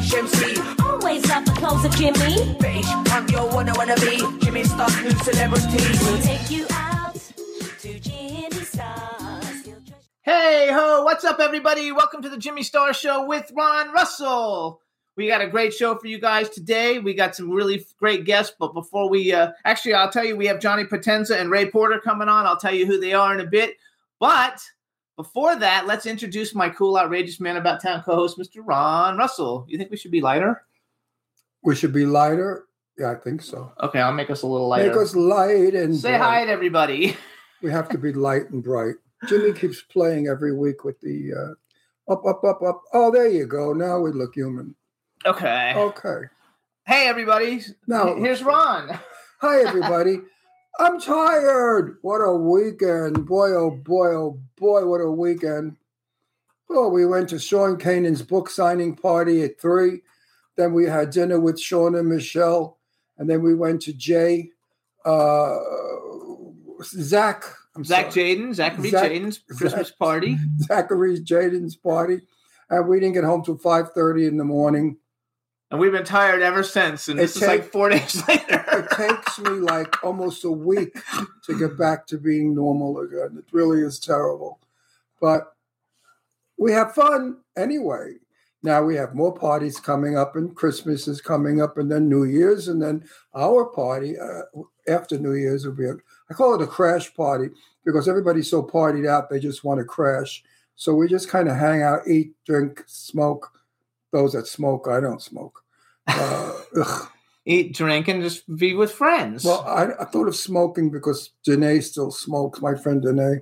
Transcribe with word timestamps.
MC. 0.00 0.58
Always 0.82 1.28
love 1.28 1.44
the 1.44 1.52
clothes 1.58 1.84
of 1.84 1.94
Jimmy. 1.94 2.34
Bitch, 2.56 2.86
I'm 3.12 3.28
your 3.28 3.46
one 3.52 3.68
I 3.68 3.76
wanna 3.76 3.96
be. 3.96 4.16
Jimmy 4.42 4.64
Star's 4.64 4.96
new 5.02 5.10
celebrity. 5.10 5.76
We'll 6.02 6.22
take 6.22 6.50
you 6.50 6.66
out 6.72 7.14
to 7.80 8.00
Jimmy 8.00 8.64
Stars. 8.64 9.68
Hey 10.22 10.70
ho, 10.72 11.04
what's 11.04 11.24
up, 11.24 11.38
everybody? 11.38 11.92
Welcome 11.92 12.22
to 12.22 12.30
the 12.30 12.38
Jimmy 12.38 12.62
Star 12.62 12.94
Show 12.94 13.26
with 13.26 13.52
Ron 13.54 13.92
Russell. 13.92 14.80
We 15.16 15.28
got 15.28 15.42
a 15.42 15.46
great 15.46 15.74
show 15.74 15.94
for 15.96 16.06
you 16.06 16.18
guys 16.18 16.48
today. 16.48 16.98
We 16.98 17.12
got 17.12 17.36
some 17.36 17.50
really 17.50 17.86
great 17.98 18.24
guests, 18.24 18.56
but 18.58 18.72
before 18.72 19.10
we 19.10 19.34
uh, 19.34 19.50
actually, 19.66 19.92
I'll 19.92 20.10
tell 20.10 20.24
you, 20.24 20.34
we 20.34 20.46
have 20.46 20.60
Johnny 20.60 20.84
Potenza 20.84 21.38
and 21.38 21.50
Ray 21.50 21.70
Porter 21.70 22.00
coming 22.00 22.28
on. 22.28 22.46
I'll 22.46 22.56
tell 22.56 22.74
you 22.74 22.86
who 22.86 22.98
they 22.98 23.12
are 23.12 23.34
in 23.34 23.40
a 23.40 23.46
bit. 23.46 23.76
But 24.18 24.62
before 25.22 25.54
that, 25.54 25.86
let's 25.86 26.06
introduce 26.06 26.54
my 26.54 26.70
cool, 26.70 26.96
outrageous 26.96 27.40
man 27.40 27.58
about 27.58 27.82
town 27.82 28.02
co 28.02 28.14
host, 28.14 28.38
Mr. 28.38 28.62
Ron 28.64 29.18
Russell. 29.18 29.66
You 29.68 29.76
think 29.76 29.90
we 29.90 29.98
should 29.98 30.10
be 30.10 30.22
lighter? 30.22 30.62
We 31.62 31.74
should 31.76 31.92
be 31.92 32.06
lighter. 32.06 32.64
Yeah, 32.98 33.10
I 33.10 33.16
think 33.16 33.42
so. 33.42 33.70
Okay, 33.82 34.00
I'll 34.00 34.14
make 34.14 34.30
us 34.30 34.40
a 34.42 34.46
little 34.46 34.68
lighter. 34.68 34.88
Make 34.88 34.96
us 34.96 35.14
light 35.14 35.74
and 35.74 35.94
Say 35.94 36.16
bright. 36.16 36.20
hi 36.22 36.44
to 36.46 36.50
everybody. 36.50 37.16
We 37.62 37.70
have 37.70 37.90
to 37.90 37.98
be 37.98 38.14
light 38.14 38.48
and 38.48 38.64
bright. 38.64 38.94
Jimmy 39.28 39.52
keeps 39.60 39.82
playing 39.82 40.26
every 40.28 40.54
week 40.56 40.84
with 40.84 40.98
the 41.02 41.32
uh, 42.08 42.12
up, 42.12 42.24
up, 42.24 42.42
up, 42.42 42.62
up. 42.62 42.80
Oh, 42.94 43.10
there 43.10 43.28
you 43.28 43.44
go. 43.46 43.74
Now 43.74 44.00
we 44.00 44.12
look 44.12 44.34
human. 44.34 44.74
Okay. 45.26 45.74
Okay. 45.76 46.20
Hey, 46.86 47.08
everybody. 47.08 47.60
Now- 47.86 48.14
here's 48.16 48.42
Ron. 48.52 48.98
Hi, 49.42 49.60
everybody. 49.66 50.20
I'm 50.78 51.00
tired. 51.00 51.98
What 52.02 52.18
a 52.18 52.32
weekend. 52.34 53.26
Boy, 53.26 53.50
oh 53.50 53.70
boy, 53.70 54.08
oh 54.14 54.40
boy, 54.56 54.86
what 54.86 55.00
a 55.00 55.10
weekend. 55.10 55.76
Oh, 56.70 56.88
we 56.88 57.04
went 57.04 57.28
to 57.30 57.38
Sean 57.38 57.76
Kanan's 57.76 58.22
book 58.22 58.48
signing 58.48 58.94
party 58.94 59.42
at 59.42 59.60
three. 59.60 60.02
Then 60.56 60.72
we 60.72 60.84
had 60.86 61.10
dinner 61.10 61.40
with 61.40 61.60
Sean 61.60 61.96
and 61.96 62.08
Michelle. 62.08 62.78
And 63.18 63.28
then 63.28 63.42
we 63.42 63.54
went 63.54 63.82
to 63.82 63.92
Jay, 63.92 64.50
uh, 65.04 65.56
Zach. 66.82 67.44
I'm 67.76 67.84
Zach 67.84 68.12
sorry. 68.12 68.36
Jaden, 68.36 68.54
Zachary 68.54 68.90
Zach- 68.90 69.10
Jaden's 69.10 69.38
Christmas 69.38 69.88
Zach- 69.88 69.98
party. 69.98 70.38
Zachary 70.60 71.20
Jaden's 71.20 71.76
party. 71.76 72.20
And 72.70 72.88
we 72.88 73.00
didn't 73.00 73.14
get 73.14 73.24
home 73.24 73.42
till 73.44 73.58
5.30 73.58 74.28
in 74.28 74.36
the 74.36 74.44
morning. 74.44 74.96
And 75.70 75.78
we've 75.78 75.92
been 75.92 76.04
tired 76.04 76.42
ever 76.42 76.62
since. 76.62 77.08
And 77.08 77.18
It 77.18 77.22
this 77.22 77.36
is 77.36 77.42
like 77.42 77.70
four 77.70 77.90
days 77.90 78.22
later. 78.28 78.64
It 78.72 78.90
takes 78.90 79.38
me 79.38 79.50
like 79.50 80.02
almost 80.02 80.44
a 80.44 80.50
week 80.50 80.96
to 81.44 81.58
get 81.58 81.78
back 81.78 82.06
to 82.08 82.18
being 82.18 82.54
normal 82.54 82.98
again. 83.00 83.36
It 83.38 83.44
really 83.52 83.80
is 83.82 84.00
terrible. 84.00 84.58
But 85.20 85.54
we 86.58 86.72
have 86.72 86.94
fun 86.94 87.38
anyway. 87.56 88.14
Now 88.62 88.82
we 88.82 88.94
have 88.96 89.14
more 89.14 89.32
parties 89.32 89.80
coming 89.80 90.18
up, 90.18 90.36
and 90.36 90.54
Christmas 90.54 91.08
is 91.08 91.22
coming 91.22 91.62
up, 91.62 91.78
and 91.78 91.90
then 91.90 92.10
New 92.10 92.24
Year's, 92.24 92.68
and 92.68 92.82
then 92.82 93.04
our 93.34 93.64
party 93.64 94.18
uh, 94.18 94.42
after 94.86 95.18
New 95.18 95.32
Year's 95.32 95.64
will 95.64 95.72
be 95.72 95.86
a, 95.86 95.94
I 96.28 96.34
call 96.34 96.54
it 96.54 96.62
a 96.62 96.66
crash 96.66 97.14
party 97.14 97.48
because 97.86 98.06
everybody's 98.06 98.50
so 98.50 98.62
partied 98.62 99.08
out, 99.08 99.30
they 99.30 99.40
just 99.40 99.64
want 99.64 99.78
to 99.78 99.84
crash. 99.84 100.44
So 100.76 100.94
we 100.94 101.08
just 101.08 101.30
kind 101.30 101.48
of 101.48 101.56
hang 101.56 101.82
out, 101.82 102.06
eat, 102.06 102.32
drink, 102.44 102.84
smoke. 102.86 103.50
Those 104.12 104.32
that 104.32 104.46
smoke, 104.46 104.88
I 104.90 105.00
don't 105.00 105.22
smoke. 105.22 105.62
Uh. 106.06 106.52
Eat, 107.46 107.74
drink, 107.74 108.06
and 108.06 108.22
just 108.22 108.54
be 108.58 108.74
with 108.74 108.92
friends. 108.92 109.44
Well, 109.44 109.62
I, 109.66 110.02
I 110.02 110.04
thought 110.04 110.28
of 110.28 110.36
smoking 110.36 110.90
because 110.90 111.30
Danae 111.44 111.80
still 111.80 112.10
smokes. 112.10 112.60
My 112.60 112.74
friend 112.74 113.00
Danae, 113.02 113.40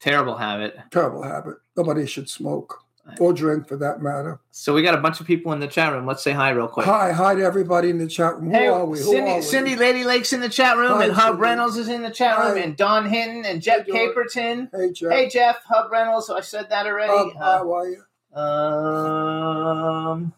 Terrible 0.00 0.36
habit. 0.36 0.76
terrible 0.90 1.22
habit. 1.22 1.54
Nobody 1.76 2.04
should 2.06 2.28
smoke 2.28 2.82
or 3.20 3.32
drink 3.32 3.68
for 3.68 3.76
that 3.76 4.02
matter. 4.02 4.40
So 4.50 4.74
we 4.74 4.82
got 4.82 4.94
a 4.94 5.00
bunch 5.00 5.20
of 5.20 5.26
people 5.26 5.52
in 5.52 5.60
the 5.60 5.68
chat 5.68 5.92
room. 5.92 6.04
Let's 6.04 6.22
say 6.24 6.32
hi 6.32 6.50
real 6.50 6.66
quick. 6.66 6.84
Hi, 6.86 7.12
hi 7.12 7.36
to 7.36 7.42
everybody 7.42 7.88
in 7.90 7.98
the 7.98 8.08
chat 8.08 8.34
room. 8.34 8.46
Who 8.50 8.56
Hey, 8.56 8.66
are 8.66 8.84
we? 8.84 8.98
Who 8.98 9.04
Cindy, 9.04 9.30
are 9.30 9.36
we? 9.36 9.42
Cindy 9.42 9.76
Lady 9.76 10.02
Lake's 10.04 10.32
in 10.32 10.40
the 10.40 10.48
chat 10.48 10.76
room, 10.76 10.98
Hi, 10.98 11.04
and 11.04 11.12
Hub 11.14 11.26
Cindy. 11.34 11.42
Reynolds 11.42 11.76
is 11.76 11.88
in 11.88 12.02
the 12.02 12.10
chat 12.10 12.36
room, 12.38 12.56
Hi. 12.56 12.58
and 12.58 12.76
Don 12.76 13.08
Hinton 13.08 13.44
and 13.46 13.62
Jeff 13.62 13.86
Hey, 13.86 13.92
Caperton. 14.08 14.68
Hey, 14.74 14.92
Jeff. 14.92 15.12
Hey 15.12 15.28
Jeff, 15.28 15.62
Hub 15.64 15.90
Reynolds. 15.92 16.28
I 16.28 16.40
said 16.40 16.68
that 16.70 16.86
already. 16.86 17.12
Hub, 17.12 17.28
Uh, 17.40 17.58
how 17.58 17.72
are 17.72 17.88
you? 17.88 18.02
Um, 18.36 20.32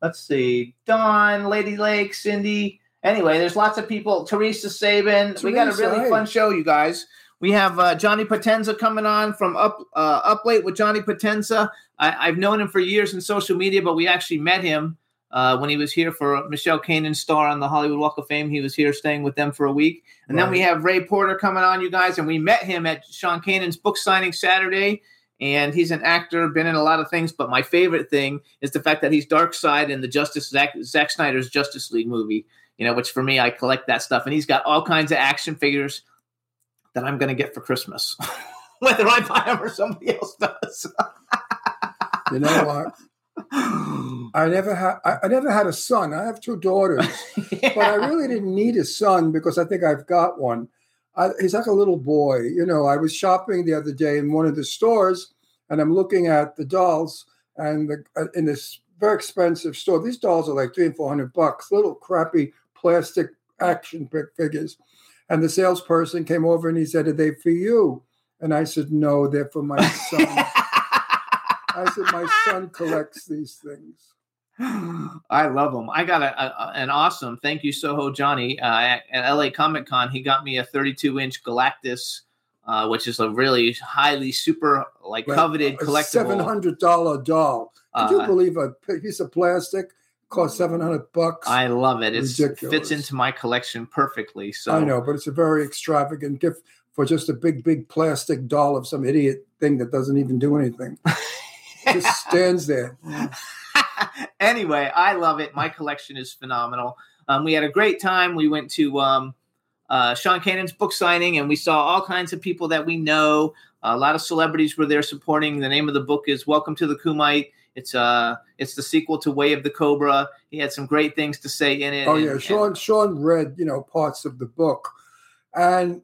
let's 0.00 0.20
see, 0.20 0.74
Dawn, 0.86 1.46
Lady 1.46 1.76
Lake, 1.76 2.14
Cindy. 2.14 2.80
Anyway, 3.02 3.38
there's 3.38 3.56
lots 3.56 3.76
of 3.76 3.88
people. 3.88 4.24
Teresa 4.24 4.70
Sabin. 4.70 5.34
we 5.42 5.52
got 5.52 5.68
a 5.68 5.76
really 5.76 5.98
hey. 6.00 6.08
fun 6.08 6.26
show, 6.26 6.50
you 6.50 6.62
guys. 6.64 7.06
We 7.40 7.50
have 7.52 7.78
uh, 7.78 7.94
Johnny 7.96 8.24
Potenza 8.24 8.78
coming 8.78 9.04
on 9.04 9.34
from 9.34 9.56
up 9.56 9.78
uh, 9.94 10.20
up 10.24 10.44
late 10.44 10.64
with 10.64 10.76
Johnny 10.76 11.00
Potenza. 11.00 11.68
I, 11.98 12.28
I've 12.28 12.38
known 12.38 12.60
him 12.60 12.68
for 12.68 12.78
years 12.78 13.14
in 13.14 13.20
social 13.20 13.56
media, 13.56 13.82
but 13.82 13.94
we 13.94 14.06
actually 14.06 14.38
met 14.38 14.62
him 14.62 14.96
uh, 15.32 15.58
when 15.58 15.68
he 15.68 15.76
was 15.76 15.92
here 15.92 16.12
for 16.12 16.48
Michelle 16.48 16.78
Kanan's 16.78 17.20
star 17.20 17.48
on 17.48 17.58
the 17.60 17.68
Hollywood 17.68 17.98
Walk 17.98 18.16
of 18.16 18.28
Fame. 18.28 18.48
He 18.48 18.60
was 18.60 18.74
here 18.74 18.92
staying 18.92 19.24
with 19.24 19.34
them 19.34 19.52
for 19.52 19.66
a 19.66 19.72
week, 19.72 20.04
and 20.28 20.38
then 20.38 20.50
we 20.50 20.60
have 20.60 20.84
Ray 20.84 21.04
Porter 21.04 21.36
coming 21.36 21.64
on, 21.64 21.80
you 21.80 21.90
guys, 21.90 22.18
and 22.18 22.26
we 22.28 22.38
met 22.38 22.62
him 22.62 22.86
at 22.86 23.04
Sean 23.04 23.40
Kanan's 23.40 23.76
book 23.76 23.96
signing 23.96 24.32
Saturday 24.32 25.02
and 25.40 25.74
he's 25.74 25.90
an 25.90 26.02
actor, 26.02 26.48
been 26.48 26.66
in 26.66 26.74
a 26.74 26.82
lot 26.82 27.00
of 27.00 27.10
things. 27.10 27.32
But 27.32 27.50
my 27.50 27.62
favorite 27.62 28.10
thing 28.10 28.40
is 28.60 28.70
the 28.70 28.82
fact 28.82 29.02
that 29.02 29.12
he's 29.12 29.26
Darkseid 29.26 29.90
in 29.90 30.00
the 30.00 30.08
Justice 30.08 30.48
Zack, 30.48 30.74
Zack 30.82 31.10
Snyder's 31.10 31.50
Justice 31.50 31.90
League 31.90 32.08
movie. 32.08 32.46
You 32.78 32.86
know, 32.86 32.92
which 32.92 33.10
for 33.10 33.22
me, 33.22 33.40
I 33.40 33.50
collect 33.50 33.86
that 33.86 34.02
stuff, 34.02 34.26
and 34.26 34.34
he's 34.34 34.44
got 34.44 34.64
all 34.66 34.84
kinds 34.84 35.10
of 35.10 35.16
action 35.16 35.54
figures 35.54 36.02
that 36.94 37.04
I'm 37.04 37.16
going 37.16 37.28
to 37.28 37.34
get 37.34 37.54
for 37.54 37.62
Christmas, 37.62 38.16
whether 38.80 39.08
I 39.08 39.20
buy 39.20 39.44
them 39.46 39.62
or 39.62 39.70
somebody 39.70 40.14
else 40.14 40.36
does. 40.36 40.92
You 42.32 42.40
know 42.40 42.64
what? 42.64 42.94
I 43.52 44.48
never 44.48 44.74
had. 44.74 44.96
I, 45.04 45.18
I 45.24 45.28
never 45.28 45.50
had 45.50 45.66
a 45.66 45.72
son. 45.72 46.12
I 46.12 46.24
have 46.24 46.40
two 46.40 46.56
daughters, 46.56 47.06
but 47.50 47.78
I 47.78 47.94
really 47.94 48.26
didn't 48.26 48.54
need 48.54 48.76
a 48.76 48.84
son 48.84 49.30
because 49.32 49.58
I 49.58 49.64
think 49.64 49.84
I've 49.84 50.06
got 50.06 50.40
one. 50.40 50.68
I, 51.16 51.30
he's 51.40 51.54
like 51.54 51.66
a 51.66 51.72
little 51.72 51.96
boy. 51.96 52.40
You 52.42 52.66
know, 52.66 52.86
I 52.86 52.96
was 52.96 53.14
shopping 53.14 53.64
the 53.64 53.74
other 53.74 53.92
day 53.92 54.18
in 54.18 54.32
one 54.32 54.46
of 54.46 54.56
the 54.56 54.64
stores, 54.64 55.34
and 55.70 55.80
I'm 55.80 55.94
looking 55.94 56.26
at 56.26 56.56
the 56.56 56.64
dolls, 56.64 57.26
and 57.56 57.88
the, 57.88 58.04
uh, 58.16 58.26
in 58.34 58.44
this 58.44 58.80
very 59.00 59.14
expensive 59.14 59.76
store, 59.76 60.02
these 60.02 60.18
dolls 60.18 60.48
are 60.48 60.54
like 60.54 60.74
three 60.74 60.86
and 60.86 60.96
four 60.96 61.08
hundred 61.08 61.32
bucks, 61.32 61.72
little 61.72 61.94
crappy 61.94 62.52
plastic 62.74 63.30
action 63.60 64.08
figures. 64.36 64.76
And 65.28 65.42
the 65.42 65.48
salesperson 65.48 66.24
came 66.24 66.44
over 66.44 66.68
and 66.68 66.78
he 66.78 66.84
said, 66.84 67.08
"Are 67.08 67.12
they 67.12 67.34
for 67.34 67.50
you?" 67.50 68.02
And 68.40 68.54
I 68.54 68.64
said, 68.64 68.92
"No, 68.92 69.26
they're 69.26 69.48
for 69.48 69.62
my 69.62 69.82
son." 69.82 70.26
I 70.28 71.90
said, 71.94 72.04
"My 72.12 72.26
son 72.44 72.68
collects 72.70 73.26
these 73.26 73.54
things." 73.56 74.15
I 75.30 75.46
love 75.48 75.72
them. 75.72 75.90
I 75.90 76.04
got 76.04 76.22
a, 76.22 76.42
a, 76.42 76.72
an 76.74 76.88
awesome 76.88 77.36
thank 77.38 77.62
you, 77.62 77.72
Soho 77.72 78.10
Johnny, 78.10 78.58
uh, 78.60 78.80
at, 78.80 79.02
at 79.10 79.30
LA 79.30 79.50
Comic 79.50 79.86
Con. 79.86 80.10
He 80.10 80.20
got 80.20 80.44
me 80.44 80.58
a 80.58 80.64
32 80.64 81.20
inch 81.20 81.42
Galactus, 81.42 82.22
uh, 82.66 82.88
which 82.88 83.06
is 83.06 83.20
a 83.20 83.30
really 83.30 83.72
highly 83.72 84.32
super 84.32 84.84
like 85.04 85.26
coveted 85.26 85.76
collectible. 85.76 86.04
Seven 86.04 86.38
hundred 86.38 86.78
dollar 86.78 87.22
doll. 87.22 87.72
Could 87.94 88.10
you 88.10 88.20
Uh, 88.20 88.26
believe 88.26 88.56
a 88.56 88.70
piece 89.00 89.20
of 89.20 89.30
plastic 89.30 89.90
cost 90.30 90.56
seven 90.56 90.80
hundred 90.80 91.12
bucks? 91.12 91.46
I 91.46 91.66
love 91.66 92.02
it. 92.02 92.14
It 92.14 92.58
fits 92.58 92.90
into 92.90 93.14
my 93.14 93.30
collection 93.32 93.86
perfectly. 93.86 94.52
So 94.52 94.72
I 94.72 94.84
know, 94.84 95.02
but 95.02 95.14
it's 95.14 95.26
a 95.26 95.32
very 95.32 95.64
extravagant 95.64 96.40
gift 96.40 96.62
for 96.92 97.04
just 97.04 97.28
a 97.28 97.34
big, 97.34 97.62
big 97.62 97.88
plastic 97.90 98.48
doll 98.48 98.74
of 98.74 98.86
some 98.86 99.04
idiot 99.04 99.46
thing 99.60 99.76
that 99.78 99.92
doesn't 99.92 100.16
even 100.16 100.38
do 100.38 100.56
anything. 100.56 100.98
just 101.92 102.26
stands 102.26 102.66
there. 102.66 102.96
anyway, 104.40 104.90
I 104.94 105.14
love 105.14 105.40
it. 105.40 105.54
My 105.54 105.68
collection 105.68 106.16
is 106.16 106.32
phenomenal. 106.32 106.96
Um, 107.28 107.44
we 107.44 107.52
had 107.52 107.64
a 107.64 107.68
great 107.68 108.00
time. 108.00 108.34
We 108.34 108.48
went 108.48 108.70
to 108.72 109.00
um, 109.00 109.34
uh, 109.90 110.14
Sean 110.14 110.40
Kanan's 110.40 110.72
book 110.72 110.92
signing, 110.92 111.38
and 111.38 111.48
we 111.48 111.56
saw 111.56 111.82
all 111.82 112.02
kinds 112.04 112.32
of 112.32 112.40
people 112.40 112.68
that 112.68 112.84
we 112.84 112.96
know. 112.96 113.54
a 113.82 113.96
lot 113.96 114.14
of 114.14 114.22
celebrities 114.22 114.76
were 114.76 114.86
there 114.86 115.02
supporting. 115.02 115.58
The 115.58 115.68
name 115.68 115.88
of 115.88 115.94
the 115.94 116.00
book 116.00 116.24
is 116.26 116.46
Welcome 116.46 116.76
to 116.76 116.86
the 116.86 116.96
Kumite. 116.96 117.50
It's 117.74 117.94
uh, 117.94 118.36
it's 118.58 118.74
the 118.74 118.82
sequel 118.82 119.18
to 119.18 119.30
Way 119.30 119.52
of 119.52 119.62
the 119.62 119.70
Cobra. 119.70 120.28
He 120.50 120.58
had 120.58 120.72
some 120.72 120.86
great 120.86 121.14
things 121.14 121.38
to 121.40 121.48
say 121.48 121.74
in 121.74 121.92
it. 121.92 122.06
Oh 122.06 122.16
and- 122.16 122.24
yeah, 122.24 122.30
and- 122.32 122.42
Sean. 122.42 122.74
Sean 122.74 123.20
read 123.20 123.54
you 123.58 123.64
know 123.64 123.82
parts 123.82 124.24
of 124.24 124.38
the 124.38 124.46
book, 124.46 124.88
and 125.54 126.02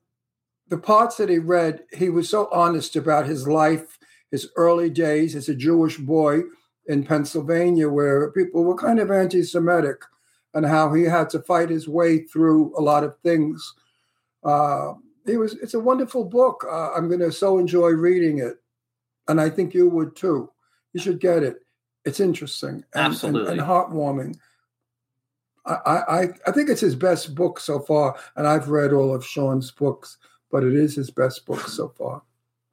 the 0.68 0.78
parts 0.78 1.16
that 1.16 1.28
he 1.28 1.38
read, 1.38 1.84
he 1.92 2.08
was 2.08 2.28
so 2.28 2.48
honest 2.52 2.94
about 2.96 3.26
his 3.26 3.48
life, 3.48 3.98
his 4.30 4.50
early 4.56 4.90
days 4.90 5.34
as 5.34 5.48
a 5.48 5.54
Jewish 5.54 5.98
boy 5.98 6.42
in 6.86 7.04
Pennsylvania, 7.04 7.88
where 7.88 8.30
people 8.32 8.64
were 8.64 8.76
kind 8.76 8.98
of 8.98 9.10
anti-Semitic, 9.10 10.02
and 10.54 10.66
how 10.66 10.92
he 10.92 11.04
had 11.04 11.30
to 11.30 11.40
fight 11.40 11.70
his 11.70 11.88
way 11.88 12.18
through 12.24 12.76
a 12.76 12.82
lot 12.82 13.04
of 13.04 13.16
things. 13.20 13.74
Uh, 14.44 14.94
he 15.24 15.36
was. 15.36 15.54
It's 15.62 15.74
a 15.74 15.80
wonderful 15.80 16.24
book. 16.24 16.64
Uh, 16.68 16.92
I'm 16.92 17.08
going 17.08 17.20
to 17.20 17.32
so 17.32 17.58
enjoy 17.58 17.90
reading 17.90 18.38
it, 18.38 18.56
and 19.28 19.40
I 19.40 19.48
think 19.50 19.72
you 19.74 19.88
would 19.88 20.16
too. 20.16 20.50
You 20.92 21.00
should 21.00 21.20
get 21.20 21.42
it. 21.42 21.56
It's 22.04 22.18
interesting 22.20 22.68
and, 22.70 22.84
and- 22.94 23.06
Absolutely. 23.06 23.52
and 23.52 23.60
heartwarming. 23.60 24.36
I, 25.64 25.74
I 25.86 26.28
I 26.48 26.50
think 26.50 26.68
it's 26.68 26.80
his 26.80 26.96
best 26.96 27.36
book 27.36 27.60
so 27.60 27.78
far, 27.78 28.18
and 28.34 28.48
I've 28.48 28.68
read 28.68 28.92
all 28.92 29.14
of 29.14 29.24
Sean's 29.24 29.70
books, 29.70 30.18
but 30.50 30.64
it 30.64 30.74
is 30.74 30.96
his 30.96 31.12
best 31.12 31.46
book 31.46 31.60
so 31.68 31.88
far. 31.96 32.22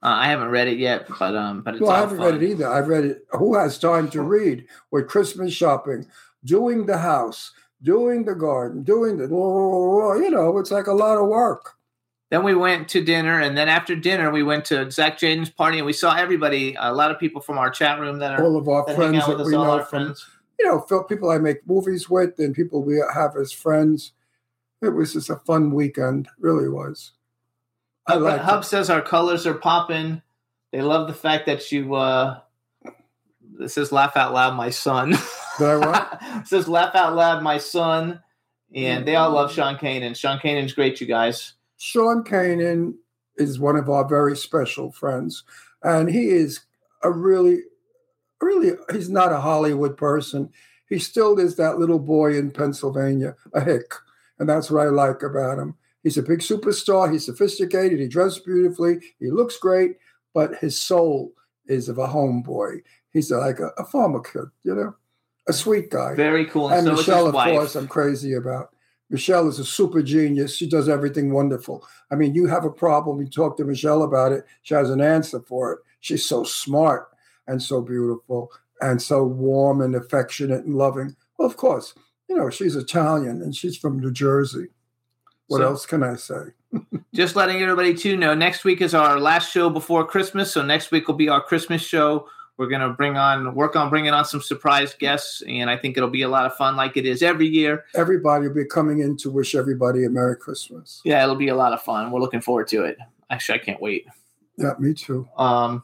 Uh, 0.01 0.15
I 0.15 0.27
haven't 0.27 0.47
read 0.49 0.69
it 0.69 0.77
yet, 0.77 1.07
but 1.19 1.35
um, 1.35 1.61
but 1.61 1.75
it's 1.75 1.81
well, 1.81 1.91
I 1.91 1.99
haven't 1.99 2.19
fun. 2.19 2.33
read 2.33 2.43
it 2.43 2.51
either. 2.51 2.67
I've 2.67 2.87
read 2.87 3.03
it. 3.03 3.25
Who 3.31 3.57
has 3.57 3.77
time 3.77 4.09
to 4.11 4.21
read? 4.21 4.65
With 4.91 5.09
Christmas 5.09 5.51
shopping, 5.53 6.05
doing 6.45 6.85
the 6.85 6.97
house, 6.97 7.51
doing 7.83 8.23
the 8.23 8.35
garden, 8.35 8.83
doing 8.83 9.17
the 9.17 9.27
you 9.27 10.29
know, 10.29 10.57
it's 10.57 10.71
like 10.71 10.87
a 10.87 10.93
lot 10.93 11.17
of 11.17 11.27
work. 11.27 11.73
Then 12.29 12.43
we 12.43 12.53
went 12.53 12.87
to 12.89 13.03
dinner, 13.03 13.41
and 13.41 13.57
then 13.57 13.67
after 13.67 13.95
dinner, 13.95 14.31
we 14.31 14.43
went 14.43 14.63
to 14.65 14.89
Zach 14.91 15.17
Jaden's 15.17 15.49
party, 15.49 15.79
and 15.79 15.85
we 15.85 15.93
saw 15.93 16.15
everybody. 16.15 16.75
A 16.79 16.93
lot 16.93 17.11
of 17.11 17.19
people 17.19 17.41
from 17.41 17.57
our 17.57 17.71
chat 17.71 17.99
room 17.99 18.19
that 18.19 18.39
are 18.39 18.43
All 18.43 18.55
of 18.55 18.69
our 18.69 18.85
that 18.85 18.95
friends 18.95 19.25
that 19.25 19.43
we 19.43 19.55
all 19.55 19.65
know 19.65 19.71
our 19.71 19.85
from 19.85 20.05
friends. 20.05 20.25
you 20.59 20.65
know, 20.65 21.03
people 21.03 21.31
I 21.31 21.39
make 21.39 21.67
movies 21.67 22.09
with 22.09 22.37
and 22.37 22.55
people 22.55 22.83
we 22.83 23.01
have 23.13 23.35
as 23.35 23.51
friends. 23.51 24.13
It 24.81 24.89
was 24.89 25.13
just 25.13 25.29
a 25.29 25.35
fun 25.37 25.71
weekend, 25.71 26.29
really 26.39 26.69
was. 26.69 27.11
Hub, 28.07 28.21
like 28.21 28.41
Hub 28.41 28.65
says 28.65 28.89
our 28.89 29.01
colors 29.01 29.45
are 29.45 29.53
popping. 29.53 30.21
They 30.71 30.81
love 30.81 31.07
the 31.07 31.13
fact 31.13 31.45
that 31.45 31.71
you. 31.71 31.95
uh 31.95 32.39
This 33.41 33.73
says 33.73 33.91
"Laugh 33.91 34.15
out 34.15 34.33
loud, 34.33 34.55
my 34.55 34.69
son." 34.69 35.11
Did 35.57 35.67
I 35.67 35.77
what? 35.77 36.21
It 36.41 36.47
says 36.47 36.67
"Laugh 36.67 36.95
out 36.95 37.15
loud, 37.15 37.43
my 37.43 37.57
son," 37.57 38.21
and 38.73 39.07
they 39.07 39.15
all 39.15 39.31
love 39.31 39.51
Sean 39.51 39.77
Kanan. 39.77 40.15
Sean 40.15 40.39
Kanan's 40.39 40.73
great, 40.73 41.01
you 41.01 41.07
guys. 41.07 41.53
Sean 41.77 42.23
Kanan 42.23 42.95
is 43.37 43.59
one 43.59 43.75
of 43.75 43.89
our 43.89 44.07
very 44.07 44.35
special 44.35 44.91
friends, 44.91 45.43
and 45.83 46.09
he 46.09 46.29
is 46.29 46.61
a 47.03 47.11
really, 47.11 47.61
really. 48.41 48.71
He's 48.91 49.09
not 49.09 49.31
a 49.31 49.41
Hollywood 49.41 49.97
person. 49.97 50.49
He 50.87 50.97
still 50.99 51.39
is 51.39 51.55
that 51.55 51.77
little 51.77 51.99
boy 51.99 52.35
in 52.37 52.51
Pennsylvania, 52.51 53.35
a 53.53 53.61
hick, 53.61 53.93
and 54.39 54.49
that's 54.49 54.71
what 54.71 54.85
I 54.85 54.89
like 54.89 55.21
about 55.21 55.59
him. 55.59 55.75
He's 56.03 56.17
a 56.17 56.23
big 56.23 56.39
superstar. 56.39 57.11
He's 57.11 57.25
sophisticated. 57.25 57.99
He 57.99 58.07
dresses 58.07 58.39
beautifully. 58.39 58.99
He 59.19 59.29
looks 59.29 59.57
great, 59.57 59.97
but 60.33 60.55
his 60.55 60.79
soul 60.79 61.33
is 61.67 61.89
of 61.89 61.97
a 61.97 62.07
homeboy. 62.07 62.81
He's 63.11 63.31
like 63.31 63.59
a, 63.59 63.71
a 63.77 63.85
farmer 63.85 64.21
kid, 64.21 64.45
you 64.63 64.75
know, 64.75 64.95
a 65.47 65.53
sweet 65.53 65.89
guy. 65.89 66.15
Very 66.15 66.45
cool. 66.45 66.69
And 66.69 66.85
so 66.85 66.93
Michelle, 66.93 67.27
of 67.27 67.33
wife. 67.33 67.51
course, 67.51 67.75
I'm 67.75 67.87
crazy 67.87 68.33
about. 68.33 68.69
Michelle 69.09 69.47
is 69.47 69.57
a 69.57 69.65
super 69.65 70.03
genius. 70.03 70.55
She 70.55 70.69
does 70.69 70.87
everything 70.87 71.33
wonderful. 71.33 71.85
I 72.11 72.15
mean, 72.15 72.35
you 72.35 72.45
have 72.45 72.63
a 72.63 72.71
problem, 72.71 73.19
you 73.19 73.27
talk 73.27 73.57
to 73.57 73.65
Michelle 73.65 74.03
about 74.03 74.31
it, 74.31 74.45
she 74.61 74.75
has 74.75 74.89
an 74.91 75.01
answer 75.01 75.39
for 75.41 75.73
it. 75.73 75.79
She's 75.99 76.25
so 76.25 76.43
smart 76.43 77.07
and 77.47 77.61
so 77.61 77.81
beautiful 77.81 78.51
and 78.81 79.01
so 79.01 79.23
warm 79.25 79.81
and 79.81 79.95
affectionate 79.95 80.63
and 80.63 80.75
loving. 80.75 81.15
Well, 81.37 81.47
of 81.47 81.57
course, 81.57 81.95
you 82.29 82.35
know, 82.35 82.49
she's 82.51 82.75
Italian 82.75 83.41
and 83.41 83.55
she's 83.55 83.75
from 83.75 83.99
New 83.99 84.11
Jersey. 84.11 84.67
What 85.49 85.59
So- 85.59 85.65
else 85.65 85.85
can 85.85 86.01
I 86.03 86.15
say? 86.15 86.45
just 87.13 87.35
letting 87.35 87.61
everybody 87.61 87.93
too 87.93 88.15
know 88.15 88.33
next 88.35 88.63
week 88.63 88.79
is 88.81 88.93
our 88.93 89.19
last 89.19 89.51
show 89.51 89.71
before 89.71 90.05
christmas 90.05 90.51
so 90.53 90.61
next 90.61 90.91
week 90.91 91.07
will 91.07 91.15
be 91.15 91.27
our 91.27 91.41
christmas 91.41 91.81
show 91.81 92.27
we're 92.57 92.67
going 92.67 92.79
to 92.81 92.89
bring 92.89 93.17
on 93.17 93.55
work 93.55 93.75
on 93.75 93.89
bringing 93.89 94.11
on 94.13 94.23
some 94.23 94.39
surprise 94.39 94.93
guests 94.93 95.41
and 95.47 95.67
i 95.67 95.75
think 95.75 95.97
it'll 95.97 96.11
be 96.11 96.21
a 96.21 96.29
lot 96.29 96.45
of 96.45 96.53
fun 96.55 96.75
like 96.75 96.95
it 96.95 97.07
is 97.07 97.23
every 97.23 97.47
year 97.47 97.85
Everybody 97.95 98.47
will 98.47 98.53
be 98.53 98.65
coming 98.65 98.99
in 98.99 99.17
to 99.17 99.31
wish 99.31 99.55
everybody 99.55 100.05
a 100.05 100.09
Merry 100.11 100.35
Christmas. 100.37 101.01
yeah 101.03 101.23
it'll 101.23 101.35
be 101.35 101.47
a 101.47 101.55
lot 101.55 101.73
of 101.73 101.81
fun 101.81 102.11
we're 102.11 102.19
looking 102.21 102.41
forward 102.41 102.67
to 102.67 102.83
it 102.83 102.95
actually 103.31 103.59
i 103.59 103.63
can't 103.63 103.81
wait 103.81 104.05
Yeah, 104.55 104.73
me 104.77 104.93
too. 104.93 105.27
um 105.37 105.83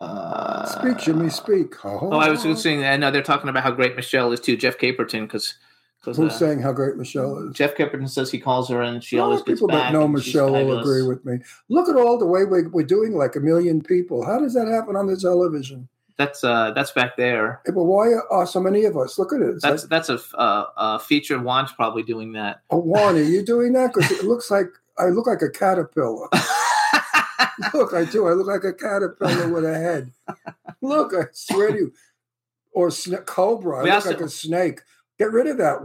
uh, 0.00 0.64
Speak, 0.64 0.98
Jimmy, 0.98 1.28
speak. 1.28 1.74
oh 1.84 2.10
i 2.18 2.28
was 2.30 2.42
just 2.42 2.62
saying 2.62 2.84
i 2.84 2.96
know 2.96 3.10
they're 3.10 3.22
talking 3.22 3.50
about 3.50 3.62
how 3.62 3.70
great 3.70 3.96
michelle 3.96 4.32
is 4.32 4.40
too 4.40 4.56
jeff 4.56 4.78
caperton 4.78 5.22
because 5.24 5.56
Who's 6.12 6.32
uh, 6.32 6.38
saying 6.38 6.60
how 6.60 6.72
great 6.72 6.96
Michelle 6.96 7.38
is? 7.48 7.54
jeff 7.54 7.74
Caperton 7.74 8.08
says 8.08 8.30
he 8.30 8.38
calls 8.38 8.68
her 8.68 8.82
and 8.82 9.02
she 9.02 9.18
always 9.18 9.40
gets 9.42 9.56
people 9.60 9.68
back 9.68 9.92
that 9.92 9.92
know 9.92 10.06
Michelle 10.06 10.52
will 10.52 10.78
agree 10.78 11.02
with 11.02 11.24
me. 11.24 11.38
Look 11.68 11.88
at 11.88 11.96
all 11.96 12.18
the 12.18 12.26
way 12.26 12.44
we're, 12.44 12.68
we're 12.68 12.86
doing 12.86 13.14
like 13.16 13.36
a 13.36 13.40
million 13.40 13.82
people. 13.82 14.24
How 14.24 14.38
does 14.38 14.54
that 14.54 14.68
happen 14.68 14.96
on 14.96 15.06
the 15.06 15.16
television? 15.16 15.88
that's 16.18 16.42
uh 16.44 16.70
that's 16.70 16.92
back 16.92 17.14
there 17.18 17.60
Eh, 17.66 17.72
But 17.72 17.84
why 17.84 18.10
are 18.30 18.46
so 18.46 18.58
many 18.58 18.84
of 18.86 18.96
us? 18.96 19.18
Look 19.18 19.34
at 19.34 19.42
it. 19.42 19.60
That's 19.60 19.82
like, 19.82 19.90
that's 19.90 20.08
a, 20.08 20.18
uh, 20.38 20.64
a 20.76 20.98
feature. 20.98 21.38
Juan's 21.38 21.72
probably 21.72 22.02
doing 22.02 22.32
that. 22.32 22.62
oh, 22.70 22.78
Juan, 22.78 23.16
are 23.16 23.22
you 23.22 23.42
doing 23.54 23.74
that? 23.74 23.92
Because 23.92 24.10
it 24.12 24.24
looks 24.24 24.50
like 24.50 24.68
I 24.98 25.06
look 25.08 25.26
like 25.26 25.42
a 25.42 25.50
caterpillar. 25.50 26.28
look, 27.74 27.92
I 27.94 28.04
do. 28.04 28.26
I 28.26 28.32
look 28.32 28.46
like 28.46 28.64
a 28.64 28.72
caterpillar 28.72 29.48
with 29.52 29.64
a 29.64 29.74
head. 29.74 30.12
Look, 30.82 31.12
I 31.14 31.24
swear 31.32 31.72
to 31.72 31.76
you. 31.76 31.92
Or 32.72 32.88
sna- 32.88 33.24
cobra. 33.26 33.78
I 33.78 33.82
We 33.82 33.88
look 33.90 33.94
also- 33.96 34.10
like 34.10 34.20
a 34.20 34.28
snake. 34.28 34.80
Get 35.18 35.32
rid 35.32 35.46
of 35.46 35.56
that, 35.56 35.78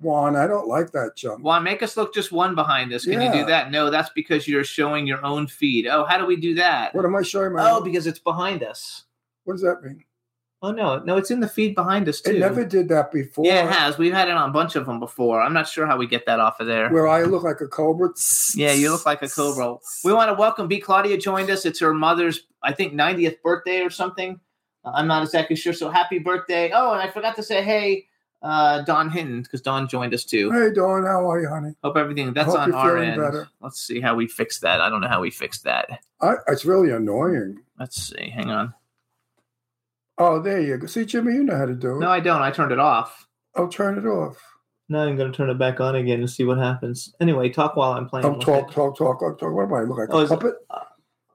Juan. 0.00 0.34
I 0.34 0.46
don't 0.46 0.66
like 0.66 0.92
that 0.92 1.14
junk. 1.14 1.44
Juan, 1.44 1.62
make 1.62 1.82
us 1.82 1.96
look 1.96 2.14
just 2.14 2.32
one 2.32 2.54
behind 2.54 2.92
us. 2.94 3.04
Can 3.04 3.20
you 3.20 3.30
do 3.30 3.44
that? 3.44 3.70
No, 3.70 3.90
that's 3.90 4.08
because 4.14 4.48
you're 4.48 4.64
showing 4.64 5.06
your 5.06 5.22
own 5.24 5.46
feed. 5.46 5.86
Oh, 5.86 6.04
how 6.04 6.16
do 6.16 6.24
we 6.24 6.36
do 6.36 6.54
that? 6.54 6.94
What 6.94 7.04
am 7.04 7.14
I 7.14 7.22
showing 7.22 7.52
my? 7.52 7.70
Oh, 7.70 7.82
because 7.82 8.06
it's 8.06 8.18
behind 8.18 8.62
us. 8.62 9.04
what 9.44 9.54
does 9.54 9.62
that 9.62 9.82
mean? 9.82 10.04
Oh 10.60 10.72
no, 10.72 10.98
no, 10.98 11.16
it's 11.16 11.30
in 11.30 11.38
the 11.38 11.48
feed 11.48 11.76
behind 11.76 12.08
us 12.08 12.20
too. 12.20 12.32
It 12.32 12.40
never 12.40 12.64
did 12.64 12.88
that 12.88 13.12
before. 13.12 13.44
yeah, 13.44 13.64
it 13.64 13.70
has. 13.70 13.96
We've 13.96 14.12
had 14.12 14.26
it 14.28 14.34
on 14.34 14.50
a 14.50 14.52
bunch 14.52 14.74
of 14.74 14.86
them 14.86 14.98
before. 14.98 15.40
I'm 15.40 15.52
not 15.52 15.68
sure 15.68 15.86
how 15.86 15.96
we 15.96 16.08
get 16.08 16.26
that 16.26 16.40
off 16.40 16.58
of 16.58 16.66
there. 16.66 16.88
Where 16.90 17.06
I 17.06 17.22
look 17.22 17.44
like 17.44 17.60
a 17.60 17.68
cobra. 17.68 18.08
Yeah, 18.56 18.72
you 18.72 18.90
look 18.90 19.06
like 19.06 19.22
a 19.22 19.28
cobra. 19.28 19.76
We 20.02 20.12
want 20.12 20.30
to 20.30 20.34
welcome 20.34 20.66
B. 20.66 20.80
Claudia 20.80 21.16
joined 21.18 21.48
us. 21.50 21.64
It's 21.64 21.78
her 21.78 21.94
mother's, 21.94 22.40
I 22.64 22.72
think, 22.72 22.92
90th 22.94 23.40
birthday 23.42 23.82
or 23.82 23.90
something. 23.90 24.40
I'm 24.84 25.06
not 25.06 25.22
exactly 25.22 25.54
sure. 25.54 25.72
So 25.72 25.90
happy 25.90 26.18
birthday. 26.18 26.72
Oh, 26.74 26.92
and 26.92 27.00
I 27.00 27.08
forgot 27.08 27.36
to 27.36 27.42
say, 27.44 27.62
hey, 27.62 28.06
uh, 28.42 28.82
Don 28.82 29.10
Hinton, 29.10 29.42
because 29.42 29.60
Don 29.62 29.88
joined 29.88 30.14
us 30.14 30.24
too. 30.24 30.50
Hey, 30.50 30.70
Don, 30.72 31.04
how 31.04 31.30
are 31.30 31.40
you, 31.40 31.48
honey? 31.48 31.74
Hope 31.82 31.96
everything 31.96 32.32
that's 32.32 32.50
Hope 32.50 32.60
on 32.60 32.68
you're 32.70 32.76
our 32.78 32.98
end. 32.98 33.20
better. 33.20 33.48
Let's 33.60 33.80
see 33.80 34.00
how 34.00 34.14
we 34.14 34.26
fix 34.28 34.60
that. 34.60 34.80
I 34.80 34.88
don't 34.88 35.00
know 35.00 35.08
how 35.08 35.20
we 35.20 35.30
fixed 35.30 35.64
that. 35.64 35.88
I, 36.20 36.34
it's 36.48 36.64
really 36.64 36.90
annoying. 36.90 37.60
Let's 37.78 38.00
see. 38.02 38.30
Hang 38.30 38.50
on. 38.50 38.74
Oh, 40.18 40.40
there 40.40 40.60
you 40.60 40.76
go. 40.78 40.86
See, 40.86 41.04
Jimmy, 41.04 41.34
you 41.34 41.44
know 41.44 41.56
how 41.56 41.66
to 41.66 41.74
do 41.74 41.96
it. 41.96 42.00
No, 42.00 42.10
I 42.10 42.20
don't. 42.20 42.42
I 42.42 42.50
turned 42.50 42.72
it 42.72 42.80
off. 42.80 43.26
I'll 43.54 43.68
turn 43.68 43.98
it 43.98 44.06
off. 44.06 44.36
Now 44.88 45.02
I'm 45.02 45.16
going 45.16 45.30
to 45.30 45.36
turn 45.36 45.50
it 45.50 45.58
back 45.58 45.80
on 45.80 45.94
again 45.96 46.20
and 46.20 46.30
see 46.30 46.44
what 46.44 46.58
happens. 46.58 47.14
Anyway, 47.20 47.50
talk 47.50 47.76
while 47.76 47.92
I'm 47.92 48.08
playing. 48.08 48.26
Oh, 48.26 48.30
with 48.32 48.40
talk, 48.40 48.70
it. 48.70 48.74
talk, 48.74 48.96
talk, 48.96 49.20
talk, 49.20 49.38
talk. 49.38 49.52
What 49.52 49.64
am 49.64 49.74
I 49.74 49.80
look 49.82 49.98
like? 49.98 50.08
Oh, 50.10 50.18
a 50.20 50.22
is 50.22 50.30
it- 50.32 50.34
puppet? 50.40 50.54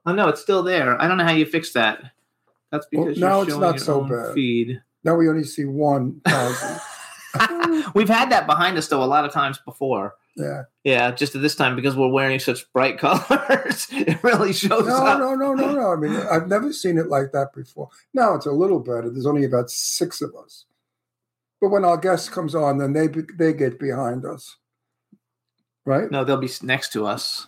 Oh 0.06 0.12
no, 0.12 0.28
it's 0.28 0.42
still 0.42 0.62
there. 0.62 1.00
I 1.00 1.08
don't 1.08 1.16
know 1.16 1.24
how 1.24 1.32
you 1.32 1.46
fix 1.46 1.72
that. 1.72 1.98
That's 2.70 2.86
Well, 2.92 3.06
because 3.06 3.18
now 3.20 3.36
you're 3.36 3.42
it's 3.44 3.50
showing 3.52 3.60
not 3.62 3.74
your 3.76 3.78
so 3.78 4.00
own 4.02 4.08
bad. 4.10 4.34
feed. 4.34 4.82
Now 5.02 5.14
we 5.14 5.28
only 5.30 5.44
see 5.44 5.64
one 5.64 6.20
thousand. 6.26 6.80
We've 7.94 8.08
had 8.08 8.30
that 8.30 8.46
behind 8.46 8.76
us 8.78 8.88
though 8.88 9.02
a 9.02 9.06
lot 9.06 9.24
of 9.24 9.32
times 9.32 9.58
before. 9.64 10.14
yeah. 10.36 10.62
Yeah, 10.84 11.10
just 11.12 11.34
at 11.34 11.40
this 11.42 11.56
time 11.56 11.76
because 11.76 11.96
we're 11.96 12.08
wearing 12.08 12.38
such 12.38 12.70
bright 12.72 12.98
colors, 13.04 13.86
it 13.90 14.22
really 14.22 14.52
shows 14.52 14.86
No, 14.86 14.96
up. 15.06 15.18
no, 15.18 15.34
no, 15.34 15.54
no, 15.54 15.72
no. 15.72 15.92
I 15.92 15.96
mean, 15.96 16.14
I've 16.14 16.46
never 16.48 16.72
seen 16.72 16.98
it 16.98 17.08
like 17.08 17.32
that 17.32 17.52
before. 17.54 17.88
Now 18.12 18.34
it's 18.34 18.46
a 18.46 18.52
little 18.52 18.80
better. 18.80 19.08
There's 19.10 19.26
only 19.26 19.44
about 19.44 19.70
six 19.70 20.20
of 20.20 20.34
us. 20.36 20.66
But 21.60 21.70
when 21.70 21.84
our 21.84 21.96
guest 21.96 22.30
comes 22.32 22.54
on, 22.54 22.76
then 22.78 22.92
they 22.92 23.06
they 23.38 23.54
get 23.54 23.78
behind 23.78 24.26
us, 24.26 24.56
right? 25.86 26.10
No, 26.10 26.22
they'll 26.24 26.36
be 26.36 26.50
next 26.62 26.92
to 26.92 27.06
us. 27.06 27.46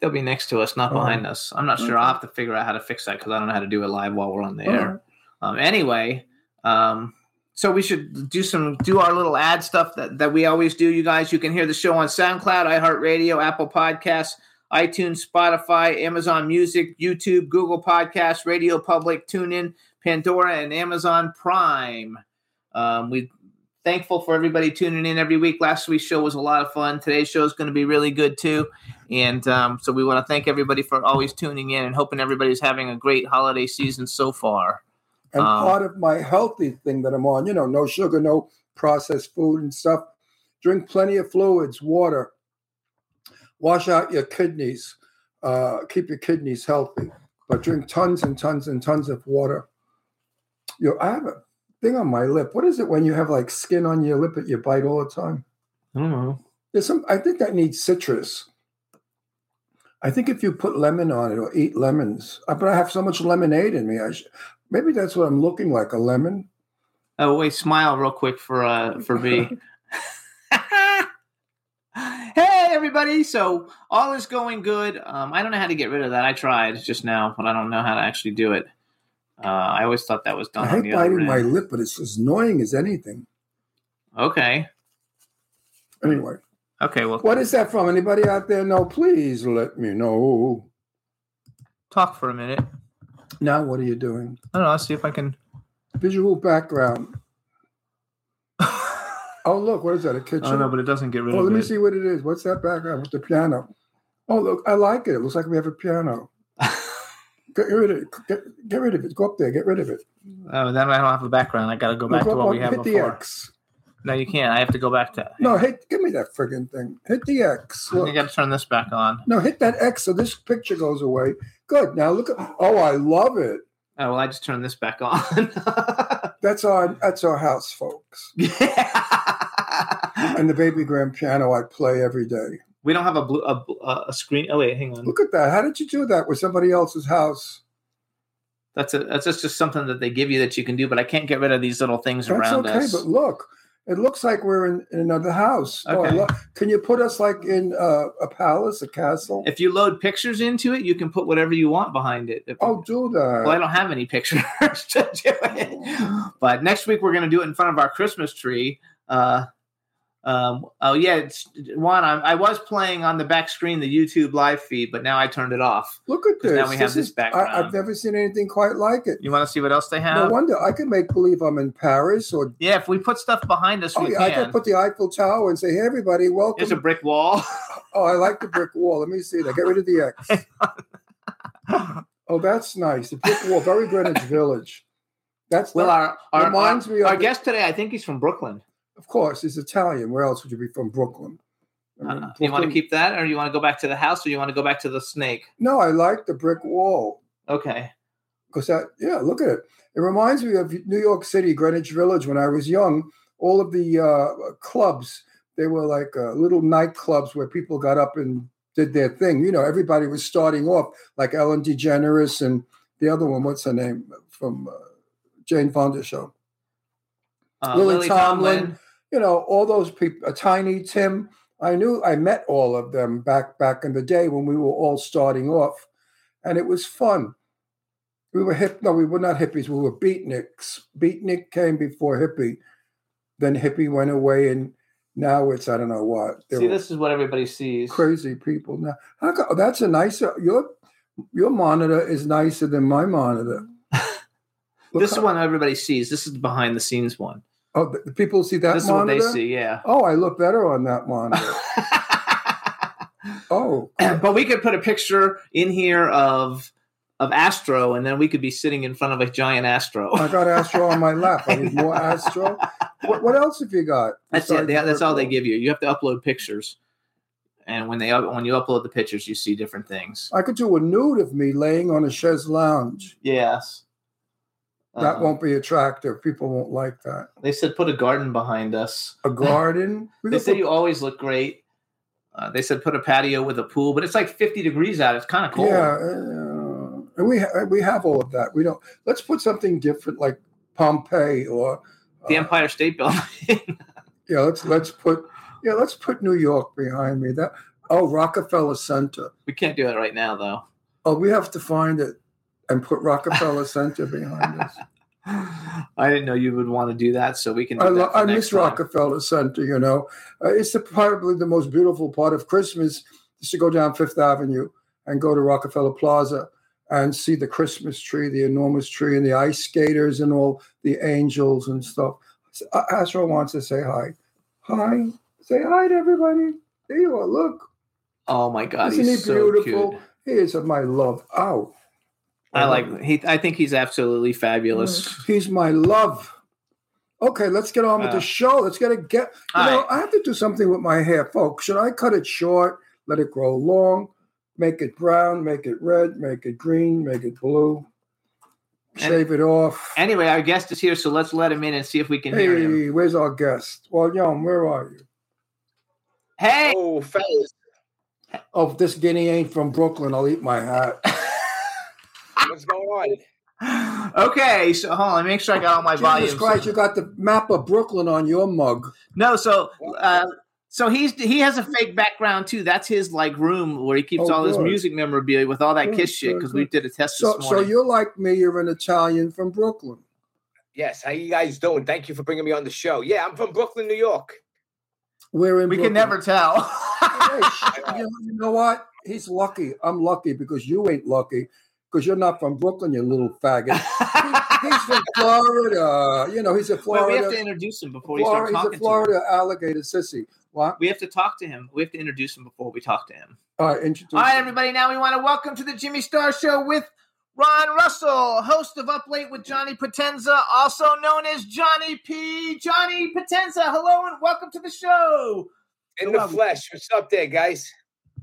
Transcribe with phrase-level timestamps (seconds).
[0.00, 1.52] They'll be next to us, not behind us.
[1.54, 1.98] I'm not sure.
[1.98, 3.66] I'll have to figure out how to fix that because I don't know how to
[3.66, 4.88] do it live while we're on the All air.
[4.88, 5.00] right.
[5.42, 6.24] Um, anyway,
[6.64, 7.14] um,
[7.60, 10.88] so we should do some do our little ad stuff that, that we always do.
[10.88, 14.32] You guys, you can hear the show on SoundCloud, iHeartRadio, Apple Podcasts,
[14.72, 22.16] iTunes, Spotify, Amazon Music, YouTube, Google Podcasts, Radio Public, TuneIn, Pandora, and Amazon Prime.
[22.74, 23.30] Um, we
[23.84, 25.58] thankful for everybody tuning in every week.
[25.60, 26.98] Last week's show was a lot of fun.
[26.98, 28.68] Today's show is going to be really good too.
[29.10, 32.60] And um, so we want to thank everybody for always tuning in and hoping everybody's
[32.60, 34.80] having a great holiday season so far.
[35.32, 38.48] And Um, part of my healthy thing that I'm on, you know, no sugar, no
[38.74, 40.04] processed food and stuff.
[40.62, 42.32] Drink plenty of fluids, water.
[43.58, 44.96] Wash out your kidneys.
[45.42, 47.10] Uh, keep your kidneys healthy.
[47.48, 49.68] But drink tons and tons and tons of water.
[50.78, 51.42] You, I have a
[51.82, 52.50] thing on my lip.
[52.52, 55.04] What is it when you have like skin on your lip that you bite all
[55.04, 55.44] the time?
[55.94, 56.44] I don't know.
[56.72, 57.04] There's some.
[57.08, 58.49] I think that needs citrus.
[60.02, 62.90] I think if you put lemon on it or eat lemons, uh, but I have
[62.90, 64.00] so much lemonade in me.
[64.00, 64.24] I sh-
[64.70, 66.48] maybe that's what I'm looking like a lemon.
[67.18, 69.46] Oh wait, smile real quick for uh for B.
[70.50, 71.06] hey
[72.70, 73.22] everybody!
[73.22, 75.00] So all is going good.
[75.04, 76.24] Um, I don't know how to get rid of that.
[76.24, 78.66] I tried just now, but I don't know how to actually do it.
[79.42, 81.68] Uh, I always thought that was done I on hate the other biting my lip,
[81.70, 83.26] but it's as annoying as anything.
[84.18, 84.66] Okay,
[86.02, 86.36] Anyway,
[86.82, 87.04] okay.
[87.04, 87.88] Well, what is that from?
[87.88, 88.84] Anybody out there know?
[88.84, 90.66] Please let me know.
[91.90, 92.60] talk for a minute.
[93.40, 94.38] Now, what are you doing?
[94.52, 94.70] I don't know.
[94.72, 95.36] I'll see if I can.
[95.96, 97.14] Visual background.
[99.46, 100.14] Oh, look, what is that?
[100.14, 100.44] A kitchen?
[100.44, 102.04] I don't know, but it doesn't get rid Oh, of let me see what it
[102.04, 102.22] is.
[102.22, 103.74] What's that background with the piano?
[104.28, 105.12] Oh, look, I like it.
[105.14, 106.28] It looks like we have a piano.
[107.56, 108.08] Get rid of it.
[108.28, 109.14] Get, get rid of it.
[109.14, 109.50] Go up there.
[109.50, 110.02] Get rid of it.
[110.52, 111.70] Oh, then I don't have a background.
[111.70, 113.12] I got to go back Look to up what we have hit the before.
[113.14, 113.50] X.
[114.04, 114.52] No, you can't.
[114.52, 115.30] I have to go back to.
[115.40, 115.84] No, hit.
[115.90, 116.98] Give me that friggin' thing.
[117.06, 117.92] Hit the X.
[117.92, 118.08] Look.
[118.08, 119.20] I got to turn this back on.
[119.26, 121.34] No, hit that X so this picture goes away.
[121.66, 121.96] Good.
[121.96, 122.54] Now look at.
[122.58, 123.60] Oh, I love it.
[123.98, 125.20] Oh well, I just turned this back on.
[126.42, 126.96] That's our.
[127.02, 128.32] That's our house, folks.
[130.20, 130.36] Yeah.
[130.36, 132.58] And the baby grand piano I play every day.
[132.82, 134.48] we don't have a blue a, a screen.
[134.50, 135.04] Oh wait, hang on.
[135.04, 135.50] Look at that.
[135.50, 137.62] How did you do that with somebody else's house?
[138.74, 140.98] That's a that's just, just something that they give you that you can do, but
[140.98, 142.92] I can't get rid of these little things That's around okay, us.
[142.92, 143.48] but look,
[143.86, 145.84] it looks like we're in, in another house.
[145.86, 149.42] Oh, I lo- can you put us like in uh, a palace, a castle?
[149.46, 152.44] If you load pictures into it, you can put whatever you want behind it.
[152.46, 153.42] If- oh, do that.
[153.44, 154.42] well, I don't have any pictures
[154.90, 156.32] to do it.
[156.40, 158.78] But next week we're going to do it in front of our Christmas tree.
[159.08, 159.46] Uh,
[160.24, 162.04] um, oh yeah, it's Juan.
[162.04, 165.26] I, I was playing on the back screen the YouTube live feed, but now I
[165.26, 166.00] turned it off.
[166.08, 166.52] Look at this.
[166.52, 167.48] now we have this is- background.
[167.50, 169.18] I, have never seen anything quite like it.
[169.22, 170.16] You want to see what else they have?
[170.16, 173.40] No wonder I can make believe I'm in Paris or yeah, if we put stuff
[173.46, 174.42] behind us, oh we yeah, I can.
[174.44, 177.42] can put the Eiffel Tower and say, "Hey, everybody, welcome." There's a brick wall.
[177.94, 179.00] oh, I like the brick wall.
[179.00, 179.56] Let me see that.
[179.56, 180.44] Get rid of the X.
[182.28, 183.08] oh, that's nice.
[183.08, 184.84] The brick wall, very Greenwich Village.
[185.50, 188.04] That's well, our our, Reminds our, me of our the- guest today, I think he's
[188.04, 188.60] from Brooklyn.
[189.00, 190.10] Of course, he's Italian.
[190.10, 190.90] Where else would you be from?
[190.90, 191.38] Brooklyn.
[192.00, 193.88] I mean, Uh, you want to keep that, or you want to go back to
[193.88, 195.44] the house, or you want to go back to the snake?
[195.58, 197.90] No, I like the brick wall Okay.
[198.48, 198.88] because that.
[198.98, 199.60] Yeah, look at it.
[199.96, 202.26] It reminds me of New York City, Greenwich Village.
[202.26, 205.24] When I was young, all of the uh, clubs
[205.56, 209.44] they were like uh, little nightclubs where people got up and did their thing.
[209.44, 212.64] You know, everybody was starting off like Ellen DeGeneres and
[212.98, 213.42] the other one.
[213.42, 214.72] What's her name from uh,
[215.44, 216.32] Jane Fonda show?
[217.62, 218.78] Uh, Lily Tomlin.
[219.12, 221.28] You know, all those people, a tiny Tim.
[221.60, 224.72] I knew I met all of them back back in the day when we were
[224.72, 225.86] all starting off,
[226.44, 227.34] and it was fun.
[228.32, 228.82] We were hip.
[228.82, 229.68] No, we were not hippies.
[229.68, 230.80] We were beatniks.
[230.98, 232.58] Beatnik came before hippie.
[233.38, 234.72] Then hippie went away, and
[235.16, 236.42] now it's I don't know what.
[236.48, 237.90] They're See, this is what everybody sees.
[237.90, 238.94] crazy people now.
[239.20, 240.34] How come, oh, that's a nicer.
[240.40, 240.70] Your
[241.32, 243.66] your monitor is nicer than my monitor.
[244.92, 246.10] This is one everybody sees.
[246.10, 247.42] This is the behind the scenes one.
[247.74, 249.52] Oh, the, people see that this is what they see.
[249.52, 249.80] Yeah.
[249.84, 251.52] Oh, I look better on that monitor.
[253.50, 256.72] oh, but we could put a picture in here of
[257.20, 260.14] of Astro, and then we could be sitting in front of a giant Astro.
[260.14, 261.44] I got Astro on my lap.
[261.46, 262.56] I need more Astro.
[263.04, 264.14] What, what else have you got?
[264.30, 264.66] That's it.
[264.66, 265.56] They- that's all they give you.
[265.56, 266.78] You have to upload pictures,
[267.66, 270.28] and when they when you upload the pictures, you see different things.
[270.32, 273.16] I could do a nude of me laying on a chaise lounge.
[273.22, 273.84] Yes.
[274.94, 276.20] That Uh, won't be attractive.
[276.22, 277.28] People won't like that.
[277.42, 279.16] They said put a garden behind us.
[279.24, 280.08] A garden.
[280.24, 281.62] They said you always look great.
[282.34, 285.14] Uh, they said put a patio with a pool, but it's like 50 degrees out.
[285.16, 285.68] It's kind of cold.
[285.68, 288.50] Yeah, uh, and we ha- we have all of that.
[288.54, 288.80] We don't.
[289.06, 290.40] Let's put something different, like
[290.74, 291.82] Pompeii or
[292.28, 293.20] The uh, Empire State Building.
[294.28, 295.24] Yeah, let's let's put
[295.64, 297.32] yeah let's put New York behind me.
[297.32, 297.50] That
[297.90, 299.32] oh Rockefeller Center.
[299.44, 300.62] we can't do it right now, though.
[301.04, 302.19] Oh, we have to find it
[302.70, 304.76] and put Rockefeller Center behind us.
[305.26, 307.82] I didn't know you would want to do that, so we can.
[307.82, 308.60] I, lo- I miss time.
[308.60, 309.64] Rockefeller Center.
[309.64, 310.08] You know,
[310.42, 313.04] uh, it's the, probably the most beautiful part of Christmas
[313.40, 314.68] is to go down Fifth Avenue
[315.06, 316.48] and go to Rockefeller Plaza
[316.90, 320.96] and see the Christmas tree, the enormous tree, and the ice skaters and all the
[321.06, 322.16] angels and stuff.
[322.72, 324.14] Uh, Astro wants to say hi.
[324.62, 325.06] Hi.
[325.42, 326.52] Say hi to everybody.
[326.88, 327.26] There you are.
[327.26, 327.68] Look.
[328.26, 329.90] Oh my God, Isn't he so beautiful?
[329.90, 330.02] cute.
[330.24, 331.24] He is of my love.
[331.38, 331.72] Ow.
[332.52, 333.20] I like he.
[333.26, 335.24] I think he's absolutely fabulous.
[335.24, 336.34] He's my love.
[337.22, 338.58] Okay, let's get on with Uh, the show.
[338.58, 339.08] Let's get it.
[339.08, 339.30] Get.
[339.54, 339.86] You know, right.
[339.90, 341.64] I have to do something with my hair, folks.
[341.64, 342.78] Should I cut it short?
[343.06, 344.08] Let it grow long.
[344.58, 345.44] Make it brown.
[345.44, 346.16] Make it red.
[346.16, 347.04] Make it green.
[347.04, 347.86] Make it blue.
[348.96, 349.92] Shave it off.
[349.96, 352.36] Anyway, our guest is here, so let's let him in and see if we can
[352.36, 352.76] hear him.
[352.76, 353.86] Hey, where's our guest?
[353.90, 355.00] Well, Yum, where are you?
[356.38, 357.54] Hey, Oh, fellas,
[358.54, 361.00] Oh, if this guinea ain't from Brooklyn, I'll eat my hat.
[362.48, 363.16] what's going on?
[364.16, 366.30] okay, so hold on, let me make sure I got all my volumes.
[366.30, 368.90] Jesus Christ, you got the map of Brooklyn on your mug.
[369.16, 370.26] No, so uh,
[370.68, 372.62] so he's he has a fake background too.
[372.62, 375.86] That's his like room where he keeps Oh, all his music memorabilia with all that
[375.86, 378.34] Good, Kiss shit because we did a test So, this so you're like me.
[378.34, 379.98] You're an Italian from Brooklyn.
[380.74, 381.84] Yes, how you guys doing?
[381.84, 383.02] Thank you for bringing me on the show.
[383.02, 384.32] Yeah, I'm from Brooklyn, New York.
[385.32, 385.68] We're in.
[385.68, 385.88] we Brooklyn.
[385.88, 386.62] can never tell.
[387.00, 387.40] Hey,
[387.76, 388.86] you, know, you know what?
[389.04, 389.74] He's lucky.
[389.82, 391.48] I'm lucky because you ain't lucky
[391.90, 393.80] because you're not from Brooklyn, you little faggot.
[394.60, 396.30] He- he's from Florida.
[396.34, 397.30] You know, he's a Wait, we have Florida.
[397.30, 399.24] to introduce him before we Florida start talking he's a Florida to him.
[399.30, 400.26] alligator sissy.
[400.52, 400.78] What?
[400.80, 401.70] We have to talk to him.
[401.72, 403.38] We have to introduce him before we talk to him.
[403.58, 404.12] All right, introduce.
[404.12, 404.70] All right, everybody.
[404.72, 406.84] Now we want to welcome to the Jimmy Star Show with
[407.36, 412.58] Ron Russell, host of Up Late with Johnny Potenza, also known as Johnny P.
[412.58, 413.62] Johnny Potenza.
[413.64, 415.48] Hello and welcome to the show.
[416.00, 416.68] In the flesh.
[416.72, 417.70] What's up there, guys?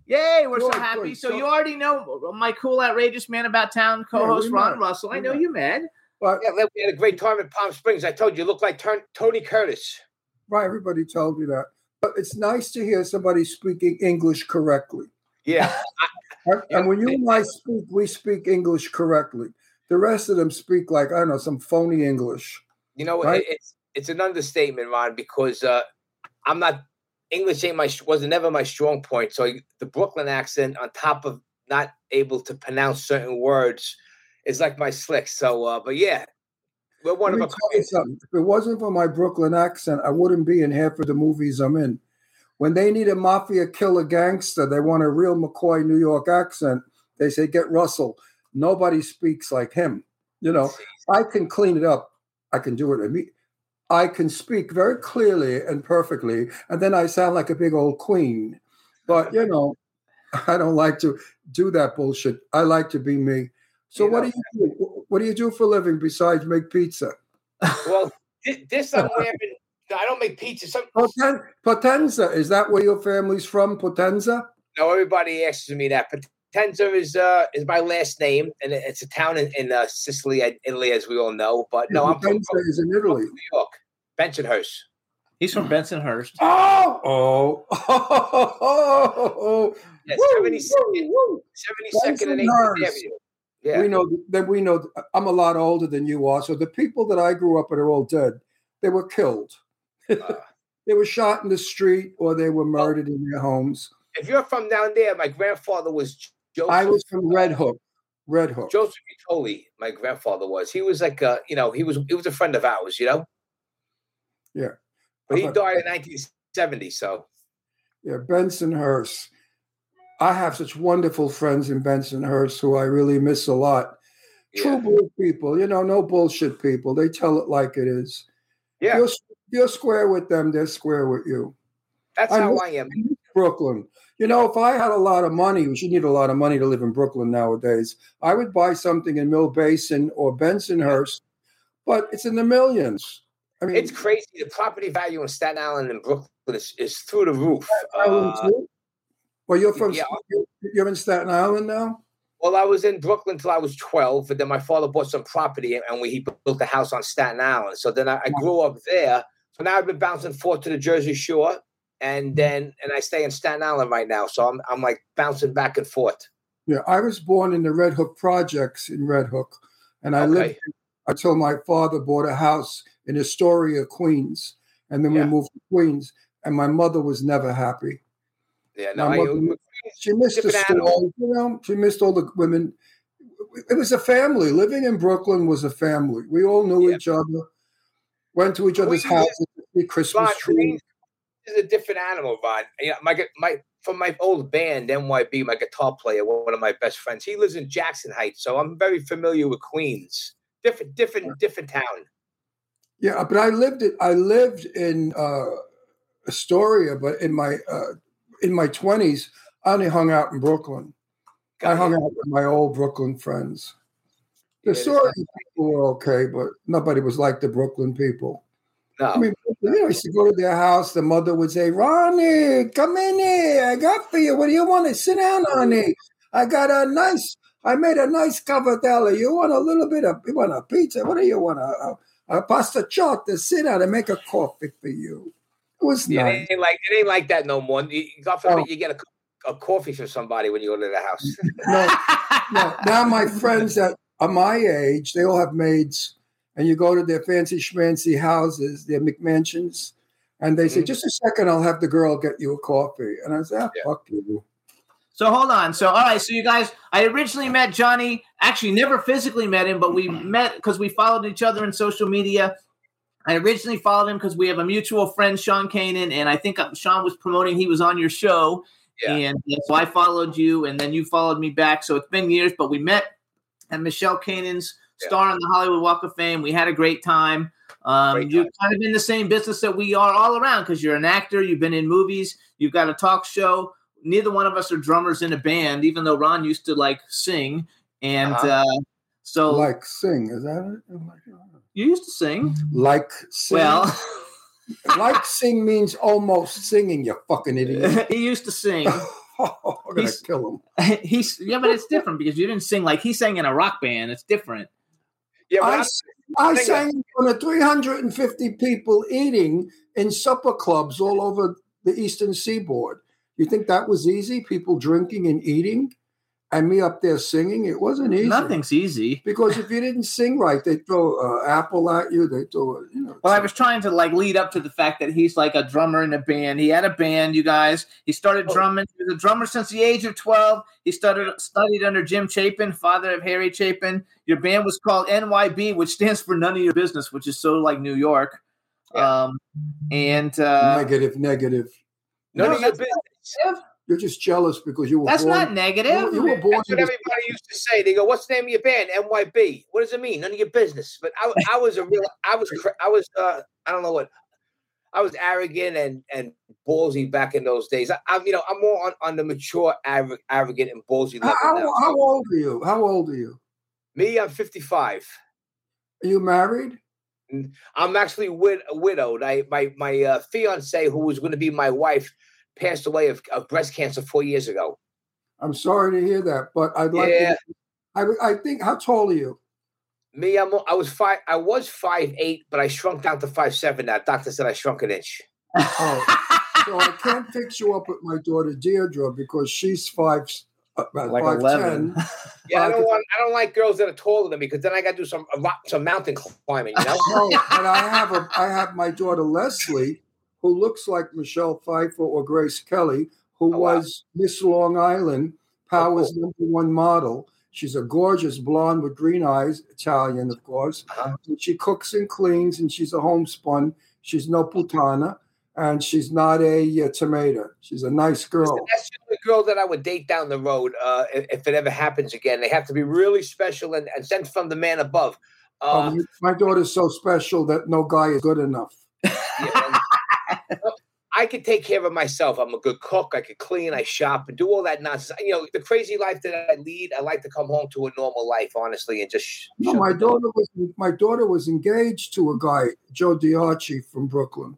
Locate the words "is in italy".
82.70-83.24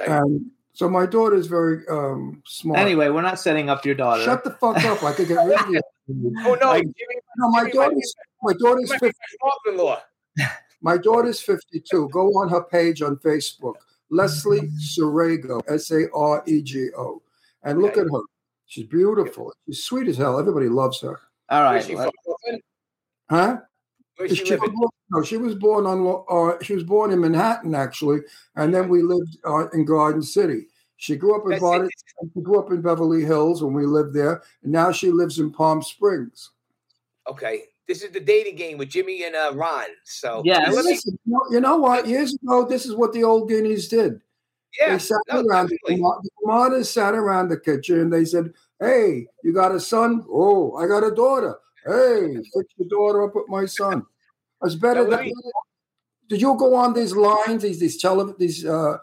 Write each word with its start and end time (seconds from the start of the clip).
Okay. 0.00 0.10
and 0.10 0.46
so 0.72 0.88
my 0.88 1.06
daughter's 1.06 1.46
very 1.46 1.86
um, 1.88 2.42
smart. 2.46 2.80
Anyway, 2.80 3.08
we're 3.10 3.22
not 3.22 3.38
setting 3.38 3.68
up 3.70 3.84
your 3.86 3.94
daughter. 3.94 4.22
shut 4.24 4.42
the 4.44 4.50
fuck 4.52 4.82
up! 4.84 5.02
I 5.04 5.12
could 5.12 5.28
get 5.28 5.36
rid 5.46 5.60
of 5.60 5.70
you. 5.70 5.80
oh 6.46 6.56
no, 6.60 6.68
Like- 6.68 6.82
Jimmy, 6.82 7.20
No, 7.36 7.48
my 7.50 7.60
Jimmy 7.60 7.72
daughter's 7.72 8.14
my 8.42 8.52
daughter's 8.54 8.90
might 8.90 9.00
be 9.02 9.06
50, 9.08 9.18
my 9.42 9.50
father-in-law. 9.50 10.02
my 10.82 10.96
daughter's 10.98 11.40
fifty 11.40 11.80
two. 11.80 12.08
Go 12.10 12.26
on 12.40 12.48
her 12.48 12.62
page 12.64 13.02
on 13.02 13.16
Facebook, 13.16 13.74
Leslie 14.10 14.68
Sarego, 14.78 15.62
S 15.68 15.90
A 15.90 16.10
R 16.12 16.42
E 16.46 16.62
G 16.62 16.90
O, 16.96 17.22
and 17.62 17.80
look 17.80 17.92
Okay. 17.92 18.02
at 18.02 18.06
her. 18.12 18.20
She's 18.66 18.86
beautiful. 18.86 19.52
She's 19.66 19.84
sweet 19.84 20.08
as 20.08 20.16
hell. 20.16 20.38
Everybody 20.38 20.68
loves 20.68 21.00
her. 21.00 21.20
All 21.48 21.62
right. 21.62 21.72
Where's 21.74 21.86
she 21.86 21.94
from? 21.94 22.10
Huh? 23.30 23.58
Where's 24.16 24.30
she 24.36 24.44
She 24.44 24.50
living? 24.50 24.72
was, 24.72 24.90
no, 25.10 25.22
she 25.22 25.36
was 25.36 25.54
born 25.54 25.86
on. 25.86 26.24
Uh, 26.28 26.62
she 26.62 26.74
was 26.74 26.84
born 26.84 27.12
in 27.12 27.20
Manhattan, 27.20 27.74
actually, 27.74 28.20
and 28.56 28.74
then 28.74 28.88
we 28.88 29.02
lived 29.02 29.38
uh, 29.44 29.68
in 29.70 29.84
Garden 29.84 30.22
City. 30.22 30.66
She 30.96 31.16
grew 31.16 31.36
up 31.36 31.44
in 31.44 31.50
That's 31.50 31.62
Garden. 31.62 31.88
She 32.34 32.40
grew 32.40 32.58
up 32.58 32.70
in 32.70 32.80
Beverly 32.80 33.24
Hills 33.24 33.62
when 33.62 33.74
we 33.74 33.84
lived 33.86 34.14
there, 34.14 34.42
and 34.62 34.72
now 34.72 34.90
she 34.90 35.10
lives 35.10 35.38
in 35.38 35.52
Palm 35.52 35.82
Springs. 35.82 36.50
Okay, 37.28 37.64
this 37.88 38.02
is 38.02 38.10
the 38.10 38.20
dating 38.20 38.56
game 38.56 38.78
with 38.78 38.88
Jimmy 38.88 39.24
and 39.24 39.34
uh, 39.34 39.52
Ron. 39.54 39.86
So 40.04 40.42
Yeah, 40.44 40.58
Now, 40.58 40.72
let 40.72 40.84
me. 40.84 40.92
Listen, 40.92 41.18
you, 41.24 41.32
know, 41.32 41.42
you 41.50 41.60
know 41.60 41.76
what? 41.76 42.06
Years 42.06 42.34
ago, 42.34 42.64
this 42.66 42.86
is 42.86 42.94
what 42.94 43.12
the 43.12 43.24
old 43.24 43.48
guineas 43.48 43.88
did. 43.88 44.20
Yeah, 44.78 44.92
they 44.92 44.98
sat 44.98 45.20
no, 45.28 45.40
around. 45.40 45.68
The 45.68 45.78
definitely. 45.86 45.96
The 45.96 46.30
Ramadas 46.44 46.90
sat 46.90 47.14
around 47.14 47.48
the 47.48 47.58
kitchen, 47.58 48.00
and 48.00 48.12
they 48.12 48.24
said, 48.24 48.52
"Hey, 48.78 49.26
you 49.42 49.52
got 49.52 49.74
a 49.74 49.80
son? 49.80 50.24
Oh, 50.28 50.74
I 50.76 50.86
got 50.86 51.04
a 51.04 51.14
daughter. 51.14 51.56
Hey, 51.84 52.34
fix 52.34 52.74
your 52.76 52.88
daughter 52.88 53.24
up 53.24 53.34
with 53.34 53.48
my 53.48 53.64
son." 53.64 54.04
It's 54.62 54.74
better 54.74 55.02
let 55.02 55.18
than 55.18 55.26
me- 55.26 55.34
did 56.28 56.40
you 56.40 56.56
go 56.56 56.74
on 56.74 56.92
these 56.92 57.14
lines, 57.14 57.62
these 57.62 57.78
these 57.78 58.00
tele, 58.00 58.34
these 58.38 58.64
uh, 58.66 58.98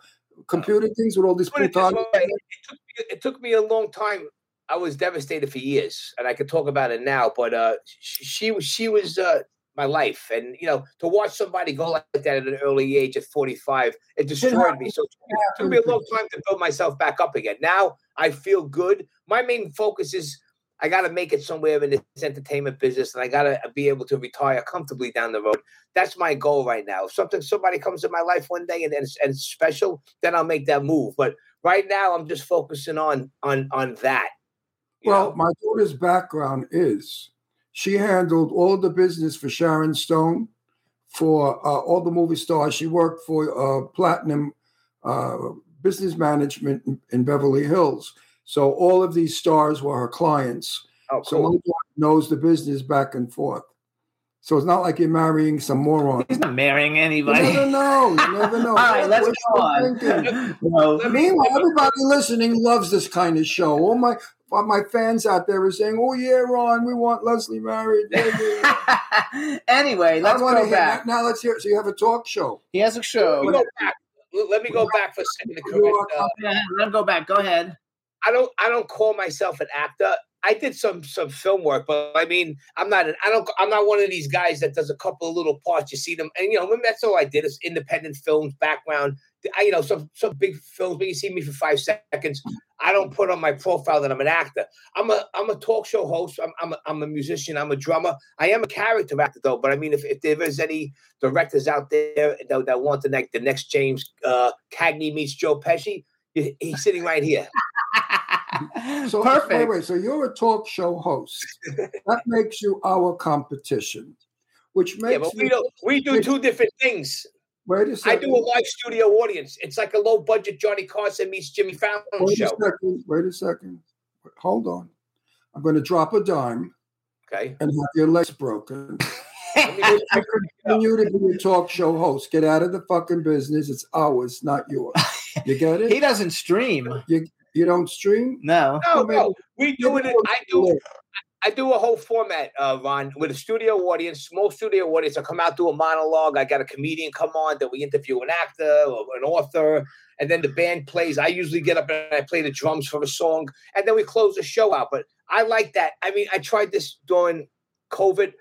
computer 0.47 0.89
things 0.89 1.15
with 1.15 1.25
all 1.25 1.35
these 1.35 1.47
it, 1.47 1.73
this 1.73 1.75
putanas? 1.75 1.95
way, 1.95 2.05
it, 2.13 2.31
took 2.67 2.77
me, 2.77 3.05
it 3.09 3.21
took 3.21 3.41
me 3.41 3.53
a 3.53 3.61
long 3.61 3.91
time. 3.91 4.27
I 4.69 4.77
was 4.77 4.95
devastated 4.95 5.51
for 5.51 5.59
years, 5.59 6.13
and 6.17 6.27
I 6.27 6.33
could 6.33 6.47
talk 6.47 6.67
about 6.67 6.91
it 6.91 7.01
now. 7.01 7.31
But 7.35 7.53
uh, 7.53 7.75
she, 7.99 8.23
she 8.23 8.51
was 8.51 8.65
she 8.65 8.87
was 8.87 9.17
uh, 9.17 9.39
my 9.75 9.85
life, 9.85 10.31
and 10.33 10.55
you 10.59 10.67
know, 10.67 10.83
to 10.99 11.07
watch 11.07 11.31
somebody 11.31 11.73
go 11.73 11.91
like 11.91 12.05
that 12.13 12.25
at 12.25 12.47
an 12.47 12.57
early 12.61 12.97
age 12.97 13.17
at 13.17 13.25
forty 13.25 13.55
five, 13.55 13.95
it 14.17 14.27
destroyed 14.27 14.77
me. 14.79 14.89
So 14.89 15.03
it 15.03 15.39
took 15.57 15.69
me 15.69 15.77
a 15.77 15.89
long 15.89 16.03
time 16.13 16.27
to 16.31 16.41
build 16.47 16.59
myself 16.59 16.97
back 16.97 17.19
up 17.19 17.35
again. 17.35 17.55
Now 17.61 17.95
I 18.17 18.31
feel 18.31 18.63
good. 18.63 19.07
My 19.27 19.41
main 19.41 19.71
focus 19.71 20.13
is 20.13 20.39
I 20.79 20.89
got 20.89 21.01
to 21.01 21.09
make 21.09 21.31
it 21.31 21.41
somewhere 21.41 21.81
in 21.83 21.91
this 21.91 22.01
entertainment 22.23 22.79
business, 22.79 23.15
and 23.15 23.23
I 23.23 23.27
got 23.27 23.43
to 23.43 23.59
be 23.73 23.89
able 23.89 24.05
to 24.05 24.17
retire 24.17 24.61
comfortably 24.63 25.11
down 25.11 25.31
the 25.31 25.41
road. 25.41 25.59
That's 25.95 26.17
my 26.17 26.33
goal 26.33 26.65
right 26.65 26.85
now. 26.85 27.05
If 27.05 27.13
something 27.13 27.41
somebody 27.41 27.79
comes 27.79 28.03
in 28.03 28.11
my 28.11 28.21
life 28.21 28.45
one 28.47 28.65
day 28.65 28.83
and, 28.83 28.93
and, 28.93 29.07
and 29.23 29.37
special, 29.37 30.03
then 30.21 30.35
I'll 30.35 30.43
make 30.43 30.65
that 30.65 30.83
move. 30.83 31.15
But 31.17 31.35
right 31.63 31.85
now, 31.87 32.15
I'm 32.15 32.27
just 32.27 32.43
focusing 32.43 32.97
on 32.97 33.31
on 33.43 33.69
on 33.71 33.95
that. 34.01 34.29
Well, 35.05 35.35
my 35.35 35.51
daughter's 35.61 35.93
background 35.93 36.67
is 36.71 37.29
she 37.71 37.93
handled 37.93 38.51
all 38.51 38.77
the 38.77 38.89
business 38.89 39.35
for 39.35 39.49
Sharon 39.49 39.93
Stone, 39.93 40.47
for 41.07 41.65
uh, 41.65 41.79
all 41.79 42.01
the 42.01 42.11
movie 42.11 42.35
stars. 42.35 42.73
She 42.73 42.87
worked 42.87 43.25
for 43.25 43.51
uh, 43.51 43.87
Platinum 43.87 44.53
uh, 45.03 45.37
Business 45.81 46.15
Management 46.15 46.83
in, 46.87 46.99
in 47.11 47.23
Beverly 47.23 47.65
Hills. 47.65 48.13
So 48.45 48.73
all 48.73 49.03
of 49.03 49.13
these 49.13 49.37
stars 49.37 49.81
were 49.81 49.97
her 49.99 50.07
clients. 50.07 50.87
oh, 51.11 51.21
So 51.23 51.37
my 51.37 51.49
daughter 51.49 51.93
knows 51.97 52.29
the 52.29 52.35
business 52.35 52.81
back 52.81 53.15
and 53.15 53.31
forth. 53.31 53.63
So 54.45 54.57
it's 54.57 54.65
not 54.65 54.81
like 54.81 54.99
you're 54.99 55.07
marrying 55.07 55.57
some 55.61 55.77
moron. 55.77 56.25
He's 56.27 56.37
not 56.37 56.53
marrying 56.53 56.97
You 56.97 57.01
anybody. 57.01 57.43
never 57.53 57.65
know. 57.65 58.09
You 58.09 58.33
never 58.33 58.59
know. 58.61 58.69
All 58.75 58.75
right, 58.75 59.07
let's 59.09 59.25
What 59.25 59.35
go 59.55 60.01
you 60.01 60.09
on. 60.11 60.57
No. 60.61 61.09
Meanwhile, 61.09 61.47
everybody 61.57 61.91
listening 61.99 62.61
loves 62.61 62.91
this 62.91 63.07
kind 63.07 63.37
of 63.37 63.47
show. 63.47 63.71
All 63.79 63.95
my 63.95 64.17
all 64.51 64.65
my 64.65 64.81
fans 64.91 65.25
out 65.25 65.47
there 65.47 65.63
are 65.63 65.71
saying, 65.71 65.97
"Oh 65.97 66.11
yeah, 66.11 66.39
Ron, 66.41 66.85
we 66.85 66.93
want 66.93 67.23
Leslie 67.23 67.61
married." 67.61 68.07
Yeah, 68.11 68.37
yeah, 68.37 68.75
yeah." 69.33 69.57
anyway, 69.69 70.19
let's 70.19 70.41
go 70.41 70.53
hear- 70.65 70.69
back. 70.69 71.05
Now 71.05 71.23
let's 71.23 71.41
hear. 71.41 71.53
It. 71.53 71.61
So 71.61 71.69
you 71.69 71.77
have 71.77 71.87
a 71.87 71.93
talk 71.93 72.27
show. 72.27 72.61
He 72.73 72.79
has 72.79 72.95
a 72.95 72.99
Let 72.99 73.05
show. 73.05 73.43
me 73.43 73.51
go 73.53 73.63
back. 73.79 73.95
Let 74.49 74.61
me 74.61 74.69
go 74.71 74.89
back 74.93 75.15
for 75.15 75.21
a 75.21 75.25
second 75.39 75.55
to 75.55 75.61
You 75.73 76.05
correct. 76.09 76.19
Uh, 76.19 76.53
let 76.77 76.87
him 76.87 76.91
go 76.91 77.03
back. 77.05 77.27
Go 77.27 77.35
ahead. 77.35 77.77
I 78.27 78.31
don't 78.31 78.51
I 78.59 78.67
don't 78.67 78.89
call 78.89 79.13
myself 79.13 79.61
an 79.61 79.67
actor. 79.73 80.13
I 80.43 80.53
did 80.53 80.75
some 80.75 81.03
some 81.03 81.29
film 81.29 81.63
work, 81.63 81.85
but 81.87 82.11
I 82.15 82.25
mean, 82.25 82.57
I'm 82.77 82.89
not 82.89 83.07
an 83.07 83.15
I 83.25 83.29
don't 83.29 83.49
I'm 83.57 83.69
not 83.69 83.87
one 83.87 84.03
of 84.03 84.09
these 84.09 84.27
guys 84.27 84.59
that 84.59 84.75
does 84.75 84.89
a 84.89 84.95
couple 84.95 85.29
of 85.29 85.35
little 85.35 85.61
parts. 85.65 85.91
You 85.91 85.97
see 85.97 86.15
them, 86.15 86.29
and 86.37 86.51
you 86.51 86.59
know 86.59 86.77
that's 86.83 87.03
all 87.03 87.17
I 87.17 87.23
did 87.23 87.45
is 87.45 87.57
independent 87.63 88.17
films, 88.17 88.53
background. 88.59 89.17
I, 89.57 89.63
you 89.63 89.71
know, 89.71 89.81
some 89.81 90.09
some 90.13 90.33
big 90.35 90.57
films, 90.57 90.97
but 90.97 91.07
you 91.07 91.13
see 91.13 91.33
me 91.33 91.41
for 91.41 91.53
five 91.53 91.79
seconds. 91.79 92.41
I 92.81 92.91
don't 92.91 93.13
put 93.13 93.29
on 93.29 93.39
my 93.39 93.53
profile 93.53 94.01
that 94.01 94.11
I'm 94.11 94.19
an 94.19 94.27
actor. 94.27 94.65
I'm 94.95 95.09
a 95.09 95.25
I'm 95.33 95.49
a 95.49 95.55
talk 95.55 95.85
show 95.85 96.05
host. 96.05 96.39
I'm 96.43 96.51
I'm 96.61 96.73
a, 96.73 96.77
I'm 96.85 97.03
a 97.03 97.07
musician. 97.07 97.57
I'm 97.57 97.71
a 97.71 97.77
drummer. 97.77 98.15
I 98.39 98.49
am 98.49 98.63
a 98.63 98.67
character 98.67 99.19
actor 99.21 99.39
though. 99.43 99.57
But 99.57 99.71
I 99.71 99.77
mean, 99.77 99.93
if, 99.93 100.03
if 100.03 100.21
there 100.21 100.41
is 100.41 100.59
any 100.59 100.93
directors 101.21 101.67
out 101.67 101.89
there 101.89 102.37
that, 102.49 102.65
that 102.65 102.81
want 102.81 103.01
the 103.01 103.09
next 103.09 103.31
the 103.31 103.39
next 103.39 103.71
James 103.71 104.03
uh, 104.25 104.51
Cagney 104.73 105.13
meets 105.13 105.33
Joe 105.33 105.59
Pesci, 105.59 106.03
he's 106.33 106.83
sitting 106.83 107.03
right 107.03 107.23
here. 107.23 107.47
So 109.09 109.23
Wait, 109.23 109.33
Perfect. 109.41 109.69
wait. 109.69 109.83
So 109.83 109.95
you're 109.95 110.25
a 110.25 110.33
talk 110.33 110.67
show 110.67 110.97
host. 110.97 111.45
that 111.77 112.21
makes 112.25 112.61
you 112.61 112.79
our 112.85 113.15
competition, 113.15 114.15
which 114.73 114.99
makes 114.99 115.11
Yeah, 115.13 115.17
but 115.19 115.35
we 115.35 115.49
don't. 115.49 115.73
We 115.83 116.01
do 116.01 116.21
two 116.21 116.39
different 116.39 116.71
things. 116.81 117.25
Wait 117.65 117.87
a 117.87 117.91
I 117.91 117.95
second. 117.95 118.19
I 118.19 118.25
do 118.25 118.35
a 118.35 118.37
live 118.39 118.65
studio 118.65 119.07
audience. 119.07 119.57
It's 119.61 119.77
like 119.77 119.93
a 119.93 119.99
low 119.99 120.19
budget 120.19 120.59
Johnny 120.59 120.83
Carson 120.85 121.29
meets 121.29 121.49
Jimmy 121.49 121.73
Fallon 121.73 122.03
Wait 122.19 122.33
a 122.33 122.35
show. 122.47 122.57
second. 122.61 123.03
Wait 123.07 123.25
a 123.25 123.31
second. 123.31 123.79
Hold 124.37 124.67
on. 124.67 124.89
I'm 125.55 125.61
going 125.61 125.75
to 125.75 125.81
drop 125.81 126.13
a 126.13 126.23
dime 126.23 126.73
Okay. 127.31 127.55
and 127.59 127.71
have 127.71 127.87
your 127.95 128.07
legs 128.07 128.31
broken. 128.31 128.97
Let 129.55 129.77
me 129.77 129.81
just- 129.83 130.03
I 130.11 130.21
continue 130.65 130.97
to 130.97 131.09
be 131.17 131.35
a 131.35 131.37
talk 131.37 131.69
show 131.69 131.97
host. 131.97 132.31
Get 132.31 132.43
out 132.43 132.63
of 132.63 132.71
the 132.73 132.81
fucking 132.81 133.23
business. 133.23 133.69
It's 133.69 133.85
ours, 133.93 134.43
not 134.43 134.65
yours. 134.69 134.93
You 135.45 135.57
get 135.57 135.81
it? 135.81 135.91
he 135.91 135.99
doesn't 135.99 136.31
stream. 136.31 136.87
You 137.07 137.25
don't 137.65 137.89
stream? 137.89 138.39
No. 138.41 138.79
no, 138.85 139.03
no, 139.03 139.33
we 139.57 139.75
do 139.77 139.97
it. 139.97 140.05
I 140.25 140.37
do. 140.49 140.79
I 141.45 141.49
do 141.49 141.73
a 141.73 141.77
whole 141.77 141.97
format, 141.97 142.51
uh, 142.57 142.79
Ron, 142.81 143.11
with 143.17 143.29
a 143.29 143.33
studio 143.33 143.75
audience, 143.89 144.21
small 144.21 144.49
studio 144.49 144.85
audience. 144.95 145.17
I 145.17 145.23
come 145.23 145.41
out, 145.41 145.57
do 145.57 145.67
a 145.67 145.75
monologue. 145.75 146.37
I 146.37 146.45
got 146.45 146.61
a 146.61 146.65
comedian 146.65 147.11
come 147.11 147.31
on, 147.31 147.57
then 147.59 147.67
we 147.71 147.83
interview 147.83 148.21
an 148.21 148.29
actor 148.29 148.85
or 148.87 149.05
an 149.17 149.23
author, 149.25 149.85
and 150.21 150.31
then 150.31 150.41
the 150.41 150.47
band 150.47 150.87
plays. 150.87 151.17
I 151.17 151.27
usually 151.27 151.59
get 151.59 151.75
up 151.75 151.89
and 151.89 152.13
I 152.13 152.21
play 152.21 152.41
the 152.41 152.51
drums 152.51 152.87
for 152.87 153.03
a 153.03 153.07
song, 153.07 153.49
and 153.75 153.85
then 153.85 153.95
we 153.95 154.03
close 154.03 154.35
the 154.35 154.43
show 154.43 154.73
out. 154.73 154.87
But 154.89 155.03
I 155.29 155.41
like 155.43 155.73
that. 155.73 155.91
I 156.01 156.11
mean, 156.11 156.27
I 156.31 156.37
tried 156.37 156.71
this 156.71 156.97
during 157.07 157.47
COVID. 157.91 158.31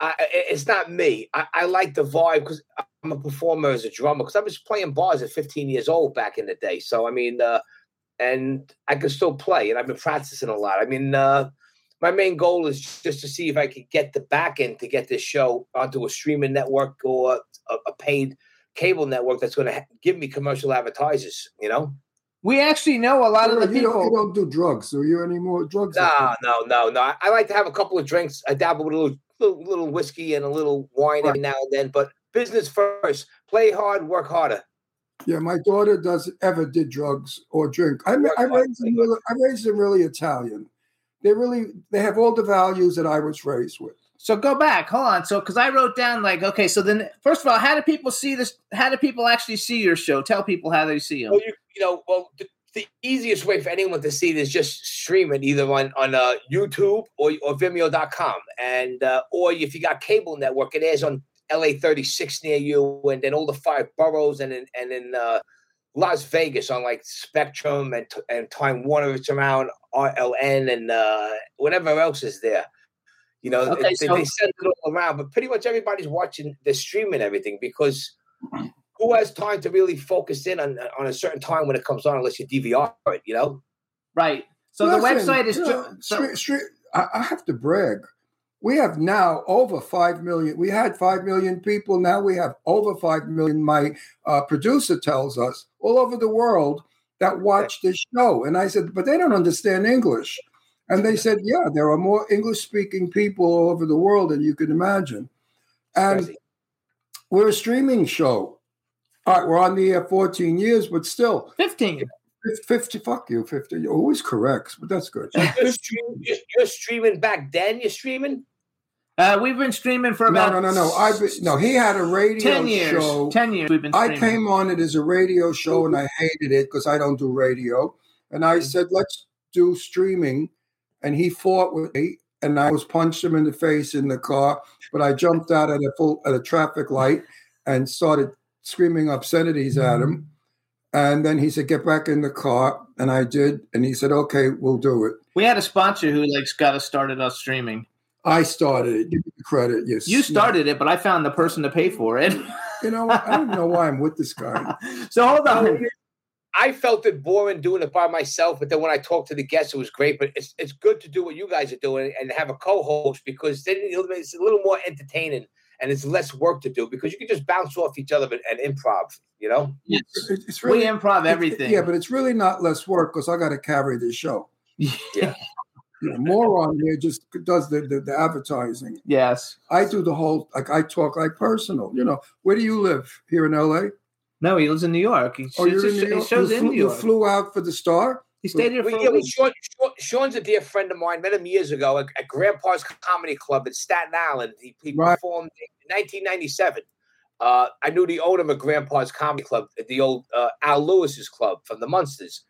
I, 0.00 0.14
I- 0.18 0.26
it's 0.30 0.66
not 0.66 0.90
me. 0.90 1.28
I, 1.34 1.46
I 1.52 1.64
like 1.66 1.92
the 1.94 2.04
vibe 2.04 2.40
because 2.40 2.62
I'm 3.04 3.12
a 3.12 3.20
performer 3.20 3.68
as 3.70 3.84
a 3.84 3.90
drummer. 3.90 4.24
Because 4.24 4.36
I 4.36 4.40
was 4.40 4.58
playing 4.58 4.92
bars 4.92 5.20
at 5.22 5.30
15 5.30 5.68
years 5.68 5.88
old 5.88 6.14
back 6.14 6.38
in 6.38 6.46
the 6.46 6.56
day. 6.62 6.80
So 6.80 7.06
I 7.06 7.10
mean, 7.10 7.42
uh, 7.42 7.60
and 8.22 8.72
I 8.88 8.94
can 8.94 9.10
still 9.10 9.34
play, 9.34 9.70
and 9.70 9.78
I've 9.78 9.86
been 9.86 9.96
practicing 9.96 10.48
a 10.48 10.56
lot. 10.56 10.80
I 10.80 10.86
mean, 10.86 11.14
uh, 11.14 11.50
my 12.00 12.10
main 12.10 12.36
goal 12.36 12.66
is 12.66 13.02
just 13.02 13.20
to 13.20 13.28
see 13.28 13.48
if 13.48 13.56
I 13.56 13.66
could 13.66 13.88
get 13.90 14.12
the 14.12 14.20
back 14.20 14.60
end 14.60 14.78
to 14.80 14.88
get 14.88 15.08
this 15.08 15.22
show 15.22 15.66
onto 15.74 16.04
a 16.04 16.10
streaming 16.10 16.52
network 16.52 16.98
or 17.04 17.40
a, 17.70 17.74
a 17.86 17.94
paid 17.98 18.36
cable 18.74 19.06
network 19.06 19.40
that's 19.40 19.54
going 19.54 19.66
to 19.66 19.74
ha- 19.74 19.86
give 20.02 20.18
me 20.18 20.26
commercial 20.28 20.72
advertisers. 20.72 21.48
You 21.60 21.68
know? 21.68 21.94
We 22.42 22.60
actually 22.60 22.98
know 22.98 23.24
a 23.24 23.30
lot 23.30 23.50
of 23.50 23.60
the 23.60 23.72
you, 23.72 23.82
don't, 23.82 24.04
you 24.04 24.10
don't 24.10 24.34
do 24.34 24.50
drugs. 24.50 24.90
Do 24.90 25.04
you 25.04 25.22
Any 25.22 25.38
more 25.38 25.64
Drugs? 25.64 25.96
No, 25.96 26.34
no, 26.42 26.60
no, 26.66 26.88
no. 26.88 27.00
I, 27.00 27.14
I 27.20 27.30
like 27.30 27.46
to 27.48 27.54
have 27.54 27.68
a 27.68 27.72
couple 27.72 27.98
of 27.98 28.06
drinks. 28.06 28.42
I 28.48 28.54
dabble 28.54 28.84
with 28.84 28.94
a 28.94 28.98
little, 28.98 29.18
little, 29.38 29.64
little 29.64 29.88
whiskey 29.88 30.34
and 30.34 30.44
a 30.44 30.48
little 30.48 30.90
wine 30.94 31.24
every 31.24 31.38
now 31.40 31.54
and 31.62 31.70
then. 31.70 31.88
But 31.88 32.10
business 32.32 32.68
first. 32.68 33.26
Play 33.48 33.70
hard, 33.70 34.08
work 34.08 34.28
harder. 34.28 34.62
Yeah, 35.26 35.38
my 35.38 35.58
daughter 35.64 35.96
doesn't 36.00 36.36
ever 36.42 36.66
did 36.66 36.90
drugs 36.90 37.40
or 37.50 37.68
drink. 37.68 38.02
I, 38.06 38.16
I 38.38 38.44
raised 38.44 38.84
them 38.84 38.96
really, 38.96 39.18
I 39.28 39.34
raised 39.38 39.64
them 39.64 39.76
really 39.78 40.02
Italian. 40.02 40.66
They 41.22 41.32
really 41.32 41.66
they 41.90 42.00
have 42.00 42.18
all 42.18 42.34
the 42.34 42.42
values 42.42 42.96
that 42.96 43.06
I 43.06 43.20
was 43.20 43.44
raised 43.44 43.80
with. 43.80 43.94
So 44.18 44.36
go 44.36 44.54
back. 44.54 44.88
Hold 44.88 45.06
on. 45.06 45.24
So 45.24 45.40
because 45.40 45.56
I 45.56 45.68
wrote 45.68 45.96
down 45.96 46.22
like, 46.22 46.42
okay, 46.42 46.68
so 46.68 46.80
then 46.80 47.08
first 47.22 47.44
of 47.44 47.50
all, 47.50 47.58
how 47.58 47.74
do 47.74 47.82
people 47.82 48.10
see 48.10 48.34
this? 48.34 48.56
How 48.72 48.88
do 48.88 48.96
people 48.96 49.26
actually 49.26 49.56
see 49.56 49.82
your 49.82 49.96
show? 49.96 50.22
Tell 50.22 50.44
people 50.44 50.70
how 50.70 50.84
they 50.84 50.98
see 50.98 51.18
you. 51.18 51.30
Well, 51.30 51.40
you, 51.44 51.52
you 51.74 51.82
know, 51.82 52.02
well, 52.06 52.30
the, 52.38 52.46
the 52.74 52.86
easiest 53.02 53.44
way 53.44 53.60
for 53.60 53.70
anyone 53.70 54.00
to 54.00 54.10
see 54.10 54.30
it 54.30 54.36
is 54.36 54.48
just 54.48 54.84
stream 54.86 55.32
it 55.32 55.42
either 55.42 55.70
on 55.70 55.92
on 55.96 56.14
uh, 56.14 56.34
YouTube 56.50 57.04
or 57.18 57.32
or 57.42 57.56
Vimeo.com, 57.56 58.36
and 58.62 59.02
uh, 59.02 59.22
or 59.30 59.52
if 59.52 59.74
you 59.74 59.80
got 59.80 60.00
cable 60.00 60.36
network, 60.36 60.74
it 60.74 60.82
airs 60.82 61.02
on 61.02 61.22
LA 61.52 61.78
36 61.80 62.42
near 62.44 62.56
you, 62.56 63.02
and 63.10 63.22
then 63.22 63.34
all 63.34 63.46
the 63.46 63.52
five 63.54 63.88
boroughs, 63.96 64.40
and 64.40 64.52
in 64.52 64.66
and 64.78 64.92
in 64.92 65.14
uh, 65.14 65.40
Las 65.94 66.24
Vegas 66.24 66.70
on 66.70 66.82
like 66.82 67.02
Spectrum 67.04 67.92
and 67.92 68.06
and 68.28 68.50
Time 68.50 68.84
Warner, 68.84 69.12
it's 69.14 69.28
around 69.28 69.70
RLN 69.94 70.72
and 70.72 70.90
uh, 70.90 71.28
whatever 71.56 71.90
else 72.00 72.22
is 72.22 72.40
there. 72.40 72.66
You 73.42 73.50
know, 73.50 73.62
Okay, 73.72 73.82
they, 73.82 73.94
so- 73.94 74.14
they 74.14 74.24
send 74.24 74.52
it 74.62 74.72
all 74.84 74.92
around, 74.92 75.16
but 75.16 75.32
pretty 75.32 75.48
much 75.48 75.66
everybody's 75.66 76.06
watching, 76.08 76.56
they're 76.64 76.74
streaming 76.74 77.20
everything 77.20 77.58
because 77.60 78.14
who 78.98 79.14
has 79.14 79.32
time 79.32 79.60
to 79.62 79.70
really 79.70 79.96
focus 79.96 80.46
in 80.46 80.60
on 80.60 80.78
on 80.98 81.06
a 81.06 81.12
certain 81.12 81.40
time 81.40 81.66
when 81.66 81.74
it 81.76 81.84
comes 81.84 82.06
on 82.06 82.16
unless 82.16 82.38
you 82.38 82.46
DVR 82.46 82.92
it, 83.08 83.22
you 83.24 83.34
know? 83.34 83.60
Right. 84.14 84.44
So 84.70 84.86
the 84.88 84.96
website 84.98 85.46
is. 85.46 85.56
you 85.56 85.64
know, 85.64 85.96
so- 86.00 86.20
stre- 86.22 86.32
stre- 86.32 86.60
I, 86.94 87.06
I 87.14 87.22
have 87.22 87.44
to 87.46 87.52
brag. 87.52 87.98
We 88.62 88.76
have 88.76 88.98
now 88.98 89.42
over 89.48 89.80
five 89.80 90.22
million. 90.22 90.56
We 90.56 90.70
had 90.70 90.96
five 90.96 91.24
million 91.24 91.60
people. 91.60 91.98
Now 91.98 92.20
we 92.20 92.36
have 92.36 92.54
over 92.64 92.94
five 92.94 93.26
million. 93.26 93.62
My 93.62 93.90
uh, 94.24 94.42
producer 94.42 94.98
tells 94.98 95.36
us 95.36 95.66
all 95.80 95.98
over 95.98 96.16
the 96.16 96.28
world 96.28 96.82
that 97.18 97.40
watch 97.40 97.82
this 97.82 98.04
show, 98.16 98.44
and 98.44 98.56
I 98.56 98.68
said, 98.68 98.94
but 98.94 99.04
they 99.04 99.18
don't 99.18 99.32
understand 99.32 99.86
English. 99.86 100.40
And 100.88 101.04
they 101.04 101.16
said, 101.16 101.38
yeah, 101.42 101.68
there 101.72 101.90
are 101.90 101.96
more 101.96 102.26
English-speaking 102.30 103.10
people 103.12 103.46
all 103.46 103.70
over 103.70 103.86
the 103.86 103.96
world 103.96 104.30
than 104.30 104.42
you 104.42 104.54
could 104.54 104.70
imagine. 104.70 105.28
And 105.94 106.36
we're 107.30 107.48
a 107.48 107.52
streaming 107.52 108.04
show. 108.06 108.58
All 109.26 109.38
right, 109.38 109.48
we're 109.48 109.58
on 109.58 109.76
the 109.76 109.92
air 109.92 110.04
14 110.04 110.58
years, 110.58 110.88
but 110.88 111.06
still, 111.06 111.54
15. 111.56 112.02
50, 112.66 112.98
fuck 112.98 113.30
you, 113.30 113.46
50. 113.46 113.80
You're 113.80 113.92
always 113.92 114.20
correct, 114.20 114.76
but 114.80 114.88
that's 114.88 115.08
good. 115.08 115.30
You're, 115.34 115.72
stream- 115.72 116.20
you're, 116.20 116.36
you're 116.56 116.66
streaming 116.66 117.20
back 117.20 117.52
then. 117.52 117.80
You're 117.80 117.90
streaming. 117.90 118.44
Uh, 119.18 119.38
we've 119.42 119.58
been 119.58 119.72
streaming 119.72 120.14
for 120.14 120.30
No, 120.30 120.46
about 120.46 120.52
no, 120.54 120.60
no, 120.60 120.72
no. 120.72 120.92
I've 120.92 121.20
been, 121.20 121.30
no. 121.42 121.56
He 121.56 121.74
had 121.74 121.96
a 121.96 122.02
radio 122.02 122.40
10 122.40 122.66
years. 122.66 123.02
show. 123.02 123.30
10 123.30 123.52
years 123.52 123.70
we've 123.70 123.82
been 123.82 123.94
I 123.94 124.16
came 124.16 124.48
on 124.48 124.70
it 124.70 124.80
as 124.80 124.94
a 124.94 125.02
radio 125.02 125.52
show, 125.52 125.84
and 125.84 125.94
I 125.96 126.08
hated 126.18 126.52
it 126.52 126.66
because 126.66 126.86
I 126.86 126.96
don't 126.98 127.18
do 127.18 127.30
radio. 127.30 127.94
And 128.30 128.44
I 128.44 128.60
said, 128.60 128.86
let's 128.90 129.26
do 129.52 129.76
streaming. 129.76 130.48
And 131.02 131.14
he 131.14 131.28
fought 131.28 131.74
with 131.74 131.92
me, 131.94 132.18
and 132.40 132.58
I 132.58 132.70
was 132.70 132.84
punched 132.84 133.22
him 133.22 133.34
in 133.34 133.44
the 133.44 133.52
face 133.52 133.94
in 133.94 134.08
the 134.08 134.18
car. 134.18 134.62
But 134.92 135.02
I 135.02 135.12
jumped 135.12 135.50
out 135.50 135.70
at 135.70 135.80
a 135.80 135.92
full 135.96 136.22
at 136.24 136.32
a 136.32 136.40
traffic 136.40 136.90
light, 136.90 137.22
and 137.66 137.88
started 137.88 138.30
screaming 138.62 139.10
obscenities 139.10 139.76
at 139.76 140.00
him. 140.00 140.28
And 140.94 141.24
then 141.24 141.38
he 141.38 141.50
said, 141.50 141.68
"Get 141.68 141.84
back 141.84 142.06
in 142.08 142.20
the 142.20 142.30
car," 142.30 142.86
and 142.98 143.10
I 143.10 143.24
did. 143.24 143.60
And 143.74 143.84
he 143.84 143.94
said, 143.94 144.12
"Okay, 144.12 144.50
we'll 144.50 144.78
do 144.78 145.04
it." 145.06 145.14
We 145.34 145.44
had 145.44 145.58
a 145.58 145.62
sponsor 145.62 146.10
who 146.12 146.24
like 146.24 146.46
got 146.56 146.74
us 146.74 146.84
started 146.84 147.20
us 147.20 147.38
streaming. 147.38 147.86
I 148.24 148.42
started 148.44 148.94
it. 148.94 149.10
Give 149.10 149.24
me 149.26 149.32
the 149.36 149.44
credit. 149.44 149.84
Yes, 149.86 150.06
You 150.06 150.22
started 150.22 150.66
it, 150.68 150.78
but 150.78 150.88
I 150.88 150.96
found 150.96 151.26
the 151.26 151.30
person 151.30 151.62
to 151.64 151.70
pay 151.70 151.90
for 151.90 152.18
it. 152.18 152.34
You 152.82 152.90
know. 152.90 153.08
I 153.10 153.36
don't 153.36 153.48
know 153.50 153.66
why 153.66 153.88
I'm 153.88 153.98
with 154.00 154.16
this 154.16 154.32
guy. 154.32 154.74
so 155.10 155.26
hold 155.26 155.46
on. 155.46 155.68
Oh. 155.68 155.78
I 156.54 156.70
felt 156.72 157.06
it 157.06 157.22
boring 157.22 157.60
doing 157.62 157.82
it 157.82 157.92
by 157.92 158.06
myself, 158.08 158.58
but 158.58 158.68
then 158.68 158.80
when 158.80 158.90
I 158.90 158.98
talked 158.98 159.28
to 159.28 159.34
the 159.34 159.42
guests, 159.42 159.72
it 159.72 159.78
was 159.78 159.88
great. 159.90 160.18
But 160.18 160.32
it's 160.36 160.54
it's 160.58 160.72
good 160.72 161.00
to 161.00 161.08
do 161.08 161.24
what 161.24 161.34
you 161.34 161.48
guys 161.48 161.72
are 161.72 161.76
doing 161.76 162.12
and 162.20 162.30
have 162.32 162.50
a 162.50 162.54
co-host 162.54 163.22
because 163.24 163.64
then 163.64 163.76
it's 163.80 164.34
a 164.34 164.42
little 164.42 164.60
more 164.64 164.78
entertaining 164.86 165.46
and 165.80 165.90
it's 165.90 166.04
less 166.04 166.34
work 166.34 166.60
to 166.62 166.68
do 166.68 166.88
because 166.88 167.12
you 167.12 167.18
can 167.18 167.26
just 167.28 167.46
bounce 167.46 167.76
off 167.76 167.96
each 167.98 168.12
other 168.12 168.28
and, 168.30 168.60
and 168.60 168.76
improv. 168.76 169.18
You 169.40 169.48
know, 169.48 169.74
It- 169.86 170.04
It's 170.28 170.62
We 170.62 170.70
really 170.72 170.84
improv 170.84 171.24
everything. 171.26 171.70
Yeah, 171.72 171.82
but 171.82 171.94
it's 171.94 172.10
really 172.10 172.34
not 172.34 172.62
less 172.62 172.86
work 172.86 173.12
because 173.14 173.28
I 173.28 173.36
got 173.36 173.48
to 173.48 173.58
carry 173.58 173.96
the 173.98 174.12
show. 174.12 174.48
Yeah. 175.14 175.34
You 176.02 176.10
know, 176.10 176.18
moron 176.18 176.78
here 176.82 176.96
just 176.96 177.24
does 177.44 177.68
the, 177.70 177.82
the 177.82 178.00
the 178.00 178.18
advertising. 178.18 178.98
yes. 179.06 179.56
I 179.70 179.84
do 179.84 180.02
the 180.02 180.14
whole 180.14 180.48
like 180.54 180.68
I 180.70 180.82
talk 180.82 181.16
like 181.16 181.36
personal. 181.36 181.92
You 181.94 182.04
know, 182.04 182.18
where 182.42 182.56
do 182.56 182.62
you 182.62 182.80
live? 182.80 183.22
Here 183.30 183.46
in 183.46 183.54
L.A. 183.54 183.90
No, 184.40 184.56
he 184.56 184.68
lives 184.68 184.82
in 184.82 184.90
New 184.92 184.98
York. 184.98 185.36
He, 185.36 185.46
Oh, 185.58 185.66
you're 185.66 185.86
in 185.86 185.92
a- 185.94 185.98
New 185.98 186.04
he 186.06 186.08
York. 186.08 186.26
shows 186.26 186.50
you, 186.50 186.56
in 186.56 186.62
flew, 186.62 186.70
New 186.72 186.76
you 186.76 186.90
flew 186.90 187.26
out 187.26 187.52
for 187.54 187.60
the 187.60 187.70
star. 187.70 188.24
he 188.42 188.48
stayed 188.48 188.72
here 188.72 188.82
for 188.82 188.90
Well, 188.90 189.00
yeah, 189.00 189.06
well, 189.08 189.16
week. 189.18 189.32
Sean, 189.32 189.52
Sean, 189.80 189.90
Sean's 189.98 190.34
a 190.34 190.40
dear 190.40 190.60
friend 190.60 190.90
of 190.90 190.98
mine. 190.98 191.20
Met 191.22 191.32
him 191.34 191.46
years 191.46 191.70
ago 191.70 191.98
at, 191.98 192.06
at 192.18 192.26
Grandpa's 192.26 192.82
Comedy 193.00 193.36
Club 193.36 193.68
in 193.68 193.72
Staten 193.74 194.12
Island. 194.16 194.54
He, 194.60 194.74
he 194.82 194.92
Right. 194.96 195.14
performed 195.14 195.50
in 195.88 195.94
1997. 195.96 196.82
Uh, 197.38 197.68
I 197.84 197.90
knew 197.90 198.06
the 198.06 198.18
owner 198.20 198.42
of 198.50 198.58
Grandpa's 198.58 199.12
Comedy 199.12 199.44
Club, 199.44 199.66
the 199.88 200.00
old 200.00 200.24
uh, 200.36 200.48
Al 200.62 200.84
Lewis's 200.84 201.28
club 201.28 201.58
from 201.64 201.78
the 201.80 201.86
Munsters. 201.88 202.42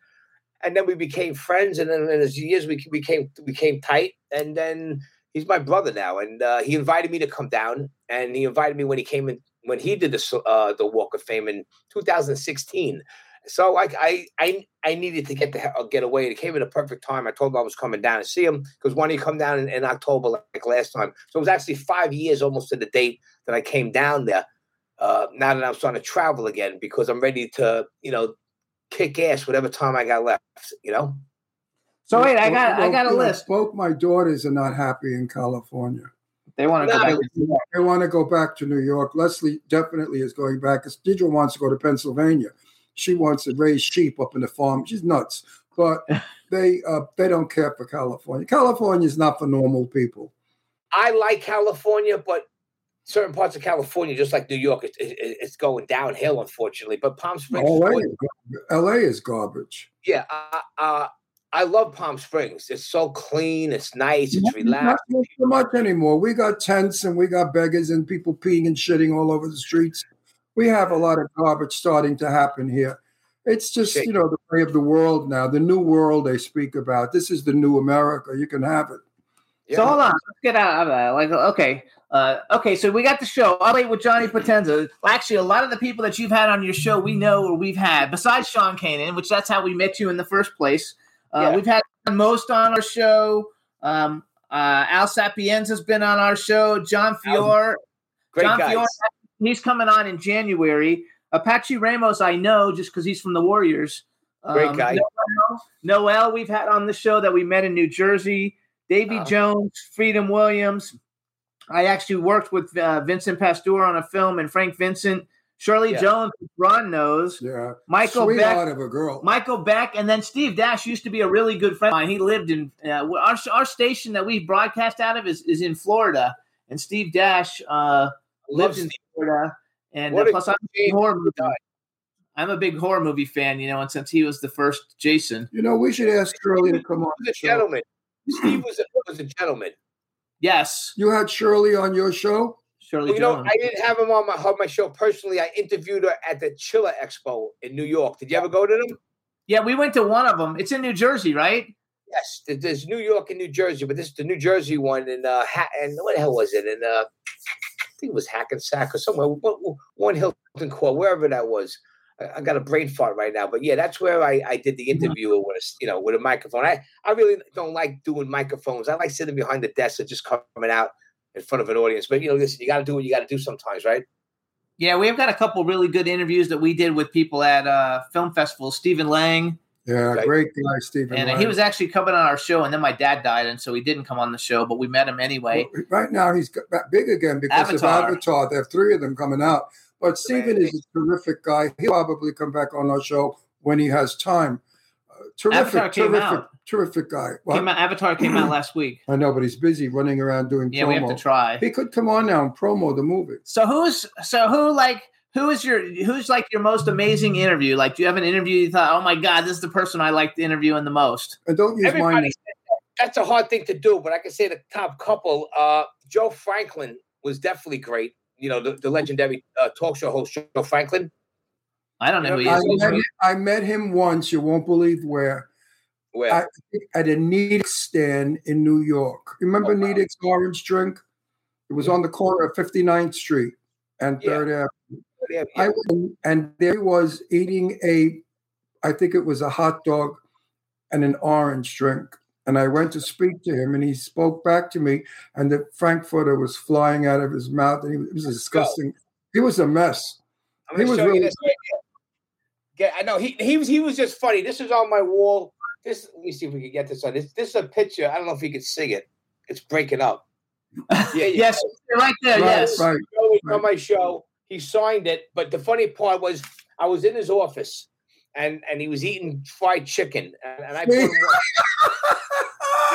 And 0.63 0.75
then 0.75 0.85
we 0.85 0.95
became 0.95 1.33
friends, 1.33 1.79
and 1.79 1.89
then 1.89 2.07
as 2.09 2.39
years 2.39 2.67
we 2.67 2.83
became 2.91 3.29
became 3.45 3.81
tight. 3.81 4.13
And 4.31 4.55
then 4.55 5.01
he's 5.33 5.47
my 5.47 5.59
brother 5.59 5.91
now, 5.91 6.19
and 6.19 6.41
uh, 6.41 6.63
he 6.63 6.75
invited 6.75 7.11
me 7.11 7.19
to 7.19 7.27
come 7.27 7.49
down, 7.49 7.89
and 8.09 8.35
he 8.35 8.45
invited 8.45 8.77
me 8.77 8.83
when 8.83 8.97
he 8.97 9.03
came 9.03 9.29
in 9.29 9.39
when 9.63 9.79
he 9.79 9.95
did 9.95 10.11
the 10.11 10.41
uh, 10.45 10.73
the 10.73 10.85
Walk 10.85 11.13
of 11.13 11.21
Fame 11.21 11.47
in 11.47 11.65
2016. 11.91 13.01
So 13.45 13.77
I 13.77 13.87
I 13.99 14.25
I, 14.39 14.65
I 14.85 14.95
needed 14.95 15.25
to 15.27 15.35
get 15.35 15.51
the 15.51 15.87
get 15.91 16.03
away. 16.03 16.27
It 16.27 16.37
came 16.37 16.55
at 16.55 16.61
a 16.61 16.67
perfect 16.67 17.03
time. 17.03 17.27
I 17.27 17.31
told 17.31 17.53
him 17.53 17.57
I 17.57 17.61
was 17.61 17.75
coming 17.75 18.01
down 18.01 18.19
to 18.19 18.25
see 18.25 18.45
him 18.45 18.63
because 18.81 18.95
when 18.95 19.09
he 19.09 19.17
come 19.17 19.37
down 19.37 19.59
in, 19.59 19.69
in 19.69 19.83
October 19.83 20.29
like 20.29 20.65
last 20.65 20.91
time, 20.91 21.13
so 21.29 21.39
it 21.39 21.41
was 21.41 21.47
actually 21.47 21.75
five 21.75 22.13
years 22.13 22.41
almost 22.41 22.69
to 22.69 22.75
the 22.75 22.85
date 22.87 23.19
that 23.47 23.55
I 23.55 23.61
came 23.61 23.91
down 23.91 24.25
there. 24.25 24.45
Uh, 24.99 25.27
now 25.33 25.53
that 25.53 25.63
I'm 25.63 25.73
starting 25.73 26.01
to 26.01 26.07
travel 26.07 26.47
again 26.47 26.77
because 26.79 27.09
I'm 27.09 27.19
ready 27.19 27.49
to 27.55 27.85
you 28.01 28.11
know 28.11 28.35
kick 28.93 29.19
ass 29.19 29.47
whatever 29.47 29.69
time 29.69 29.95
I 29.95 30.05
got 30.05 30.23
left. 30.23 30.43
You 30.83 30.91
know. 30.91 31.15
So 32.05 32.21
wait, 32.21 32.37
I 32.37 32.49
got 32.49 32.79
I 32.79 32.89
got 32.89 33.05
a 33.05 33.09
you 33.09 33.15
know, 33.17 33.23
list. 33.23 33.47
Both 33.47 33.73
my 33.73 33.91
daughters 33.91 34.45
are 34.45 34.51
not 34.51 34.75
happy 34.75 35.13
in 35.15 35.27
California. 35.27 36.03
They 36.55 36.67
want 36.67 36.87
to 36.87 36.93
go 36.93 36.99
No, 36.99 37.03
back. 37.05 37.19
to 37.19 37.29
New 37.35 37.47
York. 37.47 37.61
They 37.73 37.79
want 37.79 38.01
to 38.01 38.07
go 38.07 38.25
back 38.25 38.55
to 38.57 38.65
New 38.65 38.79
York. 38.79 39.15
Leslie 39.15 39.59
definitely 39.69 40.21
is 40.21 40.33
going 40.33 40.59
back. 40.59 40.83
Because 40.83 40.97
Deidre 40.97 41.31
wants 41.31 41.53
to 41.53 41.59
go 41.59 41.69
to 41.69 41.77
Pennsylvania. 41.77 42.49
She 42.93 43.15
wants 43.15 43.45
to 43.45 43.55
raise 43.55 43.81
sheep 43.81 44.19
up 44.19 44.35
in 44.35 44.41
the 44.41 44.47
farm. 44.47 44.85
She's 44.85 45.03
nuts, 45.03 45.43
but 45.75 46.03
they 46.51 46.81
uh, 46.87 47.01
they 47.17 47.27
don't 47.27 47.51
care 47.51 47.73
for 47.75 47.85
California. 47.85 48.45
California 48.45 49.07
is 49.07 49.17
not 49.17 49.39
for 49.39 49.47
normal 49.47 49.87
people. 49.87 50.31
I 50.91 51.09
like 51.11 51.41
California, 51.41 52.19
but 52.19 52.47
certain 53.03 53.33
parts 53.33 53.55
of 53.55 53.61
California, 53.61 54.15
just 54.15 54.33
like 54.33 54.49
New 54.49 54.55
York, 54.55 54.83
it, 54.83 54.95
it, 54.99 55.15
it's 55.19 55.55
going 55.55 55.85
downhill, 55.85 56.41
unfortunately. 56.41 56.97
But 56.97 57.17
Palm 57.17 57.39
Springs, 57.39 57.69
LA, 57.69 57.89
is 57.97 58.15
garbage. 58.19 58.63
LA 58.71 58.91
is 58.93 59.19
garbage. 59.19 59.91
yeah, 60.05 60.25
uh, 60.29 60.59
uh, 60.77 61.07
I 61.51 61.63
love 61.63 61.93
Palm 61.93 62.17
Springs. 62.17 62.69
It's 62.69 62.87
so 62.87 63.09
clean, 63.09 63.71
it's 63.71 63.95
nice, 63.95 64.33
it's 64.33 64.43
Not 64.43 64.55
relaxed. 64.55 65.03
so 65.11 65.23
much 65.45 65.67
anymore. 65.75 66.19
We 66.19 66.33
got 66.33 66.59
tents 66.59 67.03
and 67.03 67.15
we 67.15 67.27
got 67.27 67.53
beggars 67.53 67.91
and 67.91 68.07
people 68.07 68.33
peeing 68.33 68.65
and 68.65 68.75
shitting 68.75 69.15
all 69.15 69.31
over 69.31 69.47
the 69.47 69.57
streets. 69.57 70.03
We 70.55 70.67
have 70.67 70.91
a 70.91 70.97
lot 70.97 71.19
of 71.19 71.27
garbage 71.37 71.73
starting 71.73 72.17
to 72.17 72.29
happen 72.29 72.67
here. 72.67 72.99
It's 73.45 73.71
just, 73.71 73.95
you 73.97 74.13
know, 74.13 74.29
the 74.29 74.37
way 74.51 74.61
of 74.61 74.73
the 74.73 74.79
world 74.79 75.29
now, 75.29 75.47
the 75.47 75.59
new 75.59 75.79
world 75.79 76.25
they 76.25 76.37
speak 76.37 76.75
about. 76.75 77.11
This 77.11 77.29
is 77.29 77.43
the 77.43 77.53
new 77.53 77.77
America. 77.77 78.31
You 78.37 78.47
can 78.47 78.63
have 78.63 78.89
it. 78.89 79.01
Yeah. 79.67 79.77
So 79.77 79.85
hold 79.85 79.99
on, 79.99 80.11
let's 80.11 80.39
get 80.41 80.55
out 80.55 80.83
of 80.83 80.87
that. 80.87 81.09
Like, 81.09 81.29
okay, 81.29 81.83
uh, 82.13 82.39
okay. 82.51 82.75
So 82.75 82.89
we 82.91 83.03
got 83.03 83.19
the 83.19 83.25
show. 83.25 83.57
I'll 83.59 83.73
wait 83.73 83.89
with 83.89 84.01
Johnny 84.01 84.27
Potenza. 84.27 84.87
Well, 85.01 85.13
actually, 85.13 85.37
a 85.37 85.41
lot 85.43 85.63
of 85.65 85.69
the 85.71 85.77
people 85.77 86.03
that 86.03 86.17
you've 86.17 86.31
had 86.31 86.47
on 86.49 86.63
your 86.63 86.73
show, 86.73 86.99
we 86.99 87.15
know 87.15 87.43
or 87.43 87.55
we've 87.57 87.75
had. 87.75 88.11
Besides 88.11 88.47
Sean 88.47 88.77
Kanan, 88.77 89.15
which 89.15 89.27
that's 89.27 89.49
how 89.49 89.61
we 89.61 89.73
met 89.73 89.99
you 89.99 90.09
in 90.09 90.17
the 90.17 90.25
first 90.25 90.55
place. 90.55 90.95
Uh, 91.33 91.41
Yeah. 91.41 91.55
We've 91.55 91.65
had 91.65 91.81
most 92.11 92.49
on 92.51 92.73
our 92.73 92.81
show. 92.81 93.49
Um, 93.81 94.23
uh, 94.51 94.85
Al 94.89 95.07
Sapienza's 95.07 95.81
been 95.81 96.03
on 96.03 96.19
our 96.19 96.35
show. 96.35 96.83
John 96.85 97.17
Fiore, 97.23 97.75
Great 98.31 98.43
John 98.43 98.59
guys. 98.59 98.73
Fior, 98.75 98.85
he's 99.39 99.59
coming 99.59 99.89
on 99.89 100.05
in 100.07 100.19
January. 100.19 101.05
Apache 101.31 101.77
Ramos, 101.77 102.21
I 102.21 102.35
know 102.35 102.71
just 102.71 102.91
because 102.91 103.03
he's 103.03 103.19
from 103.19 103.33
the 103.33 103.41
Warriors. 103.41 104.03
Great 104.43 104.77
guy. 104.77 104.93
Noel, 104.93 105.61
Noel, 105.83 106.31
we've 106.31 106.49
had 106.49 106.67
on 106.67 106.85
the 106.85 106.93
show 106.93 107.19
that 107.21 107.33
we 107.33 107.43
met 107.43 107.63
in 107.63 107.73
New 107.73 107.87
Jersey. 107.89 108.57
Davy 108.89 109.15
Uh-huh. 109.15 109.25
Jones, 109.25 109.71
Freedom 109.95 110.27
Williams. 110.29 110.95
I 111.69 111.85
actually 111.85 112.17
worked 112.17 112.51
with 112.51 112.75
uh, 112.77 113.01
Vincent 113.01 113.39
Pastore 113.39 113.83
on 113.85 113.97
a 113.97 114.03
film, 114.03 114.39
and 114.39 114.51
Frank 114.51 114.77
Vincent, 114.77 115.25
Shirley 115.57 115.91
Yeah. 115.93 116.01
Jones, 116.01 116.31
Ron 116.57 116.91
knows, 116.91 117.39
Yeah. 117.41 117.73
Michael 117.87 118.25
Sweetheart 118.25 118.67
Beck, 118.67 118.75
of 118.75 118.81
a 118.81 118.87
girl. 118.87 119.21
Michael 119.23 119.57
Beck, 119.59 119.95
and 119.95 120.09
then 120.09 120.21
Steve 120.21 120.55
Dash 120.55 120.85
used 120.85 121.03
to 121.05 121.09
be 121.09 121.21
a 121.21 121.27
really 121.27 121.57
good 121.57 121.77
friend 121.77 121.93
of 121.93 121.99
mine. 121.99 122.09
He 122.09 122.19
lived 122.19 122.49
in 122.51 122.71
uh, 122.85 123.07
our 123.17 123.37
our 123.51 123.65
station 123.65 124.13
that 124.13 124.25
we 124.25 124.39
broadcast 124.39 124.99
out 124.99 125.15
of 125.17 125.25
is, 125.27 125.41
is 125.43 125.61
in 125.61 125.75
Florida, 125.75 126.35
and 126.69 126.79
Steve 126.79 127.13
Dash 127.13 127.61
uh, 127.69 128.09
lived 128.49 128.77
in 128.77 128.89
Florida. 129.15 129.55
And 129.93 130.17
uh, 130.17 130.25
plus, 130.31 130.47
I'm 130.47 130.55
a 130.55 130.67
big 130.73 130.91
horror 130.91 131.15
movie. 131.15 131.31
I'm 132.35 132.49
a 132.49 132.57
big 132.57 132.77
horror 132.79 132.99
movie 132.99 133.25
fan, 133.25 133.59
you 133.59 133.69
know, 133.69 133.79
and 133.79 133.91
since 133.91 134.09
he 134.09 134.23
was 134.23 134.41
the 134.41 134.49
first 134.49 134.97
Jason, 134.97 135.47
you 135.53 135.61
know, 135.61 135.75
we 135.75 135.93
should 135.93 136.09
ask 136.09 136.35
Shirley 136.41 136.71
to 136.71 136.81
come 136.81 137.03
on. 137.03 137.11
He 137.19 137.25
the 137.25 137.29
was 137.29 137.29
a 137.29 137.33
show. 137.37 137.47
gentleman. 137.47 137.81
Steve 138.29 138.63
was 138.65 138.79
a, 138.79 138.85
was 139.07 139.19
a 139.19 139.23
gentleman. 139.25 139.69
Yes, 140.43 140.93
You 140.95 141.09
had 141.09 141.29
Shirley 141.29 141.75
on 141.75 141.95
your 141.95 142.11
show? 142.11 142.57
Shirley 142.79 143.11
Well, 143.11 143.15
you 143.15 143.19
know, 143.21 143.43
I 143.45 143.57
didn't 143.57 143.83
have 143.83 143.97
him 143.97 144.11
on 144.11 144.27
my, 144.27 144.33
on 144.33 144.55
my 144.59 144.67
show 144.67 144.89
personally. 144.89 145.39
I 145.39 145.49
interviewed 145.57 146.03
her 146.03 146.15
at 146.29 146.39
the 146.39 146.53
Chiller 146.55 146.93
Expo 147.01 147.47
in 147.61 147.75
New 147.75 147.85
York. 147.85 148.19
Did 148.19 148.29
you 148.29 148.37
ever 148.37 148.49
go 148.49 148.67
to 148.67 148.73
them? 148.73 148.97
yeah, 149.47 149.61
we 149.61 149.75
went 149.75 149.93
to 149.95 150.03
one 150.03 150.25
of 150.25 150.37
them. 150.37 150.55
It's 150.59 150.71
in 150.71 150.81
New 150.81 150.93
Jersey, 150.93 151.33
right? 151.33 151.67
Yes, 152.11 152.41
there's 152.61 152.85
New 152.85 152.99
York 152.99 153.29
and 153.31 153.39
New 153.39 153.47
Jersey, 153.47 153.85
but 153.85 153.95
this 153.95 154.07
is 154.07 154.13
the 154.13 154.23
New 154.23 154.37
Jersey 154.37 154.77
one. 154.77 155.09
And 155.09 155.25
uh, 155.25 155.45
ha- 155.49 155.69
and 155.81 155.97
what 156.01 156.15
the 156.15 156.21
hell 156.21 156.35
was 156.35 156.53
it? 156.53 156.65
And 156.65 156.83
uh, 156.83 157.05
I 157.05 157.85
think 157.99 158.11
it 158.11 158.13
was 158.13 158.27
Hackensack 158.27 158.93
or 158.93 158.99
somewhere. 158.99 159.27
One, 159.27 159.55
one 159.95 160.15
Hilton 160.15 160.69
Court, 160.69 160.95
wherever 160.95 161.27
that 161.27 161.47
was. 161.47 161.75
I, 162.19 162.37
I 162.37 162.41
got 162.41 162.55
a 162.57 162.59
brain 162.59 162.87
fart 162.89 163.15
right 163.15 163.33
now, 163.33 163.47
but 163.47 163.63
yeah, 163.63 163.75
that's 163.75 163.99
where 164.01 164.23
I, 164.23 164.41
I 164.47 164.57
did 164.57 164.77
the 164.77 164.89
interview 164.89 165.29
with 165.29 165.57
a, 165.57 165.61
you 165.81 165.87
know 165.87 165.99
with 165.99 166.15
a 166.15 166.19
microphone. 166.19 166.65
I, 166.65 166.83
I 167.05 167.11
really 167.11 167.41
don't 167.55 167.73
like 167.73 168.03
doing 168.03 168.29
microphones. 168.29 168.87
I 168.89 168.95
like 168.95 169.11
sitting 169.11 169.35
behind 169.35 169.63
the 169.63 169.69
desk 169.69 169.99
and 169.99 170.07
just 170.09 170.23
coming 170.23 170.69
out 170.71 170.89
in 171.35 171.41
front 171.41 171.61
of 171.61 171.69
an 171.69 171.77
audience. 171.77 172.07
But 172.07 172.21
you 172.21 172.29
know, 172.29 172.35
listen, 172.35 172.59
you 172.61 172.67
got 172.67 172.77
to 172.79 172.83
do 172.83 172.95
what 172.95 173.03
you 173.03 173.09
got 173.11 173.19
to 173.19 173.25
do 173.27 173.37
sometimes, 173.37 173.85
right? 173.85 174.03
Yeah, 174.77 174.97
we've 174.97 175.15
got 175.15 175.29
a 175.29 175.33
couple 175.35 175.63
really 175.65 175.87
good 175.87 176.07
interviews 176.07 176.49
that 176.49 176.57
we 176.57 176.73
did 176.73 176.95
with 176.95 177.11
people 177.11 177.43
at 177.43 177.67
uh, 177.67 178.01
film 178.11 178.33
festivals. 178.33 178.75
Stephen 178.75 179.07
Lang, 179.07 179.59
Yeah, 179.85 180.13
Right. 180.13 180.25
great 180.25 180.47
guy, 180.55 180.79
Stephen. 180.79 181.15
and 181.15 181.27
Lang. 181.27 181.37
he 181.39 181.45
was 181.45 181.59
actually 181.59 181.89
coming 181.89 182.15
on 182.15 182.25
our 182.25 182.37
show, 182.37 182.63
and 182.63 182.73
then 182.73 182.81
my 182.81 182.91
dad 182.91 183.21
died, 183.21 183.45
and 183.45 183.61
so 183.61 183.73
he 183.75 183.81
didn't 183.81 184.05
come 184.05 184.17
on 184.17 184.31
the 184.31 184.37
show, 184.37 184.65
but 184.65 184.79
we 184.79 184.87
met 184.87 185.07
him 185.07 185.19
anyway. 185.19 185.67
Well, 185.73 185.83
right 185.89 186.11
now 186.11 186.33
he's 186.33 186.49
got 186.49 186.69
back 186.71 186.89
big 186.91 187.07
again 187.07 187.39
because 187.39 187.69
Avatar. 187.69 187.99
of 187.99 188.05
Avatar. 188.05 188.49
They 188.49 188.55
have 188.55 188.69
three 188.71 188.95
of 188.95 189.01
them 189.01 189.15
coming 189.15 189.41
out. 189.43 189.67
But 190.03 190.17
Stephen 190.17 190.57
is 190.61 190.73
a 190.73 190.99
terrific 190.99 191.43
guy. 191.43 191.73
He'll 191.79 191.91
probably 191.91 192.33
come 192.33 192.51
back 192.51 192.73
on 192.75 192.89
our 192.89 193.01
show 193.01 193.37
when 193.61 193.79
he 193.79 193.87
has 193.87 194.15
time. 194.17 194.59
Uh, 195.09 195.23
terrific, 195.37 195.61
Avatar 195.67 195.89
terrific, 195.89 196.21
out. 196.21 196.49
terrific 196.67 197.09
guy. 197.09 197.29
What? 197.45 197.55
Came 197.55 197.67
out, 197.69 197.77
Avatar 197.77 198.15
came 198.17 198.35
out 198.35 198.49
last 198.49 198.75
week. 198.75 198.99
I 199.07 199.15
know, 199.15 199.31
but 199.31 199.43
he's 199.43 199.55
busy 199.55 199.87
running 199.87 200.19
around 200.19 200.49
doing 200.49 200.73
Yeah, 200.73 200.83
promo. 200.83 200.87
we 200.89 200.93
have 200.95 201.07
to 201.09 201.15
try. 201.15 201.57
He 201.59 201.69
could 201.71 201.93
come 201.93 202.09
on 202.09 202.25
now 202.25 202.41
and 202.43 202.51
promo 202.55 202.93
the 202.95 203.01
movie. 203.03 203.35
So 203.43 203.65
who's 203.65 204.05
so 204.23 204.49
who 204.49 204.73
like 204.75 205.03
who 205.33 205.49
is 205.49 205.63
your 205.63 205.79
who's 206.03 206.27
like 206.27 206.47
your 206.51 206.61
most 206.61 206.87
amazing 206.89 207.37
interview? 207.37 207.77
Like, 207.77 207.95
do 207.95 208.03
you 208.03 208.07
have 208.07 208.17
an 208.17 208.23
interview 208.25 208.57
you 208.57 208.71
thought, 208.71 208.91
oh 208.99 209.01
my 209.01 209.15
god, 209.15 209.41
this 209.43 209.51
is 209.51 209.61
the 209.61 209.69
person 209.69 210.01
I 210.01 210.09
like 210.09 210.35
the 210.35 210.43
interviewing 210.43 210.83
the 210.83 210.91
most? 210.91 211.37
And 211.47 211.55
don't 211.55 211.77
use 211.77 211.85
Everybody 211.87 212.13
mine. 212.15 212.23
that. 212.23 212.33
That's 212.99 213.17
a 213.17 213.23
hard 213.23 213.49
thing 213.49 213.65
to 213.65 213.73
do, 213.73 213.99
but 214.03 214.11
I 214.13 214.19
can 214.19 214.31
say 214.31 214.47
the 214.49 214.59
top 214.71 214.99
couple. 214.99 215.47
Uh, 215.57 215.85
Joe 216.09 216.29
Franklin 216.29 216.97
was 217.23 217.39
definitely 217.39 217.79
great. 217.79 218.13
You 218.43 218.49
know, 218.49 218.59
the, 218.59 218.73
the 218.73 218.89
legendary 218.89 219.41
uh, 219.61 219.69
talk 219.79 219.95
show 219.95 220.11
host 220.11 220.33
Joe 220.33 220.63
Franklin. 220.63 221.09
I 222.01 222.11
don't 222.11 222.23
know 222.23 222.31
who 222.33 222.39
he 222.39 222.49
I 222.49 222.57
is. 222.57 222.63
met, 222.81 222.93
I 223.21 223.35
met 223.35 223.63
him 223.63 223.93
once. 223.93 224.33
You 224.33 224.41
won't 224.41 224.65
believe 224.65 225.01
where. 225.05 225.47
Where 226.11 226.33
I, 226.33 226.43
at 226.99 227.07
a 227.07 227.15
Nedick's 227.15 227.73
stand 227.75 228.39
in 228.45 228.61
New 228.61 228.81
York. 228.81 229.37
Remember 229.39 229.71
Oh, 229.71 229.77
wow. 229.77 229.87
Nedick's 229.87 230.17
orange 230.21 230.65
drink? 230.65 230.99
It 231.69 231.73
was 231.73 231.87
on 231.87 232.01
the 232.01 232.09
corner 232.09 232.45
of 232.47 232.53
59th 232.57 233.15
Street. 233.15 233.53
and 234.01 234.21
Yeah. 234.21 234.29
Third 234.29 234.49
Avenue. 234.49 235.01
Yeah, 235.29 235.43
I 235.55 235.69
went, 235.69 236.17
and 236.25 236.51
there 236.59 236.73
he 236.73 236.79
was 236.79 237.23
eating 237.31 237.79
a, 237.81 238.19
I 238.85 238.91
think 238.91 239.15
it 239.15 239.25
was 239.25 239.41
a 239.41 239.49
hot 239.49 239.85
dog 239.85 240.15
and 240.91 241.05
an 241.05 241.15
orange 241.21 241.77
drink. 241.77 242.13
And 242.45 242.57
I 242.59 242.67
went 242.67 242.91
to 242.93 243.01
speak 243.01 243.41
to 243.43 243.51
him, 243.55 243.73
and 243.73 243.83
he 243.83 243.93
spoke 243.93 244.43
back 244.43 244.69
to 244.71 244.79
me, 244.79 245.03
and 245.35 245.49
the 245.51 245.65
frankfurter 245.75 246.35
was 246.35 246.57
flying 246.57 247.07
out 247.07 247.21
of 247.21 247.31
his 247.31 247.49
mouth, 247.49 247.83
and 247.83 247.93
he, 247.93 248.03
it 248.09 248.13
was 248.13 248.25
disgusting. 248.25 248.93
He 249.33 249.39
was 249.39 249.59
a 249.59 249.67
mess. 249.67 250.19
I'm 250.69 250.75
gonna 250.77 250.83
He 250.85 250.89
was 250.89 250.99
show 250.99 251.05
really- 251.05 251.19
you 251.19 251.23
this 251.25 251.35
right 251.43 251.55
here. 251.69 251.79
Get, 252.75 252.93
I 252.97 253.03
know 253.03 253.17
he 253.19 253.35
he 253.39 253.57
was 253.57 253.67
he 253.67 253.79
was 253.79 253.95
just 253.95 254.19
funny. 254.19 254.41
This 254.41 254.59
is 254.59 254.71
on 254.71 254.89
my 254.89 255.01
wall. 255.01 255.53
This 255.85 256.09
let 256.15 256.23
me 256.25 256.31
see 256.31 256.47
if 256.47 256.53
we 256.53 256.61
can 256.61 256.71
get 256.71 256.87
this 256.87 257.03
on. 257.03 257.13
This 257.13 257.31
this 257.33 257.49
is 257.49 257.55
a 257.55 257.63
picture. 257.63 258.09
I 258.09 258.15
don't 258.17 258.25
know 258.25 258.33
if 258.33 258.41
you 258.41 258.51
can 258.51 258.61
see 258.63 258.93
it. 258.93 259.07
It's 259.47 259.59
breaking 259.59 260.01
up. 260.01 260.27
Yeah, 260.91 261.05
yeah. 261.13 261.25
yes, 261.27 261.63
right 261.95 262.13
there. 262.23 262.39
right, 262.41 262.45
yes. 262.45 262.79
right. 262.79 262.97
show 263.13 263.37
Right. 263.43 263.55
on 263.55 263.61
my 263.61 263.75
show. 263.75 264.25
He 264.49 264.57
signed 264.59 265.05
it, 265.05 265.25
but 265.35 265.51
the 265.51 265.59
funny 265.59 265.85
part 265.87 266.19
was 266.19 266.41
I 266.79 266.87
was 266.87 267.03
in 267.03 267.13
his 267.15 267.29
office 267.29 267.89
and 268.35 268.63
and 268.69 268.81
he 268.81 268.87
was 268.87 269.05
eating 269.05 269.43
fried 269.45 269.85
chicken, 269.85 270.33
and, 270.43 270.65
and 270.65 270.75
I 270.77 270.85
put 270.85 270.95
him 270.95 271.09
one- 271.09 271.09
and 271.11 272.15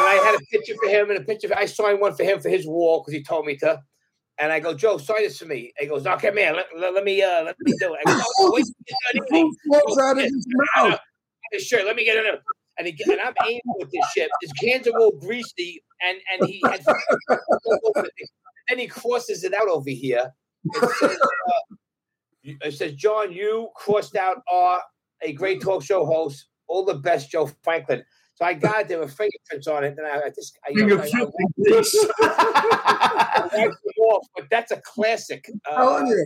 I 0.09 0.15
had 0.15 0.35
a 0.35 0.39
picture 0.51 0.75
for 0.83 0.89
him 0.89 1.11
and 1.11 1.19
a 1.19 1.25
picture. 1.25 1.49
I 1.57 1.67
signed 1.67 2.01
one 2.01 2.15
for 2.15 2.25
him 2.25 2.41
for 2.41 2.49
his 2.49 2.67
wall 2.67 3.01
because 3.01 3.15
he 3.15 3.23
told 3.23 3.47
me 3.47 3.57
to. 3.59 3.81
And 4.41 4.53
I 4.53 4.61
go, 4.61 4.73
Joe, 4.73 4.99
sign 4.99 5.23
this 5.23 5.39
for 5.39 5.47
me. 5.47 5.73
He 5.79 5.87
goes, 5.87 6.07
okay, 6.07 6.31
man, 6.31 6.55
let, 6.55 6.67
let, 6.77 6.95
let 6.95 7.05
me 7.05 7.21
uh, 7.23 7.43
let 7.43 7.57
me 7.61 7.75
do 7.79 7.95
it. 7.95 8.01
I 8.07 8.11
go, 8.11 8.17
"No, 8.17 8.53
wait, 8.53 8.67
get 8.87 9.29
done 9.31 9.51
flows 9.67 9.99
out 9.99 10.19
of 10.19 10.25
his 10.25 10.47
mouth. 10.77 11.01
Shirt, 11.59 11.85
let 11.87 11.97
me 11.97 12.05
get 12.05 12.17
it. 12.17 12.41
And, 12.79 12.87
he, 12.87 12.97
and 13.11 13.21
I'm 13.21 13.35
aiming 13.45 13.61
with 13.67 13.91
this 13.91 14.05
shit. 14.15 14.31
His 14.41 14.53
hands 14.65 14.87
are 14.87 14.97
all 14.99 15.11
greasy, 15.11 15.83
and 16.01 16.19
and 16.33 16.49
he 16.49 16.63
had 16.65 16.85
then 18.69 18.79
he 18.79 18.87
crosses 18.87 19.43
it 19.43 19.53
out 19.55 19.69
over 19.69 19.91
here. 19.91 20.33
It 20.65 20.91
says, 21.01 21.19
uh, 21.19 21.75
it 22.45 22.75
says, 22.75 22.95
John, 22.95 23.33
you 23.33 23.71
crossed 23.75 24.15
out 24.15 24.43
are 24.53 24.81
a 25.23 25.33
great 25.33 25.61
talk 25.61 25.83
show 25.83 26.05
host. 26.05 26.47
All 26.69 26.85
the 26.85 26.95
best, 26.95 27.31
Joe 27.31 27.51
Franklin. 27.63 28.05
So 28.39 28.45
I 28.45 28.55
got 28.55 28.82
it. 28.82 28.89
There 28.89 29.01
were 29.01 29.09
fingerprints 29.09 29.66
on 29.66 29.82
it, 29.82 29.99
and 29.99 30.07
I, 30.07 30.26
I 30.26 30.30
just 30.30 30.57
I, 30.64 30.70
I, 30.70 30.84
I, 30.84 30.84
I 33.53 33.64
them 33.64 33.74
off. 34.11 34.26
But 34.36 34.47
that's 34.49 34.70
a 34.70 34.76
classic. 34.76 35.51
Uh, 35.68 36.05
you. 36.07 36.24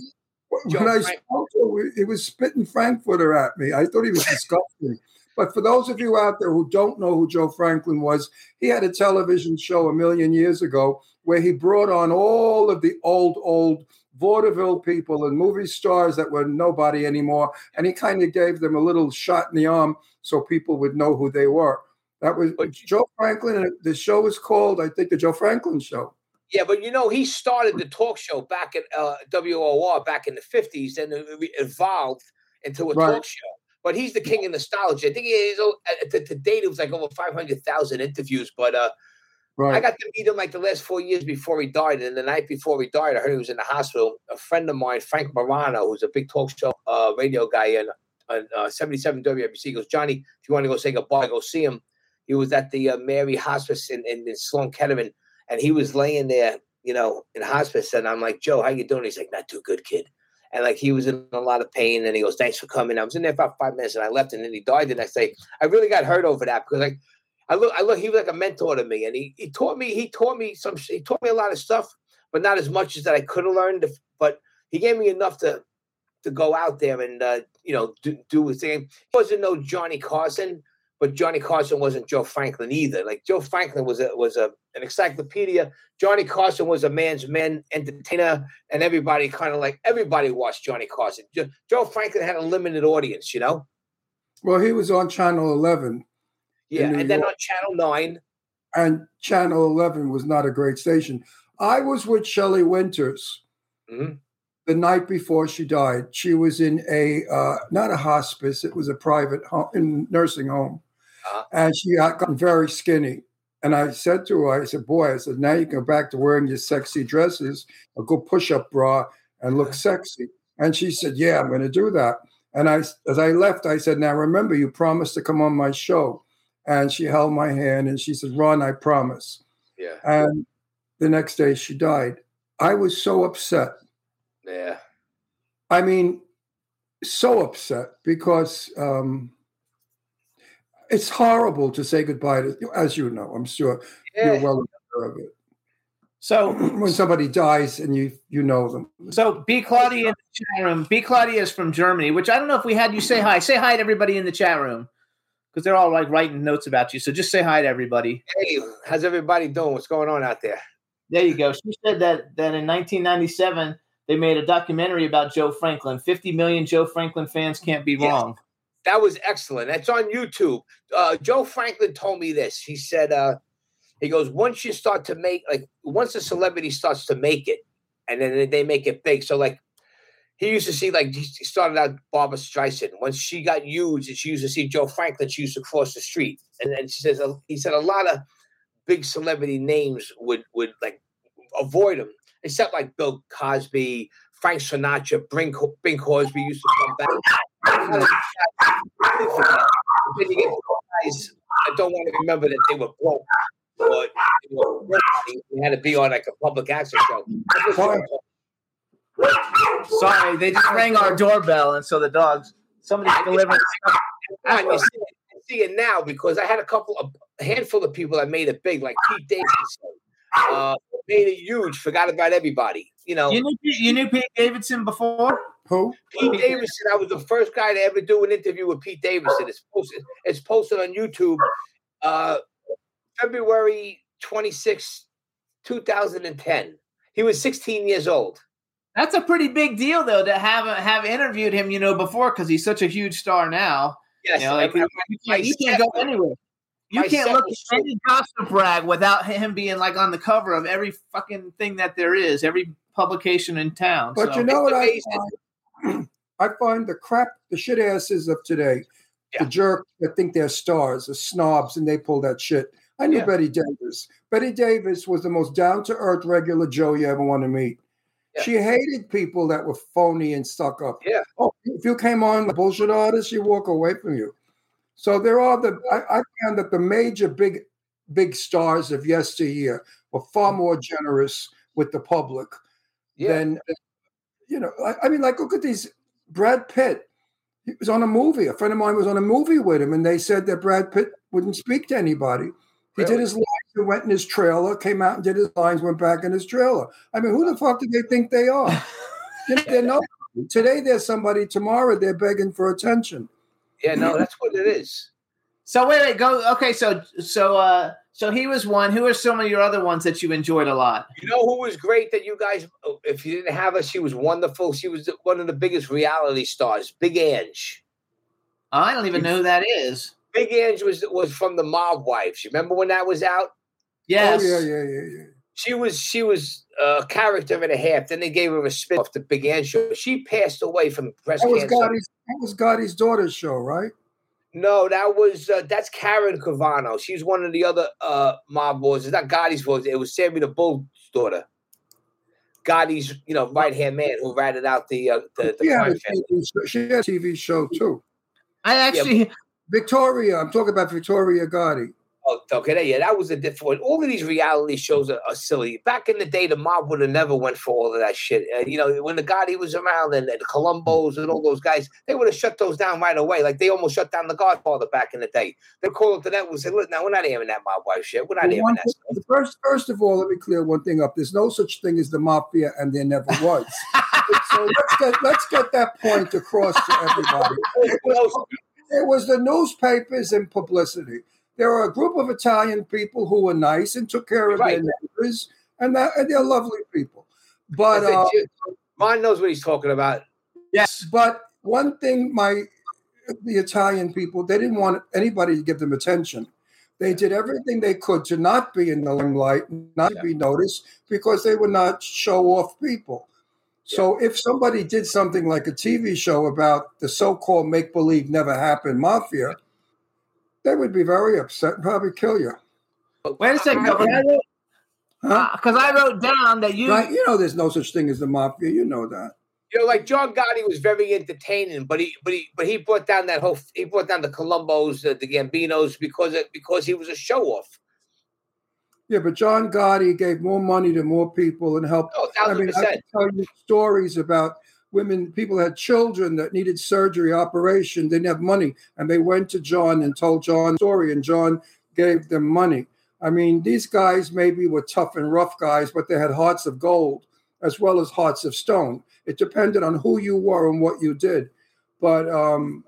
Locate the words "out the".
344.64-345.10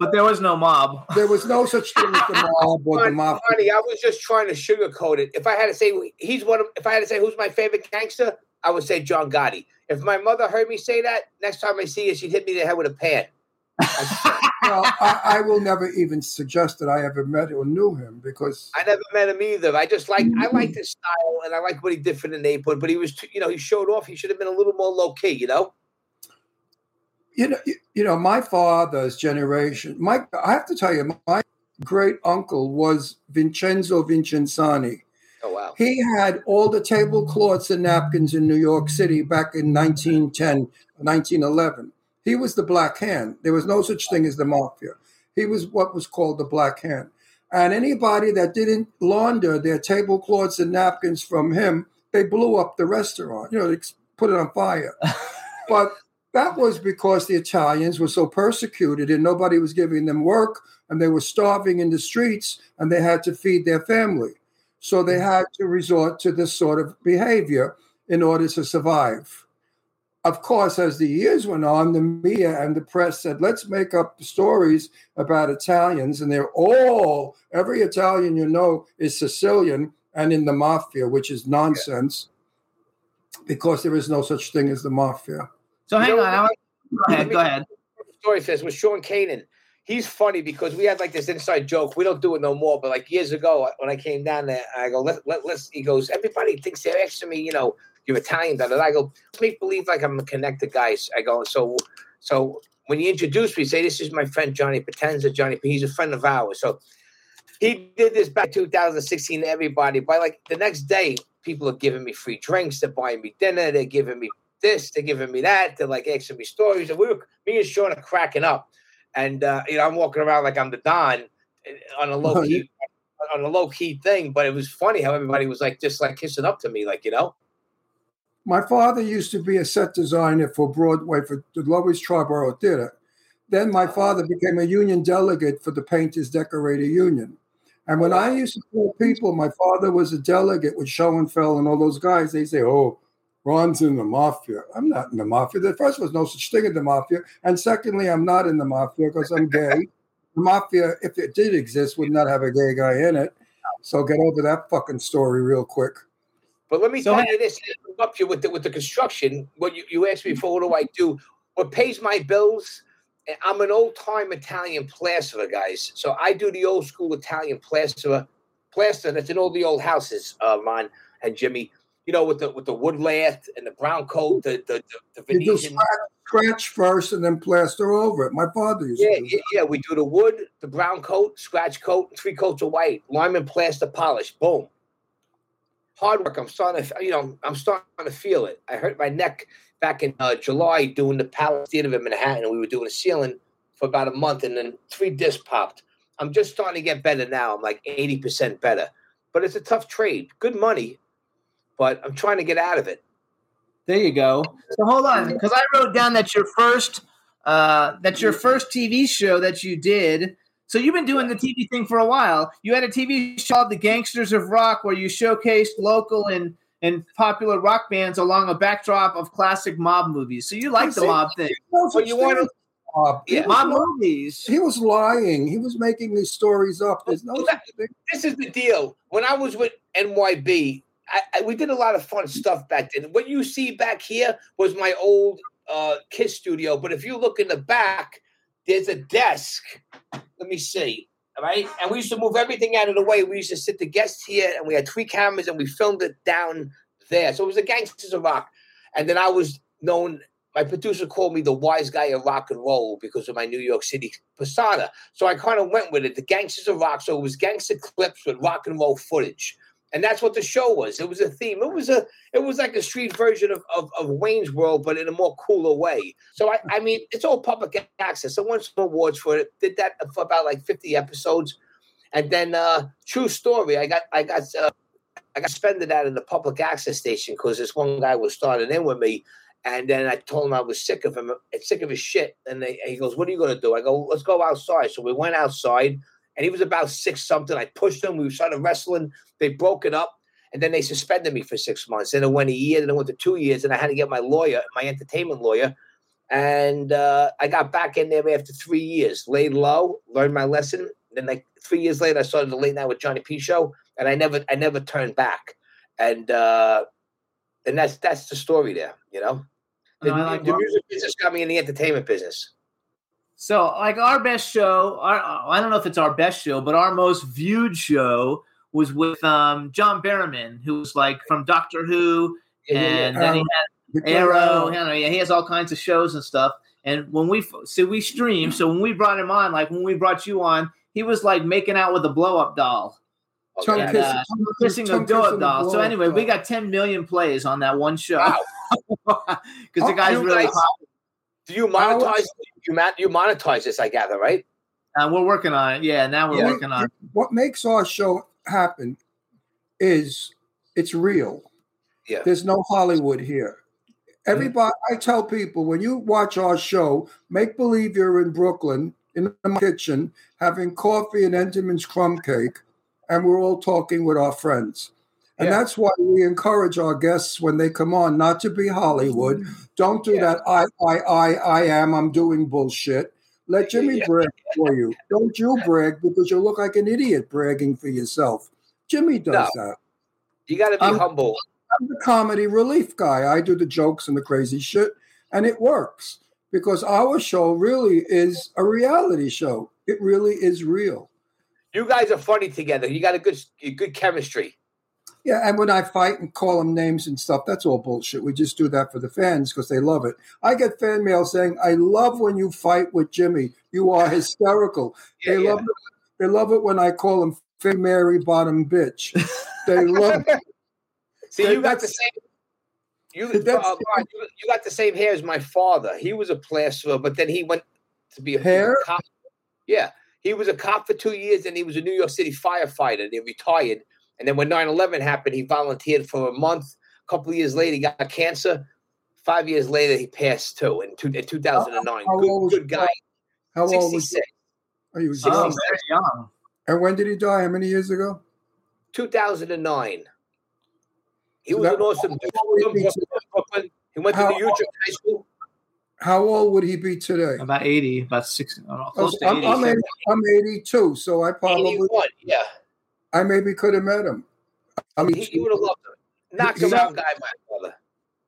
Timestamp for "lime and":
183.08-183.46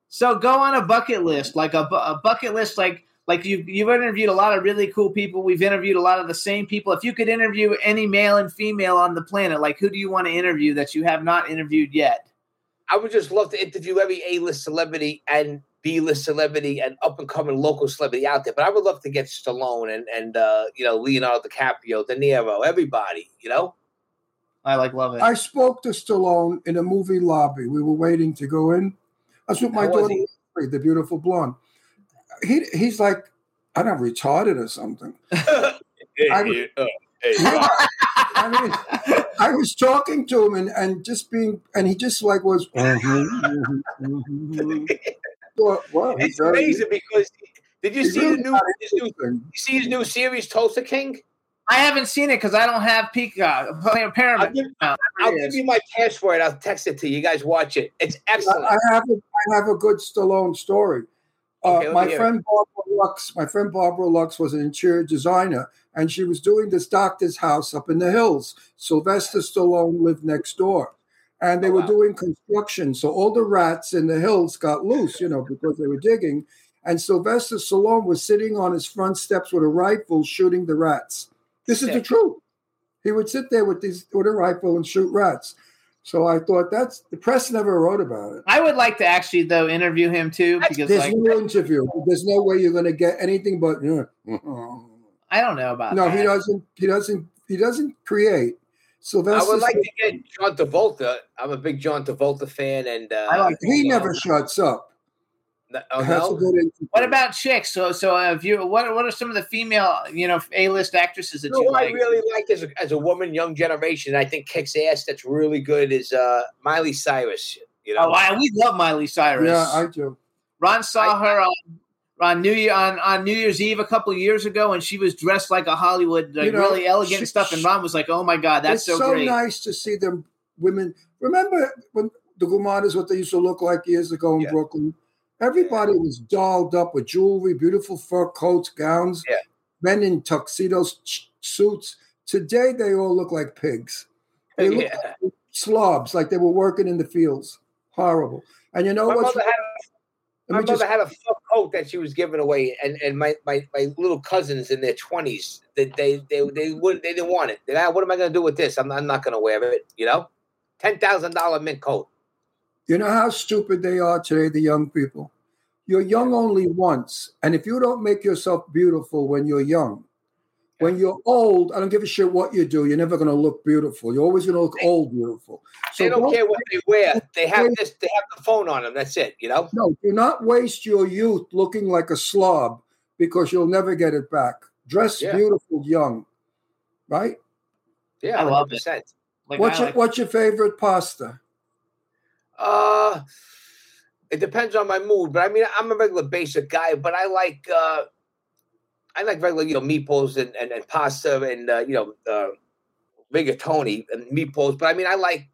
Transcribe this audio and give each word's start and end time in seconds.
So 0.07 0.35
go 0.39 0.57
on 0.59 0.75
a 0.75 0.81
bucket 0.81 1.23
list, 1.23 1.55
like 1.55 1.73
a, 1.75 1.85
bu- 1.85 1.95
a 1.95 2.19
bucket 2.23 2.53
list, 2.55 2.77
like 2.77 3.03
like 3.27 3.45
you 3.45 3.63
you've 3.67 3.89
interviewed 3.89 4.29
a 4.29 4.33
lot 4.33 4.57
of 4.57 4.63
really 4.63 4.87
cool 4.87 5.11
people. 5.11 5.43
We've 5.43 5.61
interviewed 5.61 5.97
a 5.97 6.01
lot 6.01 6.19
of 6.19 6.27
the 6.27 6.33
same 6.33 6.65
people. 6.65 6.93
If 6.93 7.03
you 7.03 7.13
could 7.13 7.29
interview 7.29 7.75
any 7.83 8.07
male 8.07 8.37
and 8.37 8.51
female 8.51 8.97
on 8.97 9.13
the 9.13 9.21
planet, 9.21 9.61
like 9.61 9.77
who 9.77 9.87
do 9.87 9.99
you 9.99 10.09
want 10.09 10.25
to 10.25 10.33
interview 10.33 10.73
that 10.73 10.95
you 10.95 11.03
have 11.03 11.23
not 11.23 11.47
interviewed 11.49 11.93
yet? 11.93 12.27
I 12.89 12.97
would 12.97 13.11
just 13.11 13.29
love 13.29 13.51
to 13.51 13.61
interview 13.61 13.99
every 13.99 14.23
A-list 14.27 14.63
celebrity 14.63 15.21
and 15.27 15.61
B-list 15.83 16.25
celebrity 16.25 16.81
and 16.81 16.97
up-and-coming 17.03 17.55
local 17.55 17.87
celebrity 17.87 18.25
out 18.25 18.43
there. 18.45 18.53
But 18.57 18.65
I 18.65 18.69
would 18.71 18.83
love 18.83 19.01
to 19.03 19.09
get 19.11 19.27
Stallone 19.27 19.93
and 19.93 20.07
and 20.11 20.35
uh, 20.35 20.65
you 20.75 20.83
know 20.85 20.97
Leonardo 20.97 21.47
DiCaprio, 21.47 22.07
De 22.07 22.15
Niro, 22.15 22.65
everybody. 22.65 23.29
You 23.41 23.49
know, 23.51 23.75
I 24.65 24.75
like 24.75 24.93
love 24.93 25.15
it. 25.15 25.21
I 25.21 25.33
spoke 25.33 25.81
to 25.83 25.89
Stallone 25.89 26.59
in 26.67 26.77
a 26.77 26.83
movie 26.83 27.19
lobby. 27.19 27.67
We 27.67 27.81
were 27.81 27.93
waiting 27.93 28.33
to 28.35 28.47
go 28.47 28.71
in. 28.71 28.95
That's 29.47 29.61
was 29.61 29.69
with 29.69 29.73
my 29.73 29.85
How 29.85 29.91
daughter, 29.93 30.13
he? 30.13 30.27
Lori, 30.55 30.69
the 30.69 30.79
beautiful 30.79 31.17
blonde. 31.17 31.55
He 32.43 32.65
he's 32.73 32.99
like, 32.99 33.25
I 33.75 33.83
don't 33.83 33.97
know, 33.99 34.03
retarded 34.07 34.57
or 34.57 34.67
something. 34.67 35.13
I 35.31 36.43
would- 36.43 36.69
uh, 36.77 36.85
hey, 37.21 37.33
I 38.35 38.47
mean, 38.47 39.23
I 39.39 39.51
was 39.51 39.75
talking 39.75 40.25
to 40.27 40.45
him 40.45 40.55
and, 40.55 40.69
and 40.69 41.03
just 41.03 41.31
being, 41.31 41.61
and 41.75 41.87
he 41.87 41.95
just 41.95 42.23
like 42.23 42.43
was. 42.43 42.67
Thought, 45.57 45.93
wow, 45.93 46.15
it's 46.17 46.39
amazing 46.39 46.87
because 46.89 47.29
did 47.81 47.95
you 47.95 48.03
he's 48.03 48.13
see 48.13 48.19
really 48.21 48.37
the 48.37 48.43
new? 48.43 48.59
His 48.79 48.93
new 48.93 49.11
you 49.25 49.41
see 49.55 49.79
his 49.79 49.87
new 49.87 50.05
series, 50.05 50.47
Tulsa 50.47 50.81
King? 50.81 51.19
I 51.69 51.75
haven't 51.75 52.07
seen 52.07 52.29
it 52.31 52.37
because 52.37 52.55
I 52.55 52.65
don't 52.65 52.81
have 52.81 53.11
Peacock. 53.13 53.67
I'll 53.85 54.11
Paramount. 54.11 54.55
give, 54.55 54.65
now. 54.81 54.95
I'll 55.19 55.35
give 55.35 55.53
you 55.53 55.63
my 55.63 55.79
password. 55.95 56.41
I'll 56.41 56.55
text 56.57 56.87
it 56.87 56.97
to 56.99 57.07
you. 57.07 57.17
You 57.17 57.21
guys 57.23 57.43
watch 57.43 57.77
it. 57.77 57.93
It's 57.99 58.17
excellent. 58.27 58.65
I 58.65 58.75
I 58.75 58.93
have 58.95 59.03
a, 59.09 59.13
I 59.51 59.55
have 59.55 59.67
a 59.67 59.75
good 59.75 59.97
Stallone 59.97 60.55
story. 60.55 61.03
Uh, 61.63 61.75
Okay, 61.77 61.87
let 61.87 61.93
my 61.93 62.05
hear 62.05 62.13
it. 62.13 62.17
friend 62.17 62.43
Barbara 62.45 62.95
Lux, 62.97 63.35
my 63.35 63.45
friend 63.45 63.71
Barbara 63.71 64.07
Lux 64.07 64.39
was 64.39 64.53
an 64.53 64.61
interior 64.61 65.03
designer, 65.03 65.69
and 65.93 66.11
she 66.11 66.23
was 66.23 66.39
doing 66.39 66.69
this 66.69 66.87
doctor's 66.87 67.37
house 67.37 67.73
up 67.73 67.89
in 67.89 67.99
the 67.99 68.09
hills. 68.11 68.55
Sylvester 68.77 69.39
Stallone 69.39 70.01
lived 70.01 70.23
next 70.23 70.57
door, 70.57 70.95
and 71.41 71.61
they 71.63 71.67
Oh, 71.67 71.73
were 71.73 71.81
wow. 71.81 71.87
doing 71.87 72.13
construction. 72.15 72.93
So 72.95 73.11
all 73.11 73.31
the 73.31 73.43
rats 73.43 73.93
in 73.93 74.07
the 74.07 74.19
hills 74.19 74.57
got 74.57 74.85
loose, 74.85 75.19
you 75.21 75.27
know, 75.29 75.43
because 75.47 75.77
they 75.77 75.85
were 75.87 75.99
digging. 75.99 76.45
And 76.85 76.99
Sylvester 76.99 77.57
Stallone 77.57 78.05
was 78.05 78.23
sitting 78.23 78.57
on 78.57 78.71
his 78.71 78.85
front 78.85 79.17
steps 79.17 79.51
with 79.51 79.61
a 79.63 79.67
rifle 79.67 80.23
shooting 80.23 80.65
the 80.65 80.75
rats. 80.75 81.29
This 81.69 81.83
is 81.83 81.89
the 81.93 82.01
truth. 82.01 82.37
He 83.03 83.11
would 83.11 83.29
sit 83.29 83.45
there 83.51 83.63
with 83.63 83.79
these 83.79 84.05
with 84.11 84.27
a 84.27 84.31
rifle 84.31 84.75
and 84.75 84.85
shoot 84.85 85.09
rats. 85.11 85.55
So 86.03 86.27
I 86.27 86.39
thought 86.39 86.71
that's 86.71 87.01
the 87.11 87.17
press 87.17 87.51
never 87.51 87.79
wrote 87.79 88.01
about 88.01 88.35
it. 88.37 88.43
I 88.47 88.59
would 88.59 88.75
like 88.75 88.97
to 88.97 89.05
actually 89.05 89.43
though 89.43 89.67
interview 89.69 90.09
him 90.09 90.31
too 90.31 90.59
because 90.61 90.87
There's 90.89 91.01
like 91.01 91.13
no 91.15 91.39
interview. 91.39 91.85
There's 92.07 92.25
no 92.25 92.41
way 92.41 92.57
you're 92.57 92.71
going 92.71 92.85
to 92.85 92.93
get 92.93 93.17
anything 93.19 93.59
but. 93.59 93.77
I 95.31 95.41
don't 95.41 95.55
know 95.57 95.73
about 95.73 95.95
No, 95.95 96.05
that. 96.05 96.17
he 96.17 96.23
doesn't. 96.23 96.63
He 96.73 96.87
doesn't. 96.87 97.27
He 97.47 97.57
doesn't 97.57 97.95
create. 98.03 98.55
Sylvester. 99.01 99.39
I 99.47 99.53
would 99.53 99.61
like 99.61 99.75
to 99.75 99.89
get 99.97 100.25
John 100.25 100.57
Travolta. 100.57 101.17
I'm 101.37 101.51
a 101.51 101.57
big 101.57 101.79
John 101.79 102.03
Travolta 102.03 102.49
fan, 102.49 102.87
and 102.87 103.13
uh, 103.13 103.27
I 103.29 103.37
like 103.41 103.57
he 103.61 103.87
never 103.87 104.13
shuts 104.13 104.59
up. 104.59 104.88
No, 105.71 105.81
oh, 105.91 105.99
a 106.01 106.07
no? 106.07 106.69
What 106.91 107.03
about 107.03 107.31
chicks? 107.31 107.71
So, 107.71 107.91
so 107.91 108.15
uh, 108.15 108.33
if 108.33 108.43
you, 108.43 108.65
what, 108.65 108.93
what 108.95 109.05
are 109.05 109.11
some 109.11 109.29
of 109.29 109.35
the 109.35 109.43
female, 109.43 109.99
you 110.11 110.27
know, 110.27 110.41
A-list 110.53 110.95
actresses 110.95 111.43
that 111.43 111.49
You 111.49 111.53
know 111.53 111.61
you 111.61 111.69
who 111.69 111.75
I 111.75 111.85
really 111.91 112.23
like 112.33 112.49
as 112.49 112.63
a, 112.63 112.69
as 112.81 112.91
a 112.91 112.97
woman, 112.97 113.35
young 113.35 113.53
generation. 113.53 114.15
I 114.15 114.25
think 114.25 114.47
kicks 114.47 114.75
ass. 114.75 115.05
That's 115.05 115.23
really 115.25 115.59
good. 115.59 115.91
Is 115.91 116.11
uh, 116.11 116.41
Miley 116.63 116.93
Cyrus. 116.93 117.59
You 117.85 117.93
know, 117.93 118.07
Oh, 118.07 118.11
I, 118.13 118.35
we 118.37 118.51
love 118.55 118.75
Miley 118.77 119.05
Cyrus. 119.05 119.47
Yeah, 119.49 119.69
I 119.71 119.85
do. 119.85 120.17
Ron 120.59 120.81
saw 120.81 121.15
I- 121.15 121.19
her 121.27 121.41
on 121.41 121.79
on 122.21 122.41
New 122.41 122.51
Year 122.51 122.73
on, 122.73 122.99
on 122.99 123.23
New 123.23 123.31
Year's 123.33 123.61
Eve 123.61 123.79
a 123.79 123.85
couple 123.85 124.11
years 124.13 124.45
ago, 124.45 124.73
and 124.73 124.83
she 124.83 124.97
was 124.97 125.15
dressed 125.15 125.49
like 125.49 125.67
a 125.67 125.75
Hollywood, 125.75 126.35
like 126.35 126.47
You 126.47 126.51
know, 126.51 126.59
really 126.59 126.85
elegant 126.87 127.19
she- 127.19 127.25
stuff. 127.25 127.53
And 127.53 127.63
Ron 127.63 127.81
was 127.83 127.93
like, 127.93 128.09
"Oh 128.09 128.23
my 128.23 128.37
god, 128.37 128.61
that's 128.61 128.85
so 128.85 128.97
great." 128.97 129.03
it's 129.03 129.05
so, 129.07 129.13
great." 129.13 129.25
nice 129.25 129.59
to 129.61 129.71
see 129.73 129.95
them 129.97 130.25
women. 130.57 130.93
Remember 131.21 131.71
when 131.93 132.09
the 132.39 132.45
Gumadas, 132.47 132.95
what 132.95 133.07
they 133.07 133.17
used 133.17 133.29
to 133.31 133.37
look 133.39 133.61
like 133.61 133.85
years 133.85 134.11
ago 134.11 134.35
in 134.35 134.41
Yeah. 134.41 134.51
Brooklyn? 134.51 134.93
Everybody 135.41 135.93
was 135.93 136.19
dolled 136.19 136.75
up 136.75 136.93
with 136.93 137.05
jewelry, 137.07 137.53
beautiful 137.53 137.97
fur 137.97 138.27
coats, 138.29 138.69
gowns, 138.69 139.23
Yeah. 139.29 139.35
men 139.81 140.03
in 140.03 140.21
tuxedos, 140.21 140.95
ch- 141.05 141.31
suits. 141.41 141.95
Today, 142.25 142.73
they 142.77 142.93
all 142.93 143.15
look 143.15 143.31
like 143.31 143.55
pigs. 143.55 144.07
They 144.57 144.69
look 144.69 144.83
yeah. 144.83 144.97
like 145.21 145.33
slobs, 145.51 146.13
like 146.13 146.29
they 146.29 146.37
were 146.37 146.51
working 146.51 146.87
in 146.87 146.97
the 146.97 147.05
fields. 147.05 147.59
Horrible. 147.91 148.43
And 148.73 148.85
you 148.85 148.93
know 148.93 149.07
My 149.09 149.15
what's 149.15 149.35
mother 149.35 149.45
had 149.45 149.55
let 150.49 150.55
my 150.55 150.59
me 150.61 150.65
just- 150.67 150.79
mother 150.79 150.91
had 150.91 150.99
a 150.99 151.07
fur 151.07 151.33
coat 151.51 151.71
that 151.73 151.89
she 151.89 151.97
was 151.97 152.13
giving 152.13 152.39
away, 152.39 152.75
and, 152.83 152.97
and 153.03 153.17
my, 153.17 153.35
my, 153.45 153.67
my 153.73 153.87
little 153.97 154.19
cousins 154.19 154.71
in 154.71 154.81
their 154.81 154.93
twenties, 154.95 155.61
they 155.75 155.85
they 155.95 156.21
they 156.29 156.41
they 156.49 156.71
wouldn't 156.73 157.03
they 157.03 157.13
didn't 157.13 157.31
want 157.31 157.51
it. 157.51 157.59
They, 157.67 157.75
"Ah, 157.75 157.89
what 157.91 158.03
am 158.03 158.11
I 158.11 158.15
going 158.17 158.29
to 158.31 158.33
do 158.33 158.41
with 158.41 158.57
this? 158.57 158.77
I'm, 158.77 158.91
I'm 158.91 159.05
not 159.07 159.23
going 159.23 159.33
to 159.33 159.39
wear 159.39 159.61
it. 159.71 159.85
You 159.95 160.07
know, 160.07 160.27
ten 160.79 160.97
thousand 160.99 161.33
dollar 161.35 161.59
mint 161.59 161.81
coat. 161.81 162.07
You 162.89 162.97
know 162.97 163.09
how 163.09 163.29
stupid 163.29 163.83
they 163.83 163.99
are 163.99 164.19
today, 164.19 164.49
the 164.49 164.59
young 164.59 164.89
people? 164.89 165.31
You're 165.85 166.01
young 166.01 166.33
only 166.33 166.67
once. 166.67 167.33
And 167.43 167.53
if 167.53 167.67
you 167.67 167.79
don't 167.79 168.01
make 168.01 168.23
yourself 168.23 168.65
beautiful 168.73 169.27
when 169.27 169.45
you're 169.45 169.61
young, 169.61 170.05
when 170.79 170.97
you're 170.97 171.19
old, 171.25 171.71
I 171.71 171.79
don't 171.79 171.89
give 171.89 172.01
a 172.01 172.07
shit 172.07 172.31
what 172.31 172.51
you 172.51 172.65
do, 172.65 172.85
you're 172.85 172.97
never 172.97 173.15
going 173.15 173.27
to 173.27 173.33
look 173.35 173.63
beautiful. 173.63 174.11
You're 174.11 174.23
always 174.23 174.45
going 174.47 174.55
to 174.55 174.61
look 174.61 174.77
old 174.81 175.11
beautiful. 175.11 175.61
So 175.93 176.03
they 176.03 176.09
don't 176.09 176.33
care 176.33 176.47
what 176.47 176.59
they 176.71 176.79
wear. 176.87 177.21
They 177.35 177.47
have 177.47 177.75
this. 177.75 177.93
They 177.99 178.09
have 178.15 178.23
the 178.35 178.41
phone 178.41 178.67
on 178.67 178.81
them. 178.83 178.95
That's 178.95 179.17
it. 179.17 179.35
You 179.39 179.49
know. 179.49 179.69
No, 179.71 179.95
do 180.01 180.11
not 180.11 180.43
waste 180.43 180.83
your 180.83 181.05
youth 181.05 181.45
looking 181.51 181.89
like 181.89 182.09
a 182.09 182.17
slob 182.17 182.81
because 183.19 183.51
you'll 183.51 183.67
never 183.67 183.93
get 183.93 184.15
it 184.15 184.31
back. 184.31 184.55
Dress 184.87 185.21
Yeah. 185.21 185.35
beautiful 185.35 185.83
young, 185.85 186.25
right? 187.07 187.37
Yeah, 188.21 188.39
I 188.39 188.43
love 188.43 188.71
it. 188.71 188.81
100%. 188.83 189.03
Like, 189.47 189.59
what's 189.59 189.77
I 189.77 189.79
your 189.79 189.85
like- 189.89 189.95
What's 189.95 190.17
your 190.17 190.27
favorite 190.27 190.77
pasta? 190.79 191.39
Uh, 192.59 193.21
it 194.29 194.39
depends 194.39 194.75
on 194.75 194.87
my 194.87 194.99
mood, 194.99 195.33
but 195.33 195.49
I 195.49 195.51
mean, 195.51 195.63
I'm 195.77 195.91
a 195.91 195.95
regular 195.95 196.23
basic 196.23 196.69
guy, 196.69 196.93
but 196.95 197.13
I 197.15 197.25
like 197.25 197.67
uh, 197.73 198.03
I 199.15 199.23
like 199.23 199.41
regular, 199.41 199.63
you 199.63 199.73
know, 199.73 199.81
meatballs 199.81 200.37
and, 200.37 200.55
and, 200.55 200.71
and 200.71 200.87
pasta 200.87 201.41
and 201.41 201.69
uh, 201.69 201.79
you 201.79 201.93
know, 201.93 202.13
uh, 202.31 202.49
rigatoni 203.33 204.05
and 204.11 204.25
meatballs, 204.25 204.77
but 204.77 204.87
I 204.87 204.93
mean, 204.93 205.07
I 205.07 205.15
like 205.15 205.47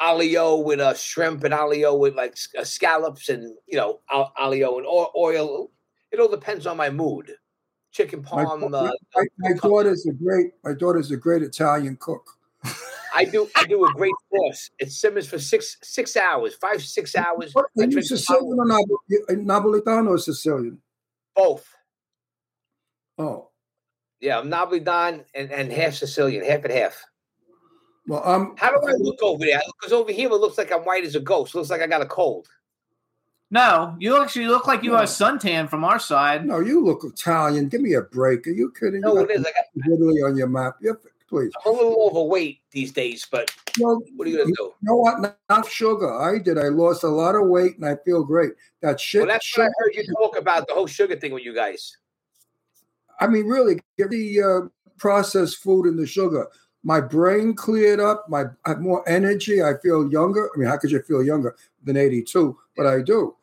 alio 0.00 0.56
with 0.56 0.80
uh, 0.80 0.94
shrimp 0.94 1.44
and 1.44 1.54
alio 1.54 1.94
with 1.96 2.14
like 2.14 2.36
uh, 2.58 2.64
scallops 2.64 3.28
and 3.28 3.56
you 3.66 3.78
know 3.78 4.00
al- 4.10 4.32
alio 4.38 4.78
and 4.78 4.86
o- 4.86 5.12
oil. 5.16 5.70
It 6.12 6.20
all 6.20 6.28
depends 6.28 6.66
on 6.66 6.76
my 6.76 6.90
mood. 6.90 7.32
Chicken 7.90 8.22
My, 8.32 8.44
palm. 8.44 8.70
my, 8.70 8.92
Uh, 9.16 9.24
my 9.38 9.52
daughter's 9.62 10.06
a 10.06 10.12
great. 10.12 10.52
My 10.62 10.74
daughter's 10.74 11.10
a 11.10 11.16
great 11.16 11.42
Italian 11.42 11.96
cook. 12.00 12.38
I 13.14 13.24
do. 13.24 13.48
I 13.54 13.64
do 13.64 13.84
a 13.84 13.92
great 13.92 14.12
sauce. 14.32 14.70
It 14.78 14.90
simmers 14.90 15.28
for 15.28 15.38
six 15.38 15.76
six 15.82 16.16
hours, 16.16 16.54
five 16.56 16.82
six 16.82 17.14
hours. 17.14 17.54
What, 17.54 17.66
I 17.78 17.84
are 17.84 17.86
you 17.88 18.02
Sicilian 18.02 18.58
or 18.58 18.66
Nab- 18.66 18.80
uh, 19.28 19.32
Napolitano 19.34 20.08
or 20.10 20.18
Sicilian? 20.18 20.80
both. 21.36 21.66
Oh, 23.18 23.50
Yeah, 24.20 24.40
I'm 24.40 24.50
Napolitan 24.50 25.24
and, 25.34 25.50
and 25.52 25.70
half 25.72 25.94
Sicilian, 25.94 26.44
half 26.44 26.64
and 26.64 26.72
half. 26.72 27.04
well, 28.08 28.22
I'm. 28.24 28.56
How 28.56 28.70
do 28.70 28.86
I 28.88 28.92
look 28.98 29.22
over 29.22 29.44
there? 29.44 29.60
Because 29.80 29.92
over 29.92 30.10
here 30.10 30.28
it 30.30 30.34
looks 30.34 30.58
like 30.58 30.72
I'm 30.72 30.82
white 30.82 31.04
as 31.04 31.14
a 31.14 31.20
ghost. 31.20 31.54
It 31.54 31.58
looks 31.58 31.70
like 31.70 31.82
I 31.82 31.86
got 31.86 32.02
a 32.02 32.06
cold. 32.06 32.48
No, 33.50 33.94
you 34.00 34.20
actually 34.20 34.48
look 34.48 34.66
like 34.66 34.82
you 34.82 34.90
No. 34.92 34.96
are 34.96 35.04
suntan 35.04 35.68
from 35.70 35.84
our 35.84 36.00
side. 36.00 36.44
No, 36.44 36.58
you 36.58 36.84
look 36.84 37.04
Italian. 37.04 37.68
Give 37.68 37.80
me 37.80 37.92
a 37.94 38.00
break. 38.00 38.46
Are 38.48 38.50
you 38.50 38.72
kidding? 38.72 39.00
No, 39.02 39.14
you 39.14 39.20
it 39.26 39.30
is. 39.30 39.46
I 39.46 39.52
got, 39.52 39.92
Italy 39.92 40.22
on 40.22 40.36
your 40.36 40.48
map. 40.48 40.76
Yeah, 40.80 40.92
please. 41.34 41.52
I'm 41.66 41.72
a 41.72 41.76
little 41.76 42.08
overweight 42.10 42.60
these 42.70 42.92
days, 42.92 43.26
but 43.30 43.50
No, 43.78 44.00
what 44.16 44.28
are 44.28 44.30
you 44.30 44.36
gonna 44.38 44.48
you 44.50 44.54
do? 44.56 44.74
know 44.82 44.96
what? 44.96 45.20
Not, 45.20 45.36
not 45.48 45.68
sugar. 45.68 46.12
I 46.20 46.38
did. 46.38 46.58
I 46.58 46.68
lost 46.68 47.02
a 47.02 47.08
lot 47.08 47.34
of 47.34 47.48
weight 47.48 47.76
and 47.76 47.86
I 47.86 47.96
feel 48.04 48.22
great. 48.22 48.52
That 48.82 49.00
shit. 49.00 49.22
Well, 49.22 49.28
that's 49.28 49.56
what 49.56 49.64
I 49.64 49.70
heard 49.78 49.94
you 49.94 50.04
talk 50.14 50.38
about 50.38 50.68
the 50.68 50.74
whole 50.74 50.86
sugar 50.86 51.16
thing 51.16 51.32
with 51.32 51.44
you 51.44 51.54
guys. 51.54 51.96
I 53.20 53.26
mean, 53.26 53.46
really, 53.46 53.80
give 53.98 54.10
the 54.10 54.42
uh, 54.42 54.60
processed 54.98 55.58
food 55.58 55.86
and 55.86 55.98
the 55.98 56.06
sugar. 56.06 56.46
My 56.84 57.00
brain 57.00 57.54
cleared 57.54 58.00
up. 58.00 58.26
My 58.28 58.44
I 58.64 58.70
have 58.70 58.80
more 58.80 59.08
energy. 59.08 59.62
I 59.62 59.74
feel 59.82 60.10
younger. 60.10 60.50
I 60.54 60.58
mean, 60.58 60.68
how 60.68 60.76
could 60.76 60.90
you 60.90 61.02
feel 61.02 61.22
younger 61.24 61.56
than 61.82 61.96
82? 61.96 62.56
But 62.76 62.86
I 62.86 63.00
do. 63.00 63.34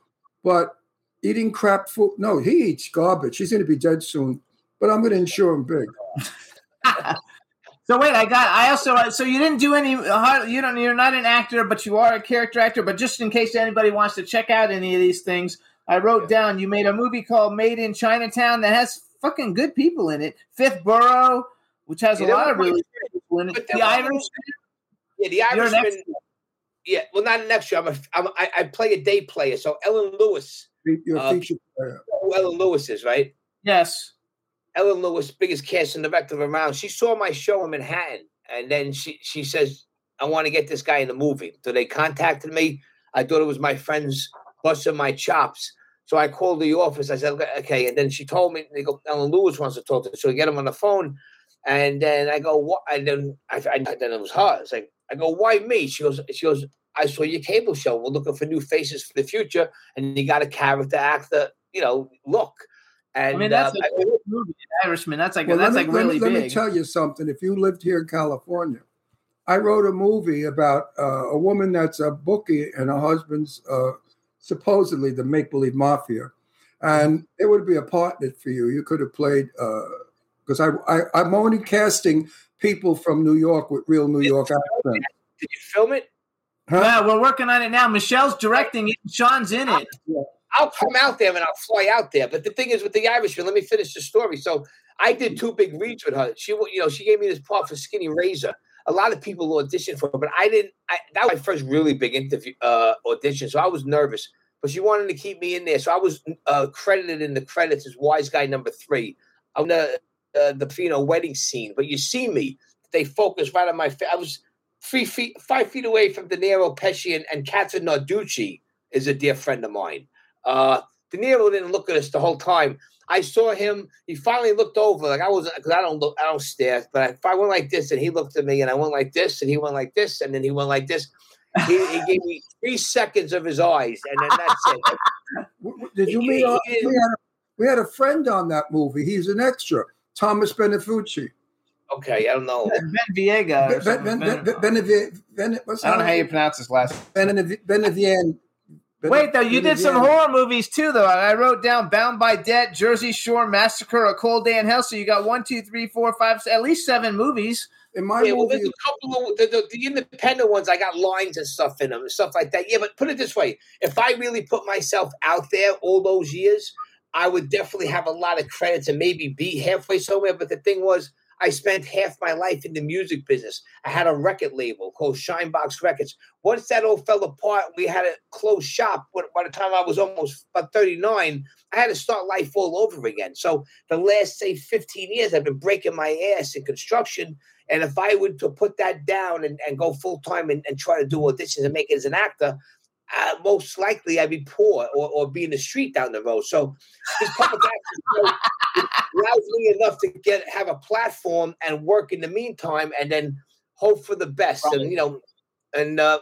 But 0.43 0.75
eating 1.23 1.51
crap 1.51 1.89
food. 1.89 2.13
No, 2.17 2.39
he 2.39 2.51
eats 2.51 2.89
garbage. 2.89 3.37
He's 3.37 3.51
going 3.51 3.63
to 3.63 3.67
be 3.67 3.77
dead 3.77 4.03
soon. 4.03 4.41
But 4.79 4.89
I'm 4.89 5.01
going 5.01 5.11
to 5.11 5.19
insure 5.19 5.53
him 5.53 5.63
big. 5.63 5.87
So 7.91 7.97
wait, 7.97 8.13
I 8.15 8.23
got. 8.23 8.47
I 8.47 8.69
also. 8.69 9.09
So 9.09 9.25
you 9.25 9.37
didn't 9.37 9.57
do 9.57 9.75
any. 9.75 9.95
uh, 9.95 10.43
You 10.45 10.61
don't. 10.61 10.77
You're 10.77 10.93
not 10.93 11.13
an 11.13 11.25
actor, 11.25 11.65
but 11.65 11.85
you 11.85 11.97
are 11.97 12.13
a 12.13 12.21
character 12.21 12.61
actor. 12.61 12.83
But 12.83 12.95
just 12.95 13.19
in 13.19 13.29
case 13.29 13.53
anybody 13.53 13.91
wants 13.91 14.15
to 14.15 14.23
check 14.23 14.49
out 14.49 14.71
any 14.71 14.95
of 14.95 15.01
these 15.01 15.23
things, 15.23 15.57
I 15.89 15.97
wrote 15.97 16.29
down. 16.29 16.57
You 16.57 16.69
made 16.69 16.85
a 16.85 16.93
movie 16.93 17.21
called 17.21 17.53
Made 17.53 17.79
in 17.79 17.93
Chinatown 17.93 18.61
that 18.61 18.73
has 18.73 19.01
fucking 19.21 19.55
good 19.55 19.75
people 19.75 20.09
in 20.09 20.21
it. 20.21 20.37
Fifth 20.53 20.85
Borough, 20.85 21.43
which 21.83 21.99
has 21.99 22.21
a 22.21 22.25
lot 22.27 22.49
of 22.49 22.59
really 22.59 22.81
good 22.81 23.11
people 23.11 23.39
in 23.41 23.49
it. 23.49 23.55
The 23.55 23.65
that 23.73 23.83
Irish. 23.83 24.23
Yeah, 25.19 25.27
the 25.27 25.35
You're 25.57 25.65
Irishman. 25.75 26.03
Yeah, 26.85 27.01
well, 27.13 27.25
not 27.25 27.41
an 27.41 27.51
extra. 27.51 27.79
I'm 27.79 27.87
a, 27.89 27.95
I'm, 28.13 28.27
I, 28.37 28.49
I 28.59 28.63
play 28.63 28.93
a 28.93 29.01
day 29.03 29.19
player. 29.19 29.57
So 29.57 29.79
Ellen 29.85 30.13
Lewis, 30.17 30.69
Your 30.85 31.17
Uh, 31.17 31.33
feature 31.33 31.55
player. 31.77 31.99
who 32.21 32.33
Ellen 32.37 32.57
Lewis 32.57 32.87
is, 32.89 33.03
right? 33.03 33.35
Yes. 33.63 34.13
Ellen 34.75 35.01
Lewis, 35.01 35.31
biggest 35.31 35.65
casting 35.67 36.01
director 36.01 36.35
of 36.35 36.41
around. 36.41 36.75
She 36.75 36.87
saw 36.87 37.15
my 37.15 37.31
show 37.31 37.63
in 37.65 37.71
Manhattan, 37.71 38.25
and 38.49 38.69
then 38.71 38.93
she 38.93 39.19
she 39.21 39.43
says, 39.43 39.85
"I 40.19 40.25
want 40.25 40.45
to 40.45 40.51
get 40.51 40.67
this 40.67 40.81
guy 40.81 40.97
in 40.97 41.07
the 41.07 41.13
movie." 41.13 41.53
So 41.63 41.71
they 41.71 41.85
contacted 41.85 42.53
me. 42.53 42.81
I 43.13 43.23
thought 43.23 43.41
it 43.41 43.45
was 43.45 43.59
my 43.59 43.75
friends 43.75 44.29
busting 44.63 44.95
my 44.95 45.11
chops. 45.11 45.73
So 46.05 46.17
I 46.17 46.27
called 46.27 46.61
the 46.61 46.73
office. 46.73 47.09
I 47.09 47.17
said, 47.17 47.33
"Okay," 47.59 47.87
and 47.87 47.97
then 47.97 48.09
she 48.09 48.25
told 48.25 48.53
me, 48.53 48.65
"They 48.73 48.83
go, 48.83 49.01
Ellen 49.07 49.31
Lewis 49.31 49.59
wants 49.59 49.75
to 49.75 49.83
talk 49.83 50.03
to." 50.05 50.09
me. 50.09 50.15
So 50.17 50.29
I 50.29 50.33
get 50.33 50.47
him 50.47 50.57
on 50.57 50.65
the 50.65 50.73
phone, 50.73 51.15
and 51.65 52.01
then 52.01 52.29
I 52.29 52.39
go, 52.39 52.57
"What?" 52.57 52.81
And 52.91 53.07
then 53.07 53.37
I, 53.49 53.57
I 53.57 53.79
then 53.99 54.11
it 54.13 54.21
was 54.21 54.31
her. 54.31 54.59
It's 54.61 54.71
like 54.71 54.89
I 55.11 55.15
go, 55.15 55.29
"Why 55.29 55.59
me?" 55.59 55.87
She 55.87 56.03
goes, 56.03 56.19
"She 56.31 56.45
goes." 56.45 56.65
I 56.97 57.05
saw 57.05 57.23
your 57.23 57.41
cable 57.41 57.73
show. 57.73 57.95
We're 57.95 58.09
looking 58.09 58.35
for 58.35 58.45
new 58.45 58.59
faces 58.59 59.03
for 59.05 59.13
the 59.15 59.23
future, 59.23 59.69
and 59.95 60.17
you 60.17 60.27
got 60.27 60.41
a 60.41 60.45
character 60.47 60.97
actor, 60.97 61.49
you 61.71 61.81
know, 61.81 62.09
look. 62.25 62.53
And 63.13 63.35
I 63.35 63.39
mean, 63.39 63.49
that's 63.49 63.75
uh, 63.75 63.79
a 63.79 64.03
good 64.03 64.19
movie, 64.25 64.53
The 64.53 64.87
Irishman. 64.87 65.19
That's 65.19 65.35
like 65.35 65.47
Well, 65.47 65.57
that's 65.57 65.75
let, 65.75 65.87
like 65.87 65.87
me, 65.87 65.93
let, 65.93 66.05
really 66.05 66.19
me, 66.19 66.39
let 66.39 66.43
me 66.43 66.49
tell 66.49 66.73
you 66.73 66.83
something. 66.83 67.27
If 67.27 67.41
you 67.41 67.55
lived 67.55 67.83
here 67.83 67.99
in 67.99 68.07
California, 68.07 68.79
I 69.47 69.57
wrote 69.57 69.85
a 69.85 69.91
movie 69.91 70.43
about 70.45 70.91
uh, 70.97 71.29
a 71.29 71.37
woman 71.37 71.71
that's 71.73 71.99
a 71.99 72.11
bookie 72.11 72.71
and 72.77 72.89
her 72.89 72.99
husband's 72.99 73.61
uh, 73.69 73.91
supposedly 74.39 75.11
the 75.11 75.23
make 75.23 75.51
believe 75.51 75.75
mafia. 75.75 76.31
And 76.81 77.27
it 77.37 77.45
would 77.45 77.67
be 77.67 77.75
a 77.75 77.81
partner 77.81 78.31
for 78.31 78.49
you. 78.49 78.69
You 78.69 78.83
could 78.83 79.01
have 79.01 79.13
played, 79.13 79.49
because 80.45 80.59
I, 80.59 80.69
I, 80.87 81.01
I'm 81.13 81.33
only 81.33 81.59
casting 81.59 82.29
people 82.59 82.95
from 82.95 83.23
New 83.23 83.35
York 83.35 83.69
with 83.69 83.83
real 83.87 84.07
New 84.07 84.21
York 84.21 84.49
accents. 84.49 85.07
Did 85.39 85.49
you 85.51 85.59
film 85.73 85.93
it? 85.93 86.09
Yeah, 86.71 87.05
we're 87.05 87.19
working 87.19 87.49
on 87.49 87.61
it 87.61 87.69
now. 87.69 87.87
Michelle's 87.87 88.37
directing 88.37 88.87
it. 88.89 88.95
Sean's 89.09 89.51
in 89.51 89.67
it. 89.67 89.87
I'll 90.53 90.71
come 90.71 90.95
out 90.99 91.19
there 91.19 91.29
and 91.29 91.39
I'll 91.39 91.55
fly 91.55 91.89
out 91.91 92.11
there. 92.11 92.27
But 92.27 92.43
the 92.43 92.51
thing 92.51 92.71
is 92.71 92.83
with 92.83 92.93
the 92.93 93.07
Irishman, 93.07 93.45
let 93.45 93.55
me 93.55 93.61
finish 93.61 93.93
the 93.93 94.01
story. 94.01 94.37
So 94.37 94.65
I 94.99 95.13
did 95.13 95.39
two 95.39 95.53
big 95.53 95.79
reads 95.79 96.05
with 96.05 96.15
her. 96.15 96.33
She, 96.37 96.51
you 96.51 96.79
know, 96.79 96.89
she 96.89 97.05
gave 97.05 97.19
me 97.19 97.27
this 97.27 97.39
part 97.39 97.67
for 97.67 97.75
Skinny 97.75 98.09
Razor. 98.09 98.53
A 98.87 98.91
lot 98.91 99.13
of 99.13 99.21
people 99.21 99.49
auditioned 99.49 99.99
for 99.99 100.09
her, 100.11 100.17
but 100.17 100.29
I 100.37 100.49
didn't. 100.49 100.73
I, 100.89 100.97
that 101.13 101.25
was 101.25 101.33
my 101.33 101.39
first 101.39 101.63
really 101.65 101.93
big 101.93 102.15
interview 102.15 102.53
uh, 102.61 102.93
audition, 103.05 103.49
so 103.49 103.59
I 103.59 103.67
was 103.67 103.85
nervous. 103.85 104.27
But 104.61 104.71
she 104.71 104.79
wanted 104.79 105.07
to 105.07 105.13
keep 105.13 105.39
me 105.39 105.55
in 105.55 105.65
there, 105.65 105.79
so 105.79 105.93
I 105.93 105.97
was 105.97 106.23
uh, 106.47 106.67
credited 106.73 107.21
in 107.21 107.33
the 107.33 107.41
credits 107.41 107.85
as 107.87 107.95
Wise 107.97 108.29
Guy 108.29 108.47
number 108.47 108.71
three 108.71 109.17
on 109.55 109.67
the 109.67 109.99
uh, 110.35 110.53
the 110.53 110.87
know 110.89 111.01
wedding 111.01 111.35
scene. 111.35 111.73
But 111.75 111.87
you 111.87 111.97
see 111.97 112.27
me, 112.27 112.57
they 112.91 113.03
focus 113.03 113.53
right 113.53 113.69
on 113.69 113.77
my 113.77 113.89
face. 113.89 114.09
I 114.11 114.15
was 114.15 114.39
three 114.81 115.05
feet, 115.05 115.39
five 115.41 115.69
feet 115.69 115.85
away 115.85 116.11
from 116.11 116.27
De 116.27 116.37
Niro, 116.37 116.75
Pesci, 116.75 117.15
and, 117.15 117.25
and 117.31 117.45
Kathrine 117.45 117.85
Narducci 117.85 118.61
is 118.91 119.07
a 119.07 119.13
dear 119.13 119.35
friend 119.35 119.63
of 119.63 119.71
mine. 119.71 120.07
Uh, 120.45 120.81
De 121.11 121.17
Niro 121.17 121.51
didn't 121.51 121.71
look 121.71 121.89
at 121.89 121.95
us 121.97 122.09
the 122.09 122.19
whole 122.19 122.37
time. 122.37 122.77
I 123.09 123.21
saw 123.21 123.53
him. 123.53 123.89
He 124.07 124.15
finally 124.15 124.53
looked 124.53 124.77
over, 124.77 125.07
like 125.07 125.19
I 125.19 125.27
was, 125.27 125.49
because 125.53 125.71
I 125.71 125.81
don't 125.81 125.99
look, 125.99 126.15
I 126.19 126.23
don't 126.23 126.41
stare. 126.41 126.85
But 126.93 127.09
if 127.11 127.25
I 127.25 127.35
went 127.35 127.49
like 127.49 127.69
this, 127.69 127.91
and 127.91 127.99
he 127.99 128.09
looked 128.09 128.37
at 128.37 128.45
me, 128.45 128.61
and 128.61 128.71
I 128.71 128.73
went 128.73 128.91
like 128.93 129.11
this, 129.11 129.41
and 129.41 129.49
he 129.49 129.57
went 129.57 129.73
like 129.73 129.93
this, 129.95 130.21
and 130.21 130.33
then 130.33 130.43
he 130.43 130.51
went 130.51 130.69
like 130.69 130.87
this. 130.87 131.07
He, 131.67 131.77
he 131.87 131.99
gave 132.05 132.23
me 132.23 132.41
three 132.61 132.77
seconds 132.77 133.33
of 133.33 133.43
his 133.43 133.59
eyes, 133.59 133.99
and 134.09 134.17
then 134.21 134.37
that's 134.37 134.67
it. 134.67 134.81
W- 135.63 135.77
w- 135.77 135.91
Did 135.95 136.09
you 136.09 136.21
meet? 136.21 136.45
uh, 136.45 136.57
we, 136.67 136.71
had 136.81 136.87
a, 136.87 137.15
we 137.57 137.67
had 137.67 137.79
a 137.79 137.85
friend 137.85 138.27
on 138.29 138.47
that 138.49 138.65
movie. 138.71 139.03
He's 139.03 139.27
an 139.27 139.39
extra, 139.41 139.83
Thomas 140.15 140.53
Benefucci. 140.53 141.29
Okay, 141.97 142.29
I 142.29 142.33
don't 142.33 142.45
know. 142.45 142.69
Ben 142.69 143.15
Viega. 143.15 143.67
or 143.67 143.69
Ben, 143.71 143.81
something. 143.81 144.19
ben, 144.19 144.43
ben, 144.43 144.61
ben, 144.61 144.75
Benevi- 144.75 145.21
Ben- 145.35 145.59
what's 145.65 145.83
I 145.83 145.89
don't 145.89 145.99
know 145.99 146.05
how 146.05 146.11
you 146.13 146.25
pronounce 146.25 146.57
his 146.59 146.69
last. 146.69 147.13
Benevi- 147.13 147.61
Benevian. 147.65 148.37
Wait, 149.03 149.33
though, 149.33 149.41
you 149.41 149.61
did 149.61 149.79
some 149.79 149.95
Benevian. 149.95 150.11
horror 150.11 150.31
movies 150.31 150.69
too, 150.69 150.91
though. 150.91 151.05
I 151.05 151.33
wrote 151.33 151.63
down 151.63 151.89
Bound 151.89 152.19
by 152.19 152.35
Debt, 152.35 152.73
Jersey 152.75 153.11
Shore 153.11 153.47
Massacre, 153.47 154.05
A 154.05 154.13
Cold 154.13 154.45
Day 154.45 154.59
in 154.59 154.67
Hell. 154.67 154.83
So 154.83 154.95
you 154.95 155.05
got 155.05 155.25
one, 155.25 155.43
two, 155.43 155.61
three, 155.63 155.87
four, 155.87 156.13
five, 156.19 156.41
at 156.47 156.61
least 156.61 156.85
seven 156.85 157.15
movies. 157.17 157.67
In 157.93 158.05
my 158.05 158.21
Yeah, 158.21 158.33
well, 158.33 158.47
there's 158.47 158.67
a 158.67 158.71
couple 158.85 159.31
of 159.31 159.37
the, 159.37 159.47
the, 159.47 159.67
the 159.71 159.85
independent 159.85 160.51
ones. 160.51 160.69
I 160.69 160.77
got 160.77 160.97
lines 160.97 161.35
and 161.35 161.47
stuff 161.47 161.81
in 161.81 161.89
them 161.89 162.01
and 162.01 162.11
stuff 162.11 162.31
like 162.35 162.51
that. 162.51 162.65
Yeah, 162.69 162.77
but 162.79 162.95
put 162.95 163.09
it 163.09 163.17
this 163.17 163.35
way: 163.35 163.59
if 163.81 163.97
I 163.97 164.11
really 164.13 164.43
put 164.43 164.65
myself 164.65 165.11
out 165.23 165.47
there 165.51 165.73
all 165.81 166.01
those 166.01 166.33
years, 166.33 166.71
I 167.13 167.27
would 167.27 167.49
definitely 167.49 167.87
have 167.87 168.07
a 168.07 168.11
lot 168.11 168.39
of 168.39 168.47
credits 168.49 168.87
and 168.87 168.99
maybe 168.99 169.29
be 169.29 169.59
halfway 169.59 169.99
somewhere. 169.99 170.33
But 170.33 170.49
the 170.49 170.57
thing 170.57 170.85
was, 170.85 171.11
I 171.41 171.49
spent 171.49 171.85
half 171.85 172.17
my 172.21 172.33
life 172.33 172.65
in 172.65 172.73
the 172.73 172.81
music 172.81 173.25
business. 173.25 173.63
I 173.83 173.89
had 173.89 174.07
a 174.07 174.15
record 174.15 174.53
label 174.53 174.91
called 174.91 175.15
Shinebox 175.15 175.81
Records. 175.81 176.15
Once 176.43 176.67
that 176.67 176.83
all 176.83 176.97
fell 176.97 177.23
apart, 177.23 177.65
we 177.75 177.87
had 177.87 178.05
a 178.05 178.13
close 178.29 178.63
shop. 178.63 179.07
By 179.13 179.43
the 179.43 179.49
time 179.49 179.73
I 179.73 179.81
was 179.81 179.97
almost 179.97 180.45
about 180.53 180.71
39, 180.71 181.43
I 181.73 181.75
had 181.75 181.87
to 181.87 181.95
start 181.95 182.27
life 182.27 182.51
all 182.55 182.77
over 182.77 183.07
again. 183.07 183.35
So 183.35 183.65
the 183.89 183.97
last, 183.97 184.37
say, 184.37 184.55
15 184.55 185.09
years, 185.11 185.33
I've 185.33 185.43
been 185.43 185.57
breaking 185.57 185.95
my 185.95 186.35
ass 186.37 186.55
in 186.55 186.63
construction. 186.63 187.37
And 187.69 187.81
if 187.81 187.97
I 187.97 188.15
were 188.15 188.33
to 188.33 188.49
put 188.49 188.77
that 188.77 189.05
down 189.05 189.43
and, 189.43 189.59
and 189.67 189.79
go 189.79 189.93
full 189.93 190.19
time 190.19 190.49
and, 190.49 190.63
and 190.67 190.77
try 190.77 190.99
to 190.99 191.07
do 191.07 191.17
auditions 191.19 191.63
and 191.63 191.73
make 191.73 191.89
it 191.89 191.95
as 191.95 192.05
an 192.05 192.13
actor, 192.13 192.57
uh, 193.17 193.35
most 193.43 193.77
likely 193.77 194.19
I'd 194.19 194.29
be 194.29 194.45
poor 194.49 194.87
or, 194.95 195.09
or 195.09 195.31
be 195.31 195.43
in 195.43 195.49
the 195.51 195.57
street 195.57 195.93
down 195.93 196.11
the 196.11 196.21
road. 196.23 196.45
So 196.45 196.75
this 197.19 197.29
public 197.37 197.61
show 197.63 198.23
allows 198.23 199.45
me 199.57 199.73
enough 199.77 199.97
to 199.99 200.07
get 200.23 200.47
have 200.49 200.67
a 200.67 200.75
platform 200.75 201.55
and 201.65 201.83
work 201.83 202.11
in 202.11 202.21
the 202.21 202.27
meantime, 202.27 202.91
and 202.99 203.11
then 203.11 203.37
hope 203.73 204.05
for 204.05 204.15
the 204.15 204.27
best. 204.27 204.65
And 204.71 204.89
you 204.89 204.95
know, 204.97 205.21
and 205.75 205.99
uh, 205.99 206.19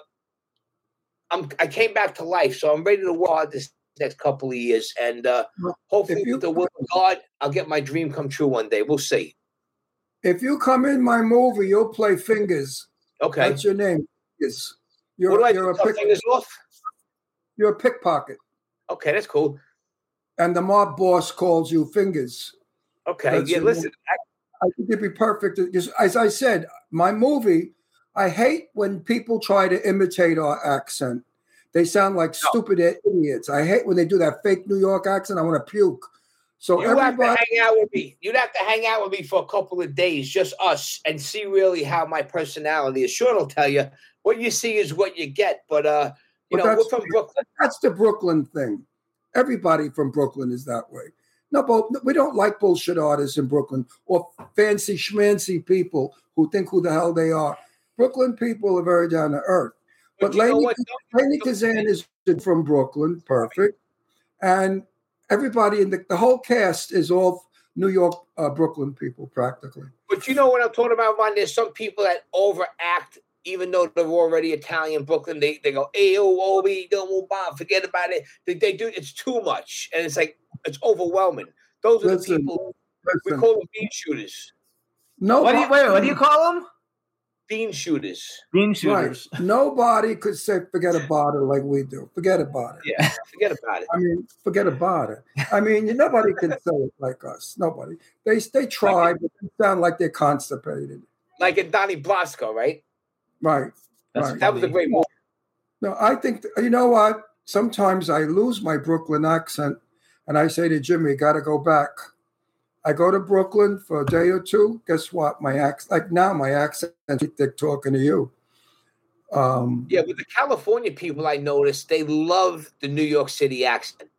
I'm 1.32 1.50
I 1.60 1.68
came 1.68 1.94
back 1.94 2.16
to 2.16 2.24
life, 2.24 2.58
so 2.58 2.74
I'm 2.74 2.84
ready 2.84 3.04
to 3.04 3.14
work 3.14 3.30
hard 3.30 3.52
this 3.52 3.70
next 4.00 4.18
couple 4.18 4.50
of 4.50 4.56
years, 4.56 4.94
and 5.02 5.28
uh, 5.28 5.46
hopefully 5.88 6.24
you- 6.26 6.34
with 6.34 6.42
the 6.42 6.50
will 6.50 6.70
of 6.80 6.88
God, 6.94 7.18
I'll 7.42 7.52
get 7.52 7.68
my 7.68 7.80
dream 7.82 8.12
come 8.12 8.30
true 8.30 8.48
one 8.48 8.70
day. 8.70 8.82
We'll 8.82 8.98
see. 8.98 9.36
if 10.24 10.42
you 10.42 10.58
come 10.58 10.86
in 10.86 11.02
my 11.02 11.22
movie, 11.22 11.68
you'll 11.68 11.90
play 11.90 12.16
Fingers. 12.16 12.88
Okay. 13.22 13.50
That's 13.50 13.64
your 13.64 13.74
name. 13.74 14.08
Fingers. 14.40 14.76
You're, 15.18 15.32
what 15.32 15.40
do 15.40 15.44
I 15.44 15.50
you're, 15.50 15.74
do? 15.74 15.80
a 15.82 15.86
pick, 15.86 15.98
fingers 15.98 16.22
off? 16.32 16.48
You're 17.60 17.72
a 17.72 17.76
pickpocket. 17.76 18.38
Okay, 18.90 19.12
that's 19.12 19.28
cool. 19.28 19.60
And 20.38 20.56
the 20.56 20.62
mob 20.62 20.96
boss 20.96 21.32
calls 21.32 21.72
you 21.72 21.86
Fingers. 21.86 22.56
Okay, 23.06 23.32
That's 23.32 23.52
yeah. 23.52 23.60
Listen, 23.60 23.92
I, 24.08 24.66
I 24.66 24.70
think 24.78 24.90
it'd 24.90 25.02
be 25.02 25.10
perfect. 25.10 25.60
As 26.00 26.16
I 26.16 26.30
said, 26.30 26.68
my 26.90 27.12
movie, 27.12 27.74
I 28.16 28.30
hate 28.30 28.70
when 28.74 29.02
people 29.02 29.40
try 29.40 29.68
to 29.68 29.88
imitate 29.88 30.38
our 30.38 30.66
accent. 30.66 31.24
They 31.74 31.86
sound 31.86 32.16
like 32.16 32.34
stupid 32.34 32.80
idiots. 32.80 33.50
I 33.50 33.66
hate 33.66 33.86
when 33.86 33.98
they 33.98 34.06
do 34.06 34.18
that 34.20 34.42
fake 34.42 34.68
New 34.68 34.80
York 34.80 35.06
accent. 35.06 35.38
I 35.38 35.42
want 35.44 35.64
to 35.64 35.70
puke. 35.70 36.06
So 36.58 36.82
You 36.82 36.90
have 36.90 36.98
to 36.98 37.04
everybody, 37.04 37.42
hang 37.52 37.68
out 37.68 37.76
with 37.78 37.90
me. 37.94 38.18
You'd 38.22 38.36
have 38.36 38.52
to 38.54 38.60
hang 38.60 38.86
out 38.86 39.04
with 39.04 39.12
me 39.12 39.24
for 39.24 39.42
a 39.42 39.46
couple 39.46 39.82
of 39.82 39.96
days, 39.96 40.30
just 40.30 40.54
us, 40.62 41.00
and 41.06 41.22
see 41.22 41.46
really 41.46 41.84
how 41.84 42.06
my 42.06 42.22
personality 42.22 43.04
is. 43.04 43.12
Sean 43.12 43.36
will 43.36 43.48
tell 43.48 43.68
you 43.68 43.90
what 44.24 44.40
you 44.40 44.52
see 44.52 44.78
is 44.78 44.94
what 44.94 45.18
you 45.18 45.28
get. 45.28 45.64
But 45.70 45.86
uh, 45.86 46.12
you 46.50 46.58
But 46.58 46.64
know, 46.64 46.64
we're 46.72 46.76
that's- 46.78 46.90
from 46.90 47.04
Brooklyn. 47.10 47.46
that's 47.60 47.80
the 47.80 47.92
Brooklyn 47.92 48.46
thing. 48.46 48.86
Everybody 49.36 49.90
from 49.90 50.12
Brooklyn 50.12 50.52
is 50.52 50.66
that 50.66 50.92
way. 50.92 51.04
No, 51.52 51.64
but 51.64 52.04
we 52.06 52.14
don't 52.14 52.36
like 52.36 52.60
bullshit 52.60 52.98
artists 52.98 53.38
in 53.38 53.48
Brooklyn 53.48 53.86
or 54.06 54.28
fancy 54.56 54.96
schmancy 54.98 55.64
people 55.66 56.16
who 56.36 56.50
think 56.52 56.70
who 56.70 56.82
the 56.82 56.92
hell 56.92 57.14
they 57.14 57.32
are. 57.32 57.58
Brooklyn 57.98 58.36
people 58.36 58.78
are 58.78 58.84
very 58.84 59.10
down 59.10 59.32
to 59.32 59.42
earth. 59.46 59.74
But 60.20 60.36
Lainey. 60.36 60.68
Lainie 61.14 61.40
Kazan 61.42 61.88
is 61.88 62.06
from 62.42 62.64
Brooklyn, 62.64 63.22
perfect. 63.26 63.80
And 64.42 64.84
everybody 65.30 65.82
in 65.82 65.90
the, 65.90 66.06
the 66.10 66.18
whole 66.18 66.38
cast 66.40 66.92
is 66.92 67.10
all 67.10 67.46
New 67.76 67.88
York, 67.88 68.14
uh, 68.38 68.50
Brooklyn 68.50 68.94
people 68.94 69.28
practically. 69.28 69.88
But 70.10 70.28
you 70.28 70.34
know 70.36 70.50
what 70.50 70.62
I'm 70.62 70.72
talking 70.72 70.92
about, 70.92 71.18
Ron? 71.18 71.36
There's 71.36 71.54
some 71.54 71.72
people 71.74 72.04
that 72.04 72.26
overact, 72.34 73.18
even 73.46 73.72
though 73.72 73.88
they're 73.96 74.06
already 74.06 74.52
Italian 74.52 75.04
Brooklyn. 75.04 75.40
They 75.40 75.60
they 75.64 75.72
go, 75.72 75.90
"Hey, 75.94 76.18
oh, 76.18 76.38
oh, 76.42 76.62
we 76.64 76.88
don't 76.90 77.10
move 77.10 77.26
on, 77.32 77.56
forget 77.56 77.84
about 77.86 78.12
it." 78.12 78.24
They, 78.46 78.54
they 78.56 78.74
do. 78.74 78.88
It's 78.96 79.14
too 79.14 79.42
much, 79.42 79.90
and 79.96 80.06
it's 80.06 80.18
like 80.18 80.38
it's 80.66 80.80
overwhelming. 80.84 81.48
Those 81.82 82.04
are 82.04 82.08
Listen, 82.16 82.34
the 82.34 82.40
people 82.40 82.76
we 83.26 83.32
call 83.38 83.54
them 83.60 83.68
bean 83.74 83.90
shooters. 83.92 84.54
no, 85.20 85.42
What 85.42 85.54
do 85.54 85.60
you 85.60 85.70
wait? 85.70 85.90
What 85.90 86.02
do 86.02 86.08
you 86.08 86.16
call 86.16 86.54
them? 86.54 86.66
Bean 87.48 87.72
shooters. 87.72 88.30
Bean 88.54 88.70
Right. 88.70 88.78
shooters. 88.78 89.28
Nobody 89.40 90.16
could 90.16 90.38
say 90.38 90.60
forget 90.72 90.94
about 90.96 91.34
it 91.34 91.40
like 91.40 91.64
we 91.64 91.82
do. 91.82 92.08
Forget 92.14 92.40
about 92.42 92.76
it. 92.78 92.82
Yeah, 92.86 93.10
forget 93.34 93.52
about 93.64 93.82
it. 93.82 93.88
I 93.92 93.98
mean, 93.98 94.28
forget 94.44 94.68
about 94.68 95.10
it. 95.10 95.24
I 95.52 95.60
mean, 95.60 95.98
nobody 95.98 96.34
can 96.34 96.52
say 96.52 96.76
it 96.76 96.94
like 97.00 97.24
us. 97.24 97.56
Nobody. 97.58 97.96
They 98.26 98.38
they 98.54 98.68
try, 98.68 99.14
but 99.14 99.32
they 99.42 99.50
sound 99.60 99.82
like 99.82 99.98
they're 99.98 100.10
constipated. 100.10 101.02
Like 101.40 101.58
in 101.58 101.72
Donnie 101.72 101.96
Brasco, 102.00 102.54
right? 102.54 102.84
Right. 103.42 103.72
That's 104.14 104.32
right. 104.32 104.40
That 104.40 104.54
was 104.54 104.64
a 104.64 104.68
great 104.68 104.90
movie. 104.90 105.06
No, 105.82 105.96
I 106.00 106.16
think 106.16 106.44
you 106.58 106.70
know 106.70 106.88
what. 106.88 107.22
Sometimes 107.46 108.10
I 108.10 108.20
lose 108.20 108.62
my 108.62 108.78
Brooklyn 108.78 109.26
accent, 109.26 109.78
and 110.28 110.38
I 110.38 110.48
say 110.48 110.68
to 110.70 110.80
Jimmy, 110.80 111.16
"Got 111.16 111.34
to 111.34 111.42
go 111.42 111.58
back." 111.58 111.90
I 112.86 112.94
go 112.94 113.12
to 113.12 113.20
Brooklyn 113.20 113.80
for 113.80 114.02
a 114.02 114.06
day 114.06 114.30
or 114.30 114.40
two. 114.40 114.82
Guess 114.88 115.12
what? 115.12 115.42
My 115.42 115.58
accent, 115.58 115.92
like 115.92 116.12
now, 116.12 116.34
my 116.34 116.52
accent 116.52 116.94
is 117.10 117.30
thick 117.38 117.58
talking 117.58 117.94
to 117.94 118.00
you. 118.00 118.32
Um, 119.32 119.86
Yeah, 119.90 120.02
with 120.08 120.18
the 120.18 120.26
California 120.26 120.92
people, 120.92 121.28
I 121.28 121.38
noticed 121.38 121.90
they 121.90 122.04
love 122.04 122.72
the 122.80 122.88
New 122.88 123.04
York 123.04 123.30
City 123.30 123.66
accent. 123.66 124.10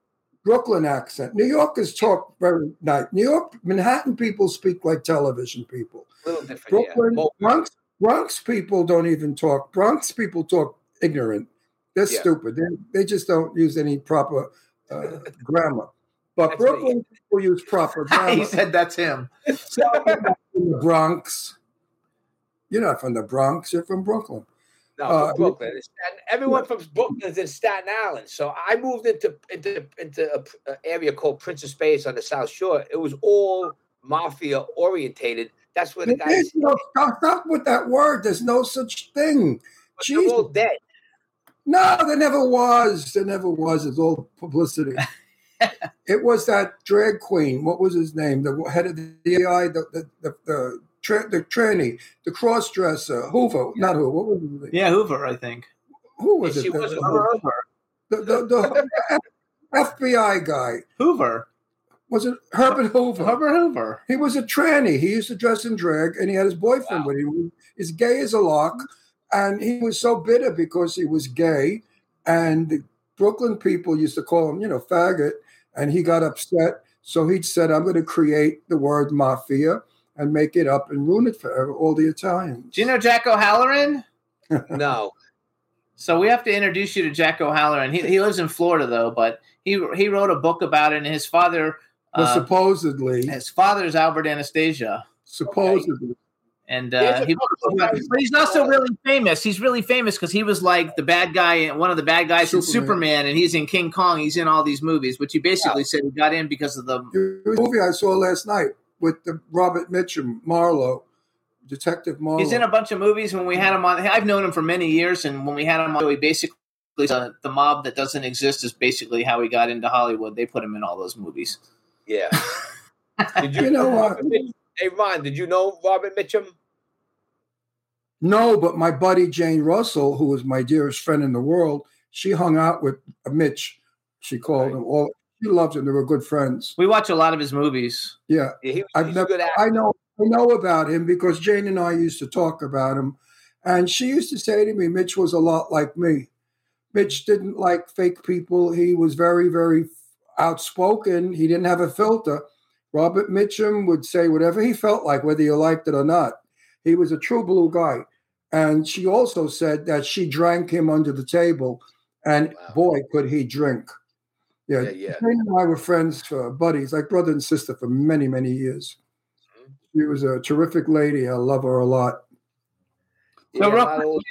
Brooklyn 0.44 0.84
accent. 0.84 1.34
New 1.34 1.44
Yorkers 1.44 1.94
talk 1.94 2.34
very 2.40 2.72
nice. 2.80 3.06
New 3.12 3.24
York, 3.24 3.56
Manhattan 3.64 4.16
people 4.16 4.48
speak 4.48 4.84
like 4.84 5.04
television 5.04 5.64
people. 5.64 6.06
A 6.24 6.28
little 6.28 6.44
different. 6.44 6.94
Brooklyn, 6.94 7.14
yeah. 7.16 7.24
Bronx, 7.40 7.70
Bronx 8.00 8.40
people 8.40 8.84
don't 8.84 9.06
even 9.06 9.34
talk. 9.34 9.72
Bronx 9.72 10.10
people 10.12 10.44
talk 10.44 10.78
ignorant. 11.02 11.48
They're 11.94 12.10
Yeah. 12.10 12.20
stupid. 12.20 12.56
They, 12.56 12.62
they 13.00 13.04
just 13.04 13.26
don't 13.26 13.54
use 13.56 13.76
any 13.76 13.98
proper 13.98 14.50
uh, 14.90 15.18
grammar. 15.44 15.88
But 16.36 16.50
That's 16.50 16.60
me. 16.62 16.66
Brooklyn 16.66 17.06
people 17.12 17.40
use 17.40 17.62
proper 17.62 18.04
grammar. 18.10 18.30
he 18.36 18.44
said 18.44 18.72
that's 18.72 18.96
him. 18.96 19.28
So, 19.56 19.82
from 20.04 20.70
the 20.70 20.78
Bronx. 20.80 21.58
You're 22.70 22.82
not 22.82 23.00
from 23.00 23.14
the 23.14 23.22
Bronx. 23.22 23.72
You're 23.72 23.84
from 23.84 24.02
Brooklyn. 24.04 24.46
No, 24.98 25.04
Uh, 25.06 25.34
Brooklyn. 25.34 25.72
Staten, 25.82 26.18
everyone 26.30 26.64
from 26.64 26.78
Brooklyn 26.94 27.22
is 27.30 27.36
in 27.38 27.46
Staten 27.48 27.88
Island. 28.04 28.28
So 28.28 28.54
I 28.56 28.76
moved 28.76 29.06
into 29.06 29.34
into 29.52 29.84
into 29.98 30.28
a, 30.32 30.70
a 30.72 30.76
area 30.84 31.12
called 31.12 31.40
Prince's 31.40 31.74
Bay 31.74 32.00
on 32.06 32.14
the 32.14 32.22
South 32.22 32.48
Shore. 32.50 32.84
It 32.90 32.96
was 32.96 33.14
all 33.22 33.72
mafia 34.02 34.60
orientated. 34.76 35.50
That's 35.74 35.94
where 35.96 36.06
the 36.06 36.16
guys. 36.16 36.28
There's 36.28 36.54
no, 36.54 36.76
stop, 36.90 37.18
stop 37.18 37.44
with 37.46 37.64
that 37.64 37.88
word. 37.88 38.24
There's 38.24 38.42
no 38.42 38.62
such 38.62 39.10
thing. 39.12 39.60
but 39.96 40.06
they're 40.08 40.18
all 40.28 40.48
dead. 40.48 40.76
No, 41.66 41.96
there 42.06 42.16
never 42.16 42.44
was. 42.48 43.12
There 43.12 43.24
never 43.24 43.48
was. 43.48 43.86
It's 43.86 43.98
all 43.98 44.28
publicity. 44.38 44.96
it 46.06 46.24
was 46.24 46.46
that 46.46 46.82
drag 46.84 47.20
queen. 47.20 47.64
What 47.64 47.80
was 47.80 47.94
his 47.94 48.14
name? 48.14 48.42
The 48.42 48.62
head 48.72 48.86
of 48.86 48.96
the 48.96 49.12
AI, 49.26 49.68
the 49.68 49.84
the 49.92 50.10
the, 50.22 50.36
the, 50.46 50.80
tra- 51.02 51.28
the 51.28 51.42
tranny, 51.44 52.00
the 52.24 52.32
cross 52.32 52.70
dresser, 52.70 53.28
Hoover. 53.30 53.72
Not 53.76 53.94
Hoover. 53.94 54.10
What 54.10 54.26
was 54.26 54.40
his 54.40 54.50
name? 54.50 54.70
Yeah, 54.72 54.90
Hoover, 54.90 55.24
I 55.26 55.36
think. 55.36 55.66
Who 56.18 56.38
was 56.38 56.54
She 56.54 56.68
it? 56.68 56.72
The- 56.72 56.78
wasn't 56.80 57.02
the, 58.10 58.16
the, 58.16 58.22
the, 58.22 58.46
the 58.46 59.20
FBI 59.74 60.44
guy. 60.44 60.78
Hoover. 60.98 61.46
Was 62.10 62.26
it 62.26 62.34
Herbert 62.52 62.88
Hoover? 62.88 63.24
Herbert 63.24 63.50
Hoover. 63.50 64.02
He 64.08 64.16
was 64.16 64.34
a 64.34 64.42
tranny. 64.42 64.98
He 64.98 65.10
used 65.10 65.28
to 65.28 65.36
dress 65.36 65.64
in 65.64 65.76
drag, 65.76 66.16
and 66.16 66.28
he 66.28 66.34
had 66.34 66.44
his 66.44 66.54
boyfriend 66.54 67.06
with 67.06 67.16
him. 67.16 67.52
He's 67.76 67.92
gay 67.92 68.18
as 68.20 68.32
a 68.32 68.40
lark, 68.40 68.74
and 69.32 69.62
he 69.62 69.78
was 69.78 69.98
so 69.98 70.16
bitter 70.16 70.50
because 70.50 70.96
he 70.96 71.04
was 71.04 71.28
gay, 71.28 71.82
and 72.26 72.68
the 72.68 72.82
Brooklyn 73.16 73.56
people 73.56 73.98
used 73.98 74.16
to 74.16 74.22
call 74.22 74.50
him, 74.50 74.60
you 74.60 74.66
know, 74.66 74.80
faggot, 74.80 75.32
and 75.76 75.92
he 75.92 76.02
got 76.02 76.24
upset. 76.24 76.82
So 77.02 77.28
he 77.28 77.42
said, 77.42 77.70
"I'm 77.70 77.84
going 77.84 77.94
to 77.94 78.02
create 78.02 78.68
the 78.68 78.76
word 78.76 79.12
mafia 79.12 79.82
and 80.16 80.32
make 80.32 80.56
it 80.56 80.66
up 80.66 80.90
and 80.90 81.06
ruin 81.06 81.28
it 81.28 81.40
for 81.40 81.72
all 81.72 81.94
the 81.94 82.08
Italians." 82.08 82.74
Do 82.74 82.80
you 82.80 82.86
know 82.88 82.98
Jack 82.98 83.26
O'Halloran? 83.26 84.04
No. 84.68 85.12
So 85.94 86.18
we 86.18 86.26
have 86.26 86.42
to 86.42 86.52
introduce 86.52 86.96
you 86.96 87.04
to 87.04 87.10
Jack 87.10 87.40
O'Halloran. 87.40 87.92
He, 87.92 88.00
he 88.00 88.20
lives 88.20 88.40
in 88.40 88.48
Florida 88.48 88.84
though, 88.84 89.12
but 89.12 89.40
he 89.64 89.80
he 89.94 90.08
wrote 90.08 90.30
a 90.30 90.40
book 90.40 90.62
about 90.62 90.92
it. 90.92 90.96
And 90.96 91.06
his 91.06 91.24
father, 91.24 91.76
Well, 92.16 92.26
uh, 92.26 92.34
supposedly, 92.34 93.26
his 93.26 93.48
father 93.48 93.84
is 93.84 93.94
Albert 93.94 94.26
Anastasia, 94.26 95.06
supposedly, 95.24 96.16
and 96.70 96.92
There's 96.92 97.20
uh, 97.20 97.22
a 97.24 97.26
he, 97.26 97.34
couple 97.34 97.76
but 98.08 98.20
he's 98.20 98.32
also 98.32 98.64
really 98.64 98.96
famous. 99.04 99.42
He's 99.42 99.60
really 99.60 99.82
famous 99.82 100.16
because 100.16 100.30
he 100.30 100.42
was 100.42 100.62
like 100.62 100.94
the 100.94 101.02
bad 101.02 101.34
guy, 101.34 101.70
one 101.70 101.90
of 101.90 101.96
the 101.96 102.02
bad 102.02 102.28
guys 102.28 102.54
in 102.54 102.62
Superman. 102.62 102.82
Superman, 102.82 103.26
and 103.26 103.36
he's 103.36 103.54
in 103.54 103.66
King 103.66 103.90
Kong. 103.90 104.20
He's 104.20 104.36
in 104.36 104.48
all 104.48 104.62
these 104.62 104.80
movies, 104.80 105.18
which 105.18 105.32
he 105.32 105.40
basically 105.40 105.84
said 105.84 106.02
he 106.04 106.10
got 106.10 106.32
in 106.32 106.48
because 106.48 106.76
of 106.76 106.86
the 106.86 107.00
It 107.44 107.48
was 107.48 107.58
a 107.58 107.62
movie 107.62 107.80
I 107.80 107.90
saw 107.90 108.10
last 108.10 108.46
night 108.46 108.70
with 109.00 109.22
the 109.24 109.40
Robert 109.50 109.90
Mitchum, 109.90 110.40
Marlowe, 110.44 111.04
Detective 111.66 112.20
Marlowe. 112.20 112.38
He's 112.38 112.52
in 112.52 112.62
a 112.62 112.68
bunch 112.68 112.92
of 112.92 112.98
movies. 112.98 113.34
When 113.34 113.46
we 113.46 113.56
had 113.56 113.74
him 113.74 113.84
on, 113.84 114.06
I've 114.06 114.26
known 114.26 114.44
him 114.44 114.52
for 114.52 114.62
many 114.62 114.90
years, 114.90 115.24
and 115.24 115.46
when 115.46 115.56
we 115.56 115.64
had 115.64 115.84
him 115.84 115.96
on, 115.96 116.08
he 116.08 116.16
basically 116.16 116.56
uh, 116.98 117.30
the 117.42 117.50
mob 117.50 117.84
that 117.84 117.96
doesn't 117.96 118.24
exist 118.24 118.62
is 118.62 118.72
basically 118.72 119.22
how 119.22 119.40
he 119.40 119.48
got 119.48 119.70
into 119.70 119.88
Hollywood. 119.88 120.36
They 120.36 120.46
put 120.46 120.62
him 120.62 120.76
in 120.76 120.84
all 120.84 120.98
those 120.98 121.16
movies. 121.16 121.58
Yeah. 122.06 122.28
Did 123.40 123.54
you, 123.56 123.62
You 123.64 123.70
know 123.70 123.88
what? 123.88 124.18
Hey 124.78 124.88
Ron, 124.88 125.22
did 125.22 125.36
you 125.36 125.46
know 125.46 125.78
Robert 125.84 126.16
Mitchum? 126.16 126.46
No, 128.22 128.56
but 128.56 128.76
my 128.76 128.90
buddy 128.90 129.28
Jane 129.28 129.62
Russell, 129.62 130.16
who 130.16 130.26
was 130.26 130.44
my 130.44 130.62
dearest 130.62 131.00
friend 131.00 131.22
in 131.22 131.32
the 131.32 131.40
world, 131.40 131.86
she 132.10 132.32
hung 132.32 132.56
out 132.56 132.82
with 132.82 132.96
Mitch. 133.30 133.78
She 134.20 134.38
called 134.38 134.72
Right. 134.72 134.76
him 134.78 134.84
all. 134.84 135.10
She 135.42 135.48
loved 135.48 135.76
him. 135.76 135.86
They 135.86 135.90
were 135.92 136.04
good 136.04 136.24
friends. 136.24 136.74
We 136.76 136.86
watch 136.86 137.08
a 137.08 137.14
lot 137.14 137.32
of 137.32 137.40
his 137.40 137.52
movies. 137.52 138.18
Yeah, 138.28 138.50
Yeah, 138.62 138.72
he, 138.72 138.84
I've 138.94 139.06
he's 139.06 139.14
never. 139.14 139.26
a 139.26 139.28
good 139.28 139.40
actor. 139.40 139.60
I 139.60 139.68
know. 139.70 139.92
I 140.20 140.24
know 140.24 140.44
about 140.50 140.90
him 140.90 141.06
because 141.06 141.40
Jane 141.40 141.66
and 141.66 141.78
I 141.78 141.92
used 141.92 142.18
to 142.18 142.26
talk 142.26 142.60
about 142.62 142.98
him, 142.98 143.16
and 143.64 143.88
she 143.88 144.06
used 144.08 144.28
to 144.30 144.38
say 144.38 144.66
to 144.66 144.74
me, 144.74 144.86
"Mitch 144.88 145.16
was 145.16 145.32
a 145.32 145.38
lot 145.38 145.72
like 145.72 145.96
me. 145.96 146.28
Mitch 146.92 147.24
didn't 147.24 147.56
like 147.58 147.88
fake 147.88 148.22
people. 148.22 148.70
He 148.70 148.94
was 148.94 149.14
very, 149.14 149.48
very 149.48 149.84
outspoken. 150.40 151.32
He 151.32 151.46
didn't 151.46 151.66
have 151.66 151.80
a 151.80 151.90
filter. 151.90 152.42
Robert 152.92 153.30
Mitchum 153.30 153.86
would 153.86 154.04
say 154.04 154.28
whatever 154.28 154.60
he 154.60 154.72
felt 154.72 155.04
like, 155.04 155.22
whether 155.22 155.42
you 155.42 155.54
liked 155.56 155.86
it 155.86 155.94
or 155.94 156.04
not. 156.04 156.34
He 156.82 156.94
was 156.96 157.12
a 157.12 157.18
true 157.18 157.44
blue 157.44 157.70
guy." 157.70 158.04
And 158.52 158.88
she 158.88 159.06
also 159.06 159.46
said 159.46 159.86
that 159.86 160.04
she 160.04 160.28
drank 160.28 160.70
him 160.70 160.90
under 160.90 161.12
the 161.12 161.24
table, 161.24 161.80
and 162.24 162.48
Wow. 162.48 162.74
boy, 162.74 163.00
could 163.12 163.28
he 163.30 163.44
drink. 163.44 163.88
Yeah, 164.66 164.82
Yeah, 164.82 164.90
yeah. 164.90 165.16
Jane 165.20 165.40
and 165.46 165.60
I 165.60 165.64
were 165.66 165.76
friends, 165.76 166.22
for 166.22 166.50
buddies, 166.50 166.92
like 166.92 167.08
brother 167.08 167.32
and 167.32 167.42
sister 167.42 167.74
for 167.76 167.88
many, 167.88 168.26
many 168.28 168.50
years. 168.50 168.96
Mhm. 169.56 169.72
She 169.92 170.04
was 170.06 170.22
a 170.24 170.40
terrific 170.40 170.88
lady. 170.88 171.28
I 171.28 171.34
love 171.34 171.62
her 171.64 171.78
a 171.78 171.84
lot. 171.84 172.24
Yeah, 173.52 173.64
So 173.64 173.70
a 173.70 173.74
real 173.74 173.84
lot 173.84 173.98
of 174.00 174.04
old- 174.06 174.24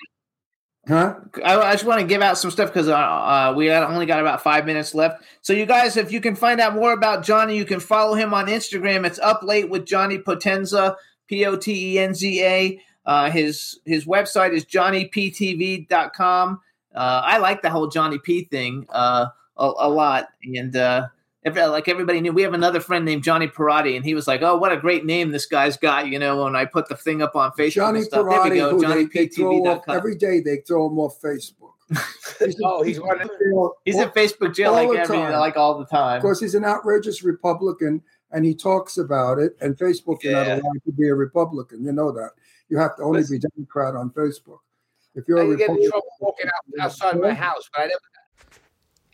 Huh? 0.90 1.20
I, 1.46 1.56
I 1.56 1.74
just 1.74 1.86
want 1.86 2.02
to 2.02 2.08
give 2.08 2.24
out 2.24 2.40
some 2.40 2.50
stuff 2.50 2.70
because 2.70 2.88
uh, 2.88 2.98
uh, 2.98 3.54
we 3.56 3.72
only 3.72 4.08
got 4.08 4.22
about 4.22 4.42
five 4.42 4.66
minutes 4.66 4.96
left. 4.96 5.24
So, 5.44 5.54
you 5.54 5.68
guys, 5.68 5.98
if 5.98 6.12
you 6.12 6.20
can 6.20 6.36
find 6.36 6.60
out 6.60 6.74
more 6.74 6.94
about 6.94 7.24
Johnny, 7.24 7.56
you 7.56 7.64
can 7.64 7.80
follow 7.80 8.16
him 8.16 8.34
on 8.34 8.48
Instagram. 8.48 9.06
It's 9.06 9.20
up 9.20 9.44
late 9.44 9.70
with 9.70 9.86
Johnny 9.86 10.18
Potenza, 10.18 10.96
P 11.28 11.46
O 11.46 11.56
T 11.56 11.94
E 11.94 12.00
N 12.00 12.16
Z 12.16 12.44
A. 12.44 12.82
Uh, 13.06 13.30
his 13.30 13.80
his 13.86 14.06
website 14.06 14.52
is 14.52 14.66
johnnyptv.com. 14.66 16.60
Uh, 16.96 17.22
I 17.24 17.38
like 17.38 17.62
the 17.62 17.70
whole 17.70 17.88
Johnny 17.88 18.18
P 18.18 18.46
thing 18.46 18.88
uh, 18.90 19.28
a, 19.58 19.72
a 19.78 19.90
lot, 19.90 20.30
and 20.44 20.76
uh, 20.76 21.10
Uh, 21.46 21.72
like 21.72 21.88
everybody 21.88 22.20
knew, 22.20 22.34
we 22.34 22.42
have 22.42 22.54
another 22.54 22.82
friend 22.82 23.06
named 23.06 23.24
Johnny 23.24 23.48
Parati, 23.48 23.96
and 23.96 24.04
he 24.04 24.14
was 24.14 24.28
like, 24.28 24.42
"Oh, 24.42 24.58
what 24.58 24.74
a 24.74 24.78
great 24.78 25.06
name 25.06 25.32
this 25.32 25.46
guy's 25.46 25.78
got!" 25.78 26.08
You 26.10 26.20
know, 26.20 26.44
when 26.44 26.56
I 26.56 26.66
put 26.66 26.90
the 26.90 26.96
thing 26.98 27.22
up 27.22 27.36
on 27.36 27.52
Facebook. 27.52 27.72
Johnny 27.72 28.00
and 28.00 28.08
stuff. 28.08 28.18
There 28.20 28.26
we 28.26 28.36
Parati, 28.36 28.56
go, 28.58 28.70
who 28.72 28.88
they, 28.88 29.06
they 29.06 29.28
throw 29.28 29.58
off 29.66 29.84
every 29.88 30.16
day. 30.16 30.42
They 30.42 30.58
throw 30.58 30.88
him 30.88 31.00
off 31.00 31.20
Facebook. 31.22 31.72
Oh, 32.64 32.84
he's 32.84 33.00
one. 33.02 33.20
He's 33.84 33.98
in 33.98 34.10
Facebook 34.10 34.56
jail 34.56 34.74
all 34.74 34.88
like 34.88 34.98
every 35.00 35.18
time. 35.18 35.34
like 35.40 35.58
all 35.58 35.78
the 35.80 35.86
time. 35.86 36.22
because 36.22 36.40
he's 36.40 36.56
an 36.56 36.64
outrageous 36.64 37.22
Republican 37.24 38.02
and 38.32 38.46
he 38.46 38.54
talks 38.54 38.98
about 38.98 39.40
it. 39.40 39.58
And 39.60 39.76
Facebook, 39.78 40.24
you're 40.24 40.34
Yeah. 40.34 40.44
not 40.56 40.60
allowed 40.62 40.84
to 40.86 40.92
be 40.94 41.08
a 41.10 41.16
Republican. 41.16 41.84
You 41.84 41.92
know 41.92 42.12
that. 42.14 42.32
You 42.70 42.78
have 42.78 42.96
to 42.98 43.04
only 43.04 43.22
Listen. 43.22 43.38
be 43.40 43.48
Democrat 43.56 43.96
on 43.96 44.12
Facebook. 44.12 44.60
If 45.16 45.28
you're 45.28 45.40
I 45.40 45.54
a 45.54 45.58
get 45.58 45.70
in 45.70 45.90
trouble 45.90 46.06
walking 46.22 46.48
out, 46.48 46.86
outside 46.86 47.20
my 47.20 47.34
house, 47.34 47.70
but 47.74 47.82
I 47.82 47.86
never. 47.88 48.00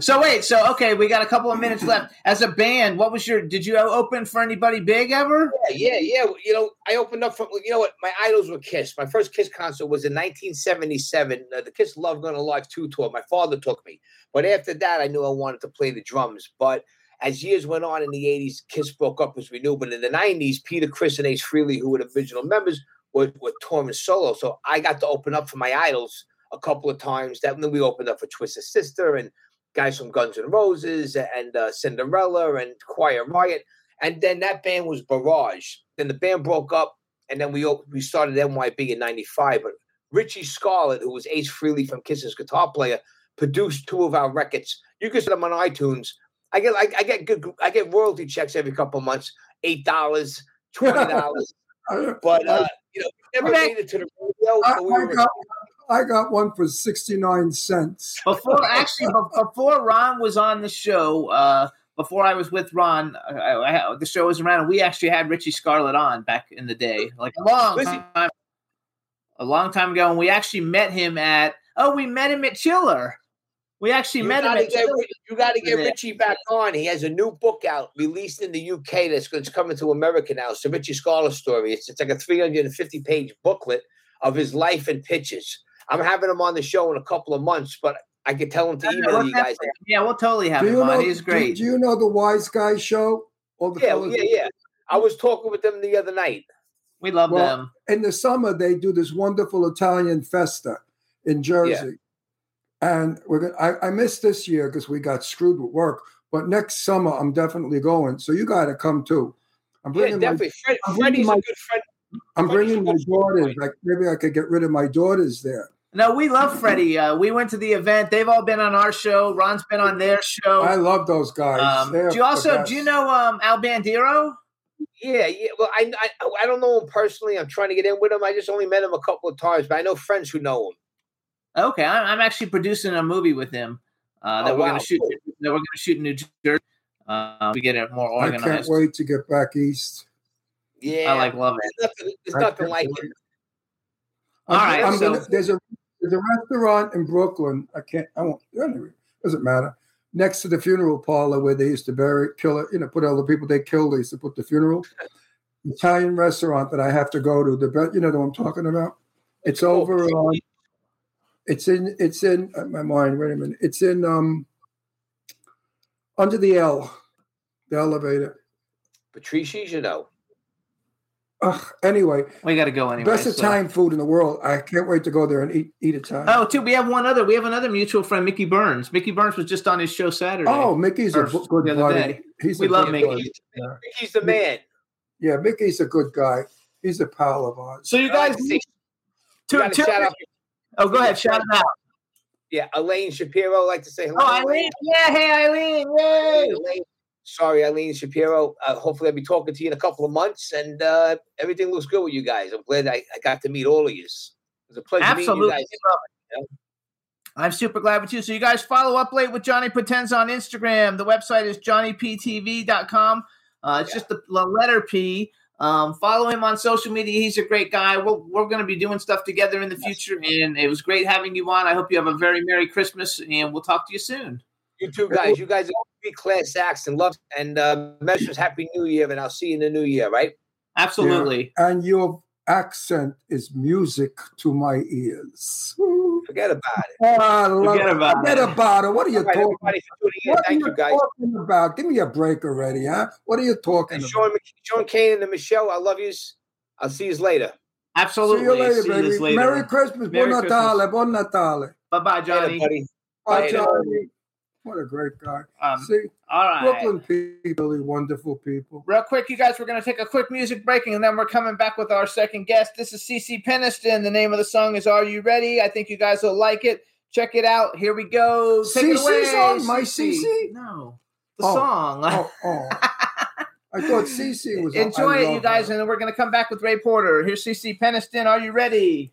so 0.00 0.20
wait, 0.20 0.44
so 0.44 0.70
okay, 0.72 0.94
we 0.94 1.08
got 1.08 1.22
a 1.22 1.26
couple 1.26 1.50
of 1.50 1.60
minutes 1.60 1.82
left. 1.82 2.14
As 2.24 2.42
a 2.42 2.48
band, 2.48 2.98
what 2.98 3.12
was 3.12 3.26
your? 3.26 3.42
Did 3.42 3.66
you 3.66 3.76
open 3.76 4.24
for 4.24 4.42
anybody 4.42 4.80
big 4.80 5.10
ever? 5.10 5.52
Yeah, 5.70 5.98
yeah, 5.98 5.98
yeah. 6.00 6.32
You 6.44 6.52
know, 6.52 6.70
I 6.88 6.96
opened 6.96 7.24
up 7.24 7.36
for 7.36 7.48
you 7.64 7.70
know 7.70 7.78
what? 7.78 7.92
My 8.02 8.12
idols 8.22 8.50
were 8.50 8.58
Kiss. 8.58 8.94
My 8.96 9.06
first 9.06 9.34
Kiss 9.34 9.48
concert 9.48 9.86
was 9.86 10.04
in 10.04 10.12
1977. 10.12 11.44
Uh, 11.56 11.60
the 11.60 11.70
Kiss 11.70 11.96
Love 11.96 12.22
Gun 12.22 12.34
Alive 12.34 12.68
two 12.68 12.88
tour. 12.88 13.10
My 13.12 13.22
father 13.28 13.58
took 13.58 13.84
me, 13.86 14.00
but 14.32 14.44
after 14.44 14.74
that, 14.74 15.00
I 15.00 15.06
knew 15.06 15.24
I 15.24 15.30
wanted 15.30 15.60
to 15.62 15.68
play 15.68 15.90
the 15.90 16.02
drums. 16.02 16.50
But 16.58 16.84
as 17.22 17.42
years 17.42 17.66
went 17.66 17.84
on 17.84 18.02
in 18.02 18.10
the 18.10 18.24
80s, 18.24 18.62
Kiss 18.68 18.92
broke 18.92 19.20
up 19.20 19.38
as 19.38 19.50
we 19.50 19.58
knew. 19.58 19.76
But 19.76 19.92
in 19.92 20.00
the 20.00 20.08
90s, 20.08 20.62
Peter, 20.64 20.86
Chris, 20.86 21.18
and 21.18 21.26
Ace 21.26 21.44
Frehley, 21.44 21.80
who 21.80 21.90
were 21.90 21.98
the 21.98 22.10
original 22.14 22.42
members, 22.42 22.80
were, 23.14 23.32
were 23.40 23.54
touring 23.66 23.92
solo. 23.92 24.34
So 24.34 24.58
I 24.66 24.80
got 24.80 25.00
to 25.00 25.06
open 25.06 25.34
up 25.34 25.48
for 25.48 25.56
my 25.56 25.72
idols 25.72 26.26
a 26.52 26.58
couple 26.58 26.90
of 26.90 26.98
times. 26.98 27.40
That 27.40 27.60
then 27.60 27.70
we 27.70 27.80
opened 27.80 28.08
up 28.08 28.20
for 28.20 28.26
Twisted 28.26 28.64
Sister 28.64 29.16
and 29.16 29.30
guys 29.74 29.98
from 29.98 30.10
Guns 30.10 30.38
N' 30.38 30.50
Roses 30.50 31.16
and 31.16 31.54
uh, 31.54 31.70
Cinderella 31.72 32.54
and 32.56 32.72
Quiet 32.88 33.24
Riot. 33.28 33.62
And 34.02 34.20
then 34.20 34.40
that 34.40 34.62
band 34.62 34.86
was 34.86 35.02
Barrage. 35.02 35.76
Then 35.96 36.08
the 36.08 36.14
band 36.14 36.44
broke 36.44 36.72
up, 36.72 36.96
and 37.30 37.40
then 37.40 37.52
we 37.52 37.64
we 37.90 38.00
started 38.00 38.34
NYB 38.36 38.90
in 38.90 38.98
'95. 38.98 39.62
But 39.62 39.72
Richie 40.12 40.44
Scarlet, 40.44 41.00
who 41.02 41.12
was 41.12 41.26
Ace 41.26 41.50
Frehley 41.50 41.88
from 41.88 42.02
Kiss's 42.02 42.34
guitar 42.34 42.70
player, 42.72 42.98
produced 43.36 43.86
two 43.86 44.04
of 44.04 44.14
our 44.14 44.30
records. 44.30 44.80
You 45.00 45.10
can 45.10 45.20
see 45.22 45.28
them 45.28 45.44
on 45.44 45.50
iTunes. 45.52 46.08
I 46.52 46.60
get 46.60 46.74
I, 46.76 46.88
I 46.98 47.02
get 47.02 47.24
good 47.24 47.50
I 47.62 47.70
get 47.70 47.92
royalty 47.92 48.26
checks 48.26 48.54
every 48.54 48.72
couple 48.72 48.98
of 48.98 49.04
months, 49.04 49.32
eight 49.62 49.84
dollars, 49.84 50.42
twenty 50.74 51.06
dollars. 51.06 51.54
But 52.20 52.48
uh, 52.48 52.66
you 52.94 53.02
know, 53.02 53.10
never 53.34 53.48
Okay. 53.48 53.68
made 53.68 53.78
it 53.78 53.88
to 53.90 53.98
the 53.98 54.08
radio. 54.20 54.60
I, 54.64 54.74
but 54.74 54.84
we 54.84 54.92
I 54.92 55.14
got, 55.14 55.28
I 55.88 56.04
got 56.04 56.32
one 56.32 56.52
for 56.52 56.66
69 56.68 57.52
cents. 57.52 58.20
Before 58.24 58.64
actually, 58.64 59.08
before 59.34 59.84
Ron 59.84 60.20
was 60.20 60.36
on 60.36 60.62
the 60.62 60.68
show, 60.68 61.26
uh, 61.30 61.68
before 61.96 62.24
I 62.24 62.34
was 62.34 62.50
with 62.52 62.72
Ron, 62.72 63.16
I, 63.28 63.32
I, 63.34 63.92
I- 63.92 63.96
the 63.96 64.06
show 64.06 64.26
was 64.26 64.40
around, 64.40 64.60
and 64.60 64.68
we 64.68 64.80
actually 64.80 65.08
had 65.10 65.30
Richie 65.30 65.50
Scarlet 65.50 65.94
on 65.94 66.22
back 66.22 66.46
in 66.50 66.66
the 66.66 66.74
day, 66.74 67.10
like 67.18 67.34
a 67.38 67.42
long 67.44 67.76
time, 68.14 68.30
a 69.38 69.44
long 69.44 69.70
time 69.72 69.92
ago, 69.92 70.08
and 70.10 70.18
we 70.18 70.28
actually 70.28 70.60
met 70.60 70.90
him 70.92 71.18
at. 71.18 71.54
Oh, 71.76 71.94
we 71.94 72.06
met 72.06 72.30
him 72.30 72.44
at 72.44 72.54
Chiller. 72.56 73.14
We 73.80 73.92
actually 73.92 74.22
You 74.22 74.28
met 74.28 74.38
him 74.44 74.52
gotta, 74.52 74.64
at 74.64 74.70
get, 74.70 74.86
Chiller. 74.86 75.04
you 75.28 75.36
gotta 75.36 75.60
get 75.60 75.74
Richie 75.74 76.12
back 76.12 76.38
on. 76.50 76.72
He 76.72 76.86
has 76.86 77.02
a 77.02 77.10
new 77.10 77.32
book 77.32 77.66
out 77.66 77.90
released 77.96 78.40
in 78.40 78.50
the 78.50 78.70
UK 78.72 79.10
that's, 79.10 79.28
that's 79.28 79.50
coming 79.50 79.76
to 79.76 79.90
America 79.90 80.32
now. 80.32 80.50
It's 80.52 80.62
the 80.62 80.70
Richie 80.70 80.94
Scarlet 80.94 81.34
story. 81.34 81.74
It's, 81.74 81.90
it's 81.90 82.00
like 82.00 82.08
a 82.08 82.16
350 82.18 83.00
page 83.02 83.34
booklet 83.42 83.82
of 84.22 84.34
his 84.34 84.54
life 84.54 84.88
and 84.88 85.02
pictures. 85.04 85.62
I'm 85.88 86.00
having 86.00 86.30
him 86.30 86.40
on 86.40 86.54
the 86.54 86.62
show 86.62 86.90
in 86.92 86.96
a 86.98 87.02
couple 87.02 87.34
of 87.34 87.42
months, 87.42 87.78
but 87.80 87.96
I 88.24 88.34
could 88.34 88.50
tell 88.50 88.70
him 88.70 88.78
to 88.80 88.90
email 88.90 89.18
we'll 89.18 89.26
you 89.26 89.32
guys. 89.32 89.54
definitely- 89.56 89.70
Yeah, 89.86 90.02
we'll 90.02 90.16
totally 90.16 90.48
have 90.48 90.62
Do 90.62 90.68
him 90.80 90.88
on. 90.88 90.98
know? 90.98 91.00
He's 91.00 91.18
do- 91.18 91.24
great. 91.24 91.56
Do, 91.56 91.62
you 91.62 91.78
know 91.78 91.94
the 91.96 92.06
Wise 92.08 92.48
Guy 92.48 92.76
show? 92.76 93.28
All 93.58 93.70
the 93.70 93.80
Yeah, 93.80 93.88
fellas- 93.90 94.16
yeah, 94.16 94.22
yeah. 94.26 94.48
I 94.88 94.98
was 94.98 95.16
talking 95.16 95.50
with 95.50 95.62
them 95.62 95.80
the 95.80 95.96
other 95.96 96.12
night. 96.12 96.44
we 97.00 97.10
love 97.10 97.30
Well, 97.30 97.56
them. 97.58 97.70
in 97.88 98.02
the 98.02 98.10
summer 98.10 98.52
they 98.56 98.74
do 98.74 98.90
this 98.92 99.12
wonderful 99.12 99.66
Italian 99.68 100.22
festa 100.22 100.78
in 101.24 101.42
Jersey, 101.42 101.98
and 102.80 103.20
we're 103.26 103.38
gonna. 103.40 103.54
I, 103.60 103.88
I 103.88 103.90
missed 103.90 104.22
this 104.22 104.48
year 104.48 104.68
because 104.68 104.88
we 104.88 104.98
got 105.00 105.22
screwed 105.24 105.60
with 105.60 105.72
work. 105.72 106.02
But 106.32 106.48
next 106.48 106.84
summer 106.84 107.12
I'm 107.12 107.32
definitely 107.32 107.80
going. 107.80 108.18
So 108.18 108.32
you 108.32 108.44
got 108.46 108.66
to 108.66 108.74
come 108.74 109.04
too. 109.04 109.34
I'm 109.84 109.92
Yeah, 109.94 110.00
bringing 110.00 110.16
my, 110.16 110.20
definitely. 110.20 110.50
Fred, 110.64 110.78
I'm 110.86 110.96
bringing 110.96 111.12
Freddie's 111.12 111.26
my- 111.26 111.34
a 111.34 111.40
good 111.40 111.56
friend. 111.56 111.82
I'm 112.36 112.48
Freddie's 112.48 112.76
bringing 112.76 112.84
my 112.84 113.04
daughters. 113.16 113.54
Like 113.58 113.72
maybe 113.84 114.08
I 114.08 114.16
could 114.16 114.34
get 114.34 114.48
rid 114.50 114.64
of 114.64 114.70
my 114.70 114.86
daughters 114.88 115.42
there. 115.42 115.68
No, 115.92 116.14
we 116.14 116.28
love 116.28 116.58
Freddie. 116.60 116.98
Uh, 116.98 117.16
we 117.16 117.30
went 117.30 117.48
to 117.50 117.56
the 117.56 117.72
event. 117.72 118.10
They've 118.10 118.28
all 118.28 118.44
been 118.44 118.60
on 118.60 118.74
our 118.74 118.92
show. 118.92 119.34
Ron's 119.34 119.64
been 119.70 119.80
on 119.80 119.96
their 119.98 120.20
show. 120.22 120.62
I 120.62 120.74
love 120.74 121.06
those 121.06 121.30
guys. 121.32 121.60
Um, 121.60 121.92
do 121.92 122.14
you 122.14 122.22
also 122.22 122.62
do 122.64 122.74
you 122.74 122.84
know 122.84 123.08
um, 123.08 123.40
Al 123.42 123.60
Bandiero? 123.62 124.34
Yeah, 125.02 125.26
yeah. 125.26 125.48
Well, 125.58 125.70
I, 125.74 125.90
I 125.98 126.28
I 126.42 126.46
don't 126.46 126.60
know 126.60 126.80
him 126.80 126.88
personally. 126.88 127.38
I'm 127.38 127.46
trying 127.46 127.70
to 127.70 127.74
get 127.74 127.86
in 127.86 127.96
with 128.00 128.12
him. 128.12 128.22
I 128.22 128.32
just 128.32 128.50
only 128.50 128.66
met 128.66 128.82
him 128.82 128.92
a 128.92 128.98
couple 129.00 129.30
of 129.30 129.38
times, 129.38 129.66
but 129.68 129.76
I 129.78 129.82
know 129.82 129.94
friends 129.94 130.28
who 130.30 130.38
know 130.38 130.70
him. 130.70 131.64
Okay, 131.64 131.84
I'm, 131.84 132.06
I'm 132.06 132.20
actually 132.20 132.48
producing 132.48 132.94
a 132.94 133.02
movie 133.02 133.32
with 133.32 133.50
him 133.50 133.80
uh, 134.20 134.42
that 134.42 134.50
Oh, 134.50 134.54
we're 134.54 134.60
wow, 134.60 134.68
going 134.70 134.80
to 134.80 134.84
shoot. 134.86 135.00
cool. 135.00 135.08
That 135.40 135.48
we're 135.50 135.56
going 135.58 135.64
to 135.74 135.78
shoot 135.78 135.96
in 135.96 136.02
New 136.02 136.16
Jersey. 136.44 136.62
Uh, 137.08 137.52
we 137.54 137.62
get 137.62 137.76
it 137.76 137.90
more 137.92 138.10
organized. 138.10 138.44
I 138.44 138.48
can't 138.56 138.66
wait 138.68 138.92
to 138.94 139.04
get 139.04 139.26
back 139.28 139.56
east. 139.56 140.06
Yeah, 140.80 141.12
I 141.12 141.16
like 141.16 141.34
love 141.34 141.56
it. 141.62 141.70
There's 141.78 141.90
nothing, 141.98 142.14
there's 142.26 142.42
nothing 142.42 142.68
like 142.68 142.88
it. 142.88 143.12
All 144.48 144.56
I'm- 144.56 144.68
right, 144.68 144.84
I'm 144.84 144.98
so- 144.98 145.14
gonna, 145.14 145.26
there's 145.30 145.48
a 145.48 145.58
there's 146.08 146.22
a 146.22 146.38
restaurant 146.38 146.94
in 146.94 147.04
Brooklyn. 147.04 147.68
I 147.74 147.80
can't. 147.80 148.06
I 148.16 148.22
won't. 148.22 148.42
Anyway, 148.54 148.90
doesn't 149.22 149.42
matter. 149.42 149.76
Next 150.14 150.42
to 150.42 150.48
the 150.48 150.60
funeral 150.60 150.98
parlor 150.98 151.40
where 151.40 151.54
they 151.54 151.66
used 151.66 151.84
to 151.86 151.92
bury, 151.92 152.28
kill 152.38 152.58
it, 152.58 152.68
you 152.72 152.78
know, 152.78 152.88
put 152.88 153.04
all 153.04 153.16
the 153.16 153.24
people 153.24 153.46
they 153.46 153.60
killed. 153.60 153.92
They 153.92 153.98
used 153.98 154.10
to 154.10 154.18
put 154.18 154.36
the 154.36 154.44
funeral. 154.44 154.84
Italian 155.68 156.14
restaurant 156.14 156.70
that 156.70 156.78
I 156.78 156.92
have 156.92 157.10
to 157.10 157.20
go 157.20 157.42
to. 157.42 157.56
The 157.56 157.90
you 157.92 158.00
know 158.00 158.12
the 158.12 158.18
one 158.18 158.28
I'm 158.28 158.34
talking 158.34 158.66
about. 158.66 158.96
It's 159.42 159.62
over 159.62 160.04
on. 160.04 160.38
It's 161.46 161.66
in. 161.66 161.96
It's 161.98 162.22
in 162.22 162.52
uh, 162.56 162.66
my 162.66 162.82
mind. 162.82 163.18
Wait 163.18 163.32
a 163.32 163.36
minute. 163.36 163.58
It's 163.60 163.82
in 163.82 164.04
um. 164.04 164.46
Under 166.18 166.38
the 166.38 166.56
L, 166.56 166.96
the 167.68 167.78
elevator. 167.78 168.40
Patrici's, 169.12 169.72
you 169.72 169.80
know. 169.80 170.08
Ugh, 171.42 171.62
anyway, 171.82 172.22
We 172.44 172.56
got 172.56 172.64
to 172.64 172.70
go 172.70 172.88
anyway. 172.88 173.10
best 173.10 173.24
so- 173.24 173.30
Italian 173.30 173.68
food 173.68 173.92
in 173.92 173.98
the 173.98 174.04
world. 174.06 174.40
I 174.42 174.58
can't 174.62 174.88
wait 174.88 175.04
to 175.04 175.10
go 175.10 175.26
there 175.26 175.42
and 175.42 175.54
eat 175.54 175.72
eat 175.82 175.94
Italian. 175.94 176.28
Oh, 176.30 176.46
too. 176.46 176.62
We 176.62 176.72
have 176.72 176.88
one 176.88 177.04
other. 177.04 177.24
We 177.24 177.34
have 177.34 177.44
another 177.44 177.68
mutual 177.70 178.02
friend, 178.02 178.24
Mickey 178.24 178.46
Burns. 178.46 178.90
Mickey 178.92 179.10
Burns 179.10 179.36
was 179.36 179.44
just 179.46 179.68
on 179.68 179.78
his 179.78 179.92
show 179.92 180.08
Saturday. 180.08 180.50
Oh, 180.50 180.74
Mickey's 180.74 181.14
a 181.14 181.24
good 181.24 181.66
the 181.66 181.72
other 181.72 181.82
buddy. 181.82 182.00
day. 182.14 182.20
He's 182.40 182.58
We 182.58 182.68
a 182.68 182.70
love 182.70 182.86
good 182.86 182.92
Mickey. 182.92 183.06
buddy. 183.06 183.32
He's 183.98 184.12
the 184.12 184.22
man. 184.22 184.60
Yeah, 185.20 185.36
Mickey's 185.36 185.78
a 185.80 185.86
good 185.86 186.12
guy. 186.14 186.42
He's 186.82 187.00
a 187.00 187.06
pal 187.06 187.46
of 187.46 187.58
ours. 187.58 187.88
so 187.90 187.96
you 187.98 188.08
guys, 188.08 188.34
to 188.36 188.42
see- 188.42 188.60
two, 189.48 189.56
you 189.58 189.62
gotta 189.62 189.74
two, 189.74 189.84
shout 189.84 190.02
out 190.02 190.12
oh, 190.78 190.88
go 190.88 190.98
ahead, 190.98 191.18
shout 191.18 191.40
it 191.40 191.56
out. 191.56 191.64
Yeah, 192.50 192.68
Elaine 192.74 193.10
Shapiro. 193.10 193.64
Like 193.66 193.82
to 193.82 193.90
say 193.90 194.06
hello. 194.06 194.20
Oh, 194.20 194.26
Eileen. 194.40 194.70
Yeah. 194.82 195.10
Hey, 195.10 195.30
Eileen. 195.46 195.88
Yay. 195.98 196.48
Elaine. 196.50 196.82
Sorry, 197.28 197.64
Eileen 197.64 197.92
Shapiro. 197.92 198.54
Uh, 198.64 198.76
hopefully, 198.76 199.10
I'll 199.10 199.14
be 199.14 199.20
talking 199.20 199.52
to 199.52 199.62
you 199.64 199.70
in 199.70 199.72
a 199.72 199.80
couple 199.80 200.04
of 200.04 200.12
months, 200.12 200.52
and 200.52 200.80
uh, 200.80 201.16
everything 201.40 201.72
looks 201.72 201.84
good 201.84 202.04
with 202.04 202.14
you 202.14 202.22
guys. 202.22 202.52
I'm 202.52 202.62
glad 202.62 202.86
I, 202.86 203.02
I 203.12 203.18
got 203.20 203.42
to 203.42 203.48
meet 203.48 203.66
all 203.66 203.88
of 203.88 203.92
you. 203.92 204.04
It 204.04 204.68
was 204.68 204.76
a 204.76 204.82
pleasure 204.82 205.04
Absolutely. 205.04 205.48
meeting 205.48 205.66
you 205.72 205.78
guys. 206.38 206.46
I'm 207.36 207.50
super 207.50 207.80
glad 207.80 208.00
with 208.00 208.12
you. 208.12 208.22
So 208.22 208.32
you 208.32 208.38
guys 208.38 208.62
follow 208.62 208.96
up 208.96 209.12
late 209.12 209.32
with 209.32 209.42
Johnny 209.42 209.68
Potenza 209.68 210.16
on 210.16 210.28
Instagram. 210.28 210.98
The 210.98 211.04
website 211.04 211.46
is 211.46 211.58
johnnyptv.com. 211.58 213.24
Uh, 213.62 213.82
it's 213.82 213.92
just 213.92 214.08
the, 214.08 214.22
the 214.28 214.44
letter 214.46 214.82
P. 214.82 215.32
Um, 215.58 215.94
follow 215.94 216.28
him 216.28 216.44
on 216.44 216.56
social 216.56 216.92
media. 216.92 217.20
He's 217.20 217.38
a 217.38 217.44
great 217.44 217.72
guy. 217.72 217.96
We're, 217.96 218.18
we're 218.18 218.46
going 218.46 218.60
to 218.60 218.66
be 218.66 218.76
doing 218.76 219.00
stuff 219.00 219.24
together 219.24 219.60
in 219.62 219.68
the 219.68 219.76
future, 219.76 220.14
and 220.14 220.56
it 220.56 220.68
was 220.68 220.80
great 220.80 221.08
having 221.08 221.34
you 221.34 221.50
on. 221.50 221.66
I 221.66 221.74
hope 221.74 221.90
you 221.90 221.98
have 221.98 222.06
a 222.06 222.16
very 222.16 222.42
Merry 222.42 222.68
Christmas, 222.68 223.20
and 223.20 223.52
we'll 223.52 223.62
talk 223.62 223.88
to 223.88 223.92
you 223.92 223.98
soon. 223.98 224.42
You 224.80 224.90
two 224.90 225.08
guys, 225.08 225.38
you 225.38 225.46
guys 225.46 225.68
are 225.68 225.72
three 226.02 226.12
class 226.12 226.54
acts 226.56 226.86
and 226.86 226.98
love 226.98 227.14
and 227.38 227.58
uh, 227.58 227.92
messages. 228.00 228.36
Happy 228.36 228.68
New 228.74 228.84
Year, 228.84 229.10
and 229.10 229.18
I'll 229.18 229.30
see 229.30 229.48
you 229.48 229.54
in 229.54 229.60
the 229.60 229.70
new 229.70 229.82
year, 229.82 230.10
right? 230.10 230.32
Absolutely. 230.76 231.52
And 231.56 231.82
your 231.82 232.22
accent 232.46 233.14
is 233.30 233.54
music 233.54 234.12
to 234.36 234.52
my 234.52 234.82
ears. 234.90 235.74
Forget 236.26 236.50
about 236.50 236.62
it. 236.90 236.96
Oh, 237.00 237.06
I 237.20 237.46
love 237.46 237.72
Forget 237.74 237.88
it. 237.88 237.96
about 237.96 238.16
Forget 238.18 238.38
it. 238.38 238.44
about 238.44 238.84
it. 238.84 238.88
What 238.90 239.06
are 239.06 239.10
you 239.10 239.18
All 239.18 239.24
right, 239.24 239.34
talking 239.34 239.56
everybody, 239.62 239.80
for 239.80 239.96
tuning 240.02 240.12
in. 240.24 240.30
What 240.30 240.38
are 240.38 240.42
Thank 240.46 240.60
you 240.60 240.66
you, 240.66 240.76
guys. 240.76 240.92
talking 240.92 241.36
about? 241.36 241.76
Give 241.76 241.86
me 241.86 241.98
a 241.98 242.06
break 242.06 242.44
already, 242.44 242.86
huh? 242.86 243.08
What 243.24 243.38
are 243.38 243.42
you 243.44 243.56
talking 243.56 243.96
And 243.96 244.02
about? 244.04 244.10
Sean, 244.10 244.36
Sean 244.62 244.84
Kanan 244.84 245.22
and 245.22 245.30
Michelle, 245.30 245.70
I 245.70 245.76
love 245.78 245.98
yous. 245.98 246.34
I'll 246.78 246.90
see 246.90 247.06
you 247.06 247.16
later. 247.16 247.52
Absolutely. 247.96 248.38
See 248.40 248.44
you 248.44 248.60
later, 248.60 248.82
See 248.82 248.88
baby. 248.90 249.06
yous 249.08 249.20
later. 249.20 249.36
Merry 249.36 249.62
Christmas. 249.64 250.08
Merry 250.10 250.30
Buon 250.30 250.42
Natale. 250.42 250.88
Buon 250.90 251.12
Natale. 251.12 251.74
Bye 251.90 252.00
bye, 252.00 252.18
Later, 252.18 252.26
Johnny. 252.26 252.58
buddy. 252.58 252.86
Bye, 253.24 253.40
Later. 253.40 253.56
Johnny. 253.56 254.08
What 254.66 254.78
a 254.78 254.84
great 254.84 255.12
guy. 255.20 255.42
Um, 255.62 255.78
See, 255.80 256.00
all 256.28 256.42
right. 256.44 256.62
Brooklyn 256.62 256.98
people, 257.44 257.66
really 257.68 257.80
wonderful 257.80 258.34
people. 258.36 258.82
Real 258.84 259.04
quick, 259.04 259.30
you 259.30 259.36
guys, 259.36 259.54
we're 259.60 259.64
going 259.66 259.80
to 259.80 259.84
take 259.84 260.00
a 260.00 260.06
quick 260.06 260.28
music 260.28 260.64
break 260.64 260.88
and 260.88 261.02
then 261.04 261.16
we're 261.16 261.24
coming 261.26 261.54
back 261.54 261.78
with 261.78 261.92
our 261.92 262.04
second 262.06 262.48
guest. 262.48 262.72
This 262.76 262.92
is 262.92 263.00
CeCe 263.02 263.44
Peniston. 263.44 264.02
The 264.02 264.10
name 264.10 264.32
of 264.32 264.38
the 264.38 264.44
song 264.44 264.74
is 264.74 264.88
Are 264.88 265.04
You 265.04 265.20
Ready? 265.20 265.60
I 265.60 265.68
think 265.68 265.88
you 265.88 265.96
guys 265.96 266.24
will 266.24 266.34
like 266.36 266.64
it. 266.64 266.84
Check 267.12 267.36
it 267.36 267.44
out. 267.44 267.76
Here 267.76 267.94
we 267.94 268.04
go. 268.04 268.64
Take 268.74 268.84
it 268.86 268.96
CeCe 268.96 269.02
away. 269.02 269.24
song? 269.26 269.66
My 269.66 269.80
CeCe? 269.82 270.20
CeCe? 270.24 270.52
No. 270.52 270.98
The 271.38 271.46
Oh. 271.46 271.54
song. 271.54 272.00
Oh, 272.04 272.32
oh. 272.42 272.68
I 273.72 273.80
thought 273.82 274.06
CeCe 274.06 274.62
was. 274.64 274.74
Enjoy 274.74 275.12
I 275.12 275.18
it, 275.20 275.32
you 275.34 275.40
guys, 275.40 275.68
her. 275.68 275.74
and 275.74 275.80
then 275.80 275.86
we're 275.86 275.96
going 275.98 276.10
to 276.12 276.16
come 276.16 276.32
back 276.32 276.50
with 276.50 276.60
Ray 276.62 276.78
Porter. 276.78 277.22
Here's 277.24 277.44
CeCe 277.44 277.78
Peniston. 277.78 278.26
Are 278.26 278.40
you 278.40 278.50
ready? 278.50 279.12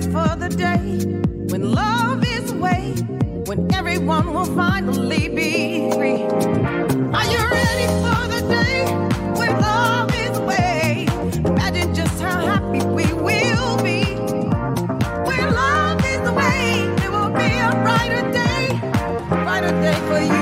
For 0.11 0.35
the 0.35 0.49
day 0.49 1.05
when 1.51 1.71
love 1.71 2.25
is 2.25 2.51
away? 2.51 2.91
When 3.45 3.73
everyone 3.73 4.33
will 4.33 4.45
finally 4.45 5.29
be 5.29 5.89
free? 5.91 6.23
Are 7.17 7.27
you 7.33 7.41
ready 7.59 7.87
for 8.03 8.21
the 8.33 8.41
day 8.49 8.83
when 9.39 9.51
love 9.61 10.13
is 10.13 10.37
away? 10.37 11.07
Imagine 11.45 11.95
just 11.95 12.19
how 12.21 12.45
happy 12.45 12.83
we 12.85 13.05
will 13.13 13.77
be. 13.81 14.03
When 15.29 15.53
love 15.53 16.03
is 16.05 16.21
away, 16.27 16.93
there 16.97 17.11
will 17.11 17.29
be 17.29 17.51
a 17.67 17.71
brighter 17.85 18.31
day, 18.33 18.79
brighter 19.29 19.71
day 19.81 19.99
for 20.09 20.19
you 20.19 20.40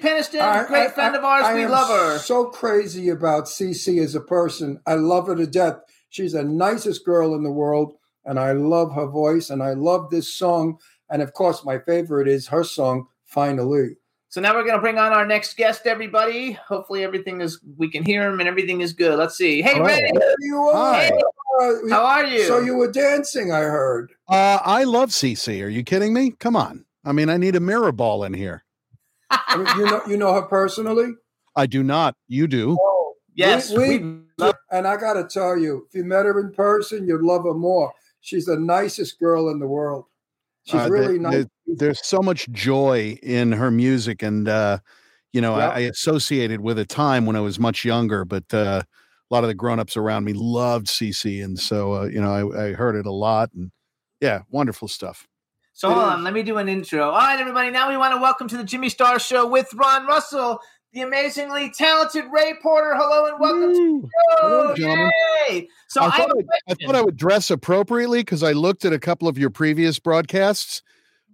That 0.00 0.16
Peniston, 0.16 0.40
I- 0.40 0.64
great 0.66 0.86
I- 0.86 0.90
friend 0.90 1.14
I- 1.14 1.18
of 1.18 1.24
ours. 1.24 1.44
I 1.44 1.54
we 1.54 1.64
am 1.64 1.70
love 1.70 1.88
her. 1.88 2.18
So 2.18 2.46
crazy 2.46 3.08
about 3.10 3.44
CeCe 3.44 4.02
as 4.02 4.14
a 4.14 4.20
person. 4.20 4.80
I 4.86 4.94
love 4.94 5.26
her 5.26 5.36
to 5.36 5.46
death. 5.46 5.76
She's 6.10 6.32
the 6.32 6.44
nicest 6.44 7.04
girl 7.04 7.34
in 7.34 7.42
the 7.42 7.50
world, 7.52 7.94
and 8.24 8.38
I 8.38 8.52
love 8.52 8.94
her 8.94 9.06
voice, 9.06 9.50
and 9.50 9.62
I 9.62 9.72
love 9.74 10.10
this 10.10 10.32
song. 10.34 10.78
And 11.10 11.22
of 11.22 11.32
course, 11.32 11.64
my 11.64 11.78
favorite 11.78 12.28
is 12.28 12.48
her 12.48 12.64
song, 12.64 13.06
"Finally." 13.24 13.96
So 14.30 14.42
now 14.42 14.54
we're 14.54 14.62
going 14.64 14.74
to 14.74 14.80
bring 14.80 14.98
on 14.98 15.12
our 15.14 15.24
next 15.26 15.56
guest, 15.56 15.86
everybody. 15.86 16.52
Hopefully 16.52 17.02
everything 17.02 17.40
is, 17.40 17.58
we 17.78 17.90
can 17.90 18.04
hear 18.04 18.30
him 18.30 18.40
and 18.40 18.48
everything 18.48 18.82
is 18.82 18.92
good. 18.92 19.18
Let's 19.18 19.36
see. 19.38 19.62
Hey, 19.62 19.72
Hello. 19.72 19.86
Ray, 19.86 20.10
There 20.12 20.34
you 20.40 20.58
are. 20.58 20.94
Hi. 20.94 21.10
Uh, 21.60 21.74
how 21.88 22.04
are 22.04 22.24
you? 22.26 22.42
So 22.42 22.58
you 22.60 22.76
were 22.76 22.92
dancing, 22.92 23.52
I 23.52 23.60
heard. 23.62 24.12
Uh, 24.28 24.58
I 24.62 24.84
love 24.84 25.10
CeCe. 25.10 25.64
Are 25.64 25.68
you 25.68 25.82
kidding 25.82 26.12
me? 26.12 26.32
Come 26.32 26.56
on. 26.56 26.84
I 27.06 27.12
mean, 27.12 27.30
I 27.30 27.38
need 27.38 27.56
a 27.56 27.60
mirror 27.60 27.90
ball 27.90 28.22
in 28.22 28.34
here. 28.34 28.64
I 29.30 29.56
mean, 29.56 29.66
you 29.78 29.84
know, 29.86 30.00
you 30.08 30.16
know 30.16 30.32
her 30.34 30.42
personally. 30.42 31.12
I 31.56 31.66
do 31.66 31.82
not. 31.82 32.14
You 32.28 32.46
do. 32.46 32.78
yes, 33.34 33.70
we, 33.70 33.98
we, 33.98 34.20
we- 34.38 34.52
and 34.70 34.86
I 34.86 34.96
got 34.96 35.14
to 35.14 35.24
tell 35.24 35.56
you, 35.58 35.86
if 35.88 35.94
you 35.94 36.04
met 36.04 36.26
her 36.26 36.38
in 36.40 36.52
person, 36.52 37.06
you'd 37.08 37.22
love 37.22 37.44
her 37.44 37.54
more. 37.54 37.92
She's 38.20 38.46
the 38.46 38.56
nicest 38.58 39.18
girl 39.18 39.48
in 39.48 39.58
the 39.58 39.66
world. 39.66 40.04
She's 40.64 40.80
Uh, 40.80 40.88
really 40.90 41.18
there- 41.18 41.30
nice. 41.30 41.46
There's 41.66 42.04
so 42.06 42.20
much 42.20 42.48
joy 42.50 43.18
in 43.22 43.52
her 43.52 43.70
music, 43.70 44.22
and 44.22 44.48
uh, 44.48 44.78
you 45.34 45.40
know, 45.42 45.56
Yeah. 45.58 45.68
I, 45.68 45.74
I 45.74 45.78
associated 45.80 46.60
with 46.62 46.78
a 46.78 46.86
time 46.86 47.26
when 47.26 47.36
I 47.36 47.40
was 47.40 47.58
much 47.58 47.84
younger, 47.84 48.24
but 48.24 48.44
uh, 48.54 48.82
a 49.30 49.34
lot 49.34 49.44
of 49.44 49.48
the 49.48 49.54
grown-ups 49.54 49.94
around 49.96 50.24
me 50.24 50.32
loved 50.32 50.86
CeCe, 50.86 51.44
and 51.44 51.58
so 51.58 51.92
uh, 51.92 52.04
you 52.04 52.20
know, 52.22 52.32
I, 52.52 52.68
I 52.68 52.72
heard 52.72 52.96
it 52.96 53.04
a 53.04 53.12
lot, 53.12 53.50
and 53.54 53.70
yeah, 54.20 54.40
wonderful 54.50 54.88
stuff. 54.88 55.26
So 55.78 55.92
hold 55.92 56.06
on, 56.06 56.24
let 56.24 56.34
me 56.34 56.42
do 56.42 56.58
an 56.58 56.68
intro. 56.68 57.04
All 57.04 57.18
right, 57.18 57.38
everybody. 57.38 57.70
Now 57.70 57.88
we 57.88 57.96
want 57.96 58.12
to 58.12 58.20
welcome 58.20 58.48
to 58.48 58.56
the 58.56 58.64
Jimmy 58.64 58.88
Star 58.88 59.20
Show 59.20 59.46
with 59.46 59.72
Ron 59.74 60.08
Russell, 60.08 60.58
the 60.92 61.02
amazingly 61.02 61.70
talented 61.70 62.24
Ray 62.32 62.54
Porter. 62.60 62.96
Hello 62.96 63.26
and 63.26 63.38
welcome 63.38 63.72
to 63.72 63.92
Woo. 63.92 64.00
the 64.02 64.74
Hello. 64.76 65.10
Yay! 65.48 65.68
So 65.86 66.00
I 66.00 66.06
I, 66.06 66.10
thought 66.16 66.30
I, 66.32 66.72
I 66.72 66.74
thought 66.74 66.94
I 66.96 67.00
would 67.00 67.16
dress 67.16 67.48
appropriately 67.52 68.22
because 68.22 68.42
I 68.42 68.50
looked 68.50 68.84
at 68.84 68.92
a 68.92 68.98
couple 68.98 69.28
of 69.28 69.38
your 69.38 69.50
previous 69.50 70.00
broadcasts, 70.00 70.82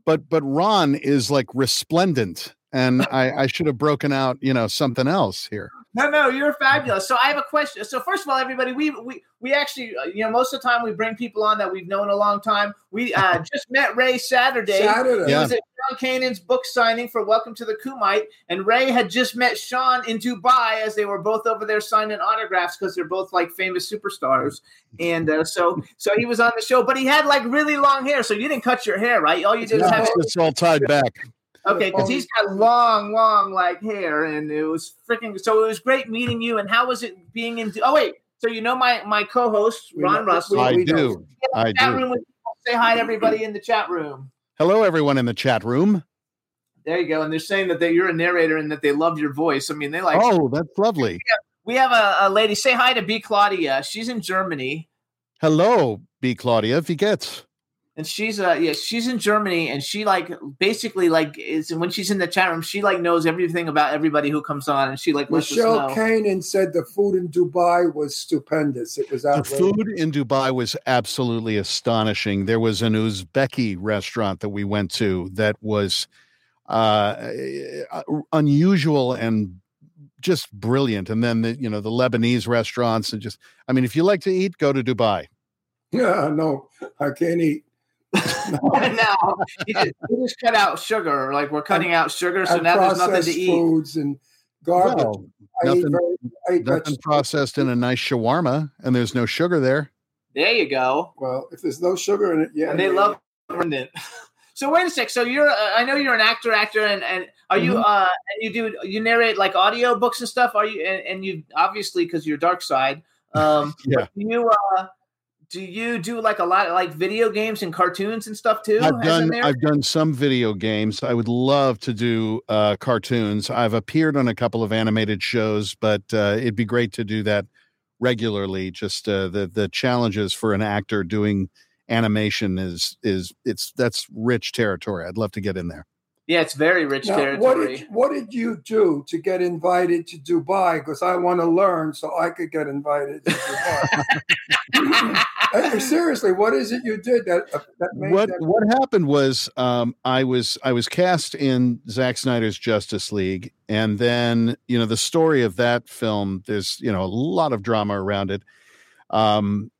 but 0.05 0.29
but 0.29 0.43
Ron 0.43 0.95
is 0.95 1.31
like 1.31 1.47
resplendent, 1.55 2.55
and 2.71 3.01
I, 3.11 3.45
I 3.45 3.47
should 3.47 3.67
have 3.67 3.79
broken 3.79 4.13
out, 4.13 4.37
you 4.43 4.53
know, 4.53 4.67
something 4.67 5.09
else 5.09 5.47
here. 5.47 5.71
No, 5.97 6.11
no, 6.11 6.29
you're 6.29 6.55
fabulous. 6.55 7.07
So 7.07 7.17
I 7.23 7.29
have 7.29 7.37
a 7.37 7.45
question. 7.49 7.85
So 7.85 8.01
first 8.01 8.25
of 8.25 8.29
all, 8.29 8.37
everybody, 8.37 8.73
we 8.73 8.91
we 8.91 9.23
we 9.41 9.53
actually, 9.53 9.97
uh, 9.97 10.07
you 10.07 10.25
know, 10.25 10.31
most 10.31 10.53
of 10.53 10.61
the 10.61 10.69
time 10.69 10.83
we 10.83 10.93
bring 10.93 11.15
people 11.15 11.45
on 11.45 11.57
that 11.59 11.73
we've 11.73 11.87
known 11.87 12.11
a 12.11 12.17
long 12.17 12.41
time. 12.41 12.75
We 12.91 13.15
uh, 13.15 13.39
just 13.53 13.71
met 13.71 13.95
Ray 13.97 14.19
Saturday. 14.19 14.79
Saturday. 14.79 15.25
He 15.27 15.31
Yeah. 15.31 15.43
was 15.43 15.53
at 15.53 15.61
Sean 15.89 15.99
Kanan's 15.99 16.41
book 16.41 16.65
signing 16.65 17.09
for 17.09 17.25
Welcome 17.25 17.55
to 17.57 17.65
the 17.65 17.77
Kumite, 17.77 18.25
and 18.49 18.67
Ray 18.67 18.91
had 18.91 19.09
just 19.09 19.37
met 19.37 19.57
Sean 19.57 20.05
in 20.09 20.19
Dubai 20.19 20.83
as 20.83 20.97
they 20.97 21.05
were 21.05 21.21
both 21.21 21.47
over 21.47 21.65
there 21.65 21.81
signing 21.81 22.19
autographs 22.19 22.77
because 22.77 22.97
they're 22.97 23.05
both 23.05 23.33
like 23.33 23.53
famous 23.53 23.89
superstars. 23.89 24.63
And 24.99 25.31
uh, 25.31 25.45
so, 25.45 25.81
so 25.97 26.11
he 26.17 26.27
was 26.27 26.41
on 26.41 26.53
the 26.57 26.63
show, 26.63 26.83
but 26.83 26.97
he 26.97 27.07
had 27.07 27.25
like 27.27 27.45
really 27.45 27.77
long 27.77 28.05
hair, 28.05 28.25
so 28.25 28.35
you 28.35 28.49
didn't 28.49 28.65
cut 28.65 28.85
your 28.85 28.99
hair, 28.99 29.21
right? 29.21 29.45
All 29.45 29.55
you 29.55 29.67
did 29.67 29.81
was 29.81 29.91
have 29.91 30.09
It's 30.17 30.37
all 30.37 30.53
tied 30.53 30.83
back. 30.89 31.29
Okay, 31.67 31.91
because 31.91 32.09
he's 32.09 32.27
got 32.37 32.55
long, 32.55 33.13
long 33.13 33.53
like 33.53 33.83
hair, 33.83 34.25
and 34.25 34.51
it 34.51 34.65
was 34.65 34.95
freaking. 35.09 35.41
So 35.41 35.65
it 35.65 35.69
was 35.69 35.79
great 35.81 36.11
meeting 36.11 36.43
you. 36.43 36.59
And 36.59 36.69
how 36.69 36.87
was 36.87 37.03
it 37.03 37.33
being 37.33 37.59
in? 37.59 37.73
Oh 37.83 37.95
wait, 37.95 38.17
so 38.39 38.49
you 38.49 38.61
know 38.61 38.77
my 38.77 39.03
my 39.07 39.25
co-host 39.25 39.93
Ron 39.97 40.27
know- 40.27 40.33
Russell. 40.35 40.61
I 40.61 40.73
we 40.73 40.85
do. 40.85 41.27
I 41.55 41.73
Chat 41.73 41.91
do. 41.91 41.97
room 41.97 42.11
with. 42.11 42.21
Say 42.67 42.75
hi 42.75 42.95
to 42.95 43.01
everybody 43.01 43.45
in 43.45 43.53
the 43.53 43.61
chat 43.61 43.91
room. 43.91 44.31
Hello, 44.59 44.85
everyone 44.85 45.19
in 45.19 45.27
the 45.27 45.35
chat 45.35 45.65
room. 45.65 46.03
There 46.87 46.99
you 46.99 47.09
go. 47.09 47.21
And 47.23 47.31
they're 47.33 47.39
saying 47.39 47.69
that 47.69 47.79
they, 47.81 47.93
you're 47.93 48.09
a 48.09 48.13
narrator 48.13 48.57
and 48.57 48.71
that 48.73 48.81
they 48.81 48.93
love 48.93 49.19
your 49.19 49.33
voice. 49.35 49.71
I 49.71 49.75
mean, 49.75 49.91
they 49.91 50.01
like. 50.01 50.19
Oh, 50.23 50.49
that's 50.49 50.77
lovely. 50.79 51.19
We 51.67 51.75
have 51.77 51.93
a, 51.93 52.27
a 52.27 52.31
lady. 52.31 52.55
Say 52.55 52.73
hi 52.73 52.93
to 52.95 53.03
B 53.03 53.21
Claudia. 53.21 53.83
She's 53.83 54.09
in 54.09 54.21
Germany. 54.21 54.89
Hello, 55.41 56.01
B. 56.21 56.35
Claudia. 56.35 56.81
Wie 56.81 56.95
geht's? 56.95 57.45
And 57.97 58.05
she's 58.05 58.41
uh 58.41 58.55
yeah 58.61 58.73
she's 58.73 59.07
in 59.07 59.21
Germany 59.21 59.71
and 59.71 59.81
she 59.81 60.05
like 60.05 60.33
basically 60.59 61.09
like 61.09 61.39
is 61.39 61.73
when 61.73 61.91
she's 61.91 62.11
in 62.11 62.19
the 62.19 62.27
chat 62.27 62.51
room 62.51 62.61
she 62.61 62.83
like 62.83 63.01
knows 63.01 63.25
everything 63.25 63.69
about 63.69 63.95
everybody 63.95 64.31
who 64.31 64.43
comes 64.43 64.67
on 64.67 64.89
and 64.89 64.99
she 64.99 65.13
like 65.13 65.31
Michelle 65.31 65.79
us 65.79 65.97
know. 65.97 66.03
Kanan 66.03 66.43
said 66.43 66.73
the 66.73 66.85
food 66.85 67.15
in 67.15 67.29
Dubai 67.29 67.95
was 67.95 68.17
stupendous. 68.17 68.99
It 68.99 69.13
was 69.13 69.23
The 69.23 69.45
food 69.45 69.89
in 69.97 70.11
Dubai 70.11 70.53
was 70.53 70.75
absolutely 70.87 71.57
astonishing. 71.57 72.47
There 72.47 72.59
was 72.59 72.83
an 72.83 72.95
Uzbeki 72.95 73.77
restaurant 73.79 74.41
that 74.41 74.49
we 74.49 74.65
went 74.65 74.91
to 74.95 75.31
that 75.35 75.55
was 75.63 76.09
uh, 76.67 77.31
unusual 78.33 79.13
and 79.13 79.61
just 80.21 80.53
brilliant. 80.53 81.11
And 81.11 81.23
then 81.23 81.43
the 81.43 81.55
you 81.55 81.71
know 81.71 81.81
the 81.81 81.91
Lebanese 81.91 82.49
restaurants 82.49 83.13
and 83.13 83.23
just 83.23 83.39
I 83.69 83.73
mean, 83.73 83.85
if 83.85 83.95
you 83.95 84.03
like 84.03 84.23
to 84.23 84.31
eat, 84.31 84.59
go 84.59 84.73
to 84.73 84.83
Dubai. 84.83 85.27
Yeah, 85.93 86.29
no, 86.29 86.71
I 86.99 87.11
can't 87.11 87.41
eat. 87.41 87.63
now 88.95 89.17
you 89.67 89.75
just, 89.75 89.93
you 90.09 90.23
just 90.23 90.41
cut 90.41 90.55
out 90.55 90.79
sugar 90.79 91.33
like 91.33 91.51
we're 91.51 91.63
cutting 91.63 91.93
out 91.93 92.11
sugar 92.11 92.47
so 92.47 92.59
now 92.59 92.77
there's 92.79 92.99
nothing 92.99 93.23
to 93.23 93.31
eat 93.33 93.47
foods 93.47 93.97
and 93.97 94.19
garbage. 94.65 95.05
Well, 95.05 95.27
I 95.65 95.69
eat 95.69 95.85
nothing- 95.85 95.91
very, 95.93 96.17
I 96.49 96.53
eat 96.61 96.67
nothing 96.67 96.97
processed 97.03 97.59
in 97.59 97.69
a 97.69 97.77
nice 97.77 97.99
shawarma, 97.99 98.71
and 98.83 98.95
there's 98.95 99.15
no 99.15 99.27
sugar 99.27 99.61
there. 99.61 99.91
there 100.35 100.53
you 100.53 100.69
go 100.69 101.13
Well, 101.17 101.49
if 101.53 101.61
there's 101.63 101.81
no 101.83 101.97
sugar 101.97 102.33
in 102.35 102.41
it, 102.43 102.51
yeah. 102.55 102.71
and 102.71 102.79
they 102.81 102.89
love 102.89 103.19
it. 103.51 103.91
so 104.55 104.71
wait 104.73 104.87
a 104.87 104.91
sec 104.91 105.11
so 105.11 105.23
you're 105.23 105.49
uh, 105.51 105.71
I 105.77 105.85
know 105.85 105.97
you're 105.97 106.15
an 106.15 106.21
actor 106.21 106.53
actor 106.53 106.87
and 106.87 107.03
and 107.03 107.27
are 107.51 107.59
you 107.59 107.73
Mhm. 107.75 107.83
uh 107.85 108.07
and 108.07 108.39
you 108.43 108.51
do 108.53 108.79
you 108.89 109.01
narrate 109.03 109.37
like 109.37 109.55
audio 109.55 109.99
books 109.99 110.21
and 110.21 110.29
stuff 110.29 110.53
are 110.55 110.65
you 110.65 110.83
and, 110.87 111.05
and 111.07 111.25
you 111.25 111.43
obviously 111.57 112.05
because 112.05 112.27
you're 112.27 112.39
Darkseid 112.39 113.03
um 113.35 113.75
Yeah. 113.85 114.07
you 114.15 114.49
uh 114.77 114.87
do 115.55 115.63
you 115.63 116.01
do 116.01 116.21
like 116.21 116.41
a 116.41 116.45
lot 116.45 116.67
of 116.67 116.73
like 116.73 116.93
video 116.93 117.31
games 117.31 117.63
and 117.63 117.73
cartoons 117.73 118.27
and 118.27 118.37
stuff 118.37 118.63
too 118.65 118.81
I've 118.83 119.01
done? 119.01 119.33
I've 119.33 119.61
done 119.61 119.85
some 119.85 120.13
video 120.13 120.53
games. 120.53 121.01
I 121.05 121.15
would 121.15 121.29
love 121.29 121.79
to 121.81 121.95
do 121.95 122.41
uh, 122.49 122.77
cartoons. 122.77 123.51
I've 123.51 123.73
appeared 123.73 124.17
on 124.17 124.27
a 124.27 124.35
couple 124.35 124.65
of 124.65 124.73
animated 124.73 125.23
shows, 125.23 125.77
but 125.77 126.03
uh, 126.13 126.39
it'd 126.39 126.57
be 126.57 126.65
great 126.65 126.93
to 126.95 127.05
do 127.05 127.23
that 127.23 127.47
regularly. 128.01 128.73
Just 128.73 129.09
uh, 129.09 129.29
the 129.29 129.47
the 129.47 129.69
challenges 129.69 130.33
for 130.33 130.55
an 130.55 130.61
actor 130.61 131.05
doing 131.05 131.51
animation 131.89 132.59
is 132.59 132.97
is 133.05 133.33
it's 133.45 133.73
that's 133.77 134.09
rich 134.13 134.51
territory. 134.51 135.07
I'd 135.07 135.17
love 135.17 135.31
to 135.33 135.41
get 135.41 135.57
in 135.57 135.69
there. 135.69 135.87
Yeah 136.27 136.41
it's 136.41 136.55
very 136.55 136.87
rich 136.87 137.07
Now, 137.07 137.17
what 137.17 137.55
territory 137.55 137.77
did 137.79 137.87
what 137.91 138.13
did 138.13 138.33
you 138.33 138.57
do 138.65 139.05
to 139.09 139.19
get 139.19 139.43
invited 139.43 140.07
to 140.09 140.19
Dubai? 140.19 140.79
Because 140.79 141.03
I 141.03 141.17
want 141.17 141.41
to 141.41 141.47
learn 141.47 141.95
so 141.95 142.11
I 142.19 142.31
could 142.31 142.51
get 142.51 142.67
invited 142.67 143.25
to 143.25 143.31
Dubai. 143.31 145.25
Seriously, 145.81 146.33
what 146.33 146.53
is 146.53 146.73
it 146.73 146.83
you 146.85 146.97
did 146.97 147.27
that 147.27 147.45
uh, 147.55 147.61
that 147.79 147.91
made 147.95 148.13
what 148.13 148.29
that? 148.29 148.41
what 148.41 148.65
happened 148.81 149.07
was 149.07 149.49
um, 149.57 149.95
I 150.05 150.25
was 150.25 150.59
I 150.65 150.73
was 150.73 150.89
cast 150.89 151.35
in 151.35 151.81
Zack 151.89 152.17
Snyder's 152.17 152.59
Justice 152.59 153.13
League, 153.13 153.53
and 153.69 153.99
then 153.99 154.57
you 154.67 154.79
know 154.79 154.87
the 154.87 154.97
story 154.97 155.43
of 155.43 155.57
that 155.57 155.89
film. 155.89 156.43
There's 156.47 156.81
you 156.81 156.91
know 156.91 157.03
a 157.03 157.07
lot 157.07 157.53
of 157.53 157.63
drama 157.63 158.01
around 158.01 158.31
it. 158.31 158.43
Um, 159.11 159.71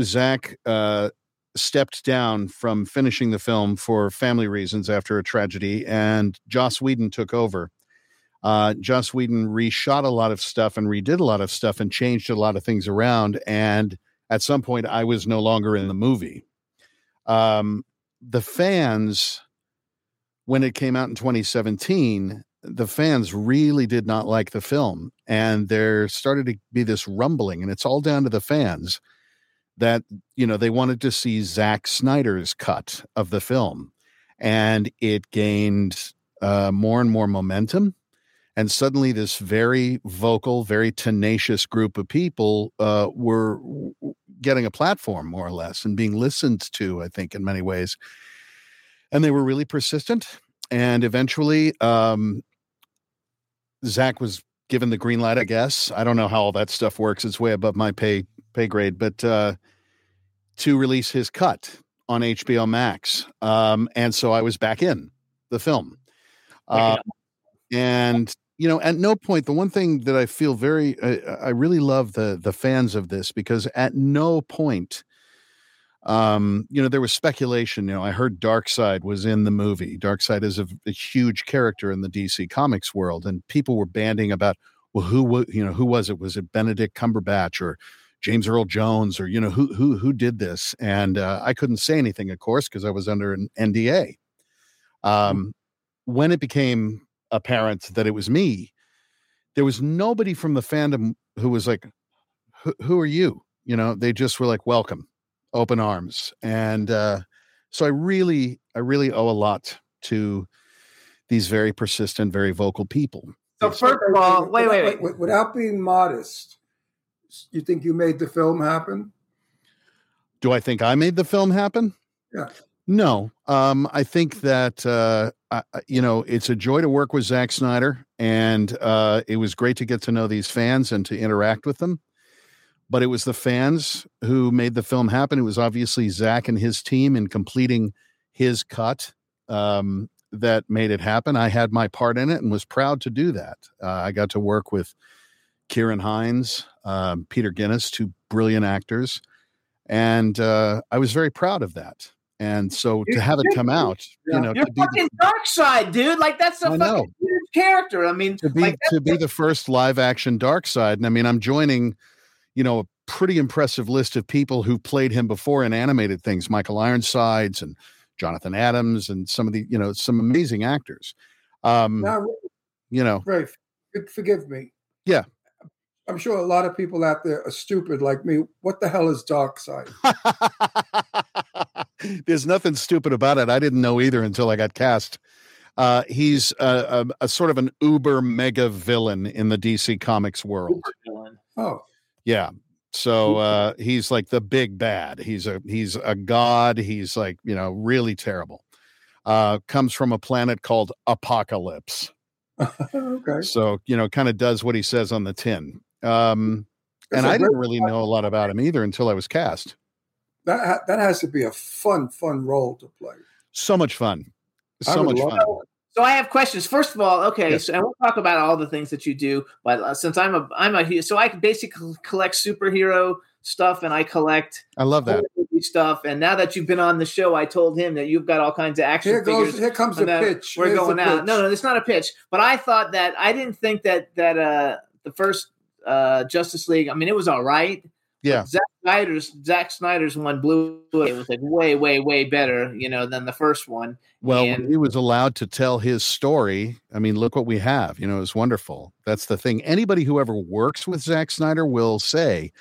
Zack 0.00 0.58
uh, 0.66 1.10
stepped 1.56 2.04
down 2.04 2.48
from 2.48 2.86
finishing 2.86 3.30
the 3.30 3.38
film 3.38 3.76
for 3.76 4.10
family 4.10 4.48
reasons 4.48 4.88
after 4.88 5.18
a 5.18 5.22
tragedy, 5.24 5.86
and 5.86 6.38
Joss 6.48 6.80
Whedon 6.80 7.10
took 7.10 7.34
over. 7.34 7.70
Uh, 8.42 8.74
Joss 8.74 9.14
Whedon 9.14 9.48
reshot 9.48 10.04
a 10.04 10.08
lot 10.08 10.32
of 10.32 10.40
stuff 10.40 10.76
and 10.76 10.88
redid 10.88 11.20
a 11.20 11.24
lot 11.24 11.40
of 11.40 11.50
stuff 11.50 11.78
and 11.78 11.92
changed 11.92 12.28
a 12.28 12.34
lot 12.34 12.56
of 12.56 12.64
things 12.64 12.88
around. 12.88 13.40
And 13.46 13.96
at 14.30 14.42
some 14.42 14.62
point, 14.62 14.86
I 14.86 15.04
was 15.04 15.26
no 15.26 15.40
longer 15.40 15.76
in 15.76 15.86
the 15.86 15.94
movie 15.94 16.44
um, 17.26 17.84
the 18.20 18.40
fans, 18.40 19.40
when 20.46 20.62
it 20.62 20.74
came 20.74 20.96
out 20.96 21.08
in 21.08 21.14
2017, 21.14 22.42
the 22.62 22.86
fans 22.86 23.34
really 23.34 23.86
did 23.86 24.06
not 24.06 24.26
like 24.26 24.50
the 24.50 24.60
film. 24.60 25.12
And 25.26 25.68
there 25.68 26.08
started 26.08 26.46
to 26.46 26.56
be 26.72 26.82
this 26.82 27.08
rumbling, 27.08 27.62
and 27.62 27.70
it's 27.70 27.86
all 27.86 28.00
down 28.00 28.24
to 28.24 28.30
the 28.30 28.40
fans 28.40 29.00
that, 29.82 30.04
you 30.36 30.46
know, 30.46 30.56
they 30.56 30.70
wanted 30.70 31.00
to 31.00 31.10
see 31.10 31.42
Zack 31.42 31.88
Snyder's 31.88 32.54
cut 32.54 33.04
of 33.16 33.30
the 33.30 33.40
film. 33.40 33.90
And 34.38 34.90
it 35.00 35.28
gained 35.32 36.12
uh, 36.40 36.70
more 36.70 37.00
and 37.00 37.10
more 37.10 37.26
momentum. 37.26 37.96
And 38.56 38.70
suddenly, 38.70 39.10
this 39.10 39.38
very 39.38 39.98
vocal, 40.04 40.62
very 40.62 40.92
tenacious 40.92 41.66
group 41.66 41.98
of 41.98 42.06
people 42.06 42.72
uh, 42.78 43.08
were 43.12 43.58
getting 44.40 44.64
a 44.66 44.70
platform, 44.70 45.26
more 45.26 45.46
or 45.46 45.52
less, 45.52 45.84
and 45.84 45.96
being 45.96 46.12
listened 46.12 46.70
to, 46.74 47.02
I 47.02 47.08
think, 47.08 47.34
in 47.34 47.42
many 47.42 47.62
ways. 47.62 47.96
And 49.10 49.24
they 49.24 49.30
were 49.32 49.42
really 49.42 49.64
persistent. 49.64 50.38
And 50.70 51.02
eventually, 51.02 51.72
um, 51.80 52.44
Zack 53.84 54.20
was 54.20 54.42
given 54.68 54.90
the 54.90 54.98
green 54.98 55.20
light, 55.20 55.38
I 55.38 55.44
guess. 55.44 55.90
I 55.90 56.04
don't 56.04 56.16
know 56.16 56.28
how 56.28 56.42
all 56.42 56.52
that 56.52 56.70
stuff 56.70 56.98
works. 57.00 57.24
It's 57.24 57.40
way 57.40 57.52
above 57.52 57.74
my 57.74 57.90
pay 57.90 58.24
pay 58.52 58.66
grade, 58.66 58.98
but 58.98 59.24
uh, 59.24 59.54
to 60.58 60.76
release 60.76 61.10
his 61.10 61.30
cut 61.30 61.78
on 62.08 62.20
HBO 62.20 62.68
Max. 62.68 63.26
Um, 63.40 63.88
and 63.96 64.14
so 64.14 64.32
I 64.32 64.42
was 64.42 64.56
back 64.56 64.82
in 64.82 65.10
the 65.50 65.58
film. 65.58 65.98
Uh, 66.68 66.96
and 67.72 68.32
you 68.58 68.68
know, 68.68 68.80
at 68.80 68.96
no 68.96 69.16
point, 69.16 69.46
the 69.46 69.52
one 69.52 69.70
thing 69.70 70.00
that 70.00 70.14
I 70.14 70.26
feel 70.26 70.54
very, 70.54 70.98
uh, 71.00 71.36
I 71.36 71.48
really 71.48 71.80
love 71.80 72.12
the 72.12 72.38
the 72.40 72.52
fans 72.52 72.94
of 72.94 73.08
this 73.08 73.32
because 73.32 73.66
at 73.74 73.94
no 73.94 74.40
point, 74.40 75.04
um, 76.04 76.66
you 76.70 76.82
know, 76.82 76.88
there 76.88 77.00
was 77.00 77.12
speculation. 77.12 77.88
You 77.88 77.94
know, 77.94 78.04
I 78.04 78.10
heard 78.10 78.40
Darkseid 78.40 79.02
was 79.02 79.24
in 79.24 79.44
the 79.44 79.50
movie. 79.50 79.98
Darkseid 79.98 80.42
is 80.42 80.58
a, 80.58 80.66
a 80.86 80.90
huge 80.90 81.44
character 81.44 81.90
in 81.90 82.02
the 82.02 82.08
DC 82.08 82.50
Comics 82.50 82.94
world, 82.94 83.26
and 83.26 83.46
people 83.48 83.76
were 83.76 83.86
banding 83.86 84.32
about, 84.32 84.56
well, 84.92 85.06
who, 85.06 85.22
wa- 85.22 85.44
you 85.48 85.64
know, 85.64 85.72
who 85.72 85.86
was 85.86 86.10
it? 86.10 86.18
Was 86.18 86.36
it 86.36 86.52
Benedict 86.52 86.96
Cumberbatch 86.96 87.60
or 87.60 87.78
James 88.22 88.46
Earl 88.46 88.64
Jones 88.64 89.18
or 89.18 89.26
you 89.26 89.40
know 89.40 89.50
who 89.50 89.74
who 89.74 89.98
who 89.98 90.12
did 90.12 90.38
this? 90.38 90.74
And 90.80 91.18
uh, 91.18 91.40
I 91.42 91.54
couldn't 91.54 91.78
say 91.78 91.98
anything, 91.98 92.30
of 92.30 92.38
course, 92.38 92.68
because 92.68 92.84
I 92.84 92.90
was 92.90 93.08
under 93.08 93.32
an 93.34 93.48
NDA. 93.58 94.14
Um, 95.02 95.52
when 96.04 96.30
it 96.30 96.40
became 96.40 97.02
apparent 97.30 97.94
that 97.94 98.06
it 98.06 98.12
was 98.12 98.30
me, 98.30 98.72
there 99.56 99.64
was 99.64 99.82
nobody 99.82 100.34
from 100.34 100.54
the 100.54 100.60
fandom 100.60 101.14
who 101.38 101.48
was 101.48 101.66
like, 101.66 101.88
"Who, 102.62 102.74
who 102.82 103.00
are 103.00 103.06
you?" 103.06 103.42
You 103.64 103.76
know, 103.76 103.94
they 103.94 104.12
just 104.12 104.38
were 104.38 104.46
like, 104.46 104.66
"Welcome, 104.66 105.08
open 105.52 105.80
arms." 105.80 106.32
And 106.42 106.90
uh, 106.90 107.20
so 107.70 107.84
I 107.84 107.88
really, 107.88 108.60
I 108.76 108.78
really 108.78 109.10
owe 109.10 109.28
a 109.28 109.30
lot 109.30 109.78
to 110.02 110.46
these 111.28 111.48
very 111.48 111.72
persistent, 111.72 112.32
very 112.32 112.52
vocal 112.52 112.84
people. 112.84 113.28
So 113.60 113.70
first 113.70 113.98
of 114.08 114.16
all, 114.16 114.46
wait, 114.46 114.68
wait, 114.68 115.00
wait. 115.00 115.18
Without 115.18 115.54
being 115.54 115.80
modest, 115.80 116.58
you 117.50 117.60
think 117.60 117.84
you 117.84 117.94
made 117.94 118.18
the 118.18 118.28
film 118.28 118.60
happen? 118.60 119.12
Do 120.40 120.52
I 120.52 120.60
think 120.60 120.82
I 120.82 120.94
made 120.94 121.16
the 121.16 121.24
film 121.24 121.50
happen? 121.50 121.94
Yeah. 122.32 122.48
No, 122.86 123.30
um, 123.46 123.88
I 123.92 124.02
think 124.02 124.40
that 124.40 124.84
uh, 124.84 125.30
I, 125.50 125.62
you 125.86 126.02
know 126.02 126.24
it's 126.26 126.50
a 126.50 126.56
joy 126.56 126.80
to 126.80 126.88
work 126.88 127.12
with 127.12 127.24
Zack 127.24 127.52
Snyder, 127.52 128.04
and 128.18 128.76
uh, 128.80 129.22
it 129.28 129.36
was 129.36 129.54
great 129.54 129.76
to 129.76 129.84
get 129.84 130.02
to 130.02 130.12
know 130.12 130.26
these 130.26 130.50
fans 130.50 130.90
and 130.90 131.06
to 131.06 131.16
interact 131.16 131.64
with 131.64 131.78
them. 131.78 132.00
But 132.90 133.02
it 133.02 133.06
was 133.06 133.24
the 133.24 133.34
fans 133.34 134.06
who 134.22 134.50
made 134.50 134.74
the 134.74 134.82
film 134.82 135.08
happen. 135.08 135.38
It 135.38 135.42
was 135.42 135.58
obviously 135.58 136.08
Zack 136.08 136.48
and 136.48 136.58
his 136.58 136.82
team 136.82 137.14
in 137.16 137.28
completing 137.28 137.94
his 138.32 138.64
cut 138.64 139.12
um, 139.48 140.10
that 140.32 140.64
made 140.68 140.90
it 140.90 141.00
happen. 141.00 141.36
I 141.36 141.48
had 141.48 141.72
my 141.72 141.86
part 141.88 142.18
in 142.18 142.30
it 142.30 142.42
and 142.42 142.50
was 142.50 142.64
proud 142.64 143.00
to 143.02 143.10
do 143.10 143.32
that. 143.32 143.58
Uh, 143.82 143.88
I 143.90 144.12
got 144.12 144.30
to 144.30 144.40
work 144.40 144.72
with 144.72 144.94
Ciarán 145.72 146.00
Hinds, 146.00 146.66
um, 146.84 147.26
Peter 147.30 147.50
Guinness, 147.50 147.90
two 147.90 148.12
brilliant 148.28 148.64
actors, 148.64 149.20
and 149.86 150.38
uh, 150.38 150.82
I 150.90 150.98
was 150.98 151.12
very 151.12 151.30
proud 151.30 151.62
of 151.62 151.74
that. 151.74 152.12
And 152.38 152.72
so 152.72 153.04
to 153.12 153.20
have 153.20 153.38
it 153.38 153.54
come 153.54 153.68
out, 153.68 154.04
you 154.26 154.40
know, 154.40 154.52
You're 154.52 154.64
to 154.64 154.72
be, 154.72 154.80
fucking 154.80 155.08
Darkseid, 155.22 155.92
dude. 155.92 156.18
Like 156.18 156.40
that's 156.40 156.60
a 156.62 156.70
I 156.70 156.76
fucking 156.76 157.12
character. 157.54 158.04
I 158.04 158.12
mean, 158.12 158.36
to 158.38 158.50
be 158.50 158.62
like 158.62 158.78
to 158.90 159.00
be 159.00 159.16
the 159.16 159.28
first 159.28 159.68
live 159.68 159.98
action 159.98 160.38
Darkseid 160.38 160.94
and 160.94 161.06
i 161.06 161.08
mean 161.08 161.26
i'm 161.26 161.38
joining 161.38 161.94
you 162.54 162.64
know 162.64 162.80
a 162.80 162.84
pretty 163.06 163.38
impressive 163.38 163.88
list 163.88 164.16
of 164.16 164.26
people 164.26 164.62
who 164.62 164.78
played 164.78 165.12
him 165.12 165.26
before 165.26 165.64
in 165.64 165.72
animated 165.72 166.22
things 166.22 166.48
michael 166.48 166.78
ironsides 166.78 167.62
and 167.62 167.76
jonathan 168.18 168.54
adams 168.54 169.08
and 169.08 169.28
some 169.28 169.46
of 169.46 169.52
the 169.52 169.66
you 169.68 169.78
know 169.78 169.92
some 169.92 170.18
amazing 170.18 170.64
actors 170.64 171.14
um 171.62 172.00
Now, 172.00 172.24
you 172.90 173.04
know 173.04 173.22
Ray, 173.26 173.42
f- 173.42 174.08
forgive 174.14 174.48
me. 174.48 174.72
Yeah. 175.04 175.24
I'm 176.08 176.18
sure 176.18 176.36
a 176.36 176.46
lot 176.46 176.64
of 176.64 176.76
people 176.76 177.04
out 177.04 177.24
there 177.24 177.46
are 177.46 177.50
stupid 177.50 178.02
like 178.02 178.24
me. 178.24 178.42
What 178.60 178.80
the 178.80 178.88
hell 178.88 179.08
is 179.08 179.24
Darkseid? 179.28 179.90
there's 182.26 182.46
nothing 182.46 182.74
stupid 182.74 183.12
about 183.12 183.38
it 183.38 183.48
i 183.48 183.60
didn't 183.60 183.80
know 183.80 184.00
either 184.00 184.24
until 184.24 184.50
i 184.50 184.56
got 184.56 184.74
cast 184.74 185.20
uh 185.76 186.02
he's 186.08 186.52
a, 186.58 187.06
a, 187.20 187.24
a 187.24 187.28
sort 187.28 187.48
of 187.48 187.58
an 187.58 187.70
uber 187.80 188.20
mega 188.20 188.68
villain 188.68 189.24
in 189.24 189.50
the 189.50 189.56
dc 189.56 190.00
comics 190.00 190.44
world 190.44 190.82
Oh, 191.56 191.82
Yeah. 192.24 192.50
So 192.92 193.36
uh 193.36 193.74
he's 193.78 194.10
like 194.10 194.28
the 194.28 194.40
big 194.40 194.78
bad. 194.78 195.18
He's 195.18 195.46
a 195.46 195.62
he's 195.66 195.96
a 195.96 196.14
god. 196.14 196.78
He's 196.78 197.16
like, 197.16 197.38
you 197.42 197.54
know, 197.54 197.70
really 197.70 198.14
terrible. 198.14 198.64
Uh 199.24 199.60
comes 199.66 199.92
from 199.92 200.12
a 200.12 200.18
planet 200.18 200.62
called 200.62 200.92
Apokolips. 201.08 202.10
okay. 202.94 203.40
So, 203.42 203.78
you 203.86 203.96
know, 203.96 204.08
kind 204.08 204.28
of 204.28 204.36
does 204.36 204.62
what 204.62 204.74
he 204.74 204.82
says 204.82 205.10
on 205.10 205.24
the 205.24 205.32
tin. 205.32 205.80
Um 206.02 206.66
and 207.12 207.26
I 207.26 207.32
didn't 207.32 207.52
great- 207.52 207.60
really 207.60 207.80
know 207.80 208.00
a 208.00 208.04
lot 208.04 208.24
about 208.24 208.50
him 208.50 208.60
either 208.60 208.82
until 208.84 209.08
I 209.08 209.12
was 209.14 209.28
cast. 209.28 209.76
That 210.46 210.60
ha- 210.66 210.80
that 210.88 210.98
has 210.98 211.20
to 211.20 211.28
be 211.28 211.44
a 211.44 211.52
fun, 211.52 212.08
fun 212.08 212.44
role 212.46 212.76
to 212.76 212.90
play. 212.98 213.14
So 213.52 213.76
much 213.76 213.94
fun. 213.96 214.32
So 214.82 215.04
much 215.04 215.18
fun. 215.20 215.30
that. 215.30 215.46
So 215.94 216.02
I 216.02 216.12
have 216.12 216.30
questions. 216.30 216.66
First 216.66 216.94
of 216.94 217.02
all, 217.02 217.22
okay, 217.24 217.50
Yes. 217.50 217.66
so 217.66 217.74
and 217.74 217.82
we'll 217.82 217.94
talk 218.02 218.16
about 218.16 218.38
all 218.38 218.56
the 218.56 218.66
things 218.66 218.88
that 218.90 219.04
you 219.04 219.14
do. 219.14 219.44
But 219.62 219.80
uh, 219.80 219.94
since 219.94 220.16
I'm 220.16 220.34
a 220.34 220.48
I'm 220.56 220.74
a 220.74 220.84
he- 220.84 221.02
so 221.02 221.16
I 221.18 221.28
basically 221.28 221.94
collect 222.02 222.34
superhero 222.34 223.16
stuff 223.42 223.82
and 223.82 223.92
I 223.92 224.02
collect 224.04 224.64
I 224.78 224.84
love 224.84 225.04
that. 225.04 225.22
stuff. 225.60 226.00
And 226.04 226.18
now 226.18 226.34
that 226.34 226.56
you've 226.56 226.66
been 226.66 226.80
on 226.80 226.98
the 226.98 227.06
show, 227.06 227.34
I 227.36 227.44
told 227.44 227.78
him 227.78 227.94
that 227.94 228.08
you've 228.08 228.26
got 228.26 228.40
all 228.40 228.52
kinds 228.52 228.78
of 228.80 228.84
action 228.84 229.12
Here 229.12 229.20
goes. 229.20 229.44
figures. 229.46 229.60
Here 229.60 229.70
comes 229.70 229.96
the 229.98 230.08
and 230.08 230.26
pitch. 230.26 230.54
We're 230.56 230.66
Here's 230.68 230.78
going 230.80 230.98
out. 230.98 231.18
pitch. 231.20 231.26
No, 231.26 231.42
no, 231.42 231.50
it's 231.50 231.62
not 231.62 231.76
a 231.76 231.82
pitch. 231.82 232.10
But 232.30 232.40
I 232.40 232.56
thought 232.56 232.90
that 232.92 233.14
I 233.18 233.32
didn't 233.32 233.58
think 233.58 233.82
that 233.82 234.12
that 234.16 234.38
uh 234.38 234.78
the 235.04 235.12
first 235.12 235.48
uh 235.86 236.24
Justice 236.24 236.68
League. 236.68 236.88
I 236.88 236.94
mean, 236.94 237.08
it 237.08 237.16
was 237.16 237.28
all 237.28 237.42
right. 237.42 237.82
Yeah. 238.22 238.44
Zack 238.46 238.62
Snyder's 238.82 239.32
Zack 239.44 239.70
Snyder's 239.72 240.16
one 240.16 240.40
blew 240.40 240.80
it. 240.92 241.08
It 241.08 241.16
was 241.16 241.28
like 241.28 241.40
way, 241.42 241.74
way, 241.74 241.98
way 241.98 242.24
better, 242.24 242.72
you 242.76 242.88
know, 242.88 243.04
than 243.04 243.24
the 243.24 243.32
first 243.32 243.66
one. 243.66 243.98
Well, 244.20 244.44
And- 244.44 244.68
he 244.68 244.76
was 244.76 244.94
allowed 244.94 245.34
to 245.36 245.46
tell 245.46 245.80
his 245.80 246.04
story, 246.04 246.78
I 246.94 247.00
mean, 247.00 247.16
look 247.16 247.34
what 247.34 247.46
we 247.46 247.58
have. 247.58 247.98
You 247.98 248.06
know, 248.06 248.22
it's 248.22 248.34
wonderful. 248.34 248.92
That's 249.04 249.26
the 249.26 249.36
thing. 249.36 249.64
Anybody 249.64 250.04
who 250.04 250.20
ever 250.20 250.34
works 250.36 250.86
with 250.86 251.00
Zack 251.00 251.32
Snyder 251.32 251.66
will 251.66 251.98
say 251.98 252.52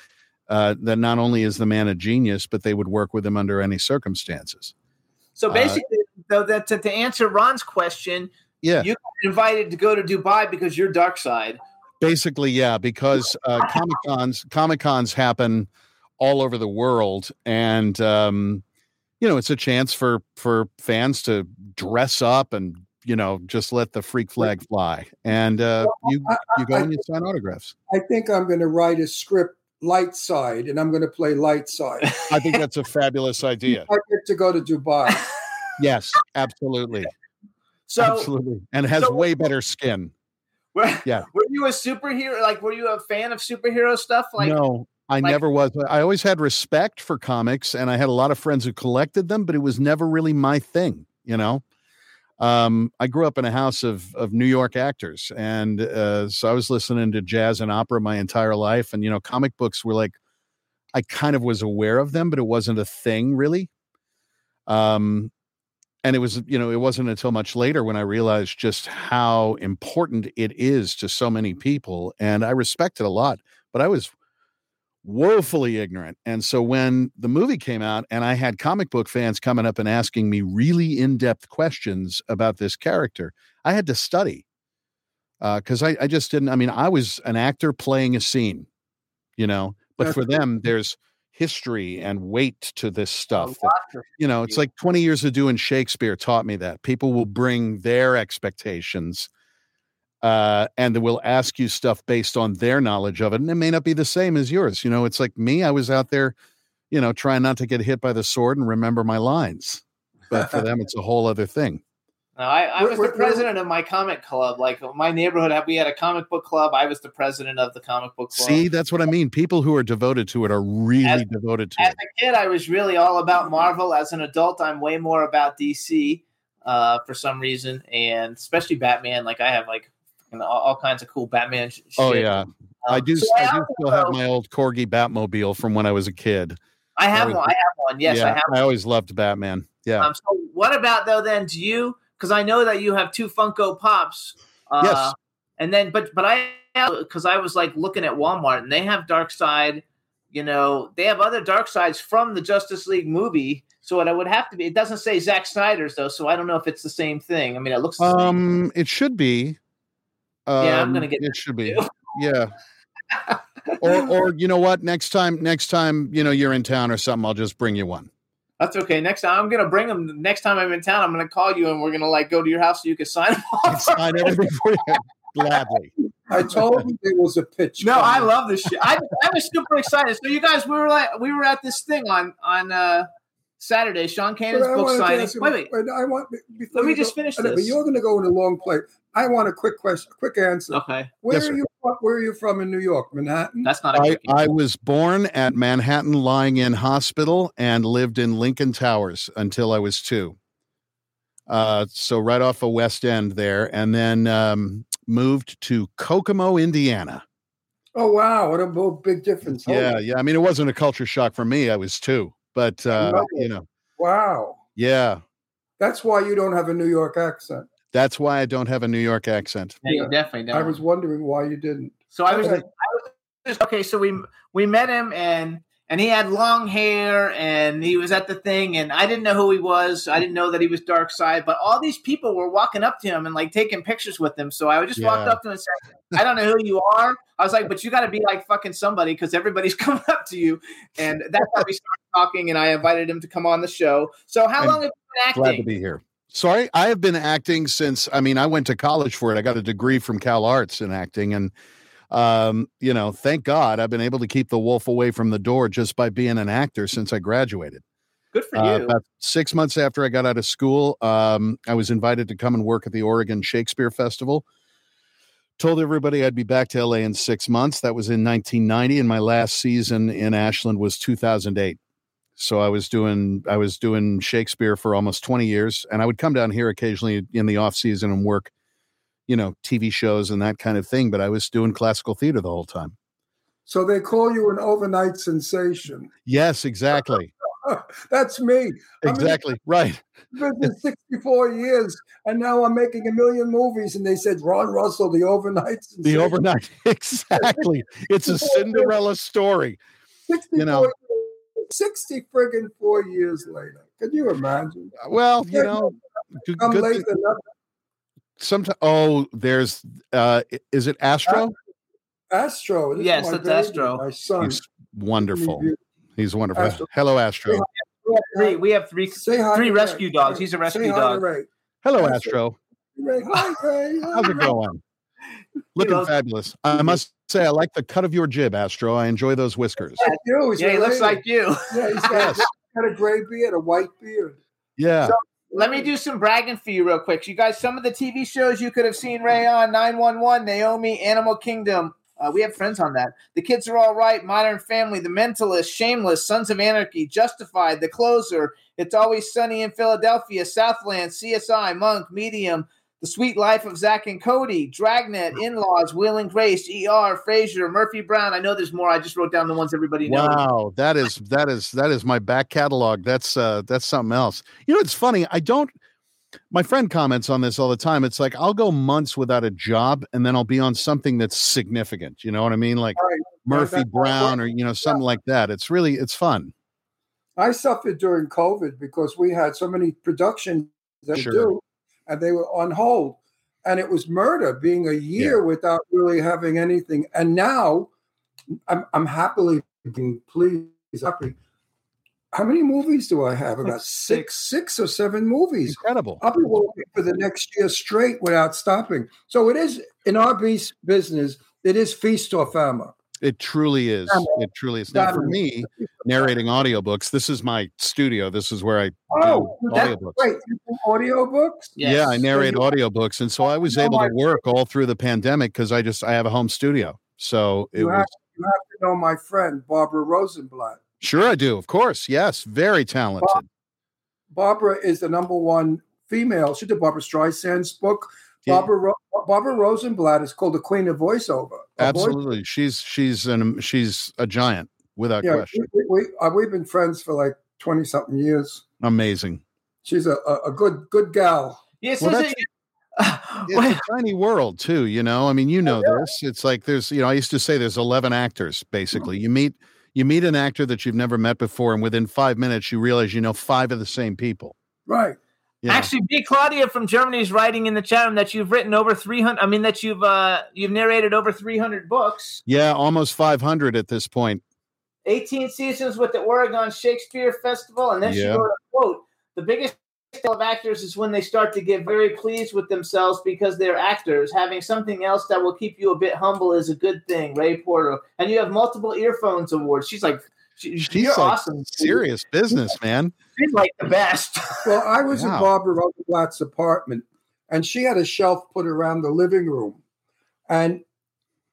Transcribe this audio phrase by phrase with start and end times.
[0.49, 3.37] uh, that not only is the man a genius, but they would work with him
[3.37, 4.73] under any circumstances.
[5.33, 8.31] So Uh, basically, though, that to, to answer Ron's question,
[8.63, 11.59] Yeah, you got invited to go to Dubai because you're Darkseid.
[12.01, 15.67] Basically, yeah, because uh, Comic Cons Comic Cons happen
[16.17, 18.63] all over the world, and um,
[19.21, 22.75] you know, it's a chance for for fans to dress up and
[23.05, 26.23] you know just let the freak flag fly, and uh, you
[26.57, 27.75] you go I- and you sign autographs.
[27.93, 31.33] I think I'm going to write a script light side, and I'm going to play
[31.33, 32.03] light side.
[32.31, 33.85] I think that's a fabulous idea.
[33.89, 35.09] I get to go to Dubai.
[35.81, 37.05] Yes, absolutely,
[37.87, 40.11] So, absolutely, and has so- way better skin.
[40.73, 41.23] Were, Yeah.
[41.33, 42.41] were you a superhero?
[42.41, 44.27] Like, were you a fan of superhero stuff?
[44.33, 45.71] Like, no, I like- never was.
[45.89, 49.27] I always had respect for comics, and I had a lot of friends who collected
[49.27, 51.05] them, but it was never really my thing.
[51.23, 51.63] You know,
[52.39, 56.49] um, I grew up in a house of of New York actors, and uh, so
[56.49, 58.93] I was listening to jazz and opera my entire life.
[58.93, 60.11] And you know, comic books were like,
[60.93, 63.69] I kind of was aware of them, but it wasn't a thing really.
[64.67, 65.31] Um,
[66.03, 69.55] and it was you know it wasn't until much later when i realized just how
[69.55, 73.39] important it is to so many people and i respect it a lot
[73.73, 74.11] but i was
[75.03, 79.39] woefully ignorant and so when the movie came out and i had comic book fans
[79.39, 83.33] coming up and asking me really in-depth questions about this character
[83.65, 84.45] i had to study
[85.41, 88.67] Uh, because I, I just didn't i mean i was an actor playing a scene
[89.37, 90.97] you know but for them there's
[91.41, 95.55] history and weight to this stuff that you know, it's like 20 years of doing
[95.55, 99.27] Shakespeare taught me that people will bring their expectations
[100.21, 103.41] uh, and they will ask you stuff based on their knowledge of it.
[103.41, 104.83] And it may not be the same as yours.
[104.83, 106.35] You know, it's like me, I was out there,
[106.91, 109.81] you know, trying not to get hit by the sword and remember my lines.
[110.29, 111.81] But for them, it's a whole other thing.
[112.45, 114.59] I, I was the president of my comic club.
[114.59, 116.73] Like my neighborhood, we had a comic book club.
[116.73, 118.47] I was the president of the comic book club.
[118.47, 119.29] See, that's what I mean.
[119.29, 121.91] People who are devoted to it are really As- devoted to As it.
[121.91, 123.93] As a kid, I was really all about Marvel.
[123.93, 126.23] As an adult, I'm way more about DC
[126.65, 129.23] uh, for some reason, and especially Batman.
[129.25, 129.91] Like I have like
[130.31, 131.69] you know, all, all kinds of cool Batman.
[131.69, 132.23] Sh- Oh shit.
[132.23, 132.55] yeah, Um,
[132.89, 133.15] I do.
[133.15, 136.13] so I do also- still have my old corgi Batmobile from when I was a
[136.13, 136.55] kid.
[136.97, 137.49] I have I one.
[137.49, 137.99] I have one.
[137.99, 138.41] Yes, yeah, I have.
[138.47, 138.57] One.
[138.59, 139.65] I always loved Batman.
[139.85, 140.05] Yeah.
[140.05, 140.21] Um, so
[140.53, 141.21] what about though?
[141.21, 141.97] Then do you?
[142.21, 144.35] Because I know that you have two Funko Pops.
[144.69, 145.13] Uh, Yes.
[145.57, 146.49] And then, but but I
[146.99, 149.81] because I was like looking at Walmart and they have Darkseid.
[150.31, 153.65] You know, they have other Darkseids from the Justice League movie.
[153.81, 154.65] So what it would have to be.
[154.65, 157.55] It doesn't say Zack Snyder's though, so I don't know if it's the same thing.
[157.55, 157.97] I mean, it looks.
[157.97, 158.19] The same.
[158.19, 159.57] Um, it should be.
[160.47, 161.73] Um, Yeah, I'm gonna get It should be.
[161.73, 161.87] too.
[162.19, 162.47] Yeah.
[163.81, 164.83] or, or you know what?
[164.83, 167.85] Next time, next time, you know, you're in town or something, I'll just bring you
[167.85, 168.09] one.
[168.61, 169.01] That's okay.
[169.01, 170.21] Next time I'm gonna bring them.
[170.21, 172.49] Next time I'm in town, I'm gonna call you and we're gonna like go to
[172.49, 173.81] your house so you can sign them off.
[173.81, 174.95] Sign everything for you
[175.35, 175.91] gladly.
[176.29, 177.83] I told you there was a pitch.
[177.83, 178.77] No, I love this shit.
[178.81, 180.15] I, I was super excited.
[180.23, 183.05] So you guys, we were like, we were at this thing on on uh
[183.57, 184.05] Saturday.
[184.07, 185.21] Sean But Kanan's I book signing.
[185.21, 185.85] ask you- Wait, wait.
[185.93, 186.27] I want
[186.57, 188.29] before Let me just go- finish I know, But you're going to go in a
[188.29, 188.77] long play.
[189.13, 190.73] I want a quick question, a quick answer.
[190.75, 191.55] Okay, Where Yes, are sir.
[191.57, 191.65] you?
[191.81, 193.63] from- Where are you from in New York, Manhattan?
[193.63, 194.43] that's not a I.
[194.43, 199.79] I was born at Manhattan Lying In Hospital and lived in Lincoln Towers until I
[199.79, 200.37] was two.
[201.47, 207.23] Uh, so right off the West End there, and then um, moved to Kokomo, Indiana.
[207.95, 209.65] oh wow, what a big difference!
[209.67, 210.17] Yeah, Holy- yeah.
[210.17, 211.69] I mean, it wasn't a culture shock for me.
[211.69, 213.67] I was two, but uh, you know,
[213.99, 214.55] wow.
[214.75, 215.19] yeah.
[215.81, 217.65] That's why you don't have a New York accent.
[217.93, 219.77] That's why I don't have a New York accent.
[219.83, 220.61] Yeah, you definitely don't.
[220.61, 221.91] I was wondering why you didn't.
[222.09, 222.63] so I was, I Okay.
[222.93, 223.11] was
[223.45, 223.83] just, okay.
[223.83, 224.13] So we
[224.53, 225.59] we met him and
[225.89, 229.33] and he had long hair and he was at the thing and I didn't know
[229.33, 230.07] who he was.
[230.07, 233.09] I didn't know that he was Darkseid, but all these people were walking up to
[233.09, 234.51] him and like taking pictures with him.
[234.51, 237.13] So I just walked up to him and said, "I don't know who you are."
[237.37, 240.25] I was like, "But you got to be like fucking somebody because everybody's coming up
[240.27, 240.61] to you."
[240.97, 242.49] And that's how we started talking.
[242.49, 244.11] And I invited him to come on the show.
[244.27, 245.43] So how I'm long have you been acting?
[245.43, 246.03] Glad to be here.
[246.33, 248.07] Sorry, I have been acting since.
[248.13, 249.37] I mean, I went to college for it.
[249.37, 251.51] I got a degree from CalArts in acting, and
[252.09, 255.39] um, you know, thank God I've been able to keep the wolf away from the
[255.39, 257.81] door just by being an actor since I graduated.
[258.31, 258.85] Good for Uh, you.
[258.85, 262.55] about six months after I got out of school, um, I was invited to come
[262.55, 264.45] and work at the Oregon Shakespeare Festival.
[265.59, 267.81] Told everybody I'd be back to LA in six months.
[267.81, 271.77] That was in 1990, and my last season in Ashland was 2008.
[272.41, 276.17] So I was doing I was doing Shakespeare for almost 20 years, and I would
[276.17, 278.51] come down here occasionally in the off season and work,
[279.27, 281.11] you know, TV shows and that kind of thing.
[281.11, 282.97] But I was doing classical theater the whole time.
[283.65, 286.09] So they call you an overnight sensation.
[286.25, 287.31] Yes, exactly,
[288.09, 288.55] That's me.
[288.55, 288.73] I mean,
[289.03, 290.01] exactly, right.
[290.41, 291.95] I've been for 64 years,
[292.25, 293.95] and now I'm making a million movies.
[293.95, 296.03] And they said Ron Russell, the overnight sensation.
[296.03, 297.83] The overnight, exactly.
[298.09, 299.77] It's a Cinderella story.
[300.25, 300.91] 64 you know.
[301.79, 303.85] Years, 60 friggin' four years later.
[303.99, 304.91] Can you imagine?
[305.09, 305.91] Well, you know,
[306.45, 307.37] good, I'm good late enough.
[308.37, 308.77] sometimes.
[308.81, 309.81] Oh, there's
[310.13, 311.51] uh is it Astro?
[312.31, 312.95] Astro.
[312.95, 313.97] this Yes, my that's baby, Astro.
[313.97, 314.43] My son.
[314.45, 314.61] He's
[314.95, 315.61] wonderful.
[316.15, 316.63] He's wonderful.
[316.63, 316.87] Astro.
[316.91, 317.59] Hello, Astro.
[318.37, 318.55] three.
[318.55, 319.07] We have three.
[319.07, 320.13] Say hi Three rescue Ray.
[320.13, 320.39] dogs.
[320.39, 321.21] He's a Say rescue hi dog.
[321.21, 321.43] Ray.
[321.83, 322.15] Hello, Astro.
[322.15, 322.59] Astro.
[322.97, 323.21] Ray.
[323.33, 323.99] Hi, Ray.
[324.01, 324.81] Hi, How's it going?
[325.75, 326.55] Looking fabulous.
[326.63, 328.95] I must say, I like the cut of your jib, Astro.
[328.95, 329.97] I enjoy those whiskers.
[330.07, 331.15] Like you, he's Yeah, he looks related.
[331.17, 331.55] like you.
[331.75, 332.41] Yeah, he's got, Yes.
[332.75, 334.37] got a gray beard, a white beard.
[334.77, 335.09] Yeah.
[335.53, 337.27] Let me do some bragging for you real quick.
[337.27, 340.99] You guys, some of the TV shows you could have seen Ray on 911, Naomi,
[341.01, 341.93] Animal Kingdom.
[342.19, 343.13] Uh, we have friends on that.
[343.35, 347.89] The Kids Are All Right, Modern Family, The Mentalist, Shameless, Sons of Anarchy, Justified, The
[347.89, 352.67] Closer, It's Always Sunny in Philadelphia, Southland, CSI, Monk, Medium,
[353.01, 357.69] The Sweet Life of Zack and Cody, Dragnet, In Laws, Will and Grace, ER, Frasier,
[357.71, 358.31] Murphy Brown.
[358.33, 358.91] I know there's more.
[358.91, 360.27] I just wrote down the ones everybody knows.
[360.29, 363.03] Wow, that is that is that is my back catalog.
[363.03, 364.43] That's uh that's something else.
[364.67, 365.25] You know, it's funny.
[365.31, 365.69] I don't.
[366.51, 368.03] My friend comments on this all the time.
[368.03, 371.35] It's like I'll go months without a job, and then I'll be on something that's
[371.35, 372.23] significant.
[372.23, 372.77] You know what I mean?
[372.77, 373.19] Like Right.
[373.47, 375.49] Murphy that's- Brown, or you know something like that.
[375.49, 376.53] It's really it's fun.
[377.35, 380.67] I suffered during COVID because we had so many productions
[381.03, 381.33] that we Sure.
[381.33, 381.59] do,
[382.11, 383.15] and they were on hold.
[383.65, 387.05] And it was murder being a year without really having anything.
[387.13, 387.89] And now
[388.67, 389.61] I'm, I'm happily
[389.93, 390.67] being pleased.
[391.01, 391.35] Happy.
[392.33, 393.59] How many movies do I have?
[393.59, 395.69] About six, six or seven movies.
[395.69, 396.17] Incredible.
[396.21, 399.07] I'll be working for the next year straight without stopping.
[399.27, 401.37] So it is in our bus- business.
[401.63, 402.89] It is feast or famine.
[403.21, 404.09] It truly is.
[404.39, 404.93] It truly is.
[404.93, 405.63] Now, for me,
[406.05, 408.29] narrating audiobooks, this is my studio.
[408.31, 408.89] This is where I
[409.21, 410.15] Oh, do that's audiobooks.
[410.17, 410.37] great.
[410.47, 411.69] You do Audiobooks?
[411.75, 414.87] Yeah, I narrate you- audiobooks, and so I was able to my- work all through
[414.87, 416.99] the pandemic because I just I have a home studio.
[417.17, 418.05] So it You was have,
[418.37, 420.79] you have to know my friend Barbara Rosenblatt.
[420.99, 421.57] sure I do.
[421.57, 423.47] Of course, yes, very talented.
[424.31, 426.55] Barbara is the number one female.
[426.55, 428.07] She did Barbra Streisand's book.
[428.45, 428.55] Yeah.
[428.55, 428.93] Barbara
[429.27, 431.59] Barbara Rosenblatt is called the Queen of Voiceover.
[431.77, 435.65] A voice- Absolutely, she's she's an she's a giant without yeah, question.
[435.73, 438.65] we, we, uh, we've been friends for like twenty something years.
[438.83, 439.41] Amazing.
[439.83, 441.63] She's a, a, a good good gal.
[441.81, 442.47] Yes, Well, that's- it-
[443.47, 445.27] It's Wait, a tiny world too, you know.
[445.29, 446.19] I mean, you know this.
[446.21, 449.17] It's like there's, you know, I used to say there's 11 actors basically.
[449.17, 449.55] You meet
[449.93, 453.13] you meet an actor that you've never met before, and within five minutes you realize
[453.13, 454.55] you know five of the same people.
[454.85, 455.15] Right.
[455.69, 455.73] Know?
[455.73, 456.23] Actually, B.
[456.23, 459.39] Claudia from Germany is writing in the chat room that you've written over 300.
[459.39, 464.07] I mean, that you've uh, you've narrated over 300 books, yeah, almost 500 at this
[464.07, 464.41] point.
[465.05, 469.03] 18 seasons with the Oregon Shakespeare Festival, and then she wrote a quote:
[469.35, 469.75] "The biggest
[470.27, 474.31] of actors is when they start to get very pleased with themselves because they're actors.
[474.33, 477.57] Having something else that will keep you a bit humble is a good thing." Ray
[477.57, 479.87] Porter, and you have multiple earphones awards.
[479.87, 480.21] She's like,
[480.55, 483.13] she, She's "You're like awesome, serious business, man.
[483.41, 485.35] She's like the best." Well, I was Wow.
[485.35, 487.03] in Barbara Rosenblatt's apartment,
[487.49, 489.81] and she had a shelf put around the living room,
[490.49, 490.81] and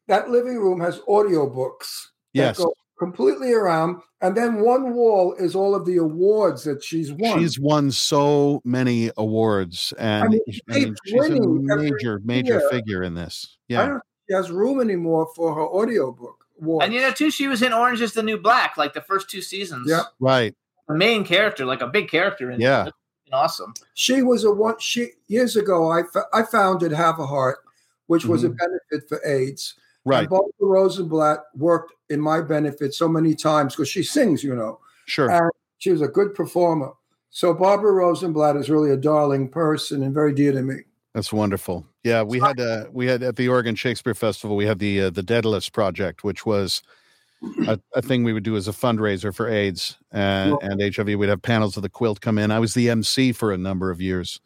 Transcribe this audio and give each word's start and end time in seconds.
that 0.06 0.30
living 0.30 0.56
room 0.58 0.80
has 0.80 1.00
audiobooks. 1.00 2.08
that 2.34 2.40
Yes. 2.40 2.58
go 2.58 2.72
completely 2.98 3.52
around, 3.52 4.02
and 4.20 4.36
then 4.36 4.60
one 4.60 4.92
wall 4.92 5.32
is 5.34 5.54
all 5.54 5.74
of 5.74 5.86
the 5.86 5.96
awards 5.96 6.64
that 6.64 6.82
she's 6.84 7.12
won. 7.12 7.38
She's 7.38 7.58
won 7.58 7.90
so 7.90 8.60
many 8.64 9.10
awards, 9.16 9.92
and 9.98 10.30
mean, 10.30 10.40
I 10.46 10.50
she 10.50 10.60
mean, 10.66 10.84
keeps 10.88 11.00
she's 11.04 11.24
a 11.30 11.46
major, 11.46 12.20
major 12.24 12.58
year. 12.58 12.68
figure 12.70 13.02
in 13.02 13.14
this. 13.14 13.56
I 13.70 13.72
Yeah, 13.72 13.82
don't 13.86 13.92
think 13.92 14.02
she 14.28 14.34
has 14.34 14.50
room 14.50 14.80
anymore 14.80 15.28
for 15.34 15.54
her 15.54 15.62
audiobook 15.62 16.44
awards. 16.60 16.84
And 16.86 16.94
you 16.94 17.00
know, 17.00 17.12
too, 17.12 17.30
she 17.30 17.46
was 17.48 17.62
in 17.62 17.72
Orange 17.72 18.00
is 18.00 18.12
the 18.14 18.22
New 18.22 18.36
Black, 18.38 18.76
like 18.76 18.92
the 18.94 19.00
first 19.00 19.30
two 19.30 19.40
seasons. 19.42 19.88
Yeah. 19.88 20.02
right. 20.20 20.54
The 20.88 20.94
main 20.94 21.24
character, 21.24 21.64
like 21.64 21.80
a 21.82 21.86
big 21.86 22.08
character. 22.08 22.50
In 22.50 22.60
Yeah. 22.60 22.86
it. 22.86 22.94
Awesome. 23.30 23.74
she 23.92 24.22
was 24.22 24.44
a 24.44 24.50
one. 24.50 24.76
She 24.80 25.10
years 25.26 25.54
ago, 25.54 25.90
I 25.92 26.02
I 26.32 26.42
founded 26.44 26.92
Have 26.92 27.18
a 27.18 27.26
Heart, 27.26 27.58
which 28.06 28.24
was 28.24 28.42
a 28.42 28.48
benefit 28.48 29.06
for 29.08 29.20
AIDS. 29.26 29.74
Mm-hmm. 29.74 30.10
Right. 30.10 30.20
And 30.20 30.28
Barbara 30.30 30.50
Rosenblatt 30.60 31.38
worked 31.54 31.92
in 32.08 32.20
my 32.20 32.40
benefit 32.40 32.94
so 32.94 33.06
many 33.08 33.34
times 33.34 33.74
because 33.74 33.90
she 33.90 34.02
sings, 34.02 34.42
you 34.42 34.54
know. 34.54 34.80
Sure. 35.04 35.30
And 35.30 35.50
she 35.76 35.90
was 35.90 36.00
a 36.00 36.08
good 36.08 36.34
performer. 36.34 36.92
So 37.28 37.52
Barbara 37.52 37.92
Rosenblatt 37.92 38.56
is 38.56 38.70
really 38.70 38.90
a 38.90 38.96
darling 38.96 39.50
person 39.50 40.02
and 40.02 40.14
very 40.14 40.32
dear 40.32 40.52
to 40.52 40.62
me. 40.62 40.76
That's 41.14 41.30
wonderful. 41.32 41.86
Yeah, 42.04 42.22
we 42.22 42.38
had 42.40 42.58
uh, 42.58 42.86
we 42.92 43.06
had 43.06 43.22
at 43.22 43.36
the 43.36 43.48
Oregon 43.48 43.74
Shakespeare 43.74 44.14
Festival. 44.14 44.56
We 44.56 44.64
had 44.64 44.78
the 44.78 45.02
uh, 45.02 45.10
the 45.10 45.22
Daedalus 45.22 45.68
Project, 45.68 46.24
which 46.24 46.46
was 46.46 46.82
a, 47.66 47.78
a 47.94 48.02
thing 48.02 48.24
we 48.24 48.32
would 48.32 48.42
do 48.42 48.56
as 48.56 48.68
a 48.68 48.72
fundraiser 48.72 49.34
for 49.34 49.48
AIDS 49.48 49.96
and, 50.10 50.56
and 50.62 50.94
HIV. 50.94 51.06
We'd 51.18 51.28
have 51.28 51.42
panels 51.42 51.76
of 51.76 51.82
the 51.82 51.88
quilt 51.88 52.20
come 52.20 52.38
in. 52.38 52.50
I 52.50 52.58
was 52.58 52.74
the 52.74 52.90
MC 52.90 53.32
for 53.32 53.52
a 53.52 53.58
number 53.58 53.90
of 53.90 54.00
years. 54.00 54.40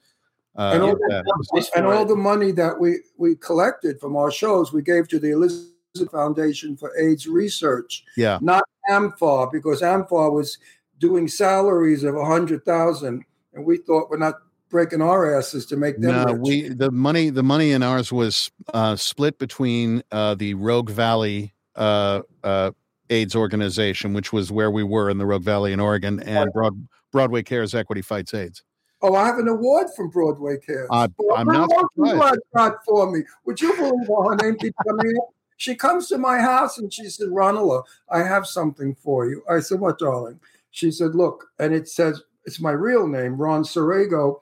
Uh, 0.56 0.72
and 0.74 0.82
all, 0.82 0.94
that. 0.94 1.70
And 1.74 1.86
all 1.86 2.04
the 2.04 2.16
money 2.16 2.52
that 2.52 2.78
we, 2.78 2.98
we 3.16 3.36
collected 3.36 3.98
from 3.98 4.16
our 4.16 4.30
shows, 4.30 4.72
we 4.72 4.82
gave 4.82 5.08
to 5.08 5.18
the 5.18 5.30
Elizabeth 5.30 5.72
Foundation 6.10 6.76
for 6.76 6.96
AIDS 6.98 7.26
Research, 7.26 8.04
yeah, 8.16 8.38
not 8.42 8.64
AMFAR, 8.90 9.50
because 9.50 9.80
AMFAR 9.80 10.32
was 10.32 10.58
doing 10.98 11.26
salaries 11.26 12.04
of 12.04 12.16
a 12.16 12.24
hundred 12.24 12.64
thousand, 12.64 13.24
and 13.54 13.64
we 13.64 13.78
thought 13.78 14.10
we're 14.10 14.18
not 14.18 14.34
breaking 14.68 15.02
our 15.02 15.36
asses 15.36 15.66
to 15.66 15.76
make 15.76 16.00
them 16.00 16.12
no, 16.12 16.32
rich. 16.32 16.40
we 16.40 16.68
the 16.68 16.90
money 16.90 17.30
the 17.30 17.42
money 17.42 17.72
in 17.72 17.82
ours 17.82 18.12
was 18.12 18.50
uh, 18.74 18.96
split 18.96 19.38
between 19.38 20.02
uh, 20.12 20.34
the 20.34 20.54
Rogue 20.54 20.90
Valley 20.90 21.52
uh, 21.76 22.22
uh, 22.42 22.72
AIDS 23.12 23.36
organization, 23.36 24.14
which 24.14 24.32
was 24.32 24.50
where 24.50 24.70
we 24.70 24.82
were 24.82 25.10
in 25.10 25.18
the 25.18 25.26
Rogue 25.26 25.42
Valley 25.44 25.72
in 25.72 25.80
Oregon, 25.80 26.20
and 26.20 26.50
Broad, 26.52 26.88
Broadway 27.12 27.42
Cares 27.42 27.74
Equity 27.74 28.00
Fights 28.02 28.32
AIDS. 28.34 28.62
Oh, 29.02 29.14
I 29.14 29.26
have 29.26 29.38
an 29.38 29.48
award 29.48 29.88
from 29.96 30.08
Broadway 30.08 30.56
Cares. 30.58 30.88
I- 30.90 31.08
Well, 31.18 31.36
I'm 31.36 31.46
not 31.46 31.70
surprised. 31.70 32.40
got 32.56 32.84
for 32.84 33.10
me. 33.10 33.22
Would 33.44 33.60
you 33.60 33.74
believe 33.76 34.08
her 34.08 34.36
name 34.36 34.56
keeps 34.56 34.76
coming 34.88 35.12
up? 35.18 35.28
She 35.58 35.74
comes 35.74 36.08
to 36.08 36.18
my 36.18 36.38
house 36.38 36.78
and 36.78 36.92
she 36.92 37.08
said, 37.08 37.28
Ronala, 37.28 37.82
I 38.10 38.20
have 38.22 38.46
something 38.46 38.94
for 38.94 39.26
you. 39.28 39.42
I 39.48 39.60
said, 39.60 39.80
What, 39.80 39.98
darling? 39.98 40.40
She 40.70 40.90
said, 40.90 41.14
Look, 41.14 41.48
and 41.58 41.74
it 41.74 41.88
says, 41.88 42.22
It's 42.46 42.60
my 42.60 42.70
real 42.72 43.06
name, 43.06 43.36
Ron 43.36 43.62
Sorego. 43.62 44.40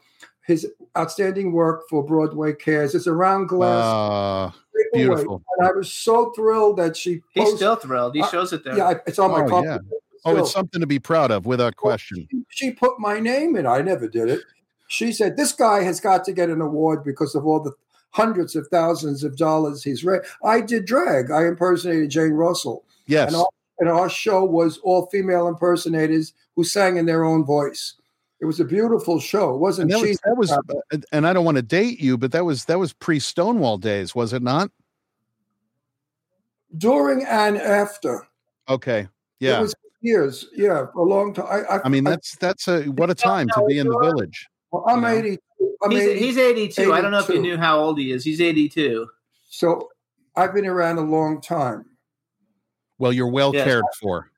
His 0.50 0.66
outstanding 0.98 1.52
work 1.52 1.88
for 1.88 2.04
Broadway 2.04 2.52
Cares. 2.52 2.94
It's 2.94 3.06
a 3.06 3.12
round 3.12 3.48
glass. 3.48 3.84
Uh, 3.84 4.58
beautiful. 4.92 5.42
And 5.58 5.68
I 5.68 5.70
was 5.72 5.92
so 5.92 6.32
thrilled 6.32 6.76
that 6.78 6.96
she 6.96 7.20
He's 7.34 7.54
still 7.54 7.76
thrilled. 7.76 8.16
He 8.16 8.22
shows 8.24 8.52
it 8.52 8.64
there. 8.64 8.76
Yeah, 8.76 8.94
it's 9.06 9.18
on 9.20 9.30
my 9.30 9.42
Oh, 9.44 9.48
copy. 9.48 9.68
yeah. 9.68 9.78
oh, 10.24 10.36
it's 10.36 10.50
something 10.52 10.80
to 10.80 10.86
be 10.88 10.98
proud 10.98 11.30
of, 11.30 11.46
without 11.46 11.76
question. 11.76 12.26
She, 12.30 12.42
she 12.48 12.70
put 12.72 12.98
my 12.98 13.20
name 13.20 13.54
in. 13.54 13.64
I 13.66 13.80
never 13.80 14.08
did 14.08 14.28
it. 14.28 14.40
She 14.88 15.12
said, 15.12 15.36
This 15.36 15.52
guy 15.52 15.84
has 15.84 16.00
got 16.00 16.24
to 16.24 16.32
get 16.32 16.50
an 16.50 16.60
award 16.60 17.04
because 17.04 17.36
of 17.36 17.46
all 17.46 17.60
the 17.60 17.72
hundreds 18.10 18.56
of 18.56 18.66
thousands 18.68 19.22
of 19.22 19.36
dollars 19.36 19.84
he's 19.84 20.02
raised. 20.04 20.24
I 20.42 20.60
did 20.62 20.84
drag. 20.84 21.30
I 21.30 21.46
impersonated 21.46 22.10
Jane 22.10 22.32
Russell. 22.32 22.84
Yes. 23.06 23.28
And 23.28 23.36
our, 23.36 23.48
and 23.78 23.88
our 23.88 24.10
show 24.10 24.44
was 24.44 24.78
all 24.78 25.06
female 25.06 25.46
impersonators 25.46 26.32
who 26.56 26.64
sang 26.64 26.96
in 26.96 27.06
their 27.06 27.22
own 27.24 27.44
voice. 27.44 27.94
It 28.40 28.46
was 28.46 28.58
a 28.58 28.64
beautiful 28.64 29.20
show. 29.20 29.54
It 29.54 29.58
wasn't 29.58 29.92
And 29.92 30.00
that 30.00 30.08
was, 30.08 30.18
that 30.24 30.36
was 30.36 30.50
uh, 30.50 30.98
and 31.12 31.26
I 31.26 31.32
don't 31.32 31.44
want 31.44 31.56
to 31.56 31.62
date 31.62 32.00
you, 32.00 32.16
but 32.16 32.32
that 32.32 32.44
was 32.44 32.64
that 32.66 32.78
was 32.78 32.92
pre 32.94 33.18
Stonewall 33.18 33.76
days, 33.78 34.14
was 34.14 34.32
it 34.32 34.42
not? 34.42 34.70
during 36.76 37.24
and 37.24 37.56
after. 37.58 38.26
Okay. 38.68 39.00
It 39.00 39.08
Yeah. 39.40 39.60
was 39.60 39.74
years. 40.00 40.46
Yeah, 40.54 40.86
a 40.94 41.00
long 41.00 41.34
time. 41.34 41.46
I, 41.48 41.76
I, 41.76 41.80
I 41.84 41.88
mean, 41.88 42.04
that's 42.04 42.36
that's 42.36 42.68
a 42.68 42.84
what 42.84 43.10
a 43.10 43.14
time 43.14 43.48
to 43.48 43.64
be 43.66 43.78
in 43.78 43.88
the 43.88 43.98
village. 43.98 44.48
well, 44.70 44.84
I'm 44.86 44.98
you 44.98 45.02
know. 45.02 45.08
82. 45.08 45.76
I'm 45.82 45.90
he's, 45.90 46.00
80, 46.02 46.18
he's 46.20 46.38
82. 46.38 46.92
I 46.92 47.00
don't 47.00 47.10
know 47.10 47.18
if 47.18 47.28
you 47.28 47.40
knew 47.40 47.56
how 47.56 47.78
old 47.80 47.98
he 47.98 48.12
is. 48.12 48.22
He's 48.24 48.40
82. 48.40 49.08
so 49.48 49.88
I've 50.36 50.54
been 50.54 50.66
around 50.66 50.98
a 50.98 51.02
long 51.02 51.40
time. 51.40 51.84
Well, 52.98 53.12
you're 53.12 53.28
well 53.30 53.52
Yes. 53.54 53.64
cared 53.66 53.84
for. 54.00 54.29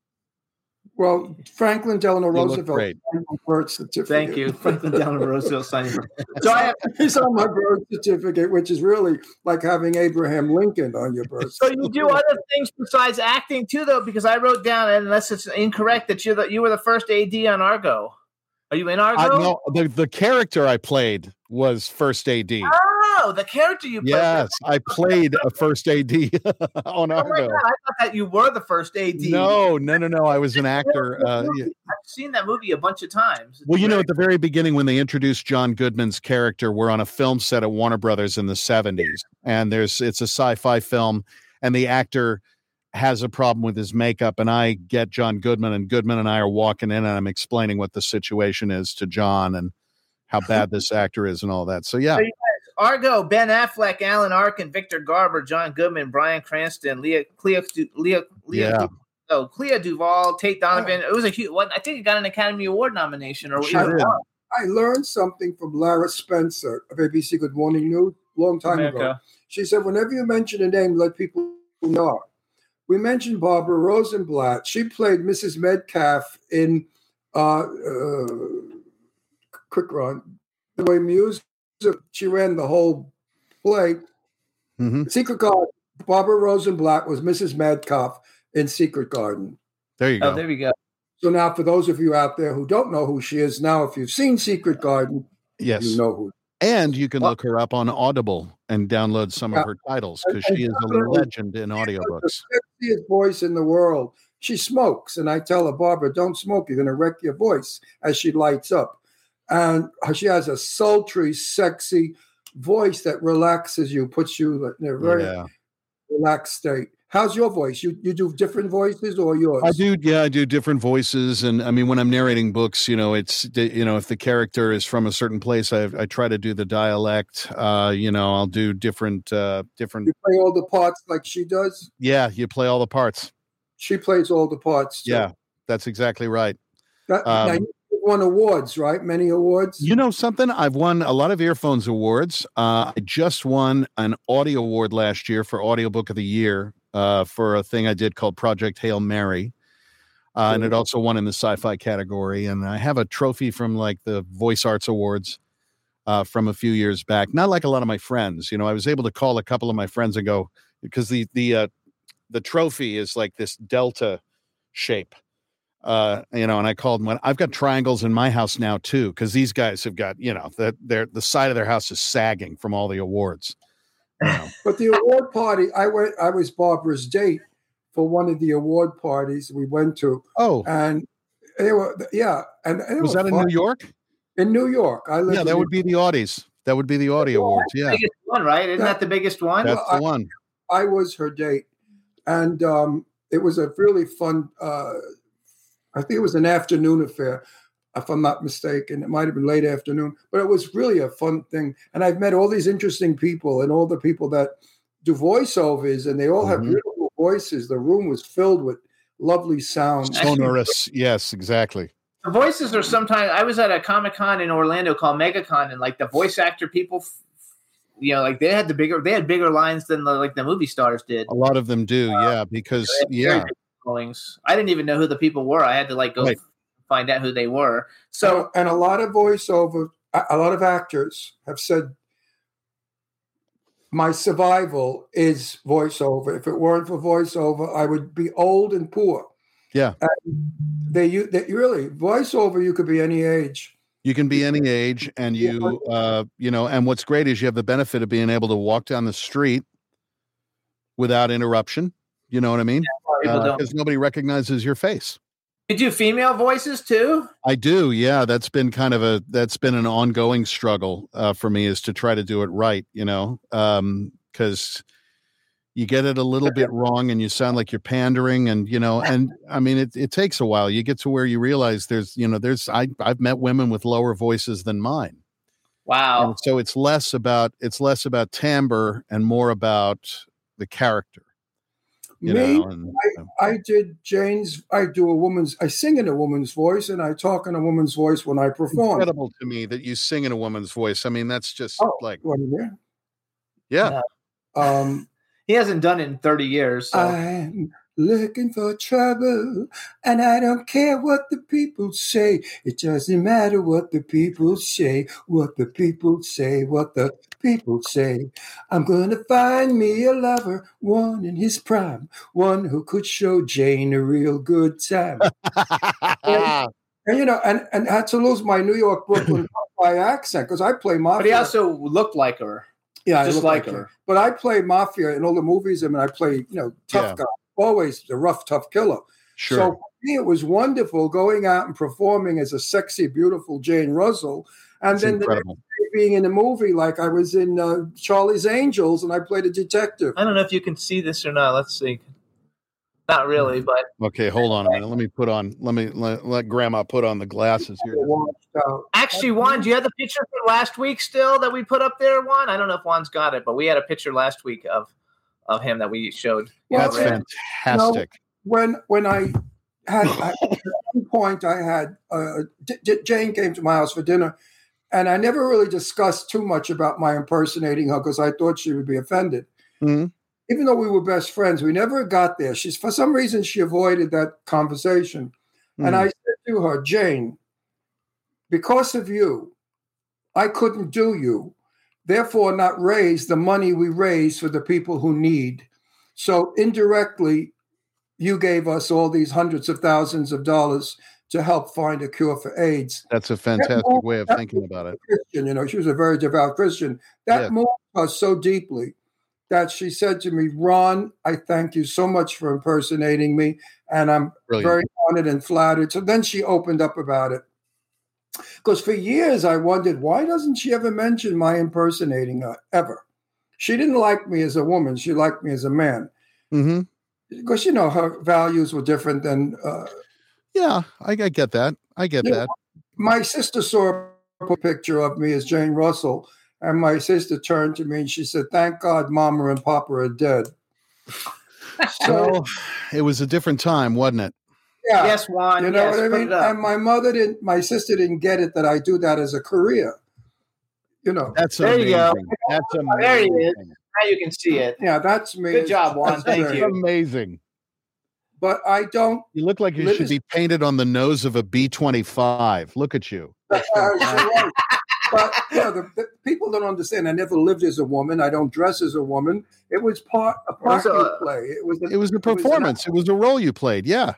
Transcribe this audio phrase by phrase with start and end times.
[0.97, 4.09] Well, Franklin Delano You Roosevelt signed my birth certificate.
[4.09, 4.53] Thank you.
[4.53, 5.93] Franklin Delano Roosevelt signing.
[6.43, 10.95] So I have, It's on my birth certificate, which is really like having Abraham Lincoln
[10.95, 11.53] on your birth.
[11.55, 15.47] so you do other things besides acting too, though, because I wrote down, unless it's
[15.47, 18.15] incorrect, that you're the, you were the first AD on Argo.
[18.71, 19.21] Are you in Argo?
[19.21, 22.51] I know the the character I played was first AD.
[22.65, 24.11] Ah, Oh, the character you played.
[24.11, 26.13] Yes, I played a first AD
[26.87, 27.45] on Oh Argo.
[27.45, 29.21] I thought that you were the first AD.
[29.21, 30.27] No, no, no, no.
[30.27, 31.21] I was an actor.
[31.27, 31.65] Uh, yeah.
[31.65, 33.61] I've seen that movie a bunch of times.
[33.61, 36.91] It's Well, you know, at the very beginning, when they introduced John Goodman's character, we're
[36.91, 40.81] on a film set at Warner Brothers in the '70s, and there's it's a sci-fi
[40.81, 41.25] film,
[41.61, 42.41] and the actor
[42.95, 46.39] has a problem with his makeup, and I get John Goodman, and Goodman and I
[46.39, 49.73] are walking in, and I'm explaining what the situation is to John and
[50.27, 51.85] how bad this actor is, and all that.
[51.85, 52.19] So yeah,
[52.79, 57.63] Argo, Ben Affleck, Alan Arkin, Victor Garber, John Goodman, Bryan Cranston, Leah, Clea,
[57.97, 58.87] Leah, Leah, Yeah.
[59.31, 61.01] oh, Clea Duvall, Tate Donovan.
[61.01, 61.71] It was a huge one.
[61.73, 64.07] I think it got an Academy Award nomination or Sure even
[64.59, 69.15] I learned something from Lara Spencer of ABC Good Morning News a long time ago.
[69.49, 72.21] She said, whenever you mention a name, let people know.
[72.89, 74.67] We mentioned Barbara Rosenblatt.
[74.67, 75.57] She played Mrs.
[75.57, 76.87] Metcalf in
[77.35, 78.27] uh, uh,
[79.71, 80.23] Quick Run.
[80.77, 81.43] The way music,
[82.13, 83.13] she ran the whole
[83.65, 83.97] play.
[84.81, 85.11] Mhm.
[85.11, 85.67] Secret Garden.
[86.07, 87.55] Barbara Rosenblatt was Mrs.
[87.55, 88.19] Metcalf
[88.55, 89.59] in Secret Garden.
[89.99, 90.37] There you Oh, go.
[90.37, 90.73] there we go.
[91.19, 93.85] So now, for those of you out there who don't know who she is, now
[93.85, 95.25] if you've seen Secret Garden,
[95.61, 95.85] yes.
[95.85, 96.33] you know who.
[96.61, 99.61] And you can look her up on Audible and download some Yeah.
[99.61, 102.21] of her titles because she is a legend in audiobooks.
[102.23, 102.33] the
[102.83, 104.13] sexiest voice in the world.
[104.41, 106.69] She smokes, and I tell her, Barbara, don't smoke.
[106.69, 109.01] You're going to wreck your voice as she lights up.
[109.51, 112.15] And she has a sultry, sexy
[112.55, 115.45] voice that relaxes you, puts you in a very Yeah.
[116.11, 116.89] relaxed state.
[117.09, 117.83] How's your voice?
[117.83, 119.63] You you do different voices or yours?
[119.67, 122.97] I do, yeah, I do different voices, and I mean, when I'm narrating books, you
[122.97, 126.29] know, it's you know, if the character is from a certain place, I I try
[126.29, 127.49] to do the dialect.
[127.55, 130.07] Uh, you know, I'll do different, uh, different.
[130.07, 131.91] You play all the parts like she does.
[131.99, 133.31] Yeah, you play all the parts.
[133.77, 135.03] She plays all the parts.
[135.03, 135.13] Too.
[135.13, 135.33] Yeah,
[135.69, 136.57] that's exactly right.
[137.09, 137.59] That, Um, now
[138.01, 139.03] won awards, right?
[139.03, 139.81] Many awards.
[139.81, 140.51] You know something?
[140.51, 142.47] I've won a lot of earphones awards.
[142.57, 147.25] Uh, I just won an audio award last year for audiobook of the year uh,
[147.25, 149.53] for a thing I did called Project Hail Mary.
[150.35, 152.47] Uh, and it also won in the sci-fi category.
[152.47, 155.39] And I have a trophy from like the Voice Arts Awards
[156.07, 157.35] uh, from a few years back.
[157.35, 158.51] Not like a lot of my friends.
[158.51, 160.51] You know, I was able to call a couple of my friends and go
[160.83, 161.69] because the the uh,
[162.31, 164.21] the trophy is like this delta
[164.73, 165.15] shape
[165.85, 169.11] uh you know and i called one i've got triangles in my house now too
[169.11, 171.99] because these guys have got you know the their the side of their house is
[172.01, 173.57] sagging from all the awards
[174.23, 174.49] you know.
[174.65, 176.15] But the award party, I went.
[176.21, 177.41] I was Barbara's date
[177.93, 181.05] for one of the award parties we went to, oh and
[181.59, 182.43] they were yeah.
[182.65, 183.93] And, and it was that in new york
[184.37, 185.37] In New York, I lived.
[185.37, 188.13] yeah that in would be the Audies that would be the audio awards yeah Biggest
[188.25, 188.69] one, right?
[188.69, 189.67] Isn't that the biggest one?
[189.67, 190.29] that's Well, the one
[190.71, 191.65] I was her date,
[192.27, 194.49] and um, it was a really fun.
[194.61, 194.95] Uh,
[195.95, 197.45] I think it was an afternoon affair,
[197.97, 199.03] if I'm not mistaken.
[199.03, 201.75] It might have been late afternoon, but it was really a fun thing.
[201.95, 204.51] And I've met all these interesting people, and all the people that
[205.05, 206.71] do voiceovers, and they all have Mhm.
[206.71, 207.69] beautiful voices.
[207.69, 208.79] The room was filled with
[209.19, 210.19] lovely sounds.
[210.21, 211.91] sonorous yes exactly
[212.25, 213.31] The voices are sometimes.
[213.35, 216.69] I was at a Comic Con in Orlando called MegaCon, and like the voice actor
[216.69, 217.15] people, f-
[217.99, 220.43] you know, like they had the bigger, they had bigger lines than the like the
[220.45, 221.27] movie stars did.
[221.31, 223.45] a lot of them do yeah because They had very yeah
[223.83, 224.39] big followings.
[224.45, 225.65] I didn't even know who the people were.
[225.65, 226.39] I had to like go Right.
[226.89, 227.87] find out who they were.
[228.11, 231.95] So, So and a lot of voiceover, a a lot of actors have said,
[233.91, 236.39] my survival is voiceover.
[236.39, 239.27] If it weren't for voiceover, I would be old and poor.
[239.75, 239.95] Yeah.
[240.01, 240.53] And
[240.91, 242.63] they, you, they really voiceover.
[242.63, 243.77] You could be any age.
[244.05, 247.47] you can be any age and you uh you know and what's great is you
[247.47, 249.63] have the benefit of being able to walk down the street
[250.97, 251.93] without interruption
[252.29, 253.02] you know what i mean people don't.
[253.23, 255.19] Because nobody recognizes your face
[255.69, 257.29] You do female voices too?
[257.47, 261.51] i do yeah that's been kind of a that's been an ongoing struggle uh, for
[261.51, 264.83] me is to try to do it right you know um because
[265.75, 268.79] you get it a little bit wrong and you sound like you're pandering and you
[268.81, 271.87] know and i mean it, it takes a while you get to where you realize
[271.87, 275.17] there's you know there's i i've met women with lower voices than mine
[275.85, 276.29] Wow.
[276.29, 280.25] and so it's less about it's less about timbre and more about
[280.57, 281.23] the character
[282.23, 284.63] you Me, know and, uh, I did Jane's.
[284.71, 285.57] I do a woman's.
[285.61, 288.49] I sing in a woman's voice, and I talk in a woman's voice when I
[288.51, 289.01] perform.
[289.01, 291.99] incredible to me that you sing in a woman's voice i mean that's just Oh,
[292.01, 292.79] like what do you mean?
[293.69, 294.01] yeah
[294.55, 295.09] Um,
[295.49, 296.91] He hasn't done it in 30 years.
[296.93, 297.01] So.
[297.01, 299.67] I'm looking for trouble,
[300.05, 302.43] and I don't care what the people say.
[302.65, 307.11] It doesn't matter what the people say, what the people say, what the
[307.43, 308.31] people say.
[308.71, 313.93] I'm gonna find me a lover, one in his prime, one who could show Jane
[313.93, 315.21] a real good time.
[316.25, 316.73] and
[317.19, 319.47] you know, and and I had to lose my New York Brooklyn
[319.79, 321.19] by accent because I play mafia.
[321.19, 322.67] but he also looked like her.
[323.05, 323.75] Yeah, I Just look like him.
[323.75, 323.91] her.
[324.07, 325.83] But I play mafia in all the movies.
[325.83, 327.15] I mean, I play, you know, tough Yeah.
[327.17, 327.25] guy,
[327.57, 328.99] always the rough, tough killer.
[329.35, 333.59] sure So for me, it was wonderful going out and performing as a sexy, beautiful
[333.59, 334.47] Jane Russell.
[334.83, 337.59] And it's then the next incredible day being in a movie, like I was in
[337.59, 340.15] uh, Charlie's Angels and I played a detective.
[340.17, 341.55] I don't know if you can see this or not.
[341.55, 342.01] Let's see.
[343.09, 344.89] Not really, but Okay, hold on a minute.
[344.89, 345.55] Let me put on.
[345.61, 347.97] Let me let, let Grandma put on the glasses here.
[348.95, 351.99] Actually, Juan, do you have the picture from last week still that we put up
[351.99, 352.49] there, Juan?
[352.49, 354.93] I don't know if Juan's got it, but we had a picture last week of
[355.49, 356.51] of him that we showed.
[356.71, 357.21] That's Yeah.
[357.65, 358.21] fantastic.
[358.45, 359.33] when when I
[359.87, 360.37] had I, at
[360.93, 364.37] one point I had uh, J- J- Jane came to my house for dinner,
[364.93, 368.73] and I never really discussed too much about my impersonating her because I thought she
[368.73, 369.47] would be offended.
[369.83, 370.13] Mhm.
[370.51, 372.55] Even though we were best friends, we never got there.
[372.55, 375.33] She's for some reason she avoided that conversation,
[375.79, 377.39] and I said to her, Jane,
[378.51, 379.53] because of you,
[380.35, 381.55] I couldn't do you.
[382.05, 385.67] Therefore, not raise the money we raise for the people who need.
[386.15, 387.53] So indirectly,
[388.19, 390.97] you gave us all these hundreds of thousands of dollars
[391.33, 393.07] to help find a cure for AIDS.
[393.11, 395.01] That's a fantastic way of thinking about it.
[395.09, 397.01] Christian, you know, she was a very devout Christian.
[397.27, 397.49] That Yeah.
[397.49, 398.95] moved her so deeply
[399.49, 403.59] that she said to me, Ron, I thank you so much for impersonating me.
[403.91, 404.71] And I'm Brilliant.
[404.71, 405.91] very honored and flattered.
[405.91, 407.43] So then she opened up about it.
[408.57, 413.05] Because for years I wondered, why doesn't she ever mention my impersonating her ever?
[413.57, 416.11] She didn't like me as a woman, she liked me as a man.
[416.51, 416.81] hmm
[417.29, 419.87] Because, you know, her values were different than uh,
[420.55, 421.77] Yeah, I, I get that.
[421.97, 422.35] I get Yeah.
[422.35, 422.49] that.
[422.97, 424.07] my sister saw
[424.41, 426.29] a picture of me as Jane Russell,
[426.61, 430.09] and my sister turned to me and she said, "Thank God, Mama and Papa are
[430.09, 430.47] dead."
[432.03, 432.45] So
[432.93, 434.35] it was a different time, wasn't it?
[434.89, 435.65] yeah, Yes, Juan.
[435.65, 436.33] you know yes, what I mean.
[436.33, 439.41] And my mother didn't, my sister didn't get it that I do that as a
[439.41, 439.95] career.
[441.03, 442.15] You know, That's There you go.
[442.49, 443.01] That's amazing.
[443.01, 443.55] There he is.
[443.57, 444.77] now you can see it.
[444.81, 445.53] yeah, that's me.
[445.53, 446.11] Good job, Juan.
[446.13, 446.67] That's Thank you.
[446.67, 447.41] Amazing.
[448.43, 449.23] But I don't.
[449.35, 452.03] You look like you should is- be painted on the nose of a B twenty
[452.03, 452.75] five.
[452.77, 453.35] Look at you.
[453.55, 454.51] Uh, you're right.
[455.13, 457.07] But you know, the, the people don't understand.
[457.07, 458.21] I never lived as a woman.
[458.21, 459.45] I don't dress as a woman.
[459.71, 461.39] It was part a part Also, of the play.
[461.45, 461.79] It was.
[461.93, 462.87] It was a performance.
[462.87, 463.87] It was a role you played.
[463.87, 464.15] Yeah.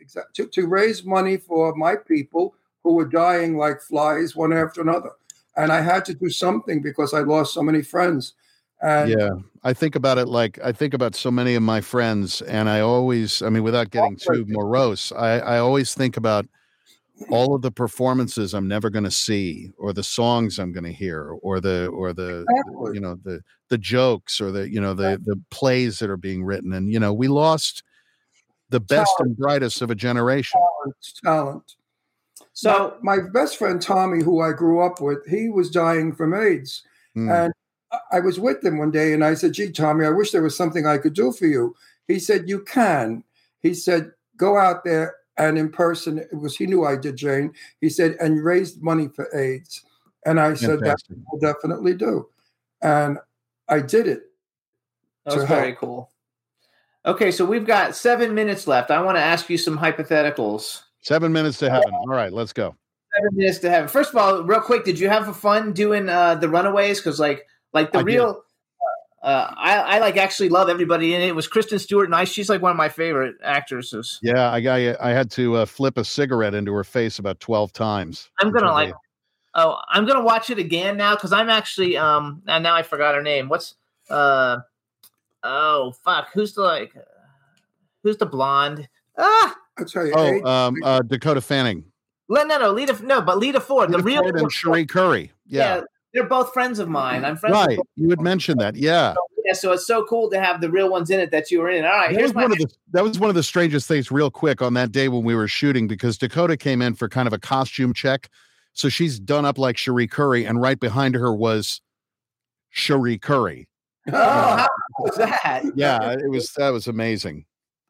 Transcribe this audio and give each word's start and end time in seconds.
Exact- 0.00 0.34
to, 0.36 0.46
to 0.46 0.66
raise 0.66 1.04
money 1.04 1.36
for 1.38 1.74
my 1.74 1.96
people 1.96 2.54
who 2.84 2.92
were 2.94 3.06
dying 3.06 3.56
like 3.56 3.80
flies 3.80 4.36
one 4.36 4.52
after 4.52 4.82
another. 4.82 5.10
And 5.56 5.72
I 5.72 5.80
had 5.80 6.04
to 6.04 6.14
do 6.14 6.28
something 6.30 6.82
because 6.82 7.14
I 7.14 7.20
lost 7.20 7.54
so 7.54 7.62
many 7.62 7.82
friends. 7.82 8.34
And 8.84 9.10
yeah. 9.10 9.30
I 9.62 9.72
think 9.72 9.96
about 9.96 10.18
it 10.18 10.28
like 10.28 10.58
I 10.62 10.70
think 10.70 10.92
about 10.92 11.14
so 11.14 11.30
many 11.30 11.54
of 11.54 11.62
my 11.62 11.80
friends, 11.80 12.42
and 12.42 12.68
I 12.68 12.80
always, 12.80 13.40
I 13.40 13.48
mean, 13.48 13.62
without 13.62 13.90
getting 13.90 14.16
too 14.16 14.44
morose, 14.46 15.10
I, 15.12 15.38
I 15.38 15.58
always 15.58 15.94
think 15.94 16.18
about 16.18 16.46
all 17.30 17.54
of 17.54 17.62
the 17.62 17.70
performances 17.70 18.52
I'm 18.52 18.68
never 18.68 18.90
going 18.90 19.04
to 19.04 19.10
see, 19.10 19.72
or 19.78 19.94
the 19.94 20.02
songs 20.02 20.58
I'm 20.58 20.72
going 20.72 20.84
to 20.84 20.92
hear, 20.92 21.30
or 21.42 21.60
the 21.60 21.86
or 21.86 22.12
the 22.12 22.44
Exactly. 22.46 22.94
you 22.94 23.00
know 23.00 23.18
the 23.24 23.40
the 23.70 23.78
jokes, 23.78 24.38
or 24.38 24.52
the 24.52 24.68
you 24.68 24.82
know 24.82 24.92
the 24.92 25.18
the 25.24 25.40
plays 25.50 25.98
that 26.00 26.10
are 26.10 26.18
being 26.18 26.44
written, 26.44 26.74
and 26.74 26.92
you 26.92 27.00
know 27.00 27.14
we 27.14 27.28
lost 27.28 27.82
the 28.68 28.80
best 28.80 29.14
and 29.20 29.34
brightest 29.34 29.80
of 29.80 29.90
a 29.90 29.94
generation. 29.94 30.60
talent, 30.60 30.96
talent. 31.24 31.74
So 32.52 32.98
my, 33.00 33.16
my 33.16 33.28
best 33.32 33.56
friend 33.56 33.80
Tommy, 33.80 34.22
who 34.22 34.42
I 34.42 34.52
grew 34.52 34.80
up 34.80 35.00
with, 35.00 35.24
he 35.26 35.48
was 35.48 35.70
dying 35.70 36.12
from 36.12 36.34
AIDS. 36.34 36.82
Mm. 37.16 37.46
And 37.46 37.54
I- 38.12 38.16
I 38.16 38.20
was 38.20 38.38
with 38.40 38.64
him 38.64 38.78
one 38.78 38.90
day 38.90 39.12
and 39.12 39.24
I 39.24 39.34
said, 39.34 39.52
Gee, 39.52 39.70
Tommy, 39.72 40.04
I 40.06 40.10
wish 40.10 40.30
there 40.30 40.42
was 40.42 40.56
something 40.56 40.86
I 40.86 40.98
could 40.98 41.14
do 41.14 41.32
for 41.32 41.46
you. 41.46 41.74
He 42.08 42.18
said, 42.18 42.48
You 42.48 42.60
can. 42.64 43.24
He 43.62 43.74
said, 43.74 44.12
Go 44.36 44.56
out 44.58 44.84
there 44.84 45.16
and 45.36 45.58
in 45.58 45.68
person, 45.70 46.18
it 46.18 46.34
was 46.34 46.56
he 46.56 46.66
knew 46.66 46.84
I 46.84 46.96
did, 46.96 47.16
Jane. 47.16 47.52
He 47.80 47.88
said, 47.88 48.16
and 48.20 48.44
raised 48.44 48.82
money 48.82 49.08
for 49.08 49.28
AIDS. 49.36 49.82
And 50.26 50.38
I 50.40 50.54
said, 50.54 50.80
That 50.80 51.00
Fantastic. 51.00 51.16
will 51.30 51.40
definitely 51.40 51.94
do. 51.94 52.28
And 52.82 53.18
I 53.68 53.80
did 53.80 54.06
it. 54.06 54.22
that 55.24 55.36
was 55.36 55.44
very 55.44 55.68
help. 55.68 55.78
cool. 55.78 56.10
Okay, 57.06 57.30
so 57.30 57.44
we've 57.44 57.66
got 57.66 57.94
seven 57.96 58.34
minutes 58.34 58.66
left. 58.66 58.90
I 58.90 59.00
want 59.02 59.16
to 59.16 59.22
ask 59.22 59.50
you 59.50 59.58
some 59.58 59.76
hypotheticals. 59.78 60.80
Seven 61.00 61.32
minutes 61.32 61.58
to 61.58 61.70
heaven. 61.70 61.92
All 61.92 62.06
right, 62.06 62.32
let's 62.32 62.52
go. 62.52 62.74
Seven 63.16 63.36
minutes 63.36 63.58
to 63.58 63.70
heaven. 63.70 63.88
First 63.88 64.10
of 64.10 64.16
all, 64.16 64.42
real 64.42 64.60
quick, 64.60 64.84
did 64.84 64.98
you 64.98 65.08
have 65.08 65.36
fun 65.36 65.72
doing 65.72 66.08
uh, 66.08 66.34
the 66.36 66.48
Runaways? 66.48 67.00
Because 67.00 67.20
like, 67.20 67.46
like 67.74 67.92
the 67.92 67.98
I 67.98 68.02
real, 68.02 68.42
uh, 69.22 69.52
I, 69.56 69.76
I 69.78 69.98
like 69.98 70.16
actually 70.16 70.48
love 70.48 70.68
everybody 70.68 71.14
in 71.14 71.20
it. 71.20 71.28
It 71.28 71.34
was 71.34 71.46
Kristen 71.48 71.78
Stewart, 71.78 72.06
and 72.06 72.14
I, 72.14 72.24
she's 72.24 72.48
like 72.48 72.62
one 72.62 72.70
of 72.70 72.76
my 72.76 72.88
favorite 72.88 73.36
actresses. 73.42 74.18
Yeah, 74.22 74.50
I 74.50 74.60
got. 74.60 74.80
I 75.00 75.10
had 75.10 75.30
to 75.32 75.56
uh, 75.56 75.64
flip 75.66 75.98
a 75.98 76.04
cigarette 76.04 76.54
into 76.54 76.72
her 76.72 76.84
face 76.84 77.18
about 77.18 77.40
twelve 77.40 77.72
times. 77.72 78.30
I'm 78.40 78.50
gonna 78.50 78.72
like. 78.72 78.88
they- 78.90 78.94
Oh, 79.56 79.78
I'm 79.88 80.04
gonna 80.04 80.24
watch 80.24 80.50
it 80.50 80.58
again 80.58 80.96
now 80.96 81.14
because 81.14 81.32
I'm 81.32 81.48
actually 81.48 81.96
um. 81.96 82.42
And 82.48 82.64
now 82.64 82.74
I 82.74 82.82
forgot 82.82 83.14
her 83.14 83.22
name. 83.22 83.48
What's 83.48 83.76
uh? 84.10 84.56
Oh 85.44 85.92
fuck! 86.04 86.30
Who's 86.34 86.54
the 86.54 86.62
like? 86.62 86.92
Who's 88.02 88.16
the 88.16 88.26
blonde? 88.26 88.88
Ah, 89.16 89.54
I'll 89.78 89.84
tell 89.84 90.06
you. 90.06 90.12
Oh, 90.16 90.24
AIDS- 90.26 90.44
um, 90.44 90.74
uh, 90.82 91.02
Dakota 91.02 91.40
Fanning, 91.40 91.84
Le- 92.28 92.44
no, 92.44 92.58
no, 92.58 92.72
Lita. 92.72 93.00
No, 93.04 93.20
but 93.22 93.38
Lita 93.38 93.60
Ford, 93.60 93.92
the 93.92 94.00
real. 94.00 94.22
Ford 94.22 94.36
and 94.40 94.50
Cherie 94.50 94.86
Currie. 94.86 95.30
Yeah, 95.46 95.82
they're 96.14 96.24
both 96.24 96.52
friends 96.52 96.78
of 96.78 96.88
mine. 96.88 97.24
I'm 97.24 97.36
friends. 97.36 97.54
right. 97.54 97.78
You 97.96 98.08
had 98.08 98.20
mentioned 98.20 98.60
that. 98.60 98.76
Yeah, 98.76 99.08
them. 99.08 99.16
Yeah, 99.44 99.52
so 99.52 99.72
it's 99.72 99.86
so 99.86 100.06
cool 100.06 100.30
to 100.30 100.40
have 100.40 100.60
the 100.60 100.70
real 100.70 100.88
ones 100.88 101.10
in 101.10 101.20
it 101.20 101.30
that 101.32 101.50
you 101.50 101.60
were 101.60 101.68
in. 101.68 101.84
All 101.84 101.90
right, 101.90 102.10
that 102.10 102.18
here's 102.18 102.30
was 102.30 102.34
my 102.34 102.42
one 102.42 102.52
of 102.52 102.58
the 102.58 102.68
that 102.92 103.02
was 103.02 103.18
one 103.18 103.28
of 103.28 103.34
the 103.34 103.42
strangest 103.42 103.86
things. 103.86 104.10
Real 104.10 104.30
quick 104.30 104.62
on 104.62 104.72
that 104.74 104.92
day 104.92 105.08
when 105.08 105.24
we 105.24 105.34
were 105.34 105.48
shooting, 105.48 105.86
because 105.86 106.16
Dakota 106.16 106.56
came 106.56 106.80
in 106.80 106.94
for 106.94 107.08
kind 107.08 107.26
of 107.26 107.34
a 107.34 107.38
costume 107.38 107.92
check, 107.92 108.30
so 108.72 108.88
she's 108.88 109.18
done 109.18 109.44
up 109.44 109.58
like 109.58 109.76
Cherie 109.76 110.06
Currie, 110.06 110.46
and 110.46 110.60
right 110.60 110.78
behind 110.78 111.14
her 111.16 111.34
was 111.34 111.82
Cherie 112.70 113.18
Currie. 113.18 113.68
Oh, 114.06 114.12
how 114.16 114.64
uh, 114.64 114.68
was 114.98 115.16
that? 115.16 115.64
Yeah, 115.74 116.12
it 116.12 116.28
was 116.28 116.52
that 116.58 116.68
was 116.68 116.88
amazing. 116.88 117.46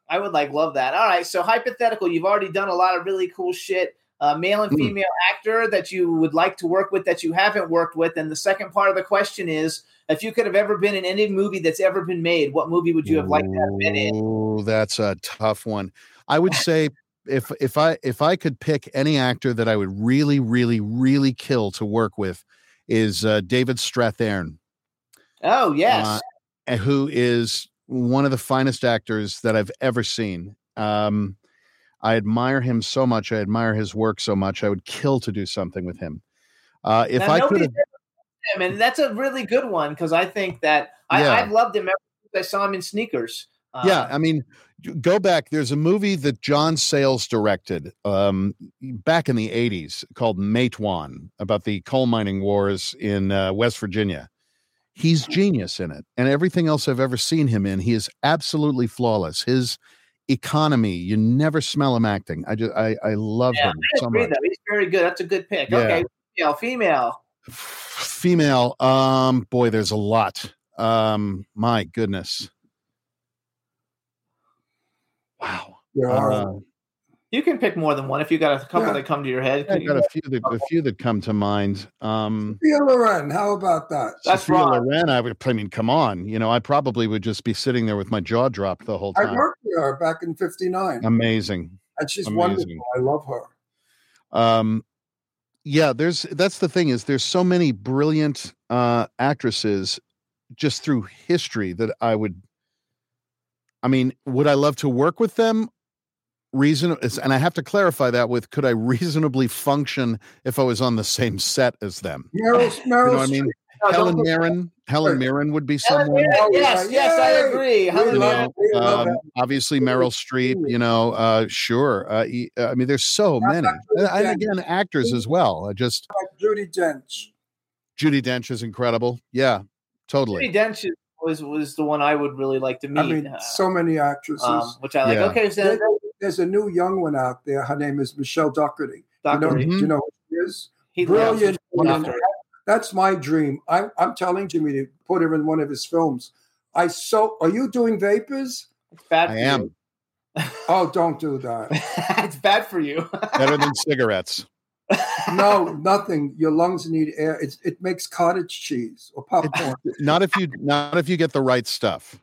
I 0.07 0.17
would 0.17 0.31
like 0.31 0.53
love 0.53 0.75
that. 0.75 0.93
All 0.93 1.05
right, 1.05 1.27
so 1.27 1.43
hypothetical, 1.43 2.09
you've 2.09 2.23
already 2.23 2.49
done 2.49 2.69
a 2.69 2.73
lot 2.73 2.97
of 2.97 3.05
really 3.05 3.27
cool 3.27 3.51
shit. 3.51 3.97
Uh, 4.21 4.37
male 4.37 4.63
and 4.63 4.71
Hmm. 4.71 4.77
female 4.77 5.03
actor 5.33 5.67
that 5.69 5.91
you 5.91 6.11
would 6.13 6.33
like 6.33 6.55
to 6.57 6.67
work 6.67 6.91
with 6.91 7.03
that 7.05 7.21
you 7.21 7.33
haven't 7.33 7.69
worked 7.69 7.95
with, 7.97 8.15
and 8.15 8.31
the 8.31 8.35
second 8.35 8.71
part 8.71 8.89
of 8.89 8.95
the 8.95 9.03
question 9.03 9.49
is, 9.49 9.83
if 10.07 10.23
you 10.23 10.31
could 10.31 10.45
have 10.45 10.55
ever 10.55 10.77
been 10.77 10.95
in 10.95 11.03
any 11.03 11.27
movie 11.27 11.59
that's 11.59 11.79
ever 11.79 12.05
been 12.05 12.21
made, 12.21 12.53
what 12.53 12.69
movie 12.69 12.93
would 12.93 13.07
you 13.07 13.17
have 13.17 13.27
liked 13.27 13.51
to 13.51 13.59
have 13.59 13.79
been 13.79 13.95
in? 13.95 14.15
Oh, 14.15 14.61
that's 14.61 14.99
a 14.99 15.15
tough 15.21 15.65
one. 15.65 15.91
I 16.27 16.39
would 16.39 16.55
say 16.55 16.89
if 17.27 17.51
if 17.59 17.77
I 17.77 17.97
if 18.03 18.21
I 18.21 18.35
could 18.35 18.59
pick 18.59 18.89
any 18.93 19.17
actor 19.17 19.53
that 19.53 19.67
I 19.67 19.75
would 19.75 19.99
really, 19.99 20.39
really, 20.39 20.79
really 20.79 21.33
kill 21.33 21.71
to 21.71 21.85
work 21.85 22.17
with 22.17 22.43
is 22.87 23.25
uh, 23.25 23.41
David 23.41 23.77
Strathairn, 23.77 24.57
Oh 25.41 25.73
yes, 25.73 26.21
uh, 26.67 26.77
who 26.77 27.09
is 27.11 27.67
one 27.87 28.25
of 28.25 28.31
the 28.31 28.37
finest 28.37 28.83
actors 28.83 29.41
that 29.41 29.55
I've 29.55 29.71
ever 29.81 30.03
seen. 30.03 30.55
Um, 30.77 31.35
I 32.01 32.15
admire 32.15 32.61
him 32.61 32.81
so 32.81 33.05
much. 33.07 33.31
I 33.31 33.37
admire 33.37 33.73
his 33.73 33.95
work 33.95 34.19
so 34.19 34.35
much. 34.35 34.63
I 34.63 34.69
would 34.69 34.85
kill 34.85 35.19
to 35.21 35.31
do 35.31 35.45
something 35.45 35.85
with 35.85 35.99
him. 35.99 36.21
Uh, 36.83 37.07
if 37.09 37.19
Now, 37.19 37.31
I 37.31 37.39
could 37.41 37.61
have, 37.61 37.71
him, 38.55 38.61
and 38.61 38.79
that's 38.79 38.99
a 38.99 39.13
really 39.13 39.43
good 39.43 39.69
one 39.69 39.91
because 39.91 40.13
I 40.13 40.25
think 40.25 40.61
that 40.61 40.89
I, 41.09 41.23
Yeah. 41.23 41.33
I've 41.33 41.51
loved 41.51 41.75
him 41.75 41.87
ever 41.87 41.95
since 42.33 42.45
I 42.45 42.49
saw 42.49 42.65
him 42.65 42.73
in 42.75 42.81
Sneakers. 42.81 43.47
Uh, 43.73 43.83
yeah, 43.85 44.07
I 44.09 44.17
mean, 44.19 44.43
go 45.01 45.19
back. 45.19 45.49
There's 45.49 45.71
a 45.71 45.75
movie 45.75 46.15
that 46.15 46.41
John 46.41 46.77
Sayles 46.77 47.27
directed 47.27 47.91
um, 48.05 48.53
back 48.81 49.27
in 49.27 49.35
the 49.35 49.49
80s 49.49 50.05
called 50.13 50.37
Matewan 50.37 51.29
about 51.39 51.63
the 51.65 51.81
coal 51.81 52.05
mining 52.05 52.41
wars 52.41 52.95
in 52.99 53.31
uh, 53.31 53.51
West 53.51 53.79
Virginia. 53.79 54.29
he's 54.93 55.27
genius 55.27 55.81
in 55.81 55.91
it. 55.91 56.05
And 56.15 56.29
everything 56.29 56.67
else 56.67 56.87
I've 56.87 57.01
ever 57.01 57.17
seen 57.17 57.47
him 57.47 57.65
in, 57.65 57.79
he 57.79 57.91
is 57.91 58.09
absolutely 58.23 58.87
flawless. 58.87 59.43
His 59.43 59.77
economy, 60.27 60.93
you 60.95 61.17
never 61.17 61.61
smell 61.61 61.95
him 61.95 62.05
acting. 62.05 62.43
I 62.47 62.55
just 62.55 62.73
I 62.73 62.95
I 63.03 63.13
love 63.15 63.55
Yeah, 63.55 63.69
him 63.69 63.75
I 63.77 63.99
so 63.99 64.07
agree, 64.07 64.21
much. 64.21 64.29
though. 64.29 64.35
He's 64.43 64.57
very 64.69 64.85
good. 64.87 65.03
That's 65.03 65.21
a 65.21 65.25
good 65.25 65.49
pick. 65.49 65.69
Yeah. 65.69 65.77
Okay, 65.79 66.03
female, 66.35 66.53
female. 66.53 67.21
Female, 67.49 68.75
um, 68.79 69.41
boy, 69.49 69.69
there's 69.69 69.91
a 69.91 69.95
lot. 69.95 70.51
Um, 70.77 71.45
my 71.53 71.83
goodness. 71.83 72.49
Wow. 75.39 75.77
There 75.93 76.09
are. 76.09 76.31
Uh, 76.31 76.53
You 77.35 77.41
can 77.43 77.57
pick 77.57 77.75
more 77.75 77.93
than 77.95 78.07
one 78.07 78.21
if 78.21 78.31
you 78.31 78.37
got 78.37 78.61
a 78.61 78.65
couple 78.65 78.83
Yeah. 78.87 78.93
that 78.93 79.05
come 79.05 79.21
to 79.21 79.29
your 79.29 79.41
head. 79.41 79.67
I 79.69 79.79
got 79.79 79.97
a 79.97 80.03
few 80.09 80.21
that 80.29 80.41
a 80.45 80.59
few 80.69 80.81
that 80.83 80.97
come 80.97 81.19
to 81.19 81.33
mind. 81.33 81.85
Um, 81.99 82.57
Sophia 82.63 82.77
Loren, 82.81 83.29
how 83.29 83.51
about 83.51 83.89
that? 83.89 84.13
That's 84.23 84.43
Sophia 84.43 84.55
wrong. 84.55 84.87
Loren, 84.87 85.09
I 85.09 85.19
would. 85.19 85.35
I 85.45 85.51
mean, 85.51 85.69
come 85.69 85.89
on. 85.89 86.25
You 86.29 86.39
know, 86.39 86.49
I 86.49 86.59
probably 86.59 87.07
would 87.07 87.23
just 87.23 87.43
be 87.43 87.53
sitting 87.53 87.87
there 87.87 87.97
with 87.97 88.09
my 88.09 88.21
jaw 88.21 88.47
dropped 88.47 88.85
the 88.85 88.97
whole 88.97 89.11
time. 89.11 89.27
I 89.31 89.35
worked 89.35 89.59
with 89.65 89.75
her 89.77 89.97
back 89.97 90.23
in 90.23 90.33
'59, 90.33 91.03
Amazing. 91.03 91.77
and 91.99 92.09
she's 92.09 92.25
amazing. 92.27 92.79
wonderful. 92.79 92.85
I 92.95 92.99
love 92.99 93.25
her. 93.27 94.39
Um, 94.39 94.85
yeah, 95.65 95.91
there's 95.91 96.21
that's 96.31 96.59
the 96.59 96.69
thing 96.69 96.87
is 96.87 97.03
there's 97.03 97.23
so 97.25 97.43
many 97.43 97.73
brilliant 97.73 98.53
uh, 98.69 99.07
actresses 99.19 99.99
just 100.55 100.83
through 100.83 101.01
history 101.27 101.73
that 101.73 101.93
I 101.99 102.15
would. 102.15 102.41
I 103.83 103.89
mean, 103.89 104.13
would 104.25 104.47
I 104.47 104.53
love 104.53 104.77
to 104.77 104.87
work 104.87 105.19
with 105.19 105.35
them? 105.35 105.69
Reason, 106.55 106.95
and 107.21 107.33
I 107.33 107.37
have 107.37 107.53
to 107.55 107.61
clarify 107.63 108.09
that 108.11 108.29
with 108.29 108.49
could 108.49 108.63
I 108.63 108.69
reasonably 108.69 109.47
function 109.47 110.19
if 110.45 110.57
I 110.57 110.63
was 110.63 110.79
on 110.79 110.95
the 110.95 111.03
same 111.03 111.37
set 111.37 111.75
as 111.81 111.99
them? 111.99 112.29
Meryl, 112.33 112.73
You 112.85 112.85
know 112.89 113.05
what 113.07 113.19
I 113.19 113.25
mean? 113.27 113.51
No, 113.83 113.91
Helen 113.91 114.15
put- 114.15 114.23
Mirren, 114.23 114.71
Helen 114.87 115.17
Mirren 115.19 115.51
would 115.51 115.65
be 115.65 115.77
someone. 115.77 116.13
Mirren, 116.13 116.29
Oh, 116.39 116.49
yes, 116.53 116.87
yes, 116.89 117.19
I 117.19 117.31
agree. 117.49 117.87
Helen 117.87 118.13
you 118.15 118.19
love- 118.21 118.53
Mirren. 118.57 118.71
know, 118.73 119.11
um, 119.11 119.17
obviously 119.35 119.81
Meryl 119.81 120.09
Streep, 120.11 120.55
you 120.69 120.79
know, 120.79 121.11
uh, 121.11 121.45
sure. 121.49 122.09
Uh, 122.09 122.23
I 122.23 122.73
mean, 122.75 122.87
there's 122.87 123.03
so 123.03 123.41
How 123.41 123.47
many. 123.51 123.67
And, 123.67 123.77
and 123.97 124.07
Dench? 124.07 124.31
again, 124.35 124.59
actors 124.65 125.11
as 125.11 125.27
well. 125.27 125.67
I 125.69 125.73
just, 125.73 126.07
Like 126.15 126.39
Judi 126.39 126.73
Dench. 126.73 127.31
Judi 127.99 128.21
Dench 128.21 128.49
is 128.49 128.63
incredible. 128.63 129.19
Yeah, 129.33 129.63
totally. 130.07 130.47
Judi 130.47 130.53
Dench 130.55 130.85
is- 130.85 130.95
was 131.21 131.43
was 131.43 131.75
the 131.75 131.83
one 131.83 132.01
I 132.03 132.13
would 132.15 132.37
really 132.37 132.59
like 132.59 132.79
to 132.81 132.87
meet. 132.87 132.99
I 132.99 133.03
mean, 133.03 133.27
uh, 133.27 133.39
so 133.39 133.67
many 133.69 133.97
actresses. 133.99 134.45
um, 134.47 134.61
which 134.79 134.95
I 134.95 135.05
like. 135.05 135.15
Yeah. 135.15 135.25
Okay, 135.25 135.49
so 135.49 135.63
There- 135.63 135.79
there's 136.19 136.39
a 136.39 136.45
new 136.45 136.69
young 136.69 137.01
one 137.01 137.15
out 137.15 137.45
there. 137.45 137.63
Her 137.63 137.75
name 137.75 137.99
is 137.99 138.17
Michelle 138.17 138.49
Doherty. 138.51 138.97
You 138.97 139.03
know, 139.23 139.39
Doctor, 139.39 139.57
Mhm. 139.57 139.69
do 139.71 139.77
you 139.77 139.87
know 139.87 139.97
who 139.97 140.09
she 140.29 140.35
is? 140.45 140.69
he 140.91 141.05
Brilliant. 141.05 141.57
That's 142.65 142.93
my 142.93 143.13
dream. 143.15 143.61
I, 143.67 143.87
I'm 143.97 144.15
telling 144.15 144.47
Jimmy 144.47 144.71
to 144.73 144.87
put 145.05 145.21
her 145.21 145.35
in 145.35 145.45
one 145.45 145.59
of 145.59 145.69
his 145.69 145.85
films. 145.85 146.31
I 146.73 146.87
so. 146.87 147.37
Are 147.41 147.49
you 147.49 147.69
doing 147.69 147.99
vapors? 147.99 148.67
It's 148.91 149.03
bad. 149.09 149.29
I 149.29 149.33
for 149.33 149.39
am. 149.39 149.61
you. 149.61 149.71
Oh, 150.67 150.89
don't 150.89 151.19
do 151.19 151.37
that. 151.37 151.67
it's 152.25 152.35
bad 152.35 152.65
for 152.67 152.79
you. 152.79 153.07
Better 153.37 153.55
than 153.57 153.73
cigarettes. 153.75 154.45
No, 155.33 155.65
nothing. 155.73 156.33
Your 156.37 156.51
lungs 156.51 156.89
need 156.89 157.13
air. 157.17 157.39
It's, 157.39 157.57
it 157.63 157.81
makes 157.81 158.07
cottage 158.07 158.61
cheese 158.61 159.11
or 159.15 159.23
popcorn. 159.23 159.75
Not 159.99 160.23
if 160.23 160.35
you, 160.35 160.47
not 160.59 160.97
if 160.97 161.07
you 161.07 161.17
get 161.17 161.33
the 161.33 161.41
right 161.41 161.65
stuff. 161.67 162.19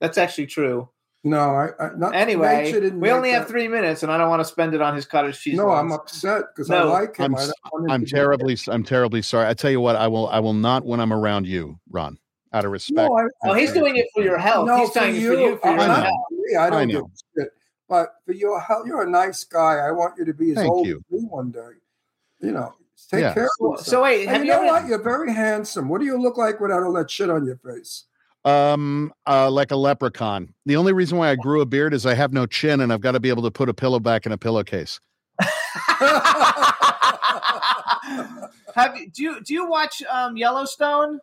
That's 0.00 0.16
actually 0.16 0.46
true. 0.46 0.88
No, 1.22 1.38
I, 1.50 1.68
I 1.78 1.90
not 1.96 2.14
Anyway, 2.14 2.72
we 2.72 2.90
make 2.92 3.12
only 3.12 3.30
have 3.32 3.42
that. 3.42 3.48
three 3.50 3.68
minutes, 3.68 4.02
and 4.02 4.10
I 4.10 4.16
don't 4.16 4.30
want 4.30 4.40
to 4.40 4.44
spend 4.44 4.72
it 4.74 4.80
on 4.80 4.94
his 4.94 5.04
cottage 5.04 5.38
cheese. 5.38 5.54
No, 5.56 5.70
I'm 5.70 5.92
upset 5.92 6.44
because 6.54 6.70
I 6.70 6.82
like 6.82 7.16
him. 7.18 7.26
I'm, 7.26 7.36
I 7.36 7.42
s- 7.42 7.46
don't 7.48 7.72
want 7.72 7.84
him 7.84 7.90
I'm 7.90 8.00
to 8.00 8.04
be- 8.06 8.10
terribly, 8.10 8.58
I'm 8.68 8.82
terribly 8.84 9.20
sorry. 9.22 9.46
I 9.46 9.52
tell 9.52 9.70
you 9.70 9.82
what, 9.82 9.96
I 9.96 10.08
will, 10.08 10.28
I 10.28 10.38
will 10.38 10.54
not 10.54 10.84
when 10.86 10.98
I'm 10.98 11.12
around 11.12 11.46
you, 11.46 11.78
Ron. 11.90 12.18
Out 12.54 12.64
of 12.64 12.70
respect. 12.72 12.96
No, 13.10 13.16
I, 13.18 13.26
Oh, 13.44 13.52
he's 13.54 13.72
doing 13.72 13.96
it 13.96 14.06
for 14.14 14.22
your 14.24 14.38
health. 14.38 14.66
no, 14.66 14.78
he's 14.78 14.88
for 14.88 14.94
telling 14.94 15.14
you. 15.16 15.20
you 15.20 15.28
for 15.36 15.40
you 15.40 15.56
for 15.58 15.68
I'm 15.68 15.78
your 15.78 15.86
not 15.88 15.96
know. 15.98 16.02
health. 16.04 16.22
I 16.58 16.66
I 16.66 16.70
don't 16.70 16.78
I 16.80 16.84
know. 16.86 17.00
give 17.02 17.10
shit. 17.44 17.48
But 17.88 18.14
for 18.24 18.32
your 18.32 18.58
health, 18.60 18.86
you're 18.86 19.02
a 19.02 19.10
nice 19.10 19.44
guy. 19.44 19.76
I 19.76 19.90
want 19.92 20.14
you 20.18 20.24
to 20.24 20.32
be 20.34 20.50
as 20.52 20.56
Thank 20.56 20.70
old 20.72 20.86
you. 20.86 20.96
as 21.12 21.20
me 21.20 21.28
one 21.28 21.50
day. 21.50 21.68
You 22.40 22.52
know, 22.52 22.72
take 23.10 23.20
Yeah. 23.20 23.34
care 23.34 23.44
of 23.44 23.50
So, 23.58 23.70
yourself. 23.72 23.86
so 23.86 24.02
wait, 24.04 24.22
And 24.22 24.30
have 24.30 24.44
you 24.44 24.52
you 24.52 24.56
know 24.58 24.62
ever? 24.64 24.80
what? 24.80 24.86
You're 24.88 25.02
very 25.02 25.32
handsome. 25.32 25.88
What 25.88 26.00
do 26.00 26.06
you 26.06 26.16
look 26.20 26.38
like 26.38 26.60
without 26.60 26.82
all 26.82 26.92
that 26.94 27.10
shit 27.10 27.28
on 27.30 27.44
your 27.44 27.56
face? 27.58 28.04
Um, 28.44 29.12
uh, 29.26 29.50
like 29.50 29.70
a 29.70 29.76
leprechaun. 29.76 30.54
The 30.64 30.76
only 30.76 30.94
reason 30.94 31.18
why 31.18 31.30
I 31.30 31.34
grew 31.34 31.60
a 31.60 31.66
beard 31.66 31.92
is 31.92 32.06
I 32.06 32.14
have 32.14 32.32
no 32.32 32.46
chin 32.46 32.80
and 32.80 32.90
I've 32.90 33.02
got 33.02 33.12
to 33.12 33.20
be 33.20 33.28
able 33.28 33.42
to 33.42 33.50
put 33.50 33.68
a 33.68 33.74
pillow 33.74 34.00
back 34.00 34.24
in 34.24 34.32
a 34.32 34.38
pillowcase. 34.38 34.98
have 38.74 38.96
you, 38.96 39.10
do 39.10 39.22
you 39.22 39.40
do 39.42 39.54
you 39.54 39.68
watch 39.68 40.02
um, 40.10 40.36
Yellowstone? 40.36 41.20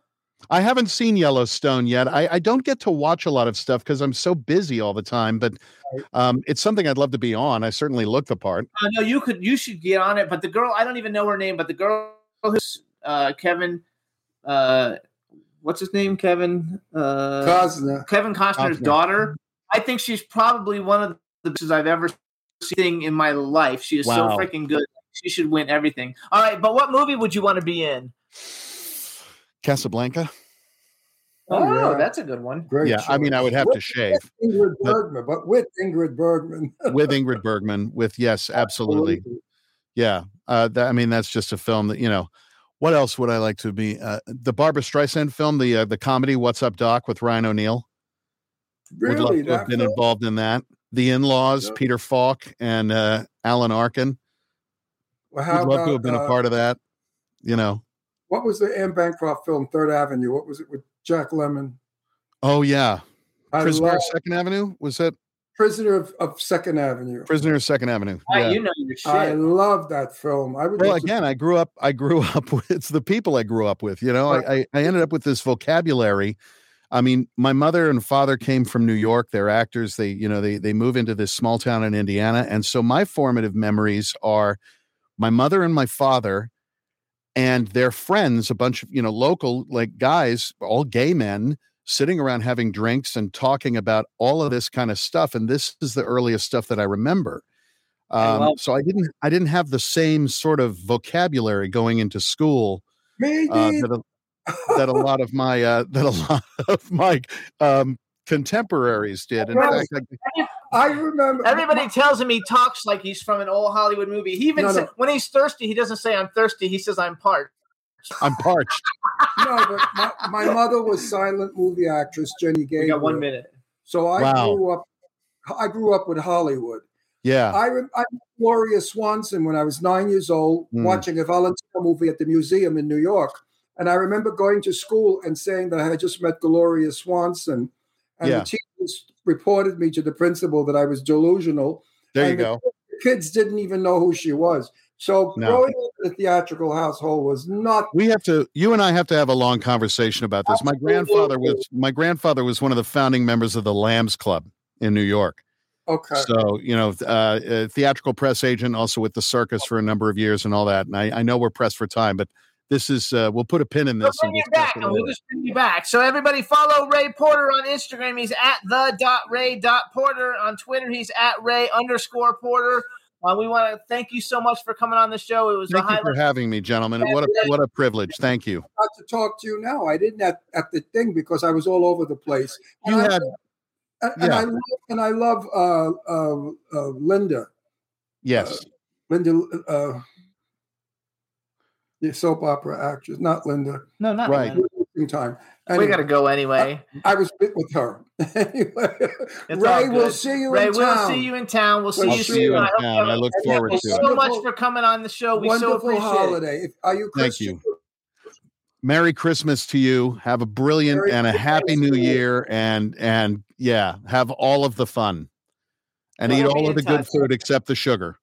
I 0.49 0.61
haven't 0.61 0.87
seen 0.87 1.17
Yellowstone 1.17 1.87
yet. 1.87 2.07
I, 2.07 2.27
I 2.33 2.39
don't 2.39 2.63
get 2.63 2.79
to 2.81 2.91
watch 2.91 3.25
a 3.25 3.31
lot 3.31 3.47
of 3.47 3.57
stuff 3.57 3.83
because 3.83 4.01
I'm 4.01 4.13
so 4.13 4.35
busy 4.35 4.79
all 4.79 4.93
the 4.93 5.01
time, 5.01 5.39
but 5.39 5.53
um, 6.13 6.41
it's 6.47 6.61
something 6.61 6.87
I'd 6.87 6.97
love 6.97 7.11
to 7.11 7.17
be 7.17 7.33
on. 7.33 7.63
I 7.63 7.69
certainly 7.69 8.05
look 8.05 8.27
the 8.27 8.35
part. 8.35 8.67
Uh, 8.83 8.89
no, 8.93 9.01
you 9.01 9.19
could. 9.19 9.43
You 9.43 9.57
should 9.57 9.81
get 9.81 9.99
on 9.99 10.17
it. 10.17 10.29
But 10.29 10.41
the 10.41 10.47
girl, 10.47 10.73
I 10.75 10.83
don't 10.83 10.97
even 10.97 11.11
know 11.11 11.27
her 11.27 11.37
name. 11.37 11.57
But 11.57 11.67
the 11.67 11.73
girl 11.73 12.13
who's 12.43 12.83
uh, 13.03 13.33
Kevin, 13.33 13.81
uh, 14.45 14.97
what's 15.61 15.79
his 15.79 15.93
name? 15.93 16.17
Kevin. 16.17 16.79
Uh, 16.93 17.43
Costner. 17.45 18.07
Kevin 18.07 18.33
Costner's 18.33 18.77
Costner. 18.79 18.83
daughter. 18.83 19.37
I 19.73 19.79
think 19.79 19.99
she's 19.99 20.23
probably 20.23 20.79
one 20.79 21.03
of 21.03 21.17
the 21.43 21.51
best 21.51 21.71
I've 21.71 21.87
ever 21.87 22.09
seen 22.61 23.03
in 23.03 23.13
my 23.13 23.31
life. 23.31 23.81
She 23.81 23.99
is 23.99 24.05
so 24.05 24.29
freaking 24.29 24.67
good. 24.67 24.85
She 25.13 25.29
should 25.29 25.49
win 25.49 25.69
everything. 25.69 26.15
All 26.31 26.41
right, 26.41 26.61
but 26.61 26.73
what 26.73 26.91
movie 26.91 27.15
would 27.15 27.33
you 27.33 27.41
want 27.41 27.57
to 27.57 27.65
be 27.65 27.83
in? 27.83 28.11
Casablanca. 29.63 30.29
Oh, 31.49 31.57
Oh, 31.57 31.91
yeah. 31.91 31.97
that's 31.97 32.17
a 32.17 32.23
good 32.23 32.41
one. 32.41 32.61
Great 32.61 32.89
yeah, 32.89 33.01
I 33.07 33.17
mean, 33.17 33.33
I 33.33 33.41
would 33.41 33.53
have 33.53 33.67
to 33.67 33.75
With 33.75 33.83
shave 33.83 34.17
Ingrid 34.43 34.75
Bergman, 34.81 35.25
but 35.25 35.47
with 35.47 35.65
Ingrid 35.81 36.15
Bergman. 36.17 36.73
with 36.91 37.09
Ingrid 37.11 37.41
Bergman. 37.41 37.91
With 37.93 38.19
yes, 38.19 38.49
absolutely. 38.49 39.23
Yeah, 39.95 40.23
uh, 40.47 40.67
that, 40.69 40.87
I 40.87 40.91
mean, 40.91 41.09
that's 41.09 41.29
just 41.29 41.53
a 41.53 41.57
film 41.57 41.87
that 41.87 41.99
you 41.99 42.09
know. 42.09 42.29
What 42.79 42.93
else 42.93 43.17
would 43.17 43.29
I 43.29 43.37
like 43.39 43.57
to 43.59 43.73
be? 43.73 43.99
Uh, 43.99 44.19
the 44.27 44.53
Barbra 44.53 44.81
Streisand 44.83 45.33
film, 45.33 45.57
the 45.57 45.77
uh, 45.77 45.85
the 45.85 45.97
comedy 45.97 46.35
"What's 46.35 46.61
Up, 46.61 46.75
Doc" 46.77 47.07
with 47.07 47.21
Ryan 47.21 47.45
O'Neal. 47.45 47.87
would 49.01 49.19
love 49.19 49.31
to 49.31 49.51
have 49.51 49.67
been 49.67 49.79
film? 49.79 49.89
involved 49.91 50.23
in 50.23 50.35
that. 50.35 50.63
The 50.93 51.09
In-Laws, 51.09 51.67
Yeah. 51.67 51.73
Peter 51.75 51.97
Falk 51.97 52.53
and 52.59 52.91
uh, 52.91 53.23
Alan 53.43 53.71
Arkin. 53.71 54.17
Well, 55.31 55.65
Would 55.65 55.75
love 55.75 55.85
to 55.87 55.93
have 55.93 56.01
been 56.01 56.15
a 56.15 56.19
uh, 56.19 56.27
part 56.27 56.45
of 56.45 56.51
that. 56.51 56.77
You 57.41 57.55
know. 57.55 57.83
What 58.29 58.43
was 58.43 58.59
the 58.59 58.77
Anne 58.77 58.91
Bancroft 58.91 59.45
film, 59.45 59.67
Third 59.67 59.89
Avenue? 59.89 60.33
What 60.33 60.45
was 60.47 60.59
it 60.59 60.69
with 60.69 60.81
Jack 61.03 61.31
Lemmon? 61.31 61.73
Oh 62.43 62.61
yeah, 62.61 62.99
I 63.51 63.63
Prisoner 63.63 63.87
love 63.93 64.01
Second 64.11 64.33
Avenue. 64.33 64.75
Was 64.79 64.97
that 64.97 65.15
Prisoner 65.57 65.95
of, 65.95 66.13
of 66.19 66.39
Second 66.39 66.77
Avenue. 66.79 67.23
Prisoner 67.25 67.55
of 67.55 67.63
Second 67.63 67.89
Avenue? 67.89 68.19
All 68.29 68.35
right, 68.39 68.45
Yeah. 68.45 68.51
you 68.51 68.61
know 68.61 68.71
your 68.77 68.95
shit. 68.95 69.11
I 69.11 69.33
love 69.33 69.89
that 69.89 70.15
film. 70.15 70.55
I 70.55 70.67
would 70.67 70.79
Well, 70.79 70.91
love 70.91 70.99
to- 70.99 71.05
again, 71.05 71.23
I 71.23 71.33
grew 71.33 71.57
up. 71.57 71.71
I 71.81 71.91
grew 71.91 72.21
up 72.35 72.51
with 72.51 72.69
it's 72.71 72.89
the 72.89 73.01
people 73.01 73.35
I 73.35 73.43
grew 73.43 73.65
up 73.67 73.81
with. 73.81 74.01
You 74.03 74.13
know, 74.13 74.29
I, 74.31 74.53
I 74.53 74.65
I 74.73 74.83
ended 74.83 75.01
up 75.01 75.11
with 75.11 75.23
this 75.23 75.41
vocabulary. 75.41 76.37
I 76.89 77.01
mean, 77.01 77.27
my 77.35 77.51
mother 77.51 77.89
and 77.89 78.05
father 78.05 78.37
came 78.37 78.63
from 78.63 78.85
New 78.85 78.93
York. 78.93 79.29
They're 79.31 79.49
actors. 79.49 79.97
They, 79.97 80.09
you 80.11 80.29
know, 80.29 80.39
they 80.39 80.57
they 80.57 80.73
move 80.73 80.95
into 80.95 81.15
this 81.15 81.31
small 81.33 81.59
town 81.59 81.83
in 81.83 81.93
Indiana, 81.93 82.45
and 82.49 82.65
so 82.65 82.81
my 82.83 83.03
formative 83.03 83.55
memories 83.55 84.13
are 84.23 84.57
my 85.17 85.29
mother 85.31 85.63
and 85.63 85.73
my 85.73 85.85
father 85.87 86.49
and 87.35 87.67
their 87.69 87.91
friends, 87.91 88.49
a 88.49 88.55
bunch 88.55 88.83
of 88.83 88.89
you 88.91 89.01
know 89.01 89.09
local 89.11 89.65
like 89.69 89.97
guys, 89.97 90.53
all 90.61 90.83
gay 90.83 91.13
men, 91.13 91.57
sitting 91.87 92.19
around 92.19 92.41
having 92.41 92.71
drinks 92.71 93.15
and 93.15 93.33
talking 93.33 93.75
about 93.77 94.05
all 94.19 94.43
of 94.43 94.51
this 94.51 94.69
kind 94.69 94.91
of 94.91 94.99
stuff. 94.99 95.33
And 95.33 95.47
this 95.49 95.75
is 95.81 95.93
the 95.95 96.03
earliest 96.03 96.45
stuff 96.45 96.67
that 96.67 96.79
I 96.79 96.83
remember. 96.83 97.41
Um, 98.11 98.39
love- 98.41 98.59
so 98.59 98.75
I 98.75 98.81
didn't 98.83 99.09
I 99.23 99.29
didn't 99.29 99.47
have 99.47 99.69
the 99.69 99.79
same 99.79 100.27
sort 100.27 100.59
of 100.59 100.77
vocabulary 100.77 101.67
going 101.69 101.99
into 101.99 102.19
school 102.19 102.83
Me 103.19 103.47
uh, 103.49 103.71
that 103.71 104.01
a, 104.47 104.53
that 104.77 104.89
a 104.89 104.91
lot 105.07 105.19
of 105.21 105.33
my 105.33 105.63
uh, 105.63 105.85
that 105.89 106.05
a 106.05 106.09
lot 106.11 106.43
of 106.67 106.91
my 106.91 107.21
um, 107.59 107.97
contemporaries 108.25 109.25
did. 109.25 109.49
In 109.49 109.59
fact, 109.59 109.89
I, 110.37 110.47
I 110.71 110.85
remember. 110.87 111.45
Everybody 111.45 111.87
tells 111.89 112.19
him 112.21 112.29
he 112.29 112.41
talks 112.47 112.85
like 112.85 113.01
he's 113.01 113.21
from 113.21 113.41
an 113.41 113.49
old 113.49 113.73
Hollywood 113.73 114.07
movie. 114.09 114.35
He 114.37 114.47
even 114.49 114.65
No, 114.65 114.71
sa- 114.71 114.81
no. 114.81 114.89
when 114.97 115.09
he's 115.09 115.27
thirsty, 115.27 115.67
he 115.67 115.73
doesn't 115.73 115.97
say 115.97 116.15
I'm 116.15 116.29
thirsty. 116.35 116.67
He 116.67 116.79
says 116.79 116.97
I'm 116.99 117.15
parched. 117.17 117.51
I'm 118.21 118.35
parched. 118.37 118.81
No, 119.39 119.57
but 119.69 119.81
my, 119.95 120.11
my 120.45 120.45
mother 120.53 120.81
was 120.81 121.07
silent 121.09 121.57
movie 121.57 121.87
actress 121.87 122.31
Jenny 122.39 122.65
We 122.69 122.87
got 122.87 123.01
one 123.01 123.19
minute. 123.19 123.45
So 123.83 124.07
I 124.07 124.21
Wow. 124.21 124.55
grew 124.55 124.71
up. 124.73 124.83
I 125.57 125.67
grew 125.67 125.93
up 125.93 126.07
with 126.07 126.17
Hollywood. 126.17 126.81
Yeah. 127.23 127.51
I 127.53 127.67
rem- 127.69 127.89
I 127.95 128.03
met 128.11 128.21
Gloria 128.39 128.81
Swanson 128.81 129.43
when 129.45 129.55
I 129.55 129.63
was 129.63 129.81
nine 129.81 130.09
years 130.09 130.29
old, 130.29 130.67
Mm. 130.73 130.83
watching 130.83 131.19
a 131.19 131.23
Valentino 131.23 131.81
movie 131.81 132.09
at 132.09 132.17
the 132.19 132.25
museum 132.25 132.77
in 132.77 132.87
New 132.87 132.97
York. 132.97 133.33
And 133.77 133.89
I 133.89 133.93
remember 133.93 134.31
going 134.31 134.61
to 134.63 134.73
school 134.73 135.21
and 135.23 135.37
saying 135.37 135.69
that 135.69 135.79
I 135.79 135.87
had 135.87 135.99
just 135.99 136.21
met 136.21 136.39
Gloria 136.41 136.91
Swanson. 136.91 137.69
And 138.19 138.29
Yeah. 138.29 138.39
the 138.39 138.45
teachers 138.45 139.05
reported 139.25 139.79
me 139.79 139.89
to 139.91 140.01
the 140.01 140.11
principal 140.11 140.65
that 140.65 140.75
I 140.75 140.85
was 140.85 141.01
delusional. 141.01 141.83
There 142.13 142.29
you 142.31 142.37
the 142.37 142.43
go. 142.43 142.59
kids 143.03 143.29
didn't 143.31 143.59
even 143.59 143.83
know 143.83 143.99
who 143.99 144.13
she 144.13 144.33
was. 144.33 144.71
So 144.97 145.33
No. 145.37 145.47
growing 145.47 145.73
up 145.83 145.91
in 146.03 146.11
a 146.11 146.15
theatrical 146.15 146.75
household 146.75 147.25
was 147.25 147.47
not 147.47 147.85
We 147.93 148.07
have 148.07 148.23
to. 148.23 148.47
You 148.53 148.73
and 148.73 148.81
I 148.81 148.91
have 148.91 149.07
to 149.07 149.15
have 149.15 149.29
a 149.29 149.33
long 149.33 149.59
conversation 149.59 150.25
about 150.25 150.45
this. 150.47 150.63
My 150.63 150.73
grandfather 150.73 151.37
was 151.39 151.67
my 151.71 151.91
grandfather 151.91 152.43
was 152.43 152.61
one 152.61 152.71
of 152.71 152.77
the 152.77 152.83
founding 152.83 153.25
members 153.25 153.55
of 153.55 153.63
the 153.63 153.73
Lambs 153.73 154.15
Club 154.15 154.45
in 154.81 154.93
New 154.93 155.01
York. 155.01 155.43
okay. 155.87 156.15
So 156.27 156.59
you 156.59 156.75
know, 156.75 156.93
uh, 157.05 157.39
a 157.45 157.67
theatrical 157.67 158.13
press 158.13 158.43
agent, 158.43 158.75
also 158.75 158.99
with 158.99 159.13
the 159.13 159.21
circus 159.21 159.63
for 159.65 159.77
a 159.77 159.83
number 159.83 160.09
of 160.09 160.17
years 160.17 160.45
and 160.45 160.53
all 160.53 160.65
that. 160.65 160.87
And 160.87 160.97
I, 160.97 161.19
I 161.19 161.23
know 161.23 161.37
we're 161.37 161.49
pressed 161.51 161.77
for 161.77 161.85
time, 161.87 162.17
but 162.17 162.27
this 162.69 162.89
is 162.89 163.13
uh, 163.13 163.29
we'll 163.33 163.45
put 163.45 163.61
a 163.61 163.65
pin 163.65 163.87
in 163.87 163.99
We'll 163.99 164.09
this. 164.09 164.17
and 164.23 164.31
bring 164.31 164.35
you 164.35 164.51
back, 164.51 164.75
and 164.75 164.91
we'll 164.91 165.05
just 165.05 165.21
bring 165.29 165.45
you 165.45 165.53
back. 165.53 165.85
So 165.85 166.01
everybody 166.01 166.41
follow 166.41 166.87
Ray 166.87 167.13
Porter 167.13 167.49
on 167.51 167.67
Instagram. 167.67 168.19
He's 168.19 168.31
at 168.31 168.57
the 168.65 168.97
dot 168.99 169.21
Ray 169.29 169.59
dot 169.59 169.83
Porter 169.93 170.33
on 170.35 170.57
Twitter. 170.57 170.89
He's 170.89 171.11
at 171.11 171.41
Ray 171.43 171.69
underscore 171.69 172.35
Porter. 172.37 172.83
Uh, 173.27 173.35
we 173.35 173.45
want 173.45 173.69
to 173.73 173.81
thank 173.89 174.11
you 174.11 174.21
so 174.21 174.39
much 174.39 174.63
for 174.63 174.73
coming 174.73 174.97
on 174.97 175.09
the 175.09 175.17
show. 175.17 175.49
It 175.49 175.57
was 175.57 175.69
a 175.73 175.81
Thank 175.81 175.91
you 175.91 175.97
for 176.01 176.15
having 176.15 176.49
me, 176.49 176.61
gentlemen. 176.61 177.01
What 177.11 177.25
a 177.25 177.29
what 177.47 177.59
a 177.59 177.67
privilege. 177.67 178.15
Thank 178.19 178.47
you. 178.47 178.61
got 178.61 178.89
to 178.97 179.03
talk 179.03 179.41
to 179.41 179.47
you 179.47 179.59
now. 179.59 179.85
I 179.85 179.97
didn't 179.97 180.21
at, 180.21 180.41
at 180.53 180.71
the 180.71 180.79
thing 180.93 181.13
because 181.13 181.43
I 181.43 181.51
was 181.51 181.67
all 181.67 181.85
over 181.85 182.05
the 182.05 182.15
place. 182.15 182.57
And 182.85 182.95
You 182.95 183.01
I, 183.01 183.11
had 183.11 183.21
and, 184.01 184.23
and. 184.23 184.33
I 184.33 184.43
love, 184.43 184.61
and 184.89 185.01
I 185.01 185.09
love 185.09 185.45
uh, 185.53 185.89
uh, 186.07 186.51
uh, 186.73 186.87
Linda. 186.89 187.47
yes. 188.23 188.65
Linda, 189.09 189.41
uh, 189.67 189.99
the 192.01 192.13
soap 192.13 192.43
opera 192.43 192.93
actress, 192.93 193.19
not 193.19 193.45
Linda. 193.45 193.81
No, 193.99 194.13
not 194.13 194.29
Right. 194.29 194.53
Linda. 194.53 194.67
In 194.97 195.05
time. 195.07 195.37
We 195.69 195.85
got 195.85 195.97
to 195.97 196.03
go 196.03 196.25
anyway. 196.27 196.83
I 197.05 197.13
was 197.15 197.31
bit 197.39 197.51
with 197.55 197.71
her. 197.73 198.03
anyway, 198.35 198.95
Ray, 199.49 199.89
we'll 199.89 200.09
see 200.09 200.41
you 200.41 200.51
Ray, 200.51 200.67
in 200.67 200.71
we'll 200.71 200.95
town. 200.95 201.07
see 201.11 201.23
you 201.23 201.35
in 201.35 201.45
town. 201.45 201.83
We'll 201.83 201.91
see 201.91 202.09
I'll 202.09 202.17
you 202.17 202.23
see 202.23 202.41
you 202.43 202.55
in 202.55 202.63
I 202.63 202.67
town. 202.67 202.75
you 202.79 202.85
have 202.87 203.07
I 203.09 203.13
a- 203.13 203.17
look 203.17 203.31
and 203.35 203.43
forward 203.45 203.69
thank 203.71 203.81
to 203.83 203.87
you 203.89 203.95
it. 203.95 204.01
so 204.03 204.15
much 204.15 204.41
for 204.41 204.51
coming 204.53 204.83
on 204.83 205.03
the 205.03 205.09
show. 205.09 205.37
We 205.37 205.49
so 205.59 205.73
appreciate 205.73 205.97
it. 205.99 206.01
holiday. 206.01 206.57
If- 206.63 206.71
Are 206.83 206.95
you 206.95 207.11
Thank 207.15 207.39
you. 207.39 207.61
Merry 208.81 209.13
Christmas 209.13 209.67
to 209.67 209.77
you. 209.77 210.13
Have 210.23 210.41
a 210.41 210.45
brilliant 210.47 210.97
Merry 210.99 211.11
and 211.11 211.27
a 211.27 211.31
happy 211.31 211.75
New 211.75 211.95
Year, 211.95 212.47
and 212.49 212.95
and 212.97 213.43
yeah, 213.57 213.95
have 214.07 214.31
all 214.31 214.65
of 214.65 214.75
the 214.77 214.87
fun, 214.87 215.29
and 216.19 216.31
We'll 216.31 216.41
eat 216.41 216.45
all 216.47 216.69
of 216.69 216.75
the 216.75 216.81
good 216.83 217.05
food 217.07 217.31
except 217.31 217.67
the 217.67 217.75
sugar. 217.75 218.17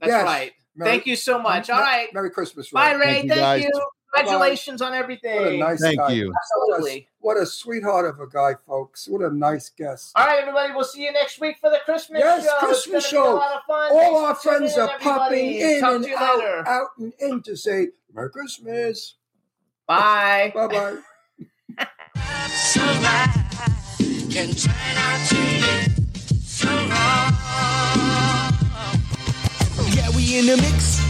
That's 0.00 0.10
Yes. 0.10 0.24
right. 0.24 0.52
Merry- 0.76 0.90
Thank 0.90 1.06
you 1.06 1.16
so 1.16 1.38
much. 1.38 1.70
All 1.70 1.80
right. 1.80 2.08
Merry 2.12 2.30
Christmas. 2.30 2.70
Bye, 2.70 2.92
Ray. 2.92 2.98
Ray. 2.98 3.12
Thank 3.14 3.24
you, 3.24 3.34
Thank 3.34 3.64
you. 3.64 3.82
Congratulations 4.14 4.82
on 4.82 4.92
everything. 4.94 5.36
What 5.36 5.48
a 5.52 5.56
nice 5.56 5.80
Thank 5.80 5.98
guy. 5.98 6.12
you. 6.12 6.32
Absolutely. 6.34 7.08
What 7.20 7.36
a 7.36 7.46
sweetheart 7.46 8.06
of 8.06 8.18
a 8.20 8.26
guy, 8.26 8.54
folks. 8.66 9.06
What 9.08 9.22
a 9.22 9.30
nice 9.34 9.68
guest. 9.68 10.12
All 10.16 10.26
right, 10.26 10.40
everybody. 10.40 10.72
We'll 10.72 10.84
see 10.84 11.04
you 11.04 11.12
next 11.12 11.40
week 11.40 11.58
for 11.60 11.70
the 11.70 11.78
Christmas 11.84 12.20
Yes, 12.24 12.44
show. 12.44 12.58
Christmas 12.58 13.06
show. 13.06 13.22
Be 13.22 13.28
a 13.28 13.32
lot 13.34 13.56
of 13.56 13.62
fun. 13.66 13.92
All 13.92 13.98
Thanks 13.98 14.18
our 14.20 14.34
for 14.34 14.42
tuning 14.42 14.58
friends 14.70 14.76
in, 14.76 14.80
are 14.82 14.98
popping 14.98 15.54
in 15.54 15.80
Talk 15.80 15.94
and 15.96 16.06
out, 16.16 16.38
later. 16.38 16.68
out 16.68 16.86
and 16.98 17.12
in 17.20 17.42
to 17.42 17.56
say 17.56 17.88
Merry 18.14 18.30
Christmas. 18.30 19.14
Bye. 19.86 20.52
Bye 20.54 20.66
bye. 20.66 20.96
can 24.30 24.54
turn 24.54 24.96
out 24.96 25.28
to 25.28 25.34
be 25.36 26.20
so 26.40 26.68
wrong. 26.68 27.34
Yeah, 29.94 30.10
we 30.14 30.38
in 30.38 30.46
the 30.46 30.56
mix. 30.56 31.09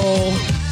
Oh. 0.03 0.70